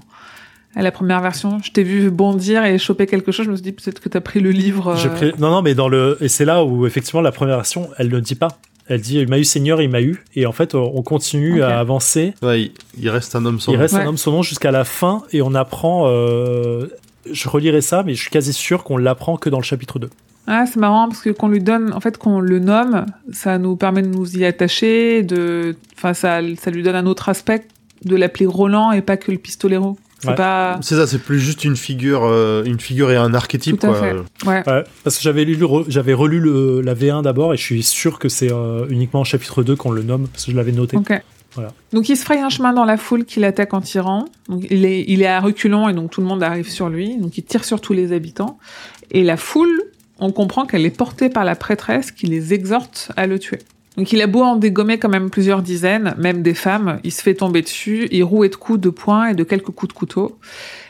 à 0.76 0.82
la 0.82 0.92
première 0.92 1.22
version 1.22 1.60
Je 1.64 1.72
t'ai 1.72 1.84
vu 1.84 2.10
bondir 2.12 2.64
et 2.64 2.78
choper 2.78 3.06
quelque 3.08 3.32
chose. 3.32 3.46
Je 3.46 3.52
me 3.52 3.56
suis 3.56 3.64
dit 3.64 3.72
peut-être 3.72 4.00
que 4.00 4.10
t'as 4.10 4.22
pris 4.22 4.40
le 4.40 4.52
livre. 4.52 4.96
J'ai 4.96 5.10
euh, 5.10 5.14
pris- 5.16 5.34
Non, 5.40 5.50
non, 5.50 5.62
mais 5.62 5.74
dans 5.76 5.90
le. 5.90 6.18
Et 6.22 6.28
c'est 6.28 6.46
là 6.46 6.64
où, 6.64 6.86
effectivement, 6.86 7.22
la 7.22 7.32
première 7.32 7.56
version, 7.58 7.90
elle 7.98 8.10
ne 8.10 8.20
dit 8.20 8.36
pas. 8.36 8.50
Elle 8.88 9.02
dit, 9.02 9.20
il 9.20 9.28
m'a 9.30 9.38
eu 9.38 9.44
Seigneur, 9.44 9.82
il 9.82 9.90
m'a 9.90 10.02
eu. 10.02 10.24
Et 10.36 10.46
en 10.48 10.52
fait, 10.52 10.74
on 10.74 11.02
continue 11.04 11.62
à 11.62 11.80
avancer. 11.80 12.34
Ouais, 12.42 12.62
il, 12.64 12.72
il 13.00 13.10
reste 13.10 13.36
un 13.36 13.46
homme 13.46 13.60
sans 13.60 13.72
il 13.72 13.76
nom. 13.76 13.82
reste 13.82 13.94
Ouais. 13.94 14.02
un 14.02 14.08
homme 14.08 14.18
son 14.18 14.32
nom 14.32 14.42
jusqu'à 14.42 14.72
la 14.72 14.84
fin. 14.84 15.24
Et 15.32 15.42
on 15.44 15.54
apprend. 15.54 16.06
euh, 16.08 16.88
Je 17.32 17.50
relirai 17.50 17.82
ça, 17.82 18.02
mais 18.04 18.16
je 18.16 18.22
suis 18.22 18.32
quasi 18.32 18.54
sûr 18.54 18.84
qu'on 18.84 18.98
l'apprend 18.98 19.38
que 19.38 19.50
dans 19.50 19.60
le 19.60 19.64
chapitre 19.64 20.00
2. 20.00 20.10
Ah, 20.48 20.66
c'est 20.66 20.80
marrant 20.80 21.08
parce 21.08 21.22
que 21.22 21.30
qu'on 21.30 21.48
lui 21.50 21.60
donne, 21.62 21.94
en 21.94 22.00
fait, 22.00 22.18
qu'on 22.18 22.40
le 22.40 22.58
nomme, 22.58 23.06
ça 23.32 23.60
nous 23.60 23.76
permet 23.76 24.02
de 24.02 24.08
nous 24.08 24.36
y 24.38 24.46
attacher, 24.46 25.22
de, 25.22 25.76
enfin, 25.96 26.16
ça, 26.16 26.40
ça 26.60 26.72
lui 26.72 26.82
donne 26.82 26.96
un 26.96 27.06
autre 27.06 27.30
aspect 27.30 27.68
de 28.06 28.16
l'appeler 28.16 28.48
Roland 28.48 28.92
et 28.92 29.02
pas 29.04 29.18
que 29.18 29.32
le 29.32 29.38
pistolero. 29.38 29.98
C'est 30.20 30.28
Ouais. 30.30 30.36
pas, 30.36 30.78
C'est 30.82 30.96
ça, 30.96 31.08
c'est 31.08 31.20
plus 31.20 31.40
juste 31.40 31.64
une 31.64 31.76
figure, 31.78 32.24
euh, 32.26 32.64
une 32.66 32.80
figure 32.80 33.10
et 33.12 33.16
un 33.16 33.34
archétype. 33.34 33.80
Tout 33.80 33.88
à 33.88 33.90
quoi. 33.90 34.00
fait. 34.02 34.14
ouais. 34.48 34.64
Ouais, 34.68 34.84
parce 35.04 35.16
que 35.18 35.24
j'avais 35.24 35.46
lu, 35.46 35.58
j'avais 35.88 36.14
relu 36.14 36.40
le, 36.40 36.82
la 36.82 36.94
V1 36.94 37.24
d'abord 37.24 37.54
et 37.54 37.58
je 37.58 37.64
suis 37.64 37.84
sûr 37.84 38.20
que 38.20 38.28
c'est 38.30 38.52
euh, 38.52 38.86
uniquement 38.90 39.22
au 39.22 39.26
chapitre 39.26 39.64
2 39.64 39.76
qu'on 39.78 39.92
le 39.92 40.04
nomme 40.04 40.28
parce 40.28 40.46
que 40.46 40.52
je 40.52 40.58
l'avais 40.58 40.72
noté. 40.74 40.98
Ok. 40.98 41.14
Voilà. 41.56 41.72
Donc 41.94 42.10
il 42.10 42.16
se 42.18 42.24
fraye 42.24 42.40
un 42.42 42.50
chemin 42.50 42.74
dans 42.74 42.86
la 42.86 42.98
foule 42.98 43.26
qui 43.26 43.40
l'attaque 43.40 43.74
en 43.74 43.82
tirant. 43.82 44.26
Donc 44.50 44.66
il 44.70 44.86
est, 44.86 45.04
il 45.08 45.22
est 45.24 45.28
à 45.28 45.40
reculons 45.40 45.90
et 45.90 45.94
donc 45.94 46.12
tout 46.12 46.22
le 46.22 46.28
monde 46.28 46.44
arrive 46.44 46.70
sur 46.70 46.90
lui. 46.90 47.18
Donc 47.18 47.38
il 47.38 47.44
tire 47.44 47.64
sur 47.66 47.82
tous 47.82 47.94
les 47.94 48.12
habitants. 48.12 48.60
Et 49.12 49.24
la 49.24 49.36
foule, 49.38 49.82
on 50.20 50.32
comprend 50.32 50.66
qu'elle 50.66 50.86
est 50.86 50.96
portée 50.96 51.30
par 51.30 51.46
la 51.46 51.56
prêtresse 51.56 52.12
qui 52.12 52.28
les 52.28 52.54
exhorte 52.54 53.12
à 53.16 53.26
le 53.26 53.40
tuer. 53.40 53.60
Donc 54.00 54.14
il 54.14 54.22
a 54.22 54.28
beau 54.28 54.44
en 54.44 54.56
dégommer 54.56 54.98
quand 54.98 55.10
même 55.10 55.30
plusieurs 55.30 55.62
dizaines, 55.62 56.16
même 56.18 56.42
des 56.42 56.54
femmes, 56.54 57.02
il 57.04 57.12
se 57.12 57.22
fait 57.22 57.34
tomber 57.34 57.62
dessus, 57.62 58.08
il 58.12 58.24
roué 58.24 58.48
de 58.48 58.56
coups 58.56 58.80
de 58.80 58.90
poing 58.90 59.28
et 59.28 59.34
de 59.34 59.44
quelques 59.44 59.72
coups 59.72 59.90
de 59.90 59.98
couteau. 59.98 60.40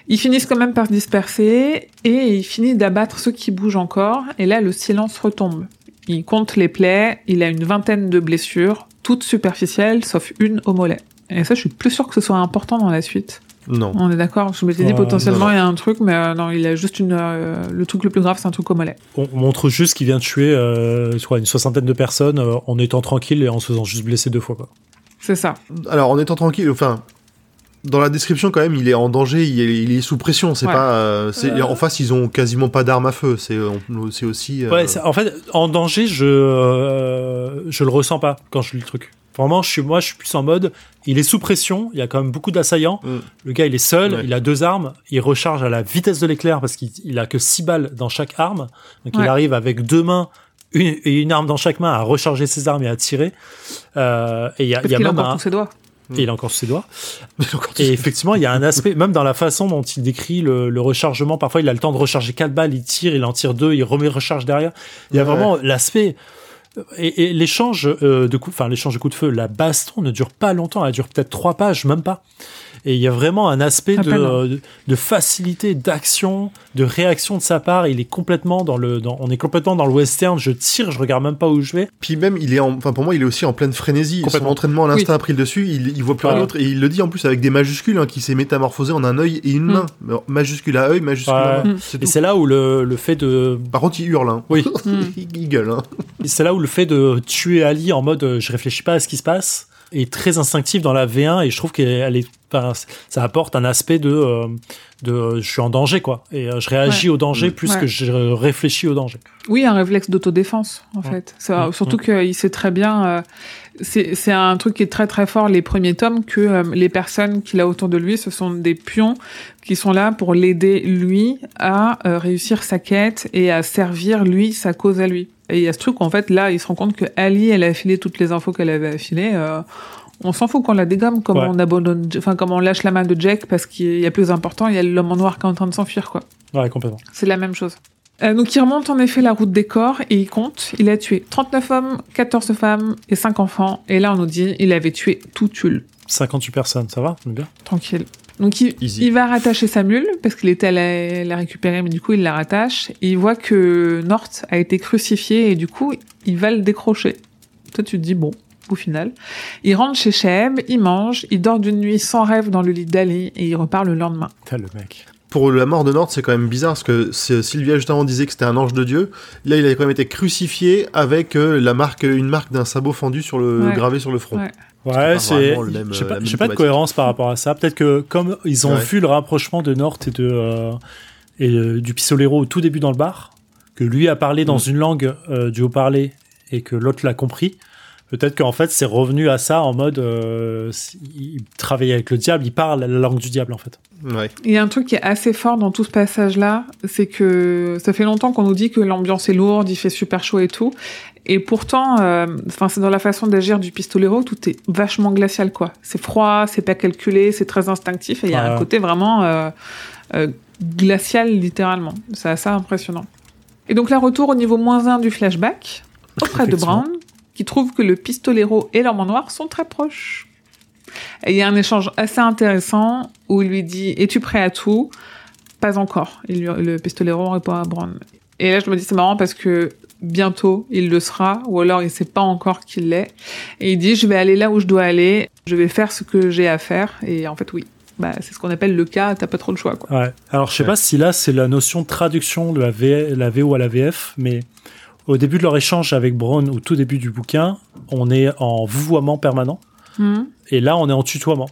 Ils 0.08 0.20
finissent 0.20 0.46
quand 0.46 0.56
même 0.56 0.74
par 0.74 0.86
se 0.86 0.92
disperser 0.92 1.88
et 2.04 2.38
il 2.38 2.44
finit 2.44 2.76
d'abattre 2.76 3.18
ceux 3.18 3.32
qui 3.32 3.50
bougent 3.50 3.78
encore. 3.78 4.26
Et 4.38 4.46
là, 4.46 4.62
le 4.62 4.72
silence 4.72 5.18
retombe. 5.18 5.66
Il 6.08 6.24
compte 6.24 6.56
les 6.56 6.68
plaies, 6.68 7.22
il 7.26 7.42
a 7.42 7.50
une 7.50 7.64
vingtaine 7.64 8.12
de 8.12 8.20
blessures, 8.20 8.88
toutes 9.02 9.24
superficielles, 9.24 10.06
sauf 10.06 10.32
une 10.40 10.62
au 10.68 10.74
mollet. 10.76 11.00
Et 11.32 11.44
ça, 11.44 11.56
je 11.56 11.62
suis 11.62 11.70
plus 11.70 11.90
sûr 11.90 12.08
que 12.08 12.14
ce 12.14 12.22
soit 12.22 12.38
important 12.38 12.78
dans 12.78 12.92
la 12.92 13.02
suite. 13.02 13.42
Non. 13.70 13.92
On 13.96 14.10
est 14.12 14.16
d'accord 14.16 14.52
Je 14.54 14.66
m'étais 14.66 14.84
dit 14.84 14.94
potentiellement 14.94 15.40
non, 15.40 15.46
non. 15.46 15.52
il 15.52 15.56
y 15.56 15.60
a 15.60 15.66
un 15.66 15.74
truc, 15.76 16.00
mais 16.02 16.14
euh, 16.14 16.34
non, 16.34 16.50
il 16.50 16.66
a 16.66 16.76
juste 16.76 17.00
une. 17.00 17.14
euh, 17.14 17.56
le 17.72 17.86
truc 17.86 18.04
le 18.04 18.10
plus 18.10 18.22
grave, 18.22 18.38
c'est 18.40 18.48
un 18.48 18.52
truc 18.52 18.70
au 18.72 18.76
mollet. 18.76 18.96
On 19.16 19.28
on 19.32 19.38
montre 19.38 19.70
juste 19.70 19.94
qu'il 19.94 20.08
vient 20.08 20.18
de 20.18 20.24
tuer 20.24 20.52
euh, 20.54 21.18
je 21.18 21.24
crois, 21.24 21.38
une 21.38 21.46
soixantaine 21.46 21.86
de 21.86 21.94
personnes 21.94 22.40
euh, 22.40 22.56
en 22.68 22.78
étant 22.80 23.02
tranquille 23.02 23.44
et 23.44 23.50
en 23.50 23.60
se 23.60 23.68
faisant 23.68 23.84
juste 23.86 24.04
blesser 24.04 24.30
deux 24.32 24.40
fois. 24.40 24.56
Quoi. 24.56 24.70
C'est 25.20 25.36
ça. 25.36 25.54
Alors, 25.90 26.10
en 26.10 26.18
étant 26.18 26.36
tranquille, 26.36 26.70
enfin, 26.70 27.04
dans 27.84 28.00
la 28.00 28.10
description, 28.10 28.52
quand 28.52 28.62
même, 28.62 28.76
il 28.76 28.90
est 28.90 28.94
en 28.94 29.08
danger, 29.10 29.46
il 29.46 29.60
est, 29.62 29.84
il 29.84 29.92
est 29.92 30.02
sous 30.02 30.18
pression. 30.18 30.56
C'est 30.56 30.66
Ouais. 30.66 30.74
pas. 30.74 30.92
euh, 30.94 31.32
c'est- 31.32 31.62
En 31.62 31.76
face, 31.76 32.00
ils 32.00 32.12
ont 32.14 32.28
quasiment 32.28 32.70
pas 32.70 32.84
d'armes 32.84 33.06
à 33.06 33.12
feu. 33.12 33.38
C'est 33.38 34.26
aussi. 34.26 34.66
euh, 34.66 34.70
Ouais, 34.72 34.86
en 35.04 35.14
fait, 35.14 35.34
en 35.54 35.68
danger, 35.68 36.08
je 36.08 36.26
euh, 36.26 37.70
je 37.70 37.84
le 37.84 37.90
ressens 37.90 38.20
pas 38.20 38.38
quand 38.50 38.62
je 38.62 38.74
lis 38.74 38.80
le 38.80 38.86
truc. 38.86 39.12
Je 39.62 39.70
suis 39.70 39.82
moi, 39.82 40.00
je 40.00 40.08
suis 40.08 40.16
plus 40.16 40.34
en 40.36 40.44
mode. 40.44 40.72
Il 41.06 41.18
est 41.18 41.24
sous 41.24 41.40
pression. 41.40 41.90
Il 41.94 42.00
y 42.00 42.02
a 42.02 42.08
quand 42.08 42.22
même 42.22 42.32
beaucoup 42.32 42.52
d'assaillants. 42.52 43.00
Mm. 43.04 43.18
Le 43.46 43.52
gars, 43.54 43.66
il 43.66 43.74
est 43.76 43.78
seul. 43.78 44.14
Ouais. 44.14 44.22
Il 44.24 44.34
a 44.34 44.40
deux 44.40 44.64
armes. 44.64 44.94
Il 45.12 45.22
recharge 45.22 45.64
à 45.64 45.70
la 45.70 45.82
vitesse 45.82 46.20
de 46.20 46.28
l'éclair 46.28 46.60
parce 46.60 46.76
qu'il 46.76 46.90
il 47.06 47.18
a 47.20 47.26
que 47.26 47.38
six 47.40 47.64
balles 47.64 47.92
dans 47.96 48.10
chaque 48.10 48.34
arme. 48.38 48.68
Donc, 49.06 49.16
il 49.18 49.28
arrive 49.28 49.54
avec 49.54 49.82
deux 49.82 50.04
mains 50.04 50.30
une, 50.74 50.96
et 51.04 51.22
une 51.22 51.32
arme 51.32 51.48
dans 51.48 51.58
chaque 51.58 51.80
main 51.80 51.92
à 51.94 52.02
recharger 52.02 52.46
ses 52.48 52.68
armes 52.68 52.84
et 52.84 52.88
à 52.88 52.96
tirer. 52.96 53.32
Euh, 53.98 54.50
et 54.60 54.64
il 54.66 54.70
y 54.70 54.76
a, 54.76 54.82
Parce 54.82 54.88
il 54.88 54.92
y 54.92 54.96
a 54.96 54.98
qu'il 54.98 55.08
a 55.08 55.10
même 55.12 55.20
encore 55.20 55.32
un, 55.34 55.38
ses 55.40 55.50
doigts. 55.50 55.70
et 56.16 56.22
il 56.24 56.30
a 56.30 56.34
encore 56.34 56.52
sous 56.52 56.58
ses 56.60 56.68
doigts. 56.68 56.86
Et 57.80 57.92
effectivement, 57.94 58.36
il 58.36 58.42
y 58.42 58.46
a 58.46 58.52
un 58.52 58.62
aspect, 58.62 58.94
même 58.96 59.12
dans 59.12 59.24
la 59.24 59.34
façon 59.34 59.68
dont 59.68 59.82
il 59.82 60.04
décrit 60.04 60.42
le, 60.42 60.70
le 60.70 60.82
rechargement, 60.82 61.38
parfois 61.38 61.62
il 61.62 61.70
a 61.70 61.74
le 61.74 61.80
temps 61.80 61.92
de 61.92 61.98
recharger 61.98 62.34
quatre 62.34 62.54
balles, 62.54 62.74
il 62.74 62.84
tire, 62.84 63.16
il 63.16 63.24
en 63.26 63.34
tire 63.34 63.54
deux, 63.54 63.74
il 63.74 63.84
remet 63.84 64.08
recharge 64.10 64.46
derrière. 64.46 64.72
Il 65.12 65.18
y 65.18 65.20
a 65.20 65.24
Ouais. 65.24 65.28
vraiment 65.30 65.58
l'aspect. 65.62 66.16
Et, 66.98 67.34
l'échange 67.34 67.88
euh, 68.02 68.28
de 68.28 68.40
enfin 68.48 68.68
l'échange 68.68 68.94
de 68.94 69.00
coups 69.00 69.14
de 69.14 69.20
feu, 69.20 69.30
la 69.30 69.48
baston 69.48 70.02
ne 70.02 70.12
dure 70.12 70.30
pas 70.30 70.54
longtemps, 70.54 70.86
elle 70.86 70.92
dure 70.92 71.08
peut-être 71.08 71.30
trois 71.30 71.56
pages, 71.56 71.86
même 71.86 72.02
pas. 72.02 72.24
Et 72.86 72.96
il 72.96 73.02
y 73.02 73.08
a 73.08 73.12
vraiment 73.12 73.50
un 73.50 73.60
aspect 73.62 73.98
de, 73.98 74.12
euh, 74.12 74.48
de, 74.48 74.60
de 74.88 74.96
facilité 74.96 75.76
d'action, 75.76 76.52
de 76.76 76.84
réaction 76.84 77.38
de 77.38 77.42
sa 77.42 77.60
part. 77.60 77.88
Il 77.88 78.00
est 78.00 78.06
complètement 78.10 78.64
dans 78.64 78.78
le, 78.78 79.00
dans, 79.02 79.18
on 79.20 79.30
est 79.30 79.38
complètement 79.38 79.76
dans 79.76 79.86
le 79.86 79.92
western. 79.94 80.40
Je 80.40 80.52
tire, 80.52 80.92
je 80.92 81.00
regarde 81.00 81.24
même 81.24 81.36
pas 81.36 81.48
où 81.50 81.62
je 81.62 81.74
vais. 81.76 81.90
Puis 82.00 82.16
même, 82.16 82.38
il 82.38 82.54
est 82.54 82.60
en, 82.60 82.72
enfin 82.74 82.94
pour 82.94 83.04
moi, 83.04 83.16
il 83.16 83.22
est 83.22 83.26
aussi 83.26 83.46
en 83.46 83.54
pleine 83.54 83.74
frénésie. 83.74 84.20
Son 84.20 84.26
Complètement. 84.26 84.50
entraînement 84.52 84.86
à 84.86 84.88
l'instinct 84.90 85.14
a 85.14 85.18
pris 85.20 85.34
le 85.34 85.40
dessus. 85.40 85.68
Il, 85.68 85.90
il 85.98 86.04
voit 86.04 86.16
plus 86.16 86.28
rien 86.28 86.36
Ouais. 86.36 86.42
d'autre 86.42 86.58
et 86.58 86.64
il 86.64 86.80
le 86.80 86.90
dit 86.90 87.02
en 87.02 87.08
plus 87.10 87.26
avec 87.26 87.40
des 87.42 87.50
majuscules 87.50 87.98
hein, 87.98 88.06
qui 88.06 88.22
s'est 88.22 88.36
métamorphosé 88.36 88.94
en 88.94 89.04
un 89.04 89.18
œil 89.18 89.42
et 89.44 89.52
une 89.52 89.66
Mm. 89.66 89.72
main. 89.74 89.86
Alors, 90.08 90.24
majuscule 90.28 90.78
à 90.78 90.90
œil, 90.90 91.02
majuscule 91.02 91.34
Ouais. 91.34 91.40
à 91.40 91.64
main. 91.64 91.74
Mm. 91.74 91.78
C'est 91.82 92.04
Et 92.04 92.06
c'est 92.06 92.22
là 92.22 92.36
où 92.36 92.46
le, 92.46 92.84
le 92.84 92.96
fait 92.98 93.16
de, 93.16 93.60
Par 93.72 93.82
contre, 93.82 94.00
il 94.00 94.08
hurle. 94.08 94.30
Hein. 94.30 94.44
oui, 94.50 94.66
il 95.36 95.48
gueule. 95.50 95.70
Hein. 95.70 95.84
C'est 96.26 96.44
là 96.44 96.54
où 96.54 96.60
le 96.60 96.68
fait 96.68 96.86
de 96.86 97.20
tuer 97.26 97.64
Ali 97.64 97.92
en 97.94 98.02
mode 98.02 98.24
euh, 98.24 98.40
je 98.40 98.52
réfléchis 98.52 98.84
pas 98.84 98.94
à 98.94 99.00
ce 99.00 99.08
qui 99.08 99.18
se 99.18 99.24
passe, 99.24 99.69
est 99.92 100.12
très 100.12 100.38
instinctive 100.38 100.82
dans 100.82 100.94
la 100.94 101.06
V1 101.08 101.46
et 101.46 101.50
je 101.52 101.58
trouve 101.58 101.72
qu'elle 101.72 102.16
est, 102.16 102.28
ça 103.10 103.24
apporte 103.24 103.56
un 103.56 103.64
aspect 103.64 104.00
de, 104.00 104.10
euh, 104.10 104.48
de, 105.04 105.40
je 105.40 105.50
suis 105.50 105.62
en 105.62 105.70
danger 105.70 106.02
quoi, 106.02 106.24
et 106.32 106.48
euh, 106.50 106.60
je 106.60 106.70
réagis 106.70 107.10
Ouais. 107.10 107.14
au 107.14 107.18
danger 107.18 107.50
Mm. 107.50 107.52
plus 107.54 107.72
Ouais. 107.74 107.80
que 107.82 107.88
je 107.88 108.12
réfléchis 108.34 108.88
au 108.88 108.94
danger. 108.94 109.20
Oui, 109.48 109.66
un 109.66 109.74
réflexe 109.74 110.10
d'autodéfense, 110.10 110.84
en 110.96 111.02
Ouais. 111.02 111.10
fait. 111.10 111.36
Ça, 111.40 111.68
Mm. 111.68 111.74
Surtout 111.74 111.98
qu'il 111.98 112.36
sait 112.36 112.50
très 112.50 112.72
bien. 112.72 113.24
C'est 113.82 114.16
c'est 114.16 114.32
un 114.32 114.56
truc 114.58 114.74
qui 114.76 114.84
est 114.84 114.88
très 114.92 115.08
très 115.08 115.26
fort 115.26 115.48
les 115.50 115.62
premiers 115.62 115.94
tomes 115.94 116.24
que 116.26 116.42
euh, 116.42 116.64
les 116.74 116.90
personnes 116.90 117.42
qu'il 117.42 117.60
a 117.62 117.68
autour 117.68 117.90
de 117.90 117.98
lui, 117.98 118.18
ce 118.18 118.30
sont 118.32 118.52
des 118.52 118.76
pions 118.76 119.16
qui 119.64 119.76
sont 119.76 119.92
là 119.92 120.12
pour 120.12 120.34
l'aider 120.34 120.80
lui 120.82 121.38
à 121.60 122.00
euh, 122.08 122.18
réussir 122.18 122.64
sa 122.64 122.80
quête 122.80 123.30
et 123.34 123.52
à 123.52 123.64
servir 123.64 124.24
lui 124.24 124.54
sa 124.54 124.74
cause 124.74 125.00
à 125.02 125.08
lui. 125.08 125.30
Et 125.50 125.58
il 125.58 125.64
y 125.64 125.68
a 125.68 125.74
ce 125.74 125.80
truc 125.80 126.02
en 126.02 126.10
fait 126.10 126.30
là, 126.30 126.52
il 126.52 126.60
se 126.60 126.68
rend 126.68 126.76
compte 126.76 126.96
que 126.96 127.06
Ali, 127.16 127.50
elle 127.50 127.64
a 127.64 127.68
affilé 127.68 127.98
toutes 127.98 128.20
les 128.20 128.32
infos 128.32 128.52
qu'elle 128.52 128.70
avait 128.70 128.96
affilées. 128.96 129.32
euh, 129.34 129.62
on 130.22 130.34
s'en 130.34 130.48
fout 130.50 130.62
qu'on 130.66 130.74
la 130.74 130.86
dégomme, 130.86 131.24
comme 131.24 131.38
Ouais. 131.38 131.48
on 131.50 131.58
abandonne, 131.60 132.10
enfin 132.18 132.36
comme 132.36 132.52
on 132.52 132.60
lâche 132.60 132.84
la 132.84 132.92
main 132.92 133.04
de 133.04 133.16
Jack 133.20 133.46
parce 133.46 133.66
qu'il 133.66 134.00
y 134.02 134.06
a 134.06 134.12
plus 134.12 134.32
important, 134.32 134.68
il 134.68 134.76
y 134.76 134.78
a 134.78 134.84
l'homme 134.84 135.12
en 135.12 135.16
noir 135.16 135.38
qui 135.40 135.46
est 135.46 135.50
en 135.50 135.54
train 135.54 135.68
de 135.68 135.74
s'enfuir 135.74 136.10
quoi. 136.12 136.22
Ouais, 136.54 136.70
complètement. 136.70 137.00
C'est 137.14 137.26
la 137.26 137.38
même 137.38 137.56
chose. 137.56 137.78
Euh, 138.22 138.34
donc 138.34 138.54
il 138.56 138.60
remonte 138.60 138.90
en 138.90 139.00
effet 139.00 139.22
la 139.22 139.32
route 139.32 139.52
des 139.52 139.66
corps 139.66 140.02
et 140.10 140.16
il 140.16 140.30
compte. 140.30 140.74
Il 140.80 140.90
a 140.90 140.98
tué 140.98 141.24
39 141.30 141.72
hommes, 141.72 142.02
14 142.14 142.54
femmes 142.54 142.96
et 143.08 143.16
5 143.16 143.40
enfants. 143.40 143.84
Et 143.88 144.00
là 144.00 144.14
on 144.14 144.18
nous 144.18 144.26
dit 144.26 144.56
il 144.60 144.74
avait 144.74 144.92
tué 144.92 145.20
tout 145.34 145.48
Tulle. 145.48 145.86
58 146.08 146.52
personnes, 146.52 146.90
ça 146.90 147.02
va, 147.02 147.16
on 147.26 147.32
est 147.32 147.34
bien. 147.34 147.48
Tranquille. 147.64 148.06
Donc 148.40 148.62
il, 148.62 148.76
il 148.82 149.12
va 149.12 149.28
rattacher 149.28 149.68
sa 149.68 149.84
mule 149.84 150.08
parce 150.24 150.36
qu'il 150.36 150.50
était 150.50 150.68
allé 150.68 151.26
la 151.26 151.36
récupérer 151.36 151.82
mais 151.82 151.90
du 151.90 152.02
coup 152.02 152.14
il 152.14 152.24
la 152.24 152.34
rattache. 152.34 152.92
Et 153.02 153.10
il 153.10 153.18
voit 153.18 153.36
que 153.36 154.02
Nort 154.06 154.30
a 154.50 154.58
été 154.58 154.80
crucifié 154.80 155.52
et 155.52 155.56
du 155.56 155.68
coup 155.68 155.94
il 156.26 156.38
va 156.38 156.52
le 156.52 156.60
décrocher. 156.60 157.18
Toi 157.74 157.84
tu 157.84 157.98
te 157.98 158.04
dis 158.04 158.16
bon 158.16 158.32
au 158.72 158.76
final. 158.76 159.12
Il 159.64 159.76
rentre 159.76 159.98
chez 159.98 160.12
Sheb, 160.12 160.60
il 160.68 160.80
mange, 160.80 161.26
il 161.32 161.42
dort 161.42 161.60
d'une 161.60 161.80
nuit 161.80 162.00
sans 162.00 162.24
rêve 162.24 162.50
dans 162.50 162.62
le 162.62 162.72
lit 162.72 162.86
d'Ali 162.86 163.32
et 163.36 163.48
il 163.48 163.56
repart 163.56 163.86
le 163.86 163.96
lendemain. 163.96 164.30
Putain, 164.44 164.58
le 164.58 164.68
mec. 164.76 165.06
Pour 165.30 165.52
la 165.52 165.66
mort 165.68 165.84
de 165.84 165.92
Nord, 165.94 166.12
c'est 166.12 166.22
quand 166.24 166.32
même 166.32 166.48
bizarre 166.48 166.72
parce 166.72 166.84
que 166.84 167.12
Sylvia 167.12 167.76
juste 167.76 167.90
avant 167.92 168.04
disait 168.04 168.26
que 168.26 168.32
c'était 168.32 168.46
un 168.46 168.58
ange 168.58 168.74
de 168.74 168.84
Dieu. 168.84 169.12
Là, 169.46 169.58
il 169.58 169.66
a 169.68 169.76
quand 169.76 169.82
même 169.84 169.92
été 169.92 170.08
crucifié 170.08 170.88
avec 170.94 171.36
euh, 171.36 171.60
la 171.62 171.76
marque, 171.76 172.02
une 172.04 172.28
marque 172.28 172.52
d'un 172.52 172.66
sabot 172.66 172.94
fendu 172.94 173.22
sur 173.22 173.38
le 173.38 173.60
Ouais. 173.68 173.74
gravé 173.76 174.00
sur 174.00 174.12
le 174.12 174.18
front. 174.18 174.38
Ouais. 174.38 174.52
Ouais, 174.86 175.20
c'est. 175.20 175.56
J'ai 175.92 176.04
euh, 176.06 176.38
pas, 176.38 176.48
de 176.48 176.56
cohérence 176.56 176.94
par 176.94 177.06
rapport 177.06 177.30
à 177.30 177.36
ça. 177.36 177.54
Peut-être 177.54 177.76
que 177.76 178.00
comme 178.02 178.38
ils 178.46 178.66
ont 178.66 178.74
Ouais. 178.76 178.82
vu 178.82 179.00
le 179.00 179.08
rapprochement 179.08 179.62
de 179.62 179.74
Nort 179.76 179.98
et 180.08 180.12
de 180.12 180.28
euh, 180.32 180.72
et 181.38 181.50
euh, 181.52 181.80
du 181.82 181.94
pistolero 181.94 182.40
au 182.40 182.46
tout 182.46 182.62
début 182.62 182.80
dans 182.80 182.92
le 182.92 182.98
bar, 182.98 183.32
que 183.76 183.84
lui 183.84 184.08
a 184.08 184.16
parlé 184.16 184.46
dans 184.46 184.56
Mm. 184.58 184.70
une 184.70 184.78
langue 184.78 185.14
euh, 185.30 185.52
du 185.52 185.62
haut-parlé 185.62 186.14
et 186.52 186.62
que 186.64 186.76
l'autre 186.76 187.06
l'a 187.06 187.14
compris. 187.14 187.58
Peut-être 188.10 188.36
qu'en 188.38 188.52
fait 188.52 188.72
c'est 188.72 188.86
revenu 188.86 189.30
à 189.30 189.38
ça 189.38 189.62
en 189.62 189.74
mode 189.74 190.00
euh, 190.00 190.72
il 191.16 191.44
travaille 191.58 191.92
avec 191.94 192.10
le 192.10 192.18
diable, 192.18 192.44
il 192.46 192.52
parle 192.52 192.80
la 192.80 192.88
langue 192.88 193.20
du 193.20 193.30
diable 193.30 193.54
en 193.54 193.58
fait. 193.58 193.80
Ouais. 194.04 194.32
Il 194.46 194.52
y 194.52 194.58
a 194.58 194.64
un 194.64 194.68
truc 194.68 194.88
qui 194.88 194.96
est 194.96 195.02
assez 195.02 195.32
fort 195.34 195.58
dans 195.58 195.72
tout 195.72 195.84
ce 195.84 195.92
passage-là, 195.92 196.66
c'est 196.86 197.06
que 197.08 197.78
ça 197.84 197.94
fait 197.94 198.06
longtemps 198.06 198.32
qu'on 198.32 198.44
nous 198.44 198.54
dit 198.56 198.72
que 198.72 198.80
l'ambiance 198.82 199.30
est 199.30 199.34
lourde, 199.34 199.70
il 199.70 199.76
fait 199.76 199.90
super 199.90 200.24
chaud 200.24 200.40
et 200.40 200.48
tout. 200.48 200.74
Et 201.26 201.38
pourtant, 201.40 202.00
euh, 202.00 202.26
enfin, 202.48 202.70
c'est 202.70 202.80
dans 202.82 202.90
la 202.90 202.98
façon 202.98 203.28
d'agir 203.28 203.60
du 203.60 203.72
pistolero, 203.72 204.24
tout 204.24 204.50
est 204.50 204.58
vachement 204.68 205.12
glacial, 205.12 205.52
quoi. 205.52 205.74
C'est 205.84 206.02
froid, 206.02 206.46
c'est 206.48 206.64
pas 206.64 206.74
calculé, 206.74 207.32
c'est 207.32 207.46
très 207.46 207.70
instinctif, 207.70 208.24
et 208.24 208.28
il 208.28 208.32
y 208.32 208.36
a 208.36 208.44
Ouais. 208.44 208.50
un 208.56 208.58
côté 208.58 208.80
vraiment 208.80 209.22
euh, 209.24 209.52
euh, 210.16 210.28
glacial, 210.76 211.30
littéralement. 211.30 211.94
C'est 212.14 212.30
assez 212.30 212.50
impressionnant. 212.50 213.06
Et 213.68 213.76
donc 213.76 213.92
là, 213.92 214.00
retour 214.00 214.30
au 214.30 214.36
niveau 214.36 214.58
moins 214.58 214.88
1 214.88 214.98
du 215.00 215.12
flashback, 215.12 215.84
auprès 216.20 216.48
de. 216.48 216.56
Brown, 216.56 216.88
qui 217.40 217.46
trouve 217.46 217.72
que 217.74 217.82
le 217.82 217.96
pistolero 217.96 218.70
et 218.74 218.84
l'homme 218.84 219.00
en 219.00 219.06
noir 219.06 219.32
sont 219.32 219.48
très 219.48 219.64
proches. 219.64 220.28
Et 221.26 221.32
il 221.32 221.38
y 221.38 221.42
a 221.42 221.48
un 221.48 221.56
échange 221.56 221.90
assez 221.96 222.20
intéressant 222.20 223.10
où 223.30 223.42
il 223.42 223.48
lui 223.48 223.64
dit 223.64 223.94
Es-tu 223.96 224.20
prêt 224.20 224.42
à 224.42 224.50
tout? 224.50 224.92
Pas 225.62 225.78
encore. 225.78 226.22
Il 226.28 226.40
lui- 226.46 226.64
le 226.66 226.76
pistolero 226.80 227.30
répond 227.30 227.54
à 227.54 227.64
Brown. 227.64 227.98
Et 228.40 228.52
là, 228.52 228.60
je 228.60 228.70
me 228.70 228.76
dis 228.76 228.84
C'est 228.84 228.94
marrant 228.96 229.16
parce 229.16 229.34
que 229.34 229.70
bientôt 230.02 230.68
il 230.70 230.90
le 230.90 231.00
sera, 231.00 231.42
ou 231.48 231.62
alors 231.62 231.82
il 231.82 231.90
sait 231.90 232.04
pas 232.04 232.20
encore 232.20 232.60
qu'il 232.60 232.90
l'est. 232.90 233.08
Et 233.62 233.72
il 233.72 233.78
dit 233.78 233.96
Je 233.96 234.06
vais 234.06 234.18
aller 234.18 234.36
là 234.36 234.52
où 234.52 234.60
je 234.60 234.68
dois 234.68 234.84
aller, 234.84 235.30
je 235.48 235.56
vais 235.56 235.70
faire 235.70 235.94
ce 235.94 236.04
que 236.04 236.30
j'ai 236.30 236.50
à 236.50 236.58
faire. 236.58 236.92
Et 237.08 237.26
en 237.30 237.38
fait, 237.38 237.54
oui. 237.54 237.64
Bah, 238.00 238.12
c'est 238.20 238.34
ce 238.34 238.40
qu'on 238.40 238.50
appelle 238.50 238.76
le 238.76 238.84
cas, 238.84 239.16
t'as 239.16 239.28
pas 239.28 239.38
trop 239.38 239.54
le 239.54 239.58
choix, 239.58 239.78
quoi. 239.78 239.98
Ouais. 239.98 240.12
Alors 240.30 240.50
je 240.52 240.56
sais 240.58 240.64
Ouais. 240.64 240.68
pas 240.68 240.76
si 240.76 240.98
là 240.98 241.14
c'est 241.14 241.32
la 241.32 241.48
notion 241.48 241.84
de 241.84 241.88
traduction 241.88 242.52
de 242.52 242.60
la, 242.60 242.72
V- 242.72 243.14
la 243.16 243.30
VO 243.30 243.54
à 243.56 243.58
la 243.58 243.70
VF, 243.70 244.14
mais 244.18 244.42
au 245.10 245.18
début 245.18 245.38
de 245.38 245.44
leur 245.44 245.58
échange 245.58 245.94
avec 245.94 246.16
Brown, 246.16 246.50
au 246.50 246.60
tout 246.60 246.76
début 246.76 246.98
du 246.98 247.10
bouquin, 247.10 247.58
on 247.92 248.10
est 248.10 248.30
en 248.38 248.66
vouvoiement 248.66 249.18
permanent. 249.18 249.60
Mhm. 249.98 250.28
Et 250.50 250.62
là, 250.62 250.78
on 250.78 250.88
est 250.88 250.94
en 250.94 251.04
tutoiement. 251.04 251.50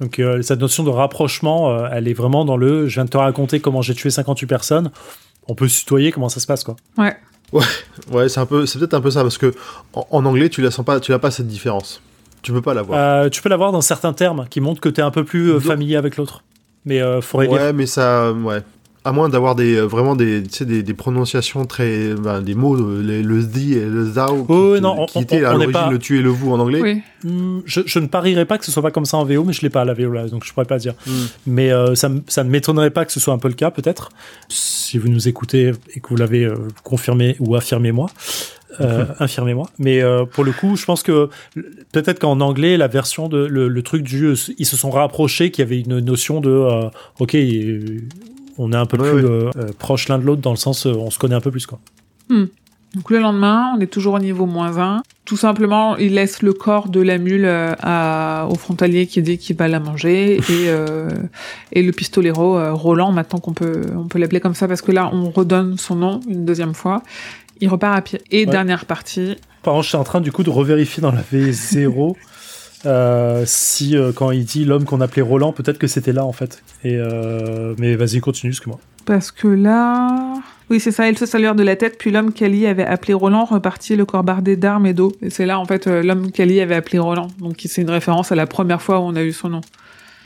Donc, 0.00 0.18
euh, 0.18 0.42
cette 0.42 0.60
notion 0.60 0.84
de 0.84 0.90
rapprochement, 0.90 1.70
euh, 1.70 1.88
elle 1.92 2.08
est 2.08 2.14
vraiment 2.14 2.44
dans 2.44 2.56
le 2.56 2.88
je 2.88 2.94
viens 2.94 3.04
de 3.04 3.10
te 3.10 3.16
raconter 3.16 3.60
comment 3.60 3.82
j'ai 3.82 3.94
tué 3.94 4.10
58 4.10 4.46
personnes. 4.46 4.90
On 5.48 5.54
peut 5.54 5.68
se 5.68 5.80
tutoyer, 5.80 6.12
comment 6.12 6.28
ça 6.28 6.40
se 6.40 6.46
passe, 6.46 6.64
quoi. 6.64 6.76
Ouais. 6.96 7.16
Ouais, 8.10 8.28
c'est 8.28 8.40
un 8.40 8.46
peu, 8.46 8.66
c'est 8.66 8.78
peut-être 8.78 8.94
un 8.94 9.00
peu 9.00 9.10
ça 9.10 9.22
parce 9.22 9.38
que 9.38 9.54
en, 9.94 10.06
en 10.10 10.24
anglais, 10.24 10.48
tu 10.48 10.60
la 10.60 10.70
sens 10.70 10.84
pas, 10.84 11.00
tu 11.00 11.12
n'as 11.12 11.18
pas 11.18 11.30
cette 11.30 11.46
différence. 11.46 12.02
Tu 12.42 12.52
peux 12.52 12.62
pas 12.62 12.74
l'avoir. 12.74 12.98
Euh, 12.98 13.28
tu 13.28 13.42
peux 13.42 13.48
l'avoir 13.48 13.72
dans 13.72 13.80
certains 13.80 14.12
termes 14.12 14.46
qui 14.48 14.60
montrent 14.60 14.80
que 14.80 14.88
tu 14.88 15.00
es 15.00 15.04
un 15.04 15.10
peu 15.10 15.24
plus 15.24 15.52
euh, 15.52 15.60
familier 15.60 15.96
avec 15.96 16.16
l'autre. 16.16 16.44
Mais 16.84 17.02
euh, 17.02 17.20
faudrait 17.20 17.48
lire. 17.48 17.56
ouais, 17.56 17.72
mais 17.72 17.86
ça, 17.86 18.32
ouais. 18.32 18.62
À 19.08 19.12
moins 19.12 19.30
d'avoir 19.30 19.54
des 19.54 19.76
euh, 19.76 19.84
vraiment 19.86 20.14
des, 20.16 20.42
des, 20.42 20.82
des 20.82 20.94
prononciations 20.94 21.64
très, 21.64 22.12
ben, 22.14 22.42
des 22.42 22.54
mots, 22.54 22.76
euh, 22.76 23.02
les- 23.02 23.22
le 23.22 23.42
thdi 23.42 23.72
et 23.72 23.86
le 23.86 24.04
zao, 24.04 24.44
qui, 24.44 24.52
Oh, 24.52 24.74
qui- 24.76 25.16
on- 25.18 25.20
étaient 25.22 25.42
on- 25.46 25.48
à 25.48 25.52
l'origine 25.54 25.72
pas- 25.72 25.90
le 25.90 25.98
tu 25.98 26.18
et 26.18 26.22
le 26.22 26.28
vous 26.28 26.52
en 26.52 26.60
anglais. 26.60 26.80
Oui. 26.82 27.00
Hmm, 27.24 27.60
je, 27.64 27.80
je 27.86 27.98
ne 28.00 28.06
parierais 28.06 28.44
pas 28.44 28.58
que 28.58 28.66
ce 28.66 28.70
soit 28.70 28.82
pas 28.82 28.90
comme 28.90 29.06
ça 29.06 29.16
en 29.16 29.24
VO, 29.24 29.44
mais 29.44 29.54
je 29.54 29.62
l'ai 29.62 29.70
pas 29.70 29.80
à 29.80 29.84
la 29.86 29.94
VO 29.94 30.10
là, 30.12 30.28
donc 30.28 30.44
je 30.44 30.52
pourrais 30.52 30.66
pas 30.66 30.78
dire. 30.78 30.92
Hmm. 31.06 31.10
Mais 31.46 31.72
euh, 31.72 31.94
ça, 31.94 32.10
ça 32.26 32.44
ne 32.44 32.50
m'étonnerait 32.50 32.90
pas 32.90 33.06
que 33.06 33.12
ce 33.12 33.18
soit 33.20 33.32
un 33.32 33.38
peu 33.38 33.48
le 33.48 33.54
cas, 33.54 33.70
peut-être. 33.70 34.10
Si 34.48 34.98
vous 34.98 35.08
nous 35.08 35.26
écoutez 35.26 35.72
et 35.94 36.00
que 36.00 36.08
vous 36.10 36.16
l'avez 36.16 36.44
euh, 36.44 36.54
confirmé 36.84 37.34
ou 37.40 37.56
affirmé 37.56 37.92
moi. 37.92 38.10
Euh, 38.80 39.06
infirmez-moi. 39.18 39.68
Mais 39.78 40.02
euh, 40.02 40.24
pour 40.26 40.44
le 40.44 40.52
coup, 40.52 40.76
je 40.76 40.84
pense 40.84 41.02
que 41.02 41.30
peut-être 41.92 42.20
qu'en 42.20 42.40
anglais, 42.40 42.76
la 42.76 42.86
version 42.86 43.28
de 43.28 43.44
le, 43.46 43.66
le 43.68 43.82
truc 43.82 44.02
du, 44.02 44.34
ils 44.58 44.66
se 44.66 44.76
sont 44.76 44.90
rapprochés, 44.90 45.50
qu'il 45.50 45.64
y 45.64 45.66
avait 45.66 45.80
une 45.80 45.98
notion 46.00 46.40
de, 46.40 46.50
euh, 46.50 46.88
ok, 47.18 47.34
on 48.58 48.72
est 48.72 48.76
un 48.76 48.86
peu 48.86 48.96
Ouais, 49.00 49.10
plus 49.12 49.24
ouais. 49.24 49.30
euh, 49.30 49.50
euh, 49.56 49.68
proche 49.78 50.08
l'un 50.08 50.18
de 50.18 50.24
l'autre 50.24 50.42
dans 50.42 50.50
le 50.50 50.56
sens, 50.56 50.86
euh, 50.86 50.92
on 50.92 51.10
se 51.10 51.18
connaît 51.18 51.34
un 51.36 51.40
peu 51.40 51.50
plus 51.50 51.66
quoi. 51.66 51.78
Donc 52.94 53.10
le 53.10 53.18
lendemain, 53.18 53.74
on 53.76 53.80
est 53.80 53.86
toujours 53.86 54.14
au 54.14 54.18
niveau 54.18 54.46
moins 54.46 54.78
1. 54.78 55.02
Tout 55.26 55.36
simplement, 55.36 55.96
il 55.98 56.14
laisse 56.14 56.40
le 56.42 56.54
corps 56.54 56.88
de 56.88 57.00
la 57.00 57.18
mule 57.18 57.44
à, 57.46 58.48
au 58.50 58.54
frontalier 58.54 59.06
qui 59.06 59.20
dit 59.20 59.36
qu'il 59.36 59.56
va 59.56 59.68
la 59.68 59.78
manger 59.78 60.36
et, 60.36 60.40
euh, 60.68 61.10
et 61.72 61.82
le 61.82 61.92
pistolero 61.92 62.56
euh, 62.58 62.72
Roland, 62.72 63.12
maintenant 63.12 63.38
qu'on 63.40 63.52
peut, 63.52 63.82
on 63.94 64.04
peut 64.08 64.18
l'appeler 64.18 64.40
comme 64.40 64.54
ça 64.54 64.66
parce 64.68 64.80
que 64.80 64.90
là, 64.90 65.10
on 65.12 65.28
redonne 65.30 65.76
son 65.76 65.96
nom 65.96 66.20
une 66.28 66.46
deuxième 66.46 66.72
fois. 66.74 67.02
Il 67.60 67.68
repart 67.68 67.96
à 67.98 68.00
pied. 68.00 68.20
Et 68.30 68.46
Ouais. 68.46 68.52
dernière 68.52 68.86
partie, 68.86 69.36
Par 69.62 69.74
contre, 69.74 69.84
je 69.84 69.88
suis 69.90 69.98
en 69.98 70.04
train 70.04 70.20
du 70.22 70.32
coup 70.32 70.42
de 70.42 70.50
revérifier 70.50 71.02
dans 71.02 71.12
la 71.12 71.20
V0 71.22 72.14
euh, 72.86 73.42
si 73.46 73.96
euh, 73.96 74.12
quand 74.12 74.30
il 74.30 74.44
dit 74.44 74.64
l'homme 74.64 74.84
qu'on 74.84 75.00
appelait 75.00 75.22
Roland, 75.22 75.52
peut-être 75.52 75.78
que 75.78 75.86
c'était 75.86 76.12
là 76.12 76.24
en 76.24 76.32
fait. 76.32 76.62
Et 76.84 76.96
euh, 76.96 77.74
mais 77.78 77.96
vas-y, 77.96 78.20
continue, 78.20 78.50
excuse-moi. 78.50 78.78
parce 79.04 79.30
que 79.30 79.48
là... 79.48 80.34
Oui, 80.70 80.80
c'est 80.80 80.90
ça, 80.90 81.08
il 81.08 81.16
se 81.16 81.24
salue 81.24 81.50
de 81.56 81.62
la 81.62 81.76
tête, 81.76 81.96
puis 81.98 82.10
l'homme 82.10 82.30
qu'Ali 82.30 82.66
avait 82.66 82.84
appelé 82.84 83.14
Roland 83.14 83.46
repartit 83.46 83.96
le 83.96 84.04
corps 84.04 84.22
bardé 84.22 84.54
d'armes 84.54 84.84
et 84.84 84.92
d'eau. 84.92 85.12
Et 85.22 85.30
c'est 85.30 85.46
là, 85.46 85.58
en 85.58 85.64
fait, 85.64 85.86
l'homme 85.86 86.30
qu'Ali 86.30 86.60
avait 86.60 86.74
appelé 86.74 86.98
Roland. 86.98 87.28
Donc 87.38 87.56
c'est 87.64 87.80
une 87.80 87.88
référence 87.88 88.32
à 88.32 88.34
la 88.34 88.46
première 88.46 88.82
fois 88.82 89.00
où 89.00 89.04
on 89.04 89.16
a 89.16 89.22
eu 89.22 89.32
son 89.32 89.48
nom. 89.48 89.62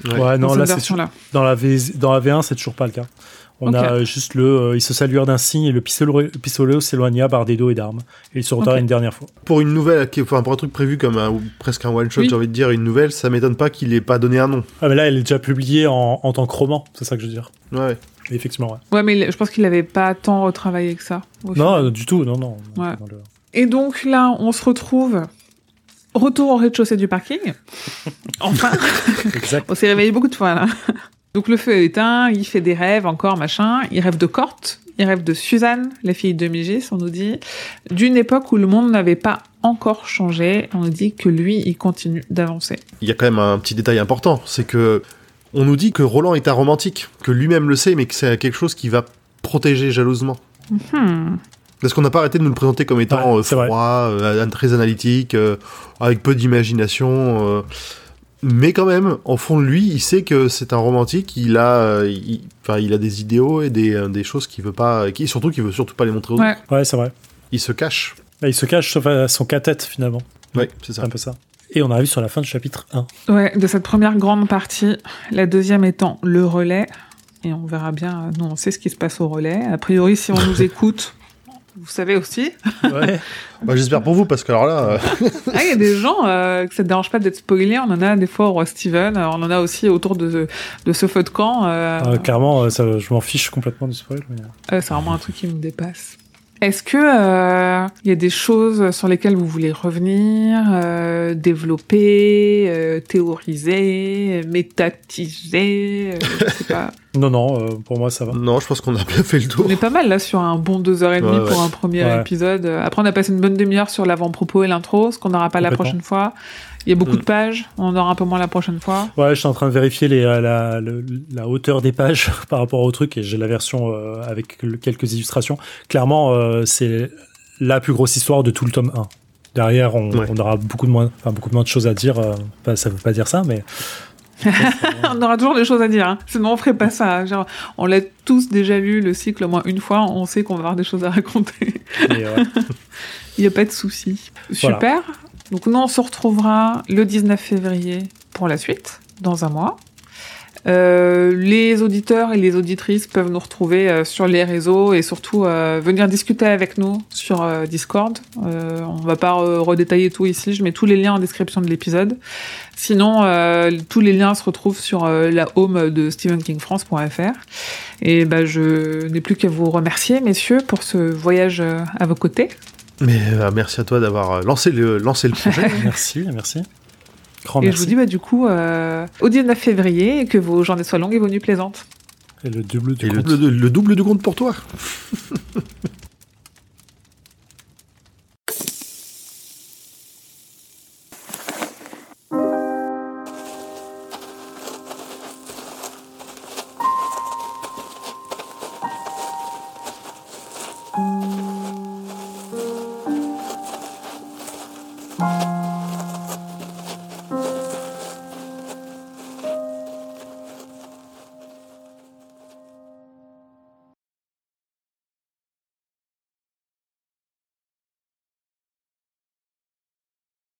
Ouais. 0.04 0.18
Ouais, 0.18 0.38
non, 0.38 0.48
dans 0.48 0.56
là 0.56 0.66
c'est 0.66 0.94
dans 1.32 1.44
la 1.44 1.54
V 1.54 1.78
dans 1.94 2.12
la 2.12 2.20
V1, 2.20 2.42
c'est 2.42 2.56
toujours 2.56 2.74
pas 2.74 2.86
le 2.86 2.92
cas. 2.92 3.06
On 3.64 3.72
a 3.74 3.92
euh, 3.92 4.04
juste 4.04 4.34
le, 4.34 4.44
euh, 4.44 4.76
ils 4.76 4.80
se 4.80 4.92
saluèrent 4.92 5.24
d'un 5.24 5.38
signe 5.38 5.64
et 5.64 5.72
le 5.72 5.80
pistolet, 5.80 6.24
le 6.24 6.38
pistolet 6.40 6.80
s'éloigna 6.80 7.28
bardé 7.28 7.56
d'eau 7.56 7.70
et 7.70 7.74
d'armes. 7.74 8.00
Et 8.34 8.40
ils 8.40 8.44
se 8.44 8.54
retirent 8.54 8.72
Ok. 8.72 8.80
une 8.80 8.86
dernière 8.86 9.14
fois. 9.14 9.28
Pour 9.44 9.60
une 9.60 9.72
nouvelle, 9.72 10.08
enfin 10.20 10.42
pour 10.42 10.52
un 10.52 10.56
truc 10.56 10.72
prévu 10.72 10.98
comme 10.98 11.16
un, 11.16 11.30
ou 11.30 11.40
presque 11.60 11.84
un 11.84 11.90
one 11.90 12.10
shot, 12.10 12.22
Oui. 12.22 12.28
j'ai 12.28 12.34
envie 12.34 12.48
de 12.48 12.52
dire 12.52 12.70
une 12.70 12.82
nouvelle, 12.82 13.12
ça 13.12 13.30
m'étonne 13.30 13.54
pas 13.54 13.70
qu'il 13.70 13.94
ait 13.94 14.00
pas 14.00 14.18
donné 14.18 14.38
un 14.40 14.48
nom. 14.48 14.64
Ah 14.82 14.88
mais 14.88 14.94
là, 14.96 15.06
elle 15.06 15.16
est 15.16 15.20
déjà 15.22 15.38
publiée 15.38 15.86
en, 15.86 16.18
en 16.22 16.32
tant 16.32 16.46
que 16.46 16.52
roman, 16.56 16.84
c'est 16.94 17.04
ça 17.04 17.16
que 17.16 17.22
je 17.22 17.28
veux 17.28 17.32
dire. 17.32 17.52
Ouais. 17.70 17.96
Mais 18.30 18.36
effectivement, 18.36 18.72
ouais. 18.72 18.78
Ouais, 18.90 19.02
mais 19.04 19.30
je 19.30 19.36
pense 19.36 19.50
qu'il 19.50 19.64
avait 19.64 19.82
pas 19.84 20.14
tant 20.14 20.42
retravaillé 20.42 20.94
que 20.96 21.02
ça. 21.04 21.22
Non, 21.44 21.74
euh, 21.74 21.90
du 21.90 22.04
tout, 22.04 22.24
non, 22.24 22.36
non. 22.36 22.56
Ouais. 22.76 22.94
Le- 23.08 23.18
Et 23.54 23.66
donc 23.66 24.04
là, 24.04 24.34
on 24.40 24.50
se 24.52 24.64
retrouve. 24.64 25.22
Retour 26.14 26.50
au 26.50 26.56
rez-de-chaussée 26.56 26.96
du 26.98 27.08
parking. 27.08 27.38
enfin, 28.40 28.70
Exact. 29.34 29.64
on 29.70 29.74
s'est 29.74 29.86
réveillé 29.88 30.12
beaucoup 30.12 30.28
de 30.28 30.34
fois 30.34 30.54
là. 30.54 30.66
Donc 31.34 31.48
le 31.48 31.56
feu 31.56 31.72
est 31.72 31.84
éteint, 31.86 32.30
il 32.30 32.44
fait 32.44 32.60
des 32.60 32.74
rêves 32.74 33.06
encore, 33.06 33.36
machin. 33.36 33.80
Il 33.90 34.00
rêve 34.00 34.18
de 34.18 34.26
Corte, 34.26 34.80
il 34.98 35.06
rêve 35.06 35.24
de 35.24 35.32
Suzanne, 35.32 35.90
la 36.02 36.12
fille 36.14 36.34
de 36.34 36.48
Mégis, 36.48 36.92
on 36.92 36.98
nous 36.98 37.10
dit. 37.10 37.38
D'une 37.90 38.16
époque 38.16 38.52
où 38.52 38.56
le 38.56 38.66
monde 38.66 38.90
n'avait 38.90 39.16
pas 39.16 39.38
encore 39.62 40.06
changé, 40.06 40.68
on 40.74 40.80
nous 40.80 40.90
dit 40.90 41.14
que 41.14 41.28
lui, 41.28 41.62
il 41.64 41.76
continue 41.76 42.22
d'avancer. 42.30 42.78
Il 43.00 43.08
y 43.08 43.10
a 43.10 43.14
quand 43.14 43.24
même 43.24 43.38
un 43.38 43.58
petit 43.58 43.74
détail 43.74 43.98
important, 43.98 44.42
c'est 44.44 44.66
que 44.66 45.02
on 45.54 45.64
nous 45.64 45.76
dit 45.76 45.92
que 45.92 46.02
Roland 46.02 46.34
est 46.34 46.48
un 46.48 46.52
romantique, 46.52 47.08
que 47.22 47.30
lui-même 47.30 47.68
le 47.68 47.76
sait, 47.76 47.94
mais 47.94 48.06
que 48.06 48.14
c'est 48.14 48.38
quelque 48.38 48.56
chose 48.56 48.74
qui 48.74 48.88
va 48.88 49.04
protéger 49.42 49.90
jalousement. 49.90 50.38
Hmm. 50.92 51.36
Parce 51.80 51.94
qu'on 51.94 52.02
n'a 52.02 52.10
pas 52.10 52.20
arrêté 52.20 52.38
de 52.38 52.44
nous 52.44 52.48
le 52.48 52.54
présenter 52.54 52.86
comme 52.86 53.00
étant 53.00 53.34
Ouais, 53.34 53.40
euh, 53.40 53.42
froid, 53.42 54.08
euh, 54.08 54.46
très 54.46 54.72
analytique, 54.72 55.34
euh, 55.34 55.56
avec 56.00 56.22
peu 56.22 56.34
d'imagination. 56.34 57.64
Mais 58.42 58.72
quand 58.72 58.86
même, 58.86 59.18
en 59.24 59.36
fond 59.36 59.60
de 59.60 59.64
lui, 59.64 59.86
il 59.86 60.00
sait 60.00 60.22
que 60.22 60.48
c'est 60.48 60.72
un 60.72 60.76
romantique. 60.78 61.36
Il 61.36 61.56
a, 61.56 61.76
euh, 61.76 62.10
il, 62.10 62.40
enfin, 62.62 62.78
il 62.78 62.92
a 62.92 62.98
des 62.98 63.20
idéaux 63.20 63.62
et 63.62 63.70
des, 63.70 63.94
euh, 63.94 64.08
des 64.08 64.24
choses 64.24 64.46
qu'il 64.46 64.64
veut 64.64 64.72
pas, 64.72 65.10
qui 65.12 65.28
surtout 65.28 65.50
qu'il 65.50 65.62
veut 65.62 65.72
surtout 65.72 65.94
pas 65.94 66.04
les 66.04 66.10
montrer 66.10 66.34
aux 66.34 66.38
Ouais. 66.38 66.52
autres. 66.52 66.60
Ouais, 66.74 66.84
c'est 66.84 66.96
vrai. 66.96 67.12
Il 67.52 67.60
se 67.60 67.72
cache. 67.72 68.14
Là, 68.40 68.48
il 68.48 68.54
se 68.54 68.66
cache 68.66 68.92
sauf 68.92 69.06
à 69.06 69.28
son 69.28 69.44
cathète 69.44 69.84
finalement. 69.84 70.22
Ouais, 70.54 70.68
c'est 70.82 70.92
ça. 70.94 71.02
un 71.04 71.08
peu 71.08 71.18
ça. 71.18 71.34
Et 71.74 71.82
on 71.82 71.90
arrive 71.90 72.06
sur 72.06 72.20
la 72.20 72.28
fin 72.28 72.40
du 72.40 72.46
chapitre 72.48 72.86
1. 72.92 73.06
Ouais, 73.32 73.52
de 73.56 73.66
cette 73.66 73.82
première 73.82 74.16
grande 74.16 74.48
partie, 74.48 74.96
la 75.30 75.46
deuxième 75.46 75.84
étant 75.84 76.18
le 76.22 76.44
relais. 76.44 76.86
Et 77.44 77.52
on 77.52 77.64
verra 77.66 77.92
bien, 77.92 78.24
euh, 78.26 78.30
nous 78.38 78.44
on 78.44 78.56
sait 78.56 78.70
ce 78.70 78.78
qui 78.78 78.90
se 78.90 78.96
passe 78.96 79.20
au 79.20 79.28
relais. 79.28 79.60
A 79.72 79.78
priori, 79.78 80.16
si 80.16 80.32
on 80.32 80.40
nous 80.46 80.60
écoute, 80.62 81.14
vous 81.76 81.86
savez 81.86 82.16
aussi. 82.16 82.52
Ouais. 82.84 83.20
Bah, 83.64 83.76
J'espère 83.76 84.02
pour 84.02 84.14
vous 84.14 84.24
parce 84.24 84.42
que 84.42 84.50
alors 84.50 84.66
là, 84.66 84.78
euh, 84.80 84.98
Ah, 85.54 85.62
il 85.62 85.68
y 85.68 85.70
a 85.72 85.76
des 85.76 85.94
gens 85.96 86.26
euh, 86.26 86.66
que 86.66 86.74
ça 86.74 86.82
ne 86.82 86.88
dérange 86.88 87.10
pas 87.10 87.20
d'être 87.20 87.36
spoilé. 87.36 87.78
On 87.78 87.84
en 87.92 88.02
a 88.02 88.16
des 88.16 88.26
fois 88.26 88.48
au 88.48 88.52
roi 88.54 88.66
Steven. 88.66 89.16
euh, 89.16 89.28
On 89.28 89.40
en 89.40 89.50
a 89.52 89.60
aussi 89.60 89.88
autour 89.88 90.16
de, 90.16 90.48
de 90.84 90.92
ce 90.92 91.06
feu 91.06 91.22
de 91.22 91.28
camp. 91.28 91.64
euh, 91.64 92.00
Euh, 92.04 92.16
clairement, 92.16 92.64
euh, 92.64 92.70
ça, 92.70 92.98
je 92.98 93.14
m'en 93.14 93.20
fiche 93.20 93.50
complètement 93.50 93.86
du 93.86 93.94
spoil. 93.94 94.18
mais- 94.30 94.42
euh, 94.72 94.80
c'est 94.82 94.92
vraiment 94.92 95.12
un 95.14 95.18
truc 95.18 95.36
qui 95.36 95.46
me 95.46 95.52
dépasse. 95.52 96.16
Est-ce 96.62 96.84
que 96.84 96.96
euh, 96.96 97.86
il 98.04 98.08
y 98.08 98.12
a 98.12 98.14
des 98.14 98.30
choses 98.30 98.92
sur 98.92 99.08
lesquelles 99.08 99.34
vous 99.34 99.46
voulez 99.48 99.72
revenir, 99.72 100.60
euh, 100.70 101.34
développer, 101.34 102.66
euh, 102.68 103.00
théoriser, 103.00 104.42
métatiser 104.46 106.12
euh, 106.14 106.18
Je 106.40 106.50
sais 106.50 106.64
pas? 106.72 106.90
Non, 107.14 107.28
non, 107.28 107.60
euh, 107.60 107.68
pour 107.84 107.98
moi 107.98 108.10
ça 108.10 108.24
va. 108.24 108.32
non, 108.32 108.58
je 108.58 108.66
pense 108.66 108.80
qu'on 108.80 108.96
a 108.96 109.04
bien 109.04 109.22
fait 109.22 109.38
le 109.38 109.46
tour. 109.46 109.66
On 109.68 109.70
est 109.70 109.76
pas 109.76 109.90
mal 109.90 110.08
là 110.08 110.18
sur 110.18 110.40
un 110.40 110.56
bon 110.56 110.78
deux 110.78 111.02
heures 111.02 111.12
et 111.12 111.20
demie 111.20 111.30
Ouais, 111.40 111.46
pour 111.46 111.58
ouais. 111.58 111.64
un 111.66 111.68
premier 111.68 112.02
Ouais. 112.04 112.20
épisode. 112.22 112.64
Après, 112.64 113.02
on 113.02 113.04
a 113.04 113.12
passé 113.12 113.32
une 113.34 113.40
bonne 113.40 113.54
demi-heure 113.54 113.90
sur 113.90 114.06
l'avant-propos 114.06 114.64
et 114.64 114.66
l'intro, 114.66 115.12
ce 115.12 115.18
qu'on 115.18 115.28
n'aura 115.28 115.50
pas 115.50 115.60
la 115.60 115.70
prochaine 115.72 116.00
fois. 116.00 116.32
Il 116.86 116.90
y 116.90 116.92
a 116.92 116.96
beaucoup 116.96 117.12
Mm. 117.12 117.18
de 117.20 117.24
pages, 117.24 117.68
on 117.78 117.84
en 117.84 117.96
aura 117.96 118.10
un 118.10 118.14
peu 118.14 118.24
moins 118.24 118.38
la 118.38 118.48
prochaine 118.48 118.80
fois. 118.80 119.08
Ouais, 119.16 119.30
je 119.30 119.40
suis 119.40 119.46
en 119.48 119.52
train 119.54 119.66
de 119.66 119.72
vérifier 119.72 120.08
les, 120.08 120.24
euh, 120.24 120.80
la, 121.32 121.46
hauteur 121.48 121.80
des 121.82 121.92
pages 121.92 122.30
par 122.48 122.58
rapport 122.58 122.80
au 122.80 122.90
truc 122.90 123.16
et 123.16 123.22
j'ai 123.22 123.36
la 123.36 123.46
version 123.46 123.92
euh, 123.94 124.22
avec 124.28 124.58
quelques 124.80 125.12
illustrations. 125.12 125.58
Clairement, 125.88 126.32
euh, 126.32 126.64
c'est 126.64 127.10
la 127.60 127.80
plus 127.80 127.92
grosse 127.92 128.16
histoire 128.16 128.42
de 128.42 128.50
tout 128.50 128.64
le 128.64 128.72
tome 128.72 128.90
1. 128.96 129.02
Derrière, 129.54 129.94
on, 129.94 130.10
Ouais. 130.10 130.26
on 130.30 130.36
aura 130.38 130.56
beaucoup 130.56 130.86
de 130.86 130.90
moins, 130.90 131.10
enfin, 131.20 131.30
beaucoup 131.30 131.50
de 131.50 131.54
moins 131.54 131.62
de 131.62 131.68
choses 131.68 131.86
à 131.86 131.94
dire. 131.94 132.16
ça 132.74 132.88
veut 132.90 132.96
pas 132.96 133.12
dire 133.12 133.28
ça, 133.28 133.42
mais 133.46 133.62
on 135.14 135.22
aura 135.22 135.36
toujours 135.36 135.54
des 135.54 135.64
choses 135.64 135.82
à 135.82 135.86
dire, 135.88 136.08
hein. 136.08 136.18
sinon 136.26 136.54
on 136.54 136.56
ferait 136.56 136.74
pas 136.76 136.90
ça. 136.90 137.24
Genre, 137.26 137.46
on 137.78 137.86
l'a 137.86 138.00
tous 138.24 138.48
déjà 138.48 138.78
lu 138.78 139.00
le 139.00 139.14
cycle 139.14 139.44
au 139.44 139.48
moins 139.48 139.62
une 139.66 139.78
fois, 139.78 140.00
on 140.10 140.26
sait 140.26 140.42
qu'on 140.42 140.54
va 140.54 140.60
avoir 140.60 140.74
des 140.76 140.82
choses 140.84 141.04
à 141.04 141.10
raconter. 141.10 141.80
Il 143.38 143.40
n'y 143.42 143.46
a 143.46 143.50
pas 143.50 143.64
de 143.64 143.70
souci. 143.70 144.30
Voilà. 144.62 144.78
Donc 145.52 145.66
nous, 145.66 145.78
on 145.78 145.86
se 145.86 146.00
retrouvera 146.00 146.82
le 146.88 147.04
19 147.04 147.38
février 147.38 147.98
pour 148.32 148.48
la 148.48 148.56
suite, 148.56 149.00
dans 149.20 149.44
un 149.44 149.50
mois. 149.50 149.76
Euh, 150.66 151.36
les 151.36 151.82
auditeurs 151.82 152.32
et 152.32 152.38
les 152.38 152.56
auditrices 152.56 153.06
peuvent 153.06 153.30
nous 153.30 153.38
retrouver 153.38 153.90
euh, 153.90 154.04
sur 154.04 154.26
les 154.26 154.44
réseaux 154.44 154.94
et 154.94 155.02
surtout 155.02 155.44
euh, 155.44 155.80
venir 155.84 156.08
discuter 156.08 156.46
avec 156.46 156.78
nous 156.78 157.02
sur 157.10 157.42
euh, 157.42 157.66
Discord. 157.66 158.16
On 158.36 158.96
va 159.04 159.16
pas 159.16 159.32
redétailler 159.32 160.10
tout 160.10 160.24
ici, 160.24 160.54
je 160.54 160.62
mets 160.64 160.72
tous 160.72 160.86
les 160.86 160.96
liens 160.96 161.14
en 161.14 161.18
description 161.18 161.60
de 161.60 161.66
l'épisode. 161.66 162.16
Sinon, 162.74 163.22
tous 163.90 164.00
les 164.00 164.14
liens 164.14 164.34
se 164.34 164.42
retrouvent 164.42 164.78
sur 164.78 165.06
la 165.06 165.46
home 165.54 165.90
de 165.90 166.08
stephenkingfrance.fr. 166.08 167.32
Et 168.00 168.24
ben, 168.24 168.44
je 168.44 169.06
n'ai 169.08 169.20
plus 169.20 169.36
qu'à 169.36 169.48
vous 169.48 169.70
remercier, 169.70 170.20
messieurs, 170.20 170.58
pour 170.66 170.82
ce 170.82 170.96
voyage 170.96 171.62
à 172.00 172.06
vos 172.06 172.14
côtés. 172.14 172.48
Mais 173.02 173.20
euh, 173.32 173.50
merci 173.54 173.80
à 173.80 173.84
toi 173.84 174.00
d'avoir 174.00 174.30
euh, 174.32 174.42
lancé 174.42 174.70
le, 174.70 174.98
lancé 174.98 175.28
le 175.28 175.34
projet. 175.34 175.66
merci, 175.84 176.24
merci. 176.32 176.60
Grand 177.44 177.60
Et 177.60 177.66
merci. 177.66 177.76
je 177.78 177.82
vous 177.82 177.88
dis 177.88 177.96
bah, 177.96 178.06
du 178.06 178.18
coup 178.18 178.46
euh, 178.46 179.06
au 179.20 179.28
19 179.28 179.58
février 179.58 180.20
et 180.20 180.26
que 180.26 180.38
vos 180.38 180.62
journées 180.62 180.84
soient 180.84 180.98
longues 180.98 181.14
et 181.14 181.18
vos 181.18 181.28
nuits 181.28 181.40
plaisantes. 181.40 181.86
Et 182.44 182.50
le 182.50 182.62
double 182.62 182.94
du 182.94 183.06
Et 183.06 183.10
le, 183.10 183.22
compte. 183.22 183.32
le- 183.32 183.50
le 183.50 183.70
double 183.70 183.96
du 183.96 184.02
compte 184.02 184.22
pour 184.22 184.34
toi. 184.34 184.54